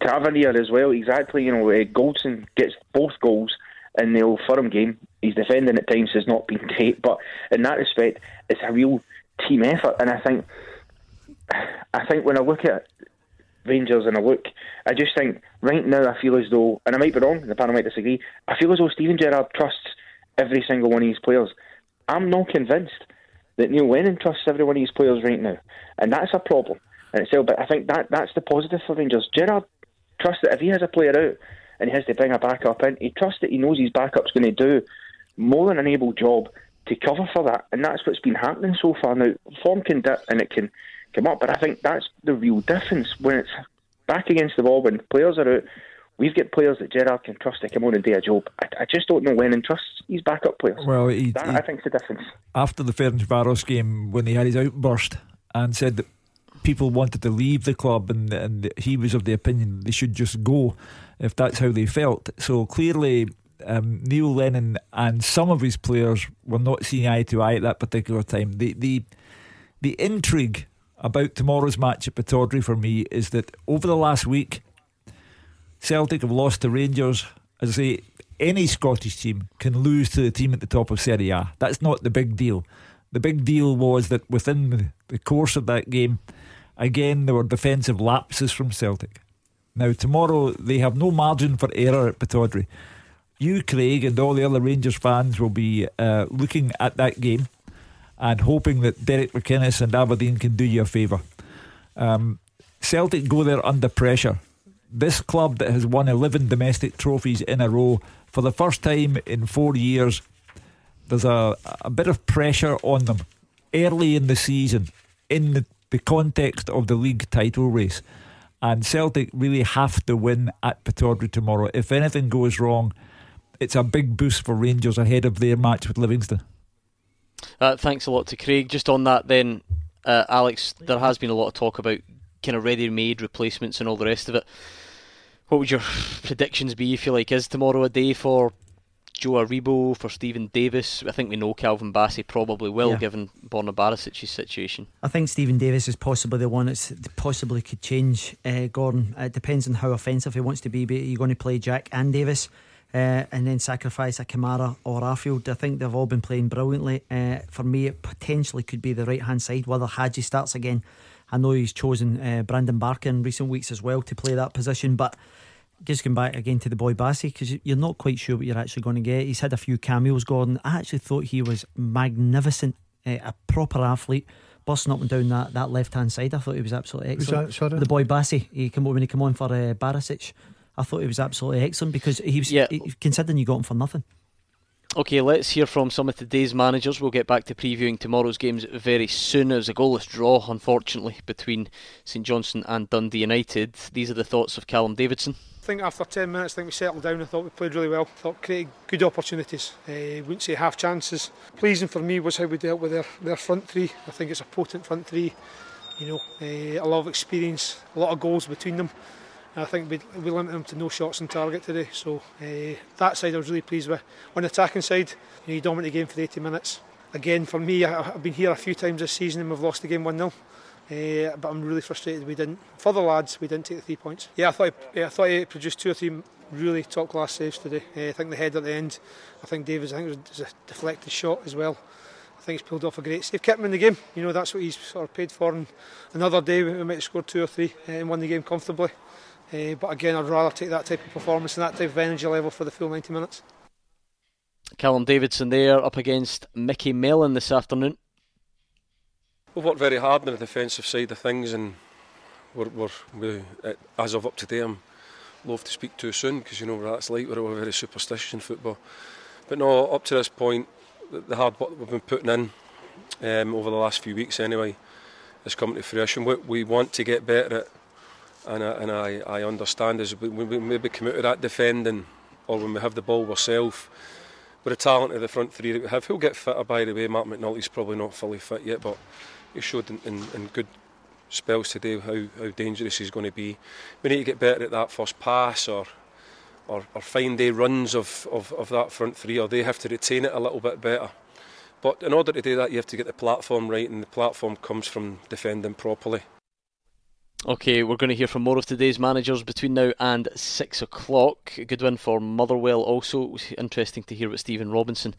Tavernier 0.00 0.50
as 0.50 0.70
well, 0.70 0.90
exactly. 0.90 1.44
You 1.44 1.52
know, 1.52 1.70
uh, 1.70 1.84
Goldson 1.84 2.46
gets 2.56 2.74
both 2.92 3.12
goals 3.22 3.56
in 3.98 4.12
the 4.12 4.22
old 4.22 4.40
Firm 4.48 4.70
game. 4.70 4.98
His 5.22 5.34
defending 5.34 5.76
at 5.76 5.88
times 5.88 6.10
has 6.14 6.26
not 6.26 6.46
been 6.46 6.58
great, 6.76 7.00
but 7.00 7.18
in 7.50 7.62
that 7.62 7.78
respect, 7.78 8.20
it's 8.48 8.60
a 8.62 8.72
real 8.72 9.02
team 9.48 9.62
effort. 9.64 9.96
And 9.98 10.10
I 10.10 10.20
think, 10.20 10.44
I 11.92 12.06
think 12.06 12.24
when 12.24 12.38
I 12.38 12.42
look 12.42 12.64
at 12.64 12.86
Rangers 13.64 14.06
and 14.06 14.16
I 14.16 14.20
look, 14.20 14.44
I 14.86 14.92
just 14.92 15.16
think 15.16 15.40
right 15.60 15.86
now 15.86 16.10
I 16.10 16.20
feel 16.20 16.36
as 16.36 16.50
though, 16.50 16.80
and 16.84 16.94
I 16.94 16.98
might 16.98 17.14
be 17.14 17.20
wrong, 17.20 17.46
the 17.46 17.54
panel 17.54 17.74
might 17.74 17.84
disagree. 17.84 18.20
I 18.46 18.56
feel 18.58 18.72
as 18.72 18.78
though 18.78 18.88
Steven 18.88 19.18
Gerrard 19.18 19.46
trusts 19.54 19.88
every 20.36 20.64
single 20.66 20.90
one 20.90 21.02
of 21.02 21.08
his 21.08 21.18
players. 21.18 21.50
I'm 22.08 22.28
not 22.28 22.48
convinced 22.48 22.92
that 23.56 23.70
Neil 23.70 23.88
Lennon 23.88 24.18
trusts 24.20 24.42
every 24.46 24.64
one 24.64 24.76
of 24.76 24.80
his 24.80 24.90
players 24.90 25.22
right 25.22 25.40
now, 25.40 25.56
and 25.98 26.12
that's 26.12 26.34
a 26.34 26.38
problem 26.38 26.78
in 27.14 27.22
itself. 27.22 27.46
But 27.46 27.60
I 27.60 27.66
think 27.66 27.86
that 27.86 28.08
that's 28.10 28.34
the 28.34 28.40
positive 28.40 28.80
for 28.86 28.94
Rangers. 28.94 29.28
Gerrard 29.34 29.64
trusts 30.20 30.42
that 30.42 30.54
if 30.54 30.60
he 30.60 30.68
has 30.68 30.82
a 30.82 30.88
player 30.88 31.10
out 31.16 31.36
and 31.80 31.90
he 31.90 31.96
has 31.96 32.04
to 32.06 32.14
bring 32.14 32.32
a 32.32 32.38
backup 32.38 32.82
in, 32.82 32.96
he 33.00 33.10
trusts 33.10 33.40
that 33.40 33.50
he 33.50 33.58
knows 33.58 33.78
his 33.78 33.90
backup's 33.90 34.30
going 34.32 34.44
to 34.44 34.50
do 34.52 34.82
more 35.36 35.68
than 35.68 35.78
an 35.78 35.86
able 35.86 36.12
job 36.12 36.48
to 36.86 36.94
cover 36.96 37.28
for 37.32 37.44
that, 37.44 37.66
and 37.72 37.84
that's 37.84 38.06
what's 38.06 38.20
been 38.20 38.34
happening 38.34 38.76
so 38.80 38.94
far. 39.00 39.14
Now, 39.14 39.32
form 39.62 39.82
can 39.82 40.00
dip 40.02 40.20
and 40.28 40.40
it 40.40 40.50
can 40.50 40.70
come 41.14 41.26
up, 41.26 41.40
but 41.40 41.50
I 41.50 41.54
think 41.54 41.80
that's 41.80 42.08
the 42.24 42.34
real 42.34 42.60
difference 42.60 43.18
when 43.18 43.36
it's 43.38 43.48
back 44.06 44.28
against 44.28 44.56
the 44.56 44.62
wall 44.62 44.82
when 44.82 45.00
players 45.10 45.38
are 45.38 45.56
out. 45.56 45.64
We've 46.16 46.34
got 46.34 46.52
players 46.52 46.78
that 46.78 46.92
Gerrard 46.92 47.24
can 47.24 47.34
trust 47.36 47.62
to 47.62 47.68
come 47.68 47.82
on 47.84 47.94
and 47.94 48.04
do 48.04 48.12
a 48.14 48.20
job. 48.20 48.48
I, 48.62 48.68
I 48.82 48.84
just 48.84 49.08
don't 49.08 49.24
know 49.24 49.34
when 49.34 49.52
and 49.52 49.64
trusts 49.64 50.00
his 50.08 50.20
backup 50.22 50.58
players. 50.60 50.78
Well, 50.86 51.08
he- 51.08 51.32
that 51.32 51.48
he- 51.48 51.56
I 51.56 51.60
think's 51.62 51.82
the 51.82 51.90
difference. 51.90 52.22
after 52.54 52.84
the 52.84 52.92
Ferencvaros 52.92 53.66
game 53.66 54.12
when 54.12 54.26
he 54.26 54.34
had 54.34 54.46
his 54.46 54.54
outburst 54.56 55.16
and 55.56 55.74
said 55.74 55.96
that 55.96 56.06
people 56.62 56.90
wanted 56.90 57.20
to 57.22 57.30
leave 57.30 57.64
the 57.64 57.74
club, 57.74 58.10
and, 58.10 58.32
and 58.32 58.72
he 58.76 58.96
was 58.96 59.12
of 59.14 59.24
the 59.24 59.32
opinion 59.32 59.80
they 59.80 59.90
should 59.90 60.14
just 60.14 60.44
go 60.44 60.76
if 61.18 61.34
that's 61.34 61.58
how 61.58 61.70
they 61.70 61.86
felt. 61.86 62.30
So 62.38 62.66
clearly, 62.66 63.28
um, 63.66 64.02
Neil 64.04 64.32
Lennon 64.34 64.78
and 64.92 65.22
some 65.24 65.50
of 65.50 65.60
his 65.60 65.76
players 65.76 66.26
were 66.44 66.58
not 66.58 66.84
seeing 66.84 67.06
eye 67.06 67.22
to 67.24 67.42
eye 67.42 67.54
at 67.54 67.62
that 67.62 67.80
particular 67.80 68.22
time. 68.22 68.52
The 68.52 68.74
the 68.74 69.04
the 69.80 69.96
intrigue 69.98 70.66
about 70.98 71.34
tomorrow's 71.34 71.78
match 71.78 72.08
at 72.08 72.14
Pittodrie 72.14 72.64
for 72.64 72.76
me 72.76 73.02
is 73.10 73.30
that 73.30 73.54
over 73.68 73.86
the 73.86 73.96
last 73.96 74.26
week, 74.26 74.62
Celtic 75.78 76.22
have 76.22 76.30
lost 76.30 76.62
to 76.62 76.70
Rangers. 76.70 77.26
As 77.60 77.70
I 77.70 77.72
say, 77.72 77.98
any 78.40 78.66
Scottish 78.66 79.20
team 79.20 79.48
can 79.58 79.78
lose 79.78 80.08
to 80.10 80.22
the 80.22 80.30
team 80.30 80.52
at 80.54 80.60
the 80.60 80.66
top 80.66 80.90
of 80.90 81.00
Serie 81.00 81.30
A. 81.30 81.52
That's 81.58 81.82
not 81.82 82.02
the 82.02 82.10
big 82.10 82.36
deal. 82.36 82.64
The 83.12 83.20
big 83.20 83.44
deal 83.44 83.76
was 83.76 84.08
that 84.08 84.28
within 84.28 84.92
the 85.08 85.18
course 85.18 85.56
of 85.56 85.66
that 85.66 85.90
game, 85.90 86.18
again, 86.76 87.26
there 87.26 87.34
were 87.34 87.44
defensive 87.44 88.00
lapses 88.00 88.50
from 88.50 88.72
Celtic. 88.72 89.20
Now, 89.76 89.92
tomorrow, 89.92 90.52
they 90.52 90.78
have 90.78 90.96
no 90.96 91.10
margin 91.10 91.56
for 91.56 91.68
error 91.74 92.08
at 92.08 92.20
Pittodrie. 92.20 92.66
You, 93.38 93.60
Craig, 93.64 94.04
and 94.04 94.16
all 94.20 94.34
the 94.34 94.44
other 94.44 94.60
Rangers 94.60 94.94
fans 94.94 95.40
will 95.40 95.50
be 95.50 95.88
uh, 95.98 96.26
looking 96.30 96.70
at 96.78 96.96
that 96.96 97.20
game 97.20 97.48
and 98.16 98.42
hoping 98.42 98.82
that 98.82 99.04
Derek 99.04 99.32
McInnes 99.32 99.80
and 99.80 99.92
Aberdeen 99.92 100.36
can 100.38 100.54
do 100.54 100.62
you 100.64 100.82
a 100.82 100.84
favour. 100.84 101.20
Um, 101.96 102.38
Celtic 102.80 103.26
go 103.26 103.42
there 103.42 103.64
under 103.66 103.88
pressure. 103.88 104.38
This 104.92 105.20
club 105.20 105.58
that 105.58 105.70
has 105.70 105.84
won 105.84 106.06
11 106.06 106.46
domestic 106.46 106.96
trophies 106.96 107.40
in 107.40 107.60
a 107.60 107.68
row 107.68 108.00
for 108.30 108.42
the 108.42 108.52
first 108.52 108.82
time 108.82 109.18
in 109.26 109.46
four 109.46 109.74
years, 109.74 110.22
there's 111.08 111.24
a, 111.24 111.56
a 111.80 111.90
bit 111.90 112.06
of 112.06 112.24
pressure 112.26 112.76
on 112.84 113.06
them 113.06 113.18
early 113.74 114.14
in 114.14 114.28
the 114.28 114.36
season 114.36 114.88
in 115.28 115.54
the, 115.54 115.64
the 115.90 115.98
context 115.98 116.70
of 116.70 116.86
the 116.86 116.94
league 116.94 117.28
title 117.30 117.70
race. 117.70 118.02
And 118.64 118.82
Celtic 118.82 119.28
really 119.34 119.60
have 119.60 120.02
to 120.06 120.16
win 120.16 120.50
at 120.62 120.82
Pittodrie 120.84 121.30
tomorrow. 121.30 121.68
If 121.74 121.92
anything 121.92 122.30
goes 122.30 122.58
wrong, 122.58 122.94
it's 123.60 123.76
a 123.76 123.82
big 123.82 124.16
boost 124.16 124.42
for 124.42 124.54
Rangers 124.54 124.96
ahead 124.96 125.26
of 125.26 125.38
their 125.38 125.54
match 125.54 125.86
with 125.86 125.98
Livingston. 125.98 126.40
Uh, 127.60 127.76
thanks 127.76 128.06
a 128.06 128.10
lot 128.10 128.26
to 128.28 128.38
Craig. 128.38 128.70
Just 128.70 128.88
on 128.88 129.04
that, 129.04 129.28
then, 129.28 129.60
uh, 130.06 130.24
Alex, 130.30 130.72
there 130.80 130.98
has 130.98 131.18
been 131.18 131.28
a 131.28 131.34
lot 131.34 131.48
of 131.48 131.52
talk 131.52 131.78
about 131.78 131.98
kind 132.42 132.56
of 132.56 132.64
ready-made 132.64 133.20
replacements 133.20 133.80
and 133.80 133.88
all 133.88 133.98
the 133.98 134.06
rest 134.06 134.30
of 134.30 134.34
it. 134.34 134.44
What 135.48 135.58
would 135.58 135.70
your 135.70 135.82
predictions 136.22 136.74
be? 136.74 136.94
If 136.94 137.04
you 137.04 137.12
like, 137.12 137.30
is 137.32 137.46
tomorrow 137.46 137.84
a 137.84 137.90
day 137.90 138.14
for 138.14 138.54
Joe 139.14 139.32
Aribo, 139.32 139.96
for 139.96 140.08
Steven 140.08 140.48
Davis? 140.48 141.02
I 141.06 141.12
think 141.12 141.30
we 141.30 141.36
know 141.36 141.54
Calvin 141.54 141.92
Bassey 141.92 142.26
probably 142.26 142.68
will, 142.68 142.90
yeah. 142.90 142.96
given 142.96 143.30
Borna 143.48 143.72
Barisic's 143.72 144.30
situation. 144.30 144.86
I 145.02 145.08
think 145.08 145.28
Steven 145.28 145.56
Davis 145.56 145.88
is 145.88 145.96
possibly 145.96 146.38
the 146.38 146.48
one 146.48 146.66
that 146.66 147.08
possibly 147.16 147.62
could 147.62 147.80
change 147.80 148.36
uh, 148.44 148.66
Gordon. 148.66 149.14
It 149.16 149.32
depends 149.32 149.66
on 149.66 149.74
how 149.74 149.92
offensive 149.92 150.34
he 150.34 150.40
wants 150.40 150.60
to 150.62 150.68
be. 150.68 150.84
But 150.84 150.96
you're 150.96 151.16
going 151.16 151.30
to 151.30 151.36
play 151.36 151.58
Jack 151.58 151.88
and 151.92 152.12
Davis 152.12 152.48
uh, 152.92 153.24
and 153.32 153.46
then 153.46 153.58
sacrifice 153.58 154.20
a 154.20 154.24
Kamara 154.24 154.76
or 154.84 155.00
Arfield. 155.00 155.48
I 155.48 155.54
think 155.54 155.80
they've 155.80 155.94
all 155.94 156.06
been 156.06 156.20
playing 156.20 156.48
brilliantly. 156.48 157.02
Uh, 157.10 157.38
for 157.50 157.64
me, 157.64 157.86
it 157.86 158.02
potentially 158.02 158.62
could 158.62 158.82
be 158.82 158.92
the 158.92 159.04
right 159.04 159.22
hand 159.22 159.42
side, 159.42 159.66
whether 159.66 159.86
Hagi 159.86 160.22
starts 160.22 160.54
again. 160.54 160.82
I 161.32 161.38
know 161.38 161.52
he's 161.52 161.72
chosen 161.72 162.20
uh, 162.20 162.42
Brandon 162.42 162.78
Barker 162.78 163.08
in 163.08 163.22
recent 163.22 163.48
weeks 163.48 163.72
as 163.72 163.82
well 163.82 164.02
to 164.02 164.14
play 164.14 164.34
that 164.34 164.52
position, 164.54 164.94
but 164.94 165.16
just 165.84 166.04
going 166.04 166.14
back 166.14 166.36
again 166.36 166.58
to 166.60 166.68
the 166.68 166.76
boy 166.76 166.94
Bassey 166.94 167.32
because 167.32 167.56
you're 167.62 167.76
not 167.76 167.98
quite 167.98 168.18
sure 168.18 168.36
what 168.36 168.46
you're 168.46 168.58
actually 168.58 168.82
going 168.82 168.96
to 168.96 169.02
get. 169.02 169.26
He's 169.26 169.40
had 169.40 169.52
a 169.52 169.56
few 169.56 169.78
cameos, 169.78 170.24
Gordon. 170.24 170.60
I 170.64 170.78
actually 170.78 171.00
thought 171.00 171.24
he 171.24 171.42
was 171.42 171.64
magnificent, 171.76 172.76
uh, 173.06 173.18
a 173.22 173.34
proper 173.46 173.80
athlete. 173.80 174.26
Busting 174.64 174.92
up 174.94 175.00
and 175.00 175.10
down 175.10 175.28
that, 175.28 175.52
that 175.52 175.70
left 175.70 175.92
hand 175.92 176.10
side, 176.10 176.32
I 176.32 176.38
thought 176.38 176.54
he 176.54 176.62
was 176.62 176.72
absolutely 176.72 177.12
excellent. 177.12 177.52
That, 177.52 177.80
the 177.80 177.86
boy 177.86 178.04
Bassey, 178.04 178.48
he 178.50 178.70
came 178.70 178.84
when 178.84 179.02
he 179.02 179.06
came 179.06 179.20
on 179.20 179.34
for 179.34 179.44
uh, 179.44 179.74
Barisic. 179.74 180.32
I 180.78 180.84
thought 180.84 181.00
he 181.00 181.06
was 181.06 181.20
absolutely 181.20 181.62
excellent 181.62 181.92
because 181.92 182.18
he 182.18 182.38
was 182.38 182.50
yeah. 182.50 182.66
he, 182.70 182.80
considering 182.98 183.36
you 183.36 183.44
got 183.44 183.56
him 183.56 183.62
for 183.62 183.74
nothing. 183.74 184.04
Okay, 184.96 185.20
let's 185.20 185.50
hear 185.50 185.66
from 185.66 185.90
some 185.90 186.08
of 186.08 186.16
today's 186.16 186.54
managers. 186.54 187.00
We'll 187.00 187.10
get 187.10 187.26
back 187.26 187.44
to 187.44 187.54
previewing 187.54 187.98
tomorrow's 187.98 188.38
games 188.38 188.64
very 188.72 189.08
soon. 189.08 189.50
It 189.50 189.56
was 189.56 189.68
a 189.68 189.74
goalless 189.74 190.06
draw, 190.06 190.44
unfortunately, 190.48 191.16
between 191.26 191.68
St 192.04 192.24
Johnstone 192.24 192.64
and 192.66 192.88
Dundee 192.88 193.18
United. 193.18 193.74
These 193.92 194.10
are 194.10 194.14
the 194.14 194.24
thoughts 194.24 194.56
of 194.56 194.66
Callum 194.66 194.94
Davidson. 194.94 195.34
I 195.64 195.66
think 195.66 195.80
after 195.80 196.04
10 196.04 196.30
minutes, 196.30 196.52
I 196.52 196.56
think 196.56 196.66
we 196.66 196.72
settled 196.72 197.02
down. 197.02 197.22
I 197.22 197.24
thought 197.24 197.44
we 197.44 197.48
played 197.48 197.74
really 197.74 197.88
well. 197.88 198.02
I 198.02 198.20
thought 198.20 198.42
created 198.42 198.70
good 198.86 199.02
opportunities. 199.02 199.72
Uh, 199.88 200.20
wouldn't 200.20 200.42
say 200.42 200.52
half 200.52 200.76
chances. 200.76 201.30
Pleasing 201.56 201.88
for 201.88 202.00
me 202.00 202.20
was 202.20 202.36
how 202.36 202.44
we 202.44 202.58
dealt 202.58 202.80
with 202.80 202.92
their, 202.92 203.06
their 203.22 203.36
front 203.36 203.66
three. 203.66 203.90
I 204.06 204.10
think 204.10 204.30
it's 204.30 204.42
a 204.42 204.44
potent 204.44 204.84
front 204.84 205.06
three. 205.06 205.32
You 205.98 206.06
know, 206.06 206.20
uh, 206.42 206.84
a 206.84 206.86
lot 206.86 206.98
of 206.98 207.08
experience, 207.08 207.80
a 207.96 207.98
lot 207.98 208.10
of 208.10 208.20
goals 208.20 208.44
between 208.44 208.76
them. 208.76 208.90
I 209.56 209.64
think 209.64 209.90
we, 209.90 210.00
we 210.20 210.30
limited 210.30 210.52
them 210.52 210.64
to 210.64 210.76
no 210.76 210.90
shots 210.90 211.22
on 211.22 211.28
target 211.28 211.62
today. 211.62 211.88
So 211.92 212.16
uh, 212.42 212.76
that 212.98 213.16
side 213.16 213.34
I 213.34 213.38
was 213.38 213.48
really 213.48 213.62
pleased 213.62 213.88
with. 213.88 214.02
On 214.36 214.42
the 214.42 214.48
attacking 214.48 214.82
side, 214.82 215.12
you, 215.12 215.16
know, 215.48 215.54
you 215.54 215.60
dominate 215.62 215.94
the 215.94 215.98
game 215.98 216.06
for 216.06 216.20
80 216.20 216.40
minutes. 216.40 216.80
Again, 217.14 217.46
for 217.46 217.58
me, 217.58 217.86
I, 217.86 218.02
have 218.02 218.22
been 218.22 218.34
here 218.34 218.50
a 218.50 218.56
few 218.56 218.74
times 218.74 219.00
this 219.00 219.12
season 219.12 219.40
and 219.40 219.48
we've 219.48 219.60
lost 219.60 219.80
the 219.80 219.88
game 219.88 220.04
1 220.04 220.18
0. 220.18 220.30
Uh, 220.90 220.94
eh, 220.94 221.36
but 221.40 221.48
I'm 221.48 221.62
really 221.62 221.80
frustrated 221.80 222.26
we 222.26 222.34
didn't. 222.34 222.58
For 222.78 222.92
the 222.92 223.00
lads, 223.00 223.40
we 223.40 223.48
didn't 223.48 223.66
take 223.66 223.78
the 223.78 223.84
three 223.84 223.96
points. 223.96 224.28
Yeah, 224.36 224.48
I 224.48 224.52
thought 224.52 224.74
yeah, 224.94 225.06
I 225.06 225.08
thought 225.08 225.28
he 225.28 225.44
produced 225.44 225.78
two 225.78 225.90
or 225.90 225.94
three 225.94 226.22
really 226.52 226.82
top 226.82 227.08
class 227.08 227.32
saves 227.32 227.58
today. 227.58 227.82
Uh, 227.96 228.08
I 228.08 228.12
think 228.12 228.30
the 228.30 228.36
head 228.36 228.56
at 228.56 228.64
the 228.64 228.72
end, 228.72 228.98
I 229.42 229.46
think 229.46 229.66
Davis, 229.66 229.92
I 229.92 229.96
think 229.96 230.10
it 230.10 230.28
was 230.28 230.40
a 230.40 230.46
deflected 230.66 231.12
shot 231.12 231.40
as 231.46 231.56
well. 231.56 231.78
I 232.38 232.42
think 232.42 232.60
he's 232.60 232.68
pulled 232.68 232.84
off 232.84 232.98
a 232.98 233.02
great 233.02 233.24
save. 233.24 233.40
Kept 233.40 233.58
him 233.58 233.64
in 233.64 233.70
the 233.70 233.78
game. 233.78 233.96
You 234.14 234.22
know 234.22 234.32
that's 234.32 234.52
what 234.52 234.62
he's 234.62 234.76
sort 234.76 235.08
of 235.08 235.14
paid 235.14 235.32
for. 235.32 235.54
And 235.54 235.66
another 236.12 236.40
day 236.40 236.62
we 236.62 236.84
might 236.84 236.94
have 236.94 237.04
scored 237.04 237.26
two 237.26 237.42
or 237.42 237.46
three 237.46 237.72
uh, 237.88 237.92
and 237.92 238.08
won 238.08 238.20
the 238.20 238.28
game 238.28 238.42
comfortably. 238.42 238.90
Uh, 239.52 239.74
but 239.74 239.88
again, 239.88 240.16
I'd 240.16 240.26
rather 240.26 240.54
take 240.54 240.70
that 240.70 240.86
type 240.86 241.04
of 241.06 241.12
performance 241.12 241.56
and 241.56 241.62
that 241.62 241.76
type 241.76 241.90
of 241.90 241.98
energy 241.98 242.26
level 242.26 242.50
for 242.50 242.64
the 242.64 242.70
full 242.70 242.88
90 242.88 243.12
minutes. 243.12 243.42
Callum 244.78 245.04
Davidson 245.04 245.50
there 245.50 245.82
up 245.82 245.96
against 245.96 246.46
Micky 246.54 246.92
Mellon 246.92 247.34
this 247.34 247.52
afternoon. 247.52 247.96
We've 249.54 249.64
worked 249.64 249.78
very 249.78 249.98
hard 249.98 250.22
on 250.22 250.32
the 250.32 250.36
defensive 250.36 250.84
side 250.84 251.12
of 251.12 251.18
things, 251.18 251.52
and 251.52 251.74
we're, 252.56 252.68
we're 252.70 252.88
we, 253.16 253.42
as 253.96 254.14
of 254.14 254.26
up 254.26 254.34
to 254.36 254.46
date, 254.46 254.60
I'm 254.60 254.80
loath 255.44 255.62
to 255.62 255.70
speak 255.70 255.96
too 255.96 256.10
soon 256.10 256.40
because 256.40 256.60
you 256.60 256.66
know 256.66 256.82
that's 256.82 257.08
like. 257.08 257.28
We're, 257.28 257.40
we're 257.40 257.60
very 257.60 257.72
superstitious 257.72 258.34
in 258.34 258.40
football. 258.40 258.78
But 259.48 259.58
no, 259.58 259.86
up 259.86 260.04
to 260.06 260.16
this 260.16 260.28
point, 260.28 260.66
the, 261.12 261.36
hard 261.36 261.60
work 261.60 261.78
we've 261.78 261.88
been 261.88 262.00
putting 262.00 262.30
in 262.30 262.50
um, 263.22 263.54
over 263.54 263.70
the 263.70 263.76
last 263.76 264.02
few 264.02 264.16
weeks 264.16 264.40
anyway 264.40 264.74
is 265.44 265.54
coming 265.54 265.76
to 265.76 265.82
fruition. 265.84 266.24
We, 266.24 266.34
we 266.34 266.64
want 266.64 266.92
to 266.94 267.04
get 267.04 267.24
better 267.24 267.58
at 267.58 267.68
and 268.46 268.62
I, 268.62 268.70
and 268.72 268.90
I, 268.90 269.20
I 269.20 269.42
understand 269.42 270.00
is 270.00 270.20
when 270.20 270.48
we 270.48 270.58
maybe 270.58 270.88
come 270.88 271.08
out 271.08 271.14
of 271.14 271.22
that 271.22 271.40
defending 271.40 272.06
or 272.46 272.58
when 272.58 272.74
we 272.74 272.80
have 272.80 272.94
the 272.94 273.02
ball 273.02 273.28
ourselves 273.30 273.88
with 274.64 274.72
the 274.72 274.76
talent 274.76 275.14
of 275.14 275.20
the 275.20 275.28
front 275.28 275.52
three 275.52 275.72
that 275.72 275.82
we 275.82 275.88
have 275.88 276.06
he'll 276.06 276.18
get 276.18 276.36
fitter 276.36 276.62
by 276.64 276.84
the 276.84 276.92
way 276.92 277.08
Marc 277.08 277.26
McNulty's 277.26 277.68
probably 277.68 277.96
not 277.96 278.12
fully 278.12 278.38
fit 278.38 278.62
yet 278.62 278.82
but 278.82 278.98
he 279.54 279.60
showed 279.60 279.90
in, 279.90 280.00
in, 280.04 280.24
in 280.34 280.46
good 280.48 280.66
spells 281.28 281.70
today 281.70 281.98
how, 281.98 282.26
how 282.38 282.50
dangerous 282.50 282.98
he's 282.98 283.10
going 283.10 283.26
to 283.26 283.32
be 283.32 283.56
we 284.02 284.10
need 284.10 284.18
to 284.18 284.24
get 284.24 284.38
better 284.38 284.64
at 284.64 284.70
that 284.70 284.90
first 284.90 285.18
pass 285.18 285.68
or 285.68 285.86
or, 286.66 286.86
or 286.94 287.02
find 287.02 287.36
day 287.36 287.50
runs 287.50 287.94
of, 287.94 288.26
of, 288.32 288.50
of 288.54 288.70
that 288.70 288.90
front 288.90 289.16
three 289.16 289.38
or 289.38 289.48
they 289.48 289.62
have 289.62 289.78
to 289.78 289.88
retain 289.88 290.24
it 290.24 290.32
a 290.32 290.40
little 290.40 290.60
bit 290.60 290.80
better 290.80 291.10
but 291.82 292.02
in 292.02 292.12
order 292.12 292.32
to 292.32 292.40
do 292.40 292.56
that 292.56 292.70
you 292.70 292.76
have 292.76 292.86
to 292.86 292.96
get 292.96 293.06
the 293.06 293.12
platform 293.12 293.68
right 293.68 293.90
and 293.90 294.02
the 294.02 294.06
platform 294.08 294.56
comes 294.56 294.86
from 294.86 295.18
defending 295.28 295.74
properly 295.74 296.22
Okay, 297.46 297.82
we're 297.82 297.98
going 297.98 298.08
to 298.08 298.16
hear 298.16 298.26
from 298.26 298.40
more 298.40 298.56
of 298.56 298.64
today's 298.64 298.98
managers 298.98 299.42
between 299.42 299.74
now 299.74 299.92
and 300.00 300.30
six 300.34 300.80
o'clock. 300.80 301.52
Good 301.66 301.82
win 301.82 301.98
for 301.98 302.18
Motherwell. 302.18 302.80
Also, 302.80 303.36
interesting 303.58 304.02
to 304.04 304.14
hear 304.14 304.30
what 304.30 304.40
Stephen 304.40 304.70
Robinson 304.70 305.14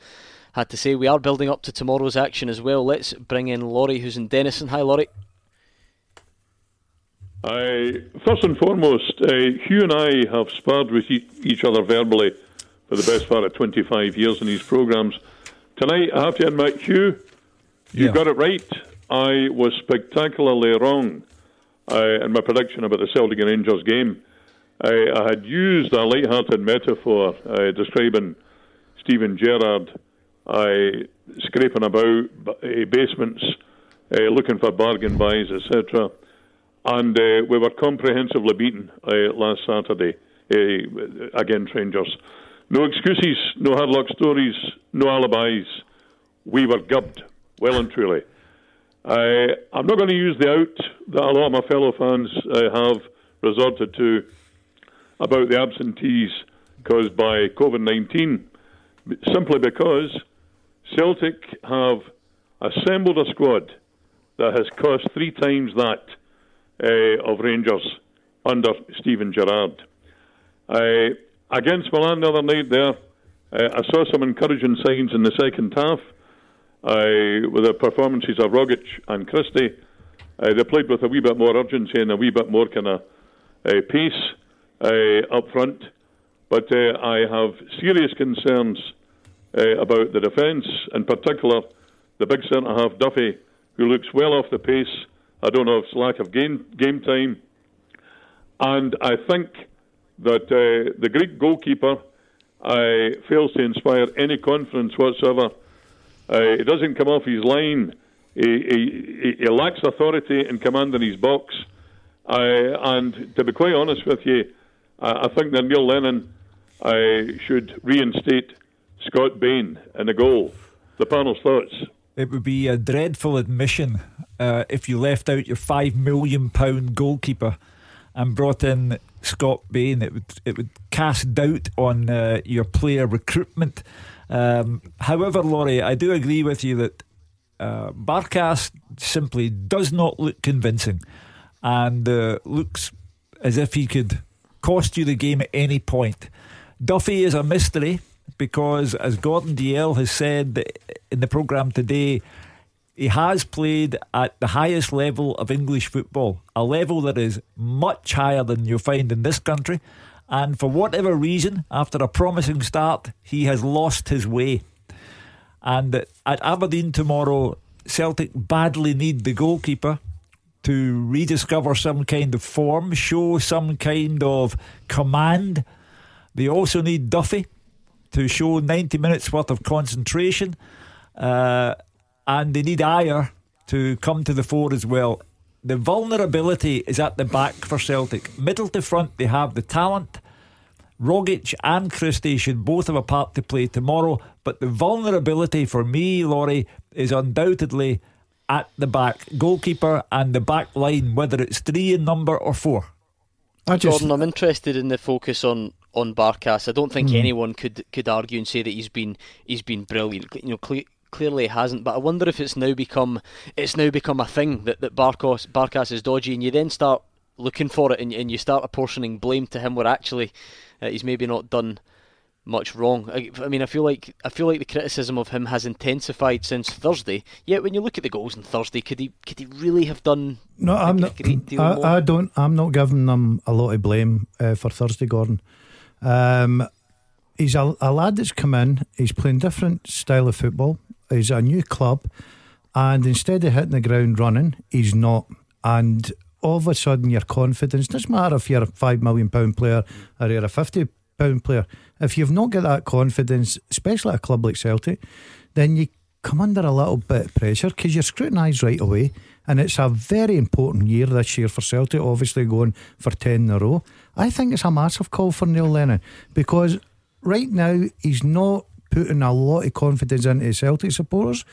had 0.55 0.69
to 0.69 0.77
say. 0.77 0.95
We 0.95 1.07
are 1.07 1.19
building 1.19 1.49
up 1.49 1.61
to 1.63 1.71
tomorrow's 1.71 2.15
action 2.15 2.47
as 2.47 2.61
well. 2.61 2.83
Let's 2.85 3.13
bring 3.13 3.49
in 3.49 3.61
Laurie, 3.61 3.99
who's 3.99 4.15
in 4.15 4.29
Dennistoun. 4.29 4.69
Hi, 4.69 4.81
Laurie. 4.81 5.09
I, 7.43 8.01
first 8.25 8.43
and 8.43 8.57
foremost, 8.57 9.21
uh, 9.21 9.27
Hugh 9.65 9.83
and 9.83 9.91
I 9.93 10.25
have 10.31 10.49
sparred 10.49 10.91
with 10.91 11.11
e- 11.11 11.27
each 11.43 11.63
other 11.65 11.83
verbally 11.83 12.33
for 12.87 12.95
the 12.95 13.03
best 13.03 13.27
part 13.27 13.43
of 13.43 13.53
25 13.53 14.15
years 14.17 14.39
in 14.39 14.47
these 14.47 14.63
programmes. 14.63 15.19
Tonight, 15.75 16.09
I 16.15 16.23
have 16.23 16.35
to 16.37 16.47
admit, 16.47 16.81
Hugh, 16.81 17.19
you 17.91 18.05
yeah. 18.05 18.11
got 18.11 18.27
it 18.27 18.37
right. 18.37 18.67
I 19.09 19.49
was 19.49 19.73
spectacularly 19.83 20.79
wrong 20.79 21.21
uh, 21.91 22.23
in 22.23 22.31
my 22.31 22.41
prediction 22.41 22.85
about 22.85 22.99
the 22.99 23.09
Celtic 23.13 23.39
and 23.39 23.49
Rangers 23.49 23.83
game. 23.83 24.23
I, 24.81 25.07
I 25.15 25.29
had 25.29 25.45
used 25.45 25.91
a 25.91 26.03
light-hearted 26.03 26.61
metaphor 26.61 27.35
uh, 27.45 27.71
describing 27.71 28.35
Steven 29.01 29.37
Gerrard 29.37 29.99
uh, 30.47 31.05
scraping 31.39 31.83
about 31.83 32.25
uh, 32.47 32.85
basements, 32.89 33.43
uh, 34.11 34.23
looking 34.31 34.59
for 34.59 34.71
bargain 34.71 35.17
buys, 35.17 35.47
etc. 35.51 36.09
And 36.85 37.17
uh, 37.19 37.45
we 37.49 37.57
were 37.57 37.71
comprehensively 37.71 38.53
beaten 38.53 38.91
last 39.03 39.61
Saturday 39.65 40.15
against 41.33 41.73
Rangers. 41.73 42.15
No 42.69 42.83
excuses, 42.85 43.37
no 43.57 43.73
hard 43.75 43.89
luck 43.89 44.07
stories, 44.09 44.55
no 44.93 45.07
alibis. 45.07 45.65
We 46.45 46.67
were 46.67 46.79
gubbed, 46.79 47.23
well 47.59 47.79
and 47.79 47.91
truly. 47.91 48.21
I, 49.03 49.47
I'm 49.73 49.85
not 49.85 49.97
going 49.97 50.09
to 50.09 50.15
use 50.15 50.35
the 50.39 50.49
out 50.49 50.77
that 51.09 51.21
a 51.21 51.31
lot 51.31 51.47
of 51.47 51.51
my 51.51 51.61
fellow 51.67 51.91
fans 51.97 52.29
uh, 52.51 52.69
have 52.73 53.01
resorted 53.41 53.93
to 53.95 54.23
about 55.19 55.49
the 55.49 55.59
absentees 55.59 56.31
caused 56.83 57.15
by 57.15 57.47
COVID 57.55 57.81
19, 57.81 58.49
simply 59.33 59.59
because 59.59 60.19
Celtic 60.93 61.41
have 61.63 61.99
assembled 62.61 63.17
a 63.17 63.29
squad 63.31 63.71
that 64.37 64.53
has 64.53 64.67
cost 64.77 65.07
three 65.13 65.31
times 65.31 65.71
that 65.75 66.03
uh, 66.83 67.31
of 67.31 67.39
Rangers 67.39 67.85
under 68.45 68.69
Steven 68.99 69.33
Gerrard. 69.33 69.81
Uh, 70.69 71.15
against 71.51 71.91
Milan 71.91 72.21
the 72.21 72.29
other 72.29 72.41
night, 72.41 72.69
there, 72.69 72.89
uh, 72.89 73.79
I 73.79 73.81
saw 73.91 74.03
some 74.11 74.23
encouraging 74.23 74.75
signs 74.85 75.11
in 75.13 75.23
the 75.23 75.31
second 75.39 75.73
half 75.75 75.99
uh, 76.83 77.49
with 77.51 77.63
the 77.65 77.73
performances 77.79 78.37
of 78.39 78.51
Rogic 78.51 78.83
and 79.07 79.27
Christie. 79.27 79.75
Uh, 80.37 80.53
they 80.53 80.63
played 80.63 80.89
with 80.89 81.01
a 81.03 81.07
wee 81.07 81.21
bit 81.21 81.37
more 81.37 81.55
urgency 81.55 82.01
and 82.01 82.11
a 82.11 82.15
wee 82.15 82.29
bit 82.29 82.51
more 82.51 82.67
kind 82.67 82.87
of 82.87 83.01
uh, 83.65 83.71
pace 83.89 84.11
up 85.31 85.49
front. 85.51 85.81
But 86.49 86.65
I 86.71 87.25
have 87.31 87.55
serious 87.79 88.13
concerns 88.17 88.77
about 89.55 90.11
the 90.13 90.19
defence, 90.19 90.65
in 90.93 91.05
particular 91.05 91.61
the 92.17 92.25
big 92.25 92.41
centre 92.51 92.73
half 92.73 92.97
Duffy, 92.97 93.37
who 93.77 93.87
looks 93.87 94.13
well 94.13 94.33
off 94.33 94.45
the 94.51 94.59
pace. 94.59 95.05
I 95.43 95.49
don't 95.49 95.65
know 95.65 95.79
if 95.79 95.85
it's 95.85 95.93
lack 95.93 96.19
of 96.19 96.31
game 96.31 96.65
game 96.77 97.01
time, 97.01 97.41
and 98.59 98.95
I 99.01 99.15
think 99.29 99.49
that 100.19 100.43
uh, 100.43 100.93
the 100.97 101.09
Greek 101.09 101.37
goalkeeper 101.37 101.97
uh, 102.61 103.09
fails 103.27 103.51
to 103.53 103.63
inspire 103.63 104.07
any 104.17 104.37
confidence 104.37 104.97
whatsoever. 104.97 105.49
Uh, 106.27 106.57
he 106.57 106.63
doesn't 106.63 106.95
come 106.95 107.07
off 107.07 107.23
his 107.25 107.43
line. 107.43 107.93
He, 108.33 108.41
he, 108.41 109.35
he 109.39 109.49
lacks 109.49 109.79
authority 109.83 110.45
and 110.45 110.61
command 110.61 110.95
in 110.95 111.01
his 111.01 111.15
box. 111.15 111.53
Uh, 112.25 112.37
and 112.81 113.35
to 113.35 113.43
be 113.43 113.51
quite 113.51 113.73
honest 113.73 114.05
with 114.05 114.25
you, 114.25 114.51
I, 114.99 115.25
I 115.25 115.27
think 115.27 115.51
that 115.51 115.63
Neil 115.63 115.85
Lennon 115.85 116.33
uh, 116.81 117.37
should 117.45 117.79
reinstate 117.83 118.53
Scott 119.05 119.39
Bain 119.39 119.79
in 119.97 120.07
the 120.07 120.13
goal. 120.13 120.53
The 120.97 121.05
panel's 121.05 121.39
thoughts. 121.41 121.73
It 122.15 122.31
would 122.31 122.43
be 122.43 122.67
a 122.67 122.77
dreadful 122.77 123.37
admission 123.37 123.99
uh, 124.39 124.63
if 124.69 124.87
you 124.87 124.99
left 124.99 125.29
out 125.29 125.47
your 125.47 125.57
five 125.57 125.95
million 125.95 126.49
pound 126.49 126.95
goalkeeper 126.95 127.57
and 128.13 128.35
brought 128.35 128.63
in 128.63 128.97
Scott 129.21 129.61
Bain. 129.69 130.01
It 130.01 130.13
would 130.13 130.25
it 130.45 130.57
would 130.57 130.69
cast 130.91 131.33
doubt 131.33 131.69
on 131.77 132.09
uh, 132.09 132.41
your 132.45 132.63
player 132.63 133.05
recruitment. 133.05 133.83
Um, 134.29 134.81
however, 135.01 135.41
Laurie, 135.41 135.81
I 135.81 135.95
do 135.95 136.13
agree 136.13 136.41
with 136.41 136.63
you 136.63 136.77
that 136.77 137.03
uh, 137.59 137.91
Barkas 137.91 138.71
simply 138.97 139.49
does 139.49 139.91
not 139.91 140.19
look 140.19 140.41
convincing, 140.41 141.01
and 141.61 142.07
uh, 142.07 142.39
looks 142.45 142.91
as 143.41 143.57
if 143.57 143.73
he 143.73 143.87
could 143.87 144.21
cost 144.61 144.97
you 144.97 145.05
the 145.05 145.15
game 145.15 145.41
at 145.41 145.49
any 145.53 145.79
point. 145.79 146.29
Duffy 146.83 147.23
is 147.23 147.33
a 147.33 147.43
mystery 147.43 147.99
because, 148.37 148.95
as 148.95 149.17
Gordon 149.17 149.55
Dalziel 149.55 149.95
has 149.97 150.11
said 150.11 150.63
in 151.11 151.19
the 151.19 151.27
programme 151.27 151.71
today, 151.71 152.21
he 152.95 153.07
has 153.07 153.43
played 153.43 153.97
at 154.13 154.39
the 154.39 154.47
highest 154.47 154.93
level 154.93 155.35
of 155.35 155.51
English 155.51 155.87
football, 155.87 156.41
a 156.55 156.63
level 156.63 157.01
that 157.01 157.17
is 157.17 157.41
much 157.55 158.13
higher 158.13 158.43
than 158.43 158.65
you'll 158.65 158.79
find 158.79 159.11
in 159.11 159.23
this 159.23 159.39
country. 159.39 159.81
And 160.29 160.57
for 160.57 160.69
whatever 160.69 161.13
reason, 161.13 161.65
after 161.69 161.97
a 161.97 162.07
promising 162.07 162.61
start, 162.61 163.11
he 163.21 163.45
has 163.45 163.63
lost 163.63 164.09
his 164.09 164.25
way. 164.25 164.63
And 165.61 166.05
at 166.25 166.43
Aberdeen 166.43 166.91
tomorrow, 166.91 167.57
Celtic 167.85 168.31
badly 168.33 168.93
need 168.93 169.23
the 169.23 169.33
goalkeeper 169.33 169.99
to 170.63 171.07
rediscover 171.07 171.75
some 171.75 172.05
kind 172.05 172.33
of 172.33 172.41
form, 172.41 172.93
show 172.93 173.37
some 173.37 173.77
kind 173.77 174.23
of 174.23 174.57
command. 174.87 175.63
They 176.33 176.47
also 176.47 176.81
need 176.81 177.09
Duffy 177.09 177.45
to 178.15 178.29
show 178.29 178.59
90 178.59 178.97
minutes 178.97 179.31
worth 179.33 179.51
of 179.51 179.61
concentration. 179.63 180.55
Uh, 181.15 181.75
and 182.25 182.53
they 182.53 182.61
need 182.61 182.79
Ajer 182.79 183.31
to 183.67 183.97
come 183.97 184.23
to 184.23 184.33
the 184.33 184.41
fore 184.41 184.73
as 184.73 184.85
well. 184.85 185.21
The 185.65 185.75
vulnerability 185.75 186.77
is 186.87 186.97
at 186.97 187.17
the 187.17 187.25
back 187.25 187.55
for 187.55 187.77
Celtic. 187.77 188.39
Middle 188.39 188.69
to 188.69 188.81
front, 188.81 189.17
they 189.17 189.25
have 189.25 189.53
the 189.53 189.61
talent. 189.61 190.19
Rogic 191.01 191.53
and 191.61 191.91
Christie 191.91 192.37
should 192.37 192.63
both 192.63 192.87
have 192.87 192.95
a 192.95 193.01
part 193.01 193.35
to 193.35 193.41
play 193.41 193.67
tomorrow, 193.67 194.19
but 194.45 194.61
the 194.61 194.67
vulnerability 194.67 195.65
for 195.65 195.83
me, 195.83 196.23
Laurie, 196.23 196.67
is 196.93 197.11
undoubtedly 197.11 197.99
at 198.47 198.69
the 198.77 198.87
back. 198.87 199.25
Goalkeeper 199.37 200.03
and 200.09 200.33
the 200.33 200.39
back 200.39 200.73
line, 200.73 201.15
whether 201.15 201.41
it's 201.41 201.59
three 201.59 201.93
in 201.93 202.05
number 202.05 202.37
or 202.37 202.53
four. 202.53 202.85
I 203.67 203.75
just, 203.75 203.99
Gordon, 203.99 204.11
I'm 204.11 204.21
interested 204.21 204.77
in 204.77 204.87
the 204.87 204.97
focus 204.97 205.43
on 205.43 205.73
on 205.95 206.13
Barkas. 206.13 206.67
I 206.67 206.71
don't 206.71 206.91
think 206.91 207.09
mm. 207.09 207.15
anyone 207.15 207.53
could 207.53 207.85
could 207.91 208.07
argue 208.07 208.37
and 208.37 208.47
say 208.47 208.61
that 208.61 208.69
he's 208.69 208.89
been 208.89 209.17
he's 209.45 209.61
been 209.61 209.83
brilliant. 209.83 210.27
You 210.35 210.49
know, 210.49 210.57
cle- 210.57 210.83
clearly 211.11 211.47
hasn't. 211.47 211.83
But 211.83 211.95
I 211.95 211.97
wonder 211.97 212.27
if 212.27 212.39
it's 212.39 212.55
now 212.55 212.73
become 212.73 213.21
it's 213.55 213.77
now 213.77 213.89
become 213.89 214.19
a 214.19 214.25
thing 214.25 214.65
that 214.65 214.81
that 214.81 214.95
Barkas 214.95 215.47
Barkas 215.47 215.91
is 215.91 216.01
dodgy, 216.01 216.33
and 216.33 216.43
you 216.43 216.51
then 216.51 216.69
start 216.69 217.01
looking 217.37 217.69
for 217.69 217.91
it, 217.91 217.99
and, 217.99 218.13
and 218.13 218.29
you 218.29 218.37
start 218.37 218.63
apportioning 218.63 219.17
blame 219.17 219.47
to 219.47 219.59
him 219.59 219.75
where 219.75 219.87
actually 219.87 220.31
uh, 220.81 220.89
he's 220.89 221.03
maybe 221.03 221.25
not 221.25 221.49
done 221.49 221.79
much 222.45 222.75
wrong. 222.75 223.09
I, 223.11 223.31
I, 223.43 223.47
mean, 223.47 223.61
I 223.61 223.65
feel 223.65 223.83
like 223.83 224.15
I 224.23 224.29
feel 224.29 224.45
like 224.45 224.59
the 224.59 224.65
criticism 224.65 225.17
of 225.17 225.29
him 225.29 225.47
has 225.47 225.65
intensified 225.65 226.45
since 226.45 226.69
Thursday. 226.69 227.23
Yet 227.45 227.63
when 227.63 227.73
you 227.73 227.81
look 227.81 227.97
at 227.97 228.03
the 228.03 228.09
goals 228.09 228.37
on 228.37 228.43
Thursday, 228.43 228.81
could 228.81 228.99
he 228.99 229.13
could 229.25 229.39
he 229.39 229.45
really 229.45 229.85
have 229.85 230.03
done? 230.03 230.37
No, 230.57 230.75
I'm 230.75 230.97
not. 230.97 231.19
I, 231.57 231.97
I, 231.97 231.99
don't. 231.99 232.31
I'm 232.37 232.55
not 232.55 232.71
giving 232.71 233.05
them 233.07 233.41
a 233.45 233.53
lot 233.53 233.71
of 233.71 233.81
blame 233.81 234.27
uh, 234.39 234.55
for 234.55 234.69
Thursday, 234.69 235.05
Gordon. 235.05 235.41
Um, 236.01 236.67
he's 237.37 237.55
a, 237.55 237.75
a 237.81 237.91
lad 237.91 238.17
that's 238.17 238.31
come 238.31 238.53
in. 238.53 238.85
He's 238.97 239.11
playing 239.11 239.39
different 239.39 239.87
style 239.87 240.27
of 240.27 240.35
football. 240.35 240.79
He's 241.09 241.31
a 241.31 241.41
new 241.41 241.63
club, 241.63 242.05
and 242.73 243.05
instead 243.05 243.43
of 243.43 243.53
hitting 243.53 243.69
the 243.71 243.81
ground 243.81 244.19
running, 244.19 244.55
he's 244.69 244.95
not. 244.95 245.27
And 245.63 246.11
all 246.41 246.57
of 246.57 246.67
a 246.67 246.75
sudden, 246.75 247.09
your 247.09 247.21
confidence 247.21 247.87
doesn't 247.87 248.09
matter 248.09 248.35
if 248.35 248.49
you're 248.49 248.63
a 248.63 248.67
five 248.67 249.01
million 249.01 249.29
pound 249.29 249.57
player 249.57 249.83
or 250.19 250.27
you're 250.27 250.45
a 250.45 250.49
fifty 250.49 250.87
pound 251.17 251.43
player. 251.43 251.65
If 251.99 252.17
you've 252.17 252.31
not 252.31 252.49
got 252.49 252.63
that 252.63 252.85
confidence, 252.85 253.57
especially 253.71 254.11
at 254.11 254.15
a 254.15 254.19
club 254.19 254.45
like 254.45 254.57
Celtic, 254.57 255.03
then 255.53 255.75
you 255.75 255.87
come 256.25 256.41
under 256.41 256.61
a 256.61 256.71
little 256.71 256.97
bit 256.97 257.25
of 257.27 257.35
pressure 257.35 257.69
because 257.69 257.95
you're 257.95 258.03
scrutinised 258.03 258.63
right 258.63 258.81
away. 258.81 259.11
And 259.47 259.59
it's 259.59 259.77
a 259.77 259.89
very 259.89 260.37
important 260.37 260.87
year 260.87 261.05
this 261.05 261.37
year 261.37 261.47
for 261.47 261.61
Celtic, 261.61 262.01
obviously 262.01 262.45
going 262.45 262.73
for 262.97 263.11
10 263.11 263.31
in 263.31 263.51
a 263.51 263.59
row. 263.59 263.83
I 264.15 264.29
think 264.29 264.53
it's 264.53 264.65
a 264.65 264.71
massive 264.71 265.11
call 265.11 265.31
for 265.31 265.45
Neil 265.45 265.69
Lennon 265.69 266.01
because 266.33 266.79
right 267.21 267.49
now 267.49 267.83
he's 267.99 268.23
not 268.23 268.65
putting 268.91 269.21
a 269.21 269.33
lot 269.33 269.65
of 269.65 269.73
confidence 269.73 270.25
into 270.25 270.53
Celtic 270.53 270.91
supporters. 270.91 271.43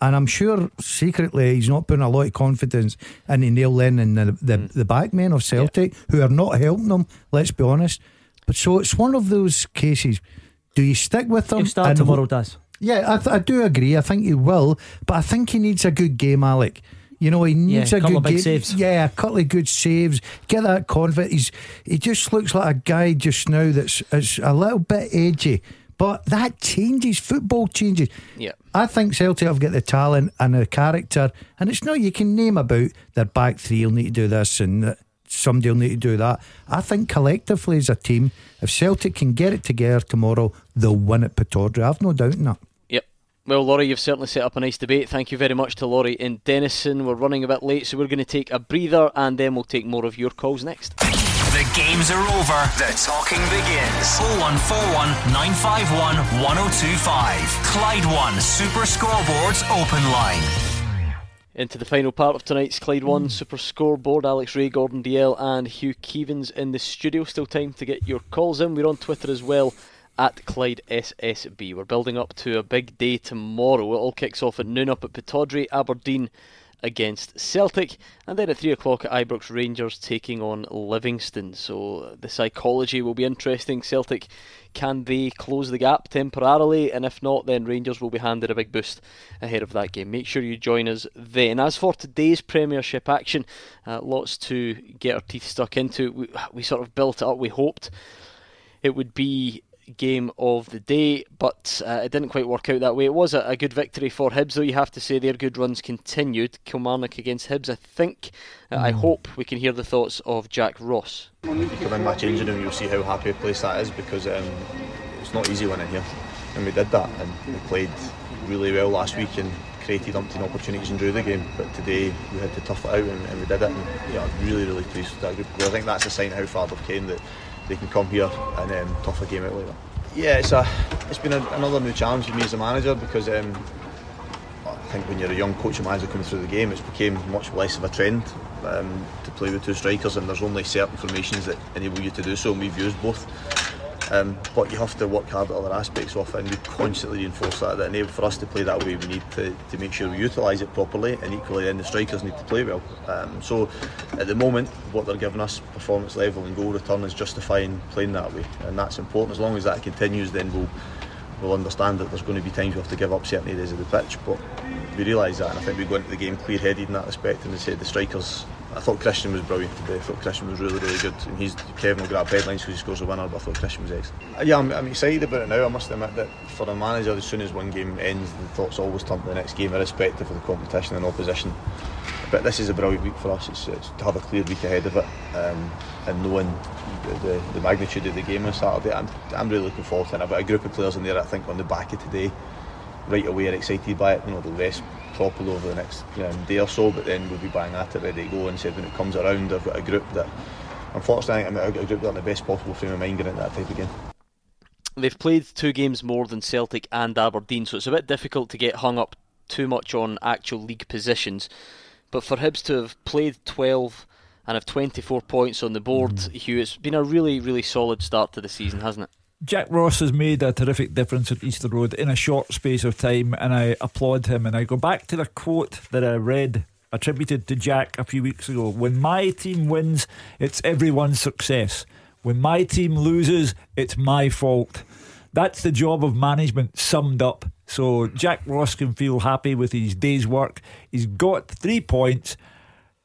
And 0.00 0.16
I'm 0.16 0.26
sure 0.26 0.70
secretly 0.80 1.54
he's 1.54 1.68
not 1.68 1.86
putting 1.86 2.02
a 2.02 2.08
lot 2.08 2.26
of 2.26 2.32
confidence 2.32 2.96
into 3.28 3.50
Neil 3.50 3.70
Lennon 3.70 4.18
and 4.18 4.36
the, 4.36 4.44
the, 4.44 4.58
mm. 4.58 4.72
the 4.72 4.84
back 4.84 5.12
men 5.12 5.32
of 5.32 5.44
Celtic 5.44 5.92
yeah. 5.92 5.98
who 6.10 6.22
are 6.22 6.28
not 6.28 6.60
helping 6.60 6.88
them, 6.88 7.06
let's 7.30 7.52
be 7.52 7.62
honest. 7.64 8.00
But 8.46 8.56
so 8.56 8.80
it's 8.80 8.96
one 8.96 9.14
of 9.14 9.28
those 9.28 9.66
cases. 9.66 10.20
Do 10.74 10.82
you 10.82 10.94
stick 10.94 11.28
with 11.28 11.48
them? 11.48 11.60
If 11.60 11.70
start 11.70 11.96
tomorrow 11.96 12.26
does. 12.26 12.58
Yeah, 12.80 13.14
I, 13.14 13.16
th- 13.18 13.28
I 13.28 13.38
do 13.38 13.62
agree. 13.62 13.96
I 13.96 14.00
think 14.00 14.24
he 14.24 14.34
will. 14.34 14.78
But 15.06 15.14
I 15.14 15.22
think 15.22 15.50
he 15.50 15.60
needs 15.60 15.84
a 15.84 15.92
good 15.92 16.16
game, 16.16 16.42
Alec. 16.42 16.80
You 17.22 17.30
know, 17.30 17.44
he 17.44 17.54
needs 17.54 17.92
yeah, 17.92 17.98
a, 17.98 18.04
a 18.04 18.10
good 18.10 18.24
game. 18.24 18.38
Saves. 18.38 18.74
Yeah, 18.74 19.04
a 19.04 19.08
couple 19.08 19.38
of 19.38 19.46
good 19.46 19.68
saves. 19.68 20.20
Get 20.48 20.64
that 20.64 20.88
confidence. 20.88 21.32
He's 21.32 21.52
he 21.84 21.98
just 21.98 22.32
looks 22.32 22.52
like 22.52 22.76
a 22.76 22.78
guy 22.80 23.12
just 23.12 23.48
now 23.48 23.70
that's, 23.70 24.00
that's 24.10 24.38
a 24.38 24.52
little 24.52 24.80
bit 24.80 25.14
edgy. 25.14 25.62
But 25.98 26.24
that 26.26 26.60
changes. 26.60 27.20
Football 27.20 27.68
changes. 27.68 28.08
Yeah. 28.36 28.52
I 28.74 28.88
think 28.88 29.14
Celtic 29.14 29.46
have 29.46 29.60
got 29.60 29.70
the 29.70 29.80
talent 29.80 30.34
and 30.40 30.54
the 30.54 30.66
character, 30.66 31.30
and 31.60 31.70
it's 31.70 31.84
not 31.84 32.00
you 32.00 32.10
can 32.10 32.34
name 32.34 32.56
about 32.56 32.90
their 33.14 33.24
back 33.24 33.60
three 33.60 33.86
will 33.86 33.92
need 33.92 34.06
to 34.06 34.22
do 34.22 34.26
this 34.26 34.58
and 34.58 34.96
somebody 35.28 35.70
will 35.70 35.76
need 35.76 35.90
to 35.90 35.96
do 35.96 36.16
that. 36.16 36.42
I 36.66 36.80
think 36.80 37.08
collectively 37.08 37.76
as 37.76 37.88
a 37.88 37.94
team, 37.94 38.32
if 38.60 38.68
Celtic 38.68 39.14
can 39.14 39.32
get 39.32 39.52
it 39.52 39.62
together 39.62 40.00
tomorrow, 40.00 40.52
they'll 40.74 40.96
win 40.96 41.22
at 41.22 41.36
Pittodrie. 41.36 41.84
I've 41.84 42.02
no 42.02 42.12
doubt 42.12 42.34
in 42.34 42.44
that. 42.44 42.58
Well, 43.44 43.64
Laurie, 43.64 43.88
you've 43.88 43.98
certainly 43.98 44.28
set 44.28 44.44
up 44.44 44.54
a 44.54 44.60
nice 44.60 44.78
debate. 44.78 45.08
Thank 45.08 45.32
you 45.32 45.38
very 45.38 45.54
much 45.54 45.74
to 45.76 45.86
Laurie 45.86 46.16
and 46.20 46.44
Dennistoun. 46.44 47.04
We're 47.04 47.16
running 47.16 47.42
a 47.42 47.48
bit 47.48 47.64
late, 47.64 47.88
so 47.88 47.98
we're 47.98 48.06
going 48.06 48.20
to 48.20 48.24
take 48.24 48.52
a 48.52 48.60
breather 48.60 49.10
and 49.16 49.36
then 49.36 49.56
we'll 49.56 49.64
take 49.64 49.84
more 49.84 50.06
of 50.06 50.16
your 50.16 50.30
calls 50.30 50.62
next. 50.62 50.96
The 50.96 51.68
games 51.74 52.12
are 52.12 52.22
over. 52.22 52.70
The 52.78 52.94
talking 53.04 53.42
begins. 53.50 54.20
0141 54.38 55.08
951 55.34 56.16
1025. 56.40 57.40
Clyde 57.66 58.06
One 58.14 58.40
Super 58.40 58.86
Scoreboards 58.86 59.68
Open 59.74 60.04
Line. 60.12 60.42
Into 61.56 61.78
the 61.78 61.84
final 61.84 62.12
part 62.12 62.36
of 62.36 62.44
tonight's 62.44 62.78
Clyde 62.78 63.02
One 63.02 63.28
Super 63.28 63.58
Scoreboard. 63.58 64.24
Alex 64.24 64.54
Rae, 64.54 64.68
Gordon 64.68 65.02
Dalziel, 65.02 65.34
and 65.40 65.66
Hugh 65.66 65.96
Keevins 65.96 66.52
in 66.52 66.70
the 66.70 66.78
studio. 66.78 67.24
Still 67.24 67.46
time 67.46 67.72
to 67.72 67.84
get 67.84 68.06
your 68.06 68.20
calls 68.30 68.60
in. 68.60 68.76
We're 68.76 68.86
on 68.86 68.98
Twitter 68.98 69.32
as 69.32 69.42
well 69.42 69.74
at 70.18 70.44
Clyde 70.44 70.80
SSB. 70.90 71.74
We're 71.74 71.84
building 71.84 72.18
up 72.18 72.34
to 72.34 72.58
a 72.58 72.62
big 72.62 72.96
day 72.98 73.18
tomorrow. 73.18 73.92
It 73.92 73.96
all 73.96 74.12
kicks 74.12 74.42
off 74.42 74.60
at 74.60 74.66
noon 74.66 74.88
up 74.88 75.04
at 75.04 75.12
Pittodrie. 75.12 75.66
Aberdeen 75.72 76.30
against 76.82 77.38
Celtic, 77.38 77.96
and 78.26 78.36
then 78.36 78.50
at 78.50 78.58
three 78.58 78.72
o'clock 78.72 79.04
at 79.04 79.12
Ibrox 79.12 79.50
Rangers 79.50 79.98
taking 79.98 80.42
on 80.42 80.66
Livingston. 80.70 81.54
So 81.54 82.16
the 82.20 82.28
psychology 82.28 83.00
will 83.00 83.14
be 83.14 83.24
interesting. 83.24 83.82
Celtic 83.82 84.26
can 84.74 85.04
they 85.04 85.30
close 85.30 85.70
the 85.70 85.78
gap 85.78 86.08
temporarily? 86.08 86.92
And 86.92 87.04
if 87.04 87.22
not, 87.22 87.46
then 87.46 87.64
Rangers 87.64 88.00
will 88.00 88.10
be 88.10 88.18
handed 88.18 88.50
a 88.50 88.54
big 88.54 88.72
boost 88.72 89.00
ahead 89.40 89.62
of 89.62 89.72
that 89.74 89.92
game. 89.92 90.10
Make 90.10 90.26
sure 90.26 90.42
you 90.42 90.56
join 90.56 90.88
us 90.88 91.06
then. 91.14 91.60
As 91.60 91.76
for 91.76 91.92
today's 91.94 92.40
Premiership 92.40 93.08
action, 93.08 93.44
uh, 93.86 94.00
lots 94.00 94.36
to 94.38 94.74
get 94.74 95.14
our 95.14 95.20
teeth 95.20 95.46
stuck 95.46 95.76
into. 95.76 96.10
We, 96.10 96.28
we 96.52 96.62
sort 96.62 96.82
of 96.82 96.94
built 96.94 97.22
it 97.22 97.28
up. 97.28 97.38
We 97.38 97.50
hoped 97.50 97.90
it 98.82 98.94
would 98.94 99.14
be 99.14 99.62
game 99.92 100.30
of 100.38 100.70
the 100.70 100.80
day, 100.80 101.24
but 101.38 101.80
uh, 101.86 102.00
it 102.04 102.12
didn't 102.12 102.30
quite 102.30 102.48
work 102.48 102.68
out 102.68 102.80
that 102.80 102.96
way. 102.96 103.04
It 103.04 103.14
was 103.14 103.34
a, 103.34 103.40
a, 103.40 103.56
good 103.56 103.72
victory 103.72 104.08
for 104.08 104.30
Hibs, 104.30 104.54
though. 104.54 104.62
You 104.62 104.74
have 104.74 104.90
to 104.92 105.00
say 105.00 105.18
their 105.18 105.32
good 105.34 105.56
runs 105.56 105.80
continued. 105.80 106.58
Kilmarnock 106.64 107.18
against 107.18 107.48
Hibs, 107.48 107.68
I 107.68 107.74
think. 107.76 108.30
Uh. 108.70 108.76
I 108.76 108.90
hope 108.90 109.28
we 109.36 109.44
can 109.44 109.58
hear 109.58 109.72
the 109.72 109.84
thoughts 109.84 110.20
of 110.26 110.48
Jack 110.48 110.76
Ross. 110.80 111.30
Come 111.42 111.60
in 111.60 112.04
my 112.04 112.14
changing 112.14 112.46
room, 112.46 112.60
you'll 112.60 112.72
see 112.72 112.88
how 112.88 113.02
happy 113.02 113.30
a 113.30 113.34
place 113.34 113.62
that 113.62 113.80
is 113.80 113.90
because 113.90 114.26
um, 114.26 114.44
it's 115.20 115.34
not 115.34 115.48
easy 115.48 115.66
winning 115.66 115.88
here, 115.88 116.04
and 116.56 116.64
we 116.64 116.72
did 116.72 116.90
that, 116.90 117.08
and 117.20 117.32
we 117.46 117.58
played 117.68 117.90
really 118.46 118.72
well 118.72 118.88
last 118.88 119.16
week 119.16 119.36
and 119.38 119.50
created 119.84 120.14
umpteen 120.14 120.42
opportunities 120.42 120.90
and 120.90 120.98
drew 120.98 121.12
the 121.12 121.22
game. 121.22 121.44
But 121.56 121.72
today 121.74 122.12
we 122.32 122.38
had 122.38 122.52
to 122.54 122.60
tough 122.62 122.84
it 122.84 122.90
out 122.90 122.98
and, 122.98 123.26
and 123.26 123.40
we 123.40 123.46
did 123.46 123.62
it. 123.62 123.70
And 123.70 123.86
yeah, 124.12 124.24
I'm 124.24 124.46
really, 124.46 124.64
really 124.64 124.84
pleased 124.84 125.10
with 125.10 125.20
that 125.22 125.34
group. 125.34 125.46
I 125.58 125.70
think 125.70 125.84
that's 125.84 126.06
a 126.06 126.10
sign 126.10 126.30
how 126.30 126.46
far 126.46 126.66
they've 126.66 126.86
came 126.86 127.06
that 127.08 127.20
they 127.68 127.76
can 127.76 127.88
come 127.88 128.08
here 128.08 128.30
and 128.58 128.72
um, 128.72 128.96
tough 129.02 129.22
a 129.22 129.26
game 129.26 129.44
out 129.44 129.54
later. 129.54 129.74
Yeah, 130.14 130.38
it's 130.38 130.52
a 130.52 130.66
it's 131.08 131.18
been 131.18 131.32
a, 131.32 131.48
another 131.52 131.80
new 131.80 131.92
challenge 131.92 132.26
for 132.26 132.36
me 132.36 132.42
as 132.42 132.52
a 132.52 132.58
manager 132.58 132.94
because 132.94 133.28
um, 133.28 133.56
I 134.66 134.74
think 134.94 135.08
when 135.08 135.18
you're 135.18 135.30
a 135.30 135.34
young 135.34 135.54
coach 135.54 135.78
and 135.78 135.86
manager 135.86 136.06
coming 136.06 136.24
through 136.24 136.42
the 136.42 136.48
game, 136.48 136.70
it's 136.70 136.82
became 136.82 137.14
much 137.30 137.50
less 137.54 137.76
of 137.78 137.84
a 137.84 137.88
trend 137.88 138.22
um, 138.64 139.04
to 139.24 139.30
play 139.32 139.50
with 139.50 139.64
two 139.64 139.74
strikers, 139.74 140.16
and 140.16 140.28
there's 140.28 140.42
only 140.42 140.64
certain 140.64 140.96
formations 140.96 141.46
that 141.46 141.56
enable 141.76 142.00
you 142.00 142.10
to 142.10 142.22
do 142.22 142.36
so, 142.36 142.52
and 142.52 142.60
we've 142.60 142.76
used 142.78 143.00
both. 143.00 143.26
Um, 144.10 144.36
but 144.54 144.70
you 144.70 144.78
have 144.78 144.96
to 144.98 145.08
work 145.08 145.28
hard 145.28 145.50
at 145.50 145.56
other 145.56 145.72
aspects 145.72 146.16
of 146.16 146.28
it, 146.34 146.40
and 146.40 146.50
we 146.50 146.56
constantly 146.56 147.18
reinforce 147.18 147.60
that. 147.60 147.78
That 147.78 147.88
enable 147.88 148.10
for 148.10 148.24
us 148.24 148.36
to 148.38 148.46
play 148.46 148.62
that 148.62 148.84
way, 148.84 148.96
we 148.96 149.06
need 149.06 149.22
to, 149.32 149.54
to 149.70 149.78
make 149.78 149.92
sure 149.92 150.10
we 150.10 150.18
utilise 150.18 150.60
it 150.60 150.72
properly, 150.74 151.18
and 151.22 151.32
equally, 151.32 151.64
then 151.64 151.78
the 151.78 151.84
strikers 151.84 152.22
need 152.22 152.36
to 152.36 152.44
play 152.44 152.64
well. 152.64 152.82
Um, 153.06 153.40
so, 153.40 153.68
at 154.18 154.26
the 154.26 154.34
moment, 154.34 154.68
what 154.92 155.06
they're 155.06 155.16
giving 155.16 155.40
us, 155.40 155.60
performance 155.72 156.16
level 156.16 156.44
and 156.44 156.54
goal 156.54 156.72
return, 156.72 157.04
is 157.04 157.14
justifying 157.14 157.80
playing 157.90 158.12
that 158.12 158.32
way, 158.32 158.44
and 158.66 158.78
that's 158.78 158.98
important. 158.98 159.32
As 159.32 159.40
long 159.40 159.56
as 159.56 159.64
that 159.64 159.82
continues, 159.82 160.32
then 160.32 160.52
we'll 160.52 160.68
we'll 161.40 161.54
understand 161.54 161.98
that 161.98 162.08
there's 162.10 162.22
going 162.22 162.38
to 162.38 162.42
be 162.42 162.50
times 162.50 162.74
we 162.74 162.80
have 162.80 162.90
to 162.90 162.96
give 162.96 163.12
up 163.12 163.26
certain 163.26 163.48
areas 163.48 163.72
of 163.72 163.78
the 163.78 163.84
pitch, 163.84 164.16
but 164.24 164.38
we 164.96 165.04
realise 165.04 165.38
that, 165.38 165.50
and 165.50 165.58
I 165.58 165.62
think 165.62 165.78
we 165.78 165.84
go 165.84 165.96
into 165.96 166.10
the 166.10 166.16
game 166.16 166.36
clear-headed 166.36 166.86
in 166.86 166.92
that 166.92 167.06
respect. 167.06 167.44
And 167.44 167.52
they 167.52 167.58
said 167.58 167.78
the 167.78 167.84
strikers 167.84 168.44
I 168.74 168.80
thought 168.80 169.00
Christian 169.00 169.32
was 169.32 169.42
brilliant 169.42 169.76
today. 169.78 169.96
I 169.96 169.98
thought 169.98 170.20
Christian 170.20 170.50
was 170.50 170.58
really, 170.58 170.78
really 170.78 170.98
good. 170.98 171.14
And 171.26 171.36
he's 171.36 171.54
Kevin 171.76 172.02
will 172.02 172.08
grab 172.08 172.26
headlines 172.28 172.62
because 172.62 172.74
he 172.76 172.80
scores 172.80 173.02
a 173.02 173.06
winner, 173.06 173.28
but 173.28 173.36
I 173.36 173.38
thought 173.40 173.58
Christian 173.58 173.82
was 173.82 173.92
excellent. 173.92 174.22
Uh, 174.38 174.42
yeah, 174.42 174.58
I'm, 174.58 174.72
I'm, 174.72 174.86
excited 174.86 175.22
about 175.22 175.42
it 175.42 175.48
now. 175.50 175.64
I 175.64 175.68
must 175.68 175.90
admit 175.90 176.14
that 176.16 176.28
for 176.48 176.68
a 176.70 176.74
manager, 176.74 177.12
as 177.12 177.24
soon 177.24 177.42
as 177.42 177.52
one 177.52 177.70
game 177.70 177.98
ends, 177.98 178.32
the 178.32 178.48
thoughts 178.48 178.78
always 178.78 179.02
turn 179.02 179.20
to 179.20 179.28
the 179.28 179.34
next 179.34 179.58
game, 179.58 179.74
irrespective 179.74 180.30
of 180.30 180.34
the 180.34 180.42
competition 180.42 180.96
and 180.96 181.04
opposition. 181.04 181.52
But 182.30 182.44
this 182.44 182.60
is 182.60 182.70
a 182.70 182.74
brilliant 182.74 183.04
week 183.04 183.16
for 183.16 183.30
us. 183.32 183.50
It's, 183.50 183.68
it's 183.68 183.90
to 183.90 184.04
have 184.04 184.16
a 184.16 184.20
clear 184.20 184.42
week 184.44 184.64
ahead 184.64 184.86
of 184.86 184.96
it, 184.96 185.04
um, 185.36 185.70
and 186.06 186.22
knowing 186.22 186.50
the, 187.22 187.42
the, 187.52 187.60
magnitude 187.60 188.06
of 188.06 188.14
the 188.14 188.22
game 188.22 188.46
on 188.46 188.54
Saturday, 188.54 188.94
I'm, 188.94 189.06
I'm 189.36 189.50
really 189.50 189.64
looking 189.64 189.84
forward 189.84 190.08
to 190.08 190.16
it. 190.16 190.22
I've 190.22 190.30
got 190.30 190.40
a 190.40 190.44
group 190.44 190.64
of 190.64 190.72
players 190.72 190.96
in 190.96 191.02
there. 191.02 191.18
I 191.18 191.24
think 191.24 191.46
on 191.48 191.58
the 191.58 191.64
back 191.64 191.92
of 191.92 192.02
today, 192.02 192.32
right 193.08 193.26
away 193.26 193.48
are 193.48 193.54
excited 193.54 193.98
by 193.98 194.14
it. 194.14 194.22
You 194.26 194.32
know, 194.32 194.40
the 194.40 194.50
rest 194.52 194.82
properly 195.30 195.52
over 195.52 195.68
the 195.68 195.74
next 195.76 196.04
um, 196.16 196.44
day 196.46 196.58
or 196.58 196.66
so, 196.66 196.90
but 196.90 197.04
then 197.04 197.28
we'll 197.30 197.38
be 197.38 197.46
buying 197.48 197.72
at 197.74 197.94
it 197.94 198.02
ready 198.02 198.24
to 198.24 198.30
go. 198.30 198.48
And 198.48 198.58
said 198.58 198.74
when 198.74 198.84
it 198.84 198.92
comes 198.94 199.14
around, 199.14 199.52
I've 199.52 199.64
got 199.64 199.76
a 199.76 199.82
group 199.82 200.04
that, 200.14 200.28
unfortunately, 200.94 201.44
I've 201.44 201.74
got 201.74 201.84
a 201.84 201.86
group 201.86 202.00
that 202.00 202.06
are 202.06 202.10
in 202.10 202.14
the 202.16 202.22
best 202.22 202.44
possible 202.44 202.74
frame 202.74 202.92
of 202.92 202.98
mind 202.98 203.18
getting 203.18 203.36
that 203.36 203.52
type 203.52 203.70
of 203.70 203.76
game. 203.76 203.88
They've 204.96 205.18
played 205.18 205.46
two 205.46 205.72
games 205.72 206.02
more 206.02 206.26
than 206.26 206.42
Celtic 206.42 206.88
and 206.90 207.16
Aberdeen, 207.16 207.66
so 207.66 207.76
it's 207.76 207.86
a 207.86 207.92
bit 207.92 208.06
difficult 208.06 208.50
to 208.50 208.58
get 208.58 208.76
hung 208.76 208.98
up 208.98 209.14
too 209.48 209.68
much 209.68 209.94
on 209.94 210.18
actual 210.22 210.60
league 210.60 210.88
positions. 210.88 211.48
But 212.10 212.24
for 212.24 212.38
Hibs 212.38 212.62
to 212.64 212.82
have 212.82 213.02
played 213.04 213.38
12 213.44 214.06
and 214.46 214.56
have 214.56 214.66
24 214.66 215.22
points 215.22 215.62
on 215.62 215.72
the 215.72 215.80
board, 215.80 216.16
mm. 216.16 216.32
Hugh, 216.32 216.58
it's 216.58 216.76
been 216.76 216.94
a 216.94 217.02
really, 217.02 217.38
really 217.38 217.62
solid 217.62 218.02
start 218.02 218.32
to 218.32 218.40
the 218.40 218.48
season, 218.48 218.80
hasn't 218.80 219.04
it? 219.04 219.21
Jack 219.44 219.66
Ross 219.70 219.98
has 219.98 220.12
made 220.12 220.40
a 220.42 220.52
terrific 220.52 220.94
difference 220.94 221.32
at 221.32 221.42
Easter 221.42 221.66
Road 221.66 221.94
in 221.94 222.08
a 222.08 222.14
short 222.14 222.52
space 222.52 222.84
of 222.84 222.96
time, 222.96 223.34
and 223.38 223.52
I 223.52 223.74
applaud 223.80 224.26
him. 224.26 224.46
And 224.46 224.56
I 224.56 224.62
go 224.62 224.76
back 224.76 225.08
to 225.08 225.16
the 225.16 225.26
quote 225.26 225.80
that 225.90 226.04
I 226.04 226.14
read 226.14 226.64
attributed 226.92 227.48
to 227.48 227.56
Jack 227.56 227.98
a 227.98 228.04
few 228.04 228.22
weeks 228.22 228.48
ago 228.48 228.68
When 228.68 229.00
my 229.00 229.30
team 229.30 229.68
wins, 229.68 230.06
it's 230.38 230.60
everyone's 230.62 231.20
success. 231.20 231.86
When 232.22 232.40
my 232.40 232.62
team 232.62 232.94
loses, 232.94 233.56
it's 233.76 233.96
my 233.96 234.28
fault. 234.28 234.84
That's 235.32 235.62
the 235.62 235.72
job 235.72 236.04
of 236.04 236.14
management 236.14 236.78
summed 236.78 237.20
up. 237.20 237.46
So 237.66 238.06
Jack 238.06 238.42
Ross 238.46 238.76
can 238.76 238.92
feel 238.92 239.20
happy 239.20 239.56
with 239.56 239.72
his 239.72 239.96
day's 239.96 240.26
work. 240.26 240.60
He's 240.88 241.06
got 241.06 241.48
three 241.48 241.80
points. 241.80 242.36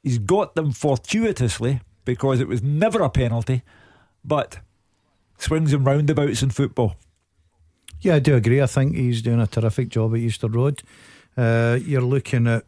He's 0.03 0.19
got 0.19 0.53
them 0.53 0.72
fortuitously 0.72 1.81
because 2.05 2.39
it 2.39 2.47
was 2.47 2.61
never 2.61 3.01
a 3.01 3.09
penalty. 3.09 3.64
But 4.23 4.59
swings 5.38 5.73
and 5.73 5.85
roundabouts 5.85 6.43
in 6.43 6.49
football. 6.49 6.95
Yeah, 8.01 8.15
I 8.15 8.19
do 8.19 8.35
agree. 8.35 8.61
I 8.61 8.68
think 8.68 8.95
he's 8.95 9.22
doing 9.22 9.41
a 9.41 9.47
terrific 9.47 9.89
job 9.89 10.14
at 10.14 10.19
Easter 10.19 10.47
Road. 10.47 10.84
Uh, 11.35 11.80
you're 11.84 12.01
looking 12.01 12.47
at 12.47 12.65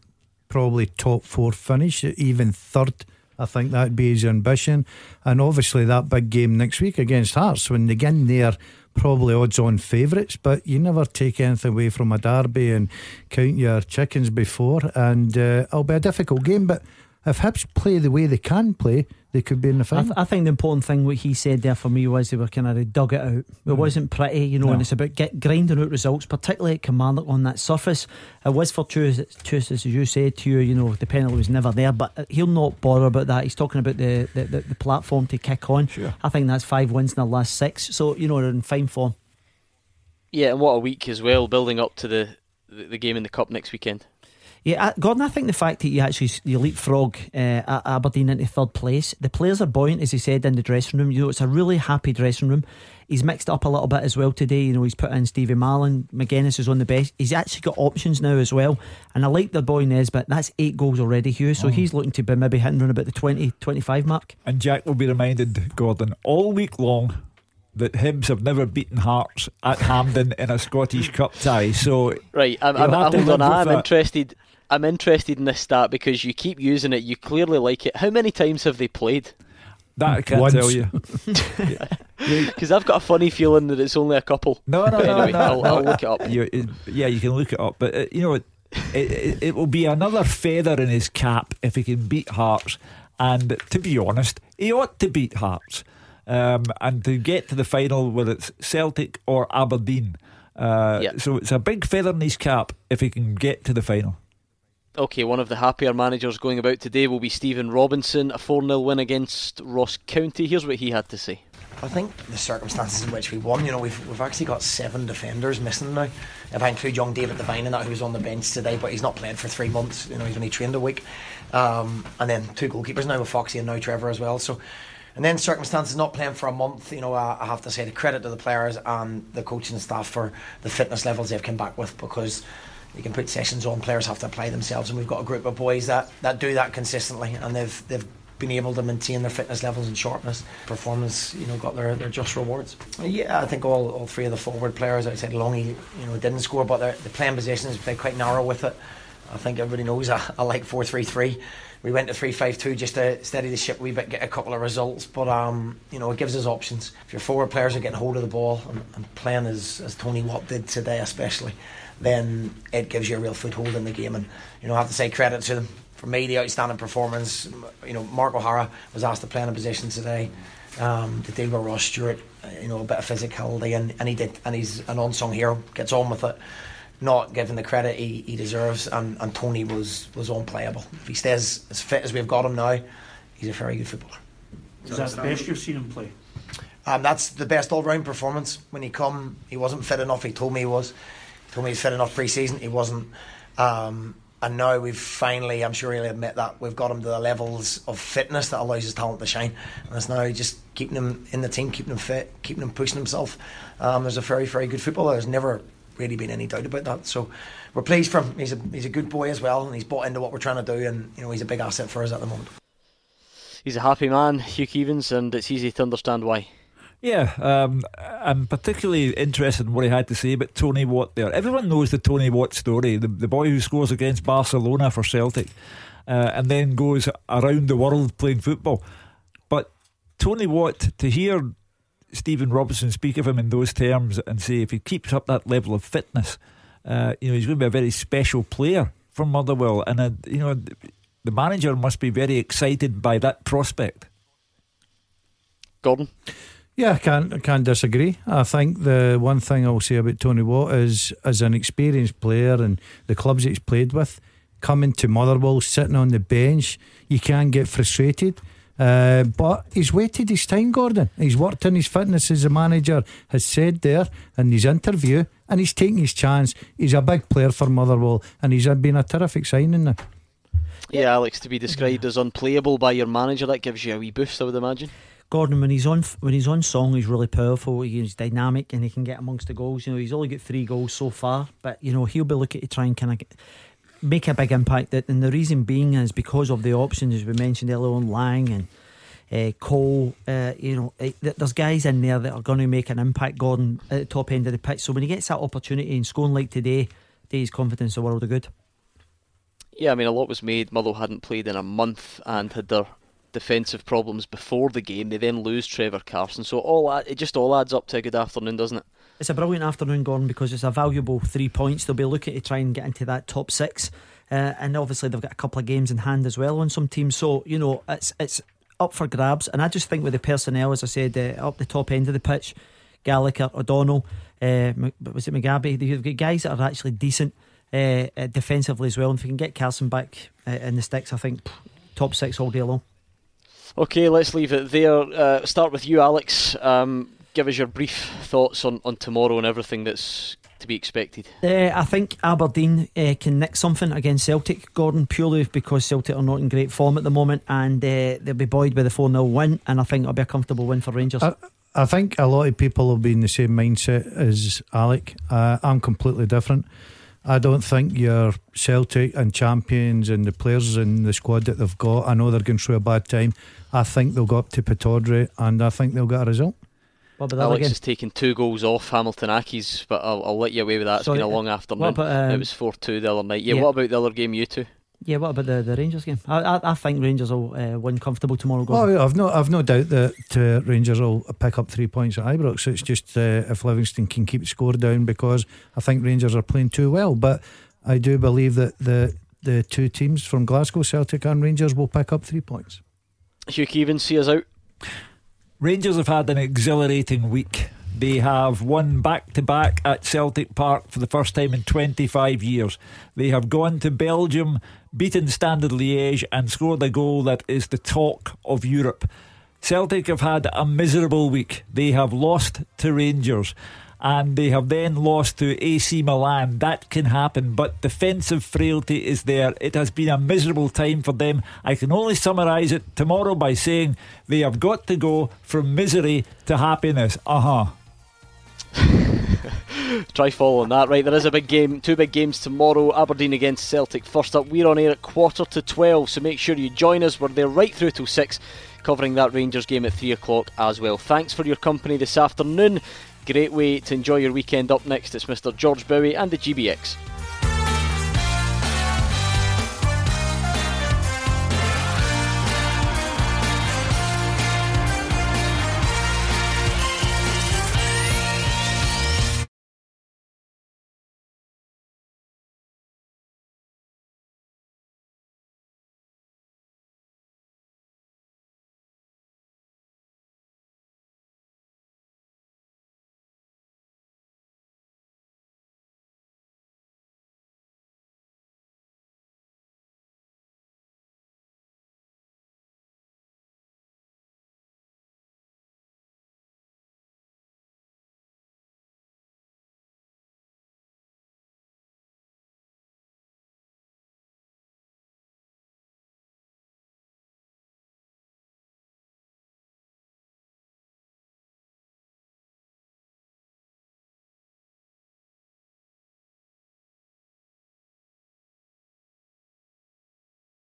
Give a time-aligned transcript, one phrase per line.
[0.48, 3.06] probably top four finish, even third.
[3.38, 4.86] I think that'd be his ambition.
[5.24, 8.58] And obviously, that big game next week against Hearts, when they get in there,
[8.96, 12.90] probably odds on favourites, but you never take anything away from a derby and
[13.30, 14.82] count your chickens before.
[14.94, 16.82] And uh, it'll be a difficult game, but
[17.26, 20.06] if Hibs play the way they can play, they could be in the final.
[20.06, 22.38] I, th- I, think the important thing what he said there for me was they
[22.38, 23.34] were kind of dug it out.
[23.34, 23.76] It mm.
[23.76, 24.74] wasn't pretty, you know, no.
[24.74, 28.08] and it's about get, grinding out results, particularly at Kilmarnock on that surface.
[28.46, 31.72] It was for fortuitous, as you said to you, you know, the penalty was never
[31.72, 33.44] there, but he'll not bother about that.
[33.44, 35.88] He's talking about the, the, the, the platform to kick on.
[35.88, 36.14] Sure.
[36.24, 38.88] I think that's five wins in the last six, so, you know, they're in fine
[38.88, 39.16] form.
[40.32, 42.38] Yeah, and what a week as well, building up to the,
[42.70, 44.06] the, the game in the Cup next weekend.
[44.64, 48.73] Yeah, Gordon, I think the fact that you actually you leapfrog uh, Aberdeen into third
[48.73, 51.11] place, the players are buoyant, as he said in the dressing room.
[51.11, 52.65] You know, it's a really happy dressing room.
[53.07, 54.61] He's mixed up a little bit as well today.
[54.61, 56.03] You know, he's put in Stevie Mallan.
[56.14, 57.14] Magennis is on the best.
[57.18, 58.77] He's actually got options now as well.
[59.15, 60.26] And I like the boy Nisbet.
[60.27, 61.56] That's eight goals already, Hugh.
[61.56, 61.72] So oh.
[61.72, 64.36] he's looking to be maybe hitting around about the 20, 25 mark.
[64.45, 67.18] And Jack will be reminded, Gordon, all week long
[67.76, 71.72] that Hibs have never beaten Hearts at Hampden in a Scottish Cup tie.
[71.72, 73.41] So right, I'm, I'm, hold on.
[73.41, 74.36] I'm interested.
[74.70, 77.04] I'm interested in this stat because you keep using it.
[77.04, 77.96] You clearly like it.
[77.96, 79.32] How many times have they played?
[79.98, 80.54] That I can't Once.
[80.54, 80.88] tell you.
[82.20, 84.62] Because I've got a funny feeling that it's only a couple.
[84.68, 85.78] No, no, no, anyway, no, I'll, no.
[85.78, 86.30] I'll look it up.
[86.30, 86.50] You,
[86.86, 87.76] yeah, you can look it up.
[87.80, 88.44] But uh, you know, it,
[88.94, 92.78] it, it will be another feather in his cap if he can beat Hearts.
[93.20, 95.86] And to be honest, he ought to beat Hearts.
[96.28, 100.16] Um, and to get to the final, whether it's Celtic or Aberdeen.
[100.56, 101.12] Uh, yeah.
[101.18, 104.18] So it's a big feather in his cap if he can get to the final.
[105.00, 108.32] Okay, one of the happier managers going about today will be Stephen Robinson.
[108.32, 110.46] A 4 0 win against Ross County.
[110.46, 111.40] Here's what he had to say.
[111.82, 115.06] I think the circumstances in which we won, you know, we've, we've actually got seven
[115.06, 116.10] defenders missing now.
[116.52, 119.02] If I include young David Devine in that, who's on the bench today, but he's
[119.02, 121.06] not played for three months, you know, he's only trained a week.
[121.54, 124.38] Um, and then two goalkeepers now with Foxy and now Trevor as well.
[124.38, 124.60] So,
[125.16, 127.86] and then circumstances not playing for a month, you know, I, I have to say
[127.86, 131.56] the credit to the players and the coaching staff for the fitness levels they've come
[131.56, 132.44] back with because
[133.00, 133.80] you can put sessions on.
[133.80, 136.54] Players have to apply themselves, and we've got a group of boys that, that do
[136.56, 138.06] that consistently, and they've they've
[138.40, 140.44] been able to maintain their fitness levels and sharpness.
[140.66, 142.76] Performance, you know, got their, their just rewards.
[143.02, 146.18] Yeah, I think all, all three of the forward players I said Longy, you know,
[146.18, 148.76] didn't score, but the playing positions played quite narrow with it.
[149.34, 151.42] I think everybody knows I, I like four three three.
[151.84, 154.24] We went to three five two just to steady the ship a wee bit, get
[154.24, 155.06] a couple of results.
[155.06, 156.92] But um, you know, it gives us options.
[157.06, 159.96] If your forward players are getting hold of the ball and, and playing as, as
[159.96, 161.54] Tony Watt did today, especially,
[162.02, 164.16] then it gives you a real foothold in the game.
[164.16, 164.26] And
[164.62, 167.48] you know, I have to say credit to them for me, the outstanding performance.
[167.86, 170.30] You know, Mark O'Hara was asked to play in a position today
[170.80, 172.20] um, to deal with Ross Stewart.
[172.62, 175.62] You know, a bit of physicality, and, and he did, and he's an unsung hero.
[175.74, 176.38] Gets on with it
[177.02, 180.84] not given the credit he, he deserves, and, and Tony was, was unplayable.
[180.94, 182.80] If he stays as fit as we've got him now,
[183.36, 184.18] he's a very good footballer.
[184.86, 186.12] Is that the best you've seen him play?
[186.86, 188.60] Um, that's the best all round performance.
[188.72, 190.24] When he come, he wasn't fit enough.
[190.24, 190.94] He told me he was.
[191.52, 192.60] Told me he's fit enough pre season.
[192.60, 193.08] He wasn't.
[193.58, 197.20] Um, and now we've finally, I'm sure he'll admit that, we've got him to the
[197.20, 199.54] levels of fitness that allows his talent to shine.
[199.88, 202.98] And it's now just keeping him in the team, keeping him fit, keeping him pushing
[202.98, 203.38] himself.
[203.82, 205.14] Um, there's a very, very good footballer.
[205.14, 205.62] There's never
[205.98, 207.06] really been any doubt about that.
[207.06, 207.30] So
[207.74, 208.40] we're pleased for him.
[208.40, 210.64] He's a he's a good boy as well, and he's bought into what we're trying
[210.64, 212.48] to do, and you know he's a big asset for us at the moment.
[213.64, 216.48] He's a happy man, Hugh Keevins, and it's easy to understand why.
[217.02, 221.32] Yeah, um, I'm particularly interested in what he had to say about Tony Watt there.
[221.32, 225.48] Everyone knows the Tony Watt story, the, the boy who scores against Barcelona for Celtic
[226.10, 228.84] uh, and then goes around the world playing football.
[229.48, 229.72] But
[230.18, 231.54] Tony Watt, to hear
[232.12, 235.48] Stephen Robinson speak of him in those terms and say if he keeps up that
[235.48, 236.38] level of fitness,
[236.84, 239.84] uh, you know, he's going to be a very special player for Motherwell.
[239.88, 240.62] And, uh, you know,
[241.24, 244.08] the manager must be very excited by that prospect.
[245.82, 246.10] Gordon?
[246.80, 248.19] Yeah, I can't, I can't disagree.
[248.26, 252.53] I think the one thing I'll say about Tony Watt is, as an experienced player
[252.53, 254.22] and the clubs he's played with,
[254.61, 256.80] coming to Motherwell, sitting on the bench,
[257.10, 258.39] you can get frustrated.
[258.80, 261.10] Uh, but he's waited his time, Gordon.
[261.18, 264.07] He's worked on his fitness, as the manager has said there
[264.38, 266.56] in his interview, and he's taking his chance.
[266.77, 269.95] He's a big player for Motherwell, and he's been a terrific signing now.
[270.89, 274.11] Yeah, Alex, to be described as unplayable by your manager, that gives you a wee
[274.11, 274.89] boost, I would imagine.
[275.30, 277.81] Gordon, when he's on when he's on song, he's really powerful.
[277.81, 279.85] He's dynamic and he can get amongst the goals.
[279.85, 282.61] You know, he's only got three goals so far, but you know he'll be looking
[282.61, 283.27] to try and kind of
[284.01, 284.89] make a big impact.
[284.89, 288.10] That and the reason being is because of the options as we mentioned earlier on,
[288.10, 288.68] Lang and
[289.31, 290.15] uh, Cole.
[290.27, 293.38] Uh, you know, uh, there's guys in there that are going to make an impact.
[293.38, 294.81] Gordon at the top end of the pitch.
[294.81, 296.89] So when he gets that opportunity and scoring like today,
[297.30, 298.47] his confidence the world of good.
[299.77, 300.72] Yeah, I mean, a lot was made.
[300.72, 302.88] Motherwell hadn't played in a month and had their
[303.31, 305.10] defensive problems before the game.
[305.10, 308.15] They then lose Trevor Carson, so all it just all adds up to a good
[308.15, 308.85] afternoon, doesn't it?
[309.19, 311.85] It's a brilliant afternoon, Gordon, because it's a valuable three points.
[311.85, 313.91] They'll be looking to try and get into that top six,
[314.31, 316.88] uh, and obviously they've got a couple of games in hand as well on some
[316.88, 317.15] teams.
[317.15, 318.41] So you know it's it's
[318.80, 321.57] up for grabs, and I just think with the personnel, as I said, uh, up
[321.57, 322.56] the top end of the pitch,
[323.03, 324.06] Gallagher, O'Donnell,
[324.41, 324.73] uh,
[325.14, 325.77] was it Mugabi?
[325.77, 327.34] They've got guys that are actually decent.
[327.72, 330.81] Uh, uh, defensively as well, and if we can get Carson back uh, in the
[330.81, 331.47] sticks, I think
[331.93, 332.81] top six all day long.
[333.80, 334.99] Okay, let's leave it there.
[334.99, 336.53] Uh, start with you, Alex.
[336.60, 341.30] Um, give us your brief thoughts on, on tomorrow and everything that's to be expected.
[341.41, 346.22] Uh, I think Aberdeen uh, can nick something against Celtic, Gordon, purely because Celtic are
[346.22, 349.10] not in great form at the moment and uh, they'll be buoyed by the 4
[349.10, 351.23] 0 win, and I think it'll be a comfortable win for Rangers.
[351.23, 351.35] I,
[351.73, 355.15] I think a lot of people will be in the same mindset as Alec.
[355.30, 356.65] Uh, I'm completely different.
[357.26, 361.78] I don't think your Celtic and champions and the players in the squad that they've
[361.78, 363.34] got, I know they're going through a bad time.
[363.74, 366.56] I think they'll go up to Pittodrie and I think they'll get a result.
[367.18, 370.64] What about Alex has taken two goals off Hamilton Accies, but I'll, I'll let you
[370.64, 370.98] away with that.
[370.98, 371.90] It's Sorry, been a long afternoon.
[371.90, 373.41] About, um, it was 4 2 the other night.
[373.41, 374.66] Yeah, yeah, what about the other game, you two?
[375.06, 376.20] Yeah, what about the, the Rangers game?
[376.28, 378.66] I, I, I think Rangers will uh, win comfortable tomorrow.
[378.68, 382.18] Oh, yeah, I've no I've no doubt that uh, Rangers will pick up three points
[382.18, 382.68] at Ibrox.
[382.68, 385.46] It's just uh, if Livingston can keep the score down because
[385.78, 387.16] I think Rangers are playing too well.
[387.16, 387.42] But
[387.86, 392.12] I do believe that the the two teams from Glasgow, Celtic and Rangers, will pick
[392.12, 392.82] up three points.
[393.48, 394.44] Hugh Keevins, see us out.
[395.62, 397.70] Rangers have had an exhilarating week.
[397.98, 402.41] They have won back to back at Celtic Park for the first time in 25
[402.41, 402.78] years.
[403.16, 404.60] They have gone to Belgium,
[404.95, 409.10] beaten Standard Liège, and scored a goal that is the talk of Europe.
[409.61, 411.64] Celtic have had a miserable week.
[411.74, 413.53] They have lost to Rangers
[414.02, 416.60] and they have then lost to AC Milan.
[416.60, 419.53] That can happen, but defensive frailty is there.
[419.60, 421.41] It has been a miserable time for them.
[421.64, 423.98] I can only summarise it tomorrow by saying
[424.28, 427.18] they have got to go from misery to happiness.
[427.26, 427.66] Uh huh.
[430.14, 430.90] Try following that.
[430.90, 432.96] Right, there is a big game, two big games tomorrow.
[432.96, 434.06] Aberdeen against Celtic.
[434.06, 437.20] First up, we're on air at quarter to 12, so make sure you join us.
[437.20, 438.40] We're there right through till 6,
[438.84, 440.98] covering that Rangers game at 3 o'clock as well.
[440.98, 442.82] Thanks for your company this afternoon.
[443.26, 444.72] Great way to enjoy your weekend.
[444.72, 445.56] Up next, it's Mr.
[445.56, 447.19] George Bowie and the GBX.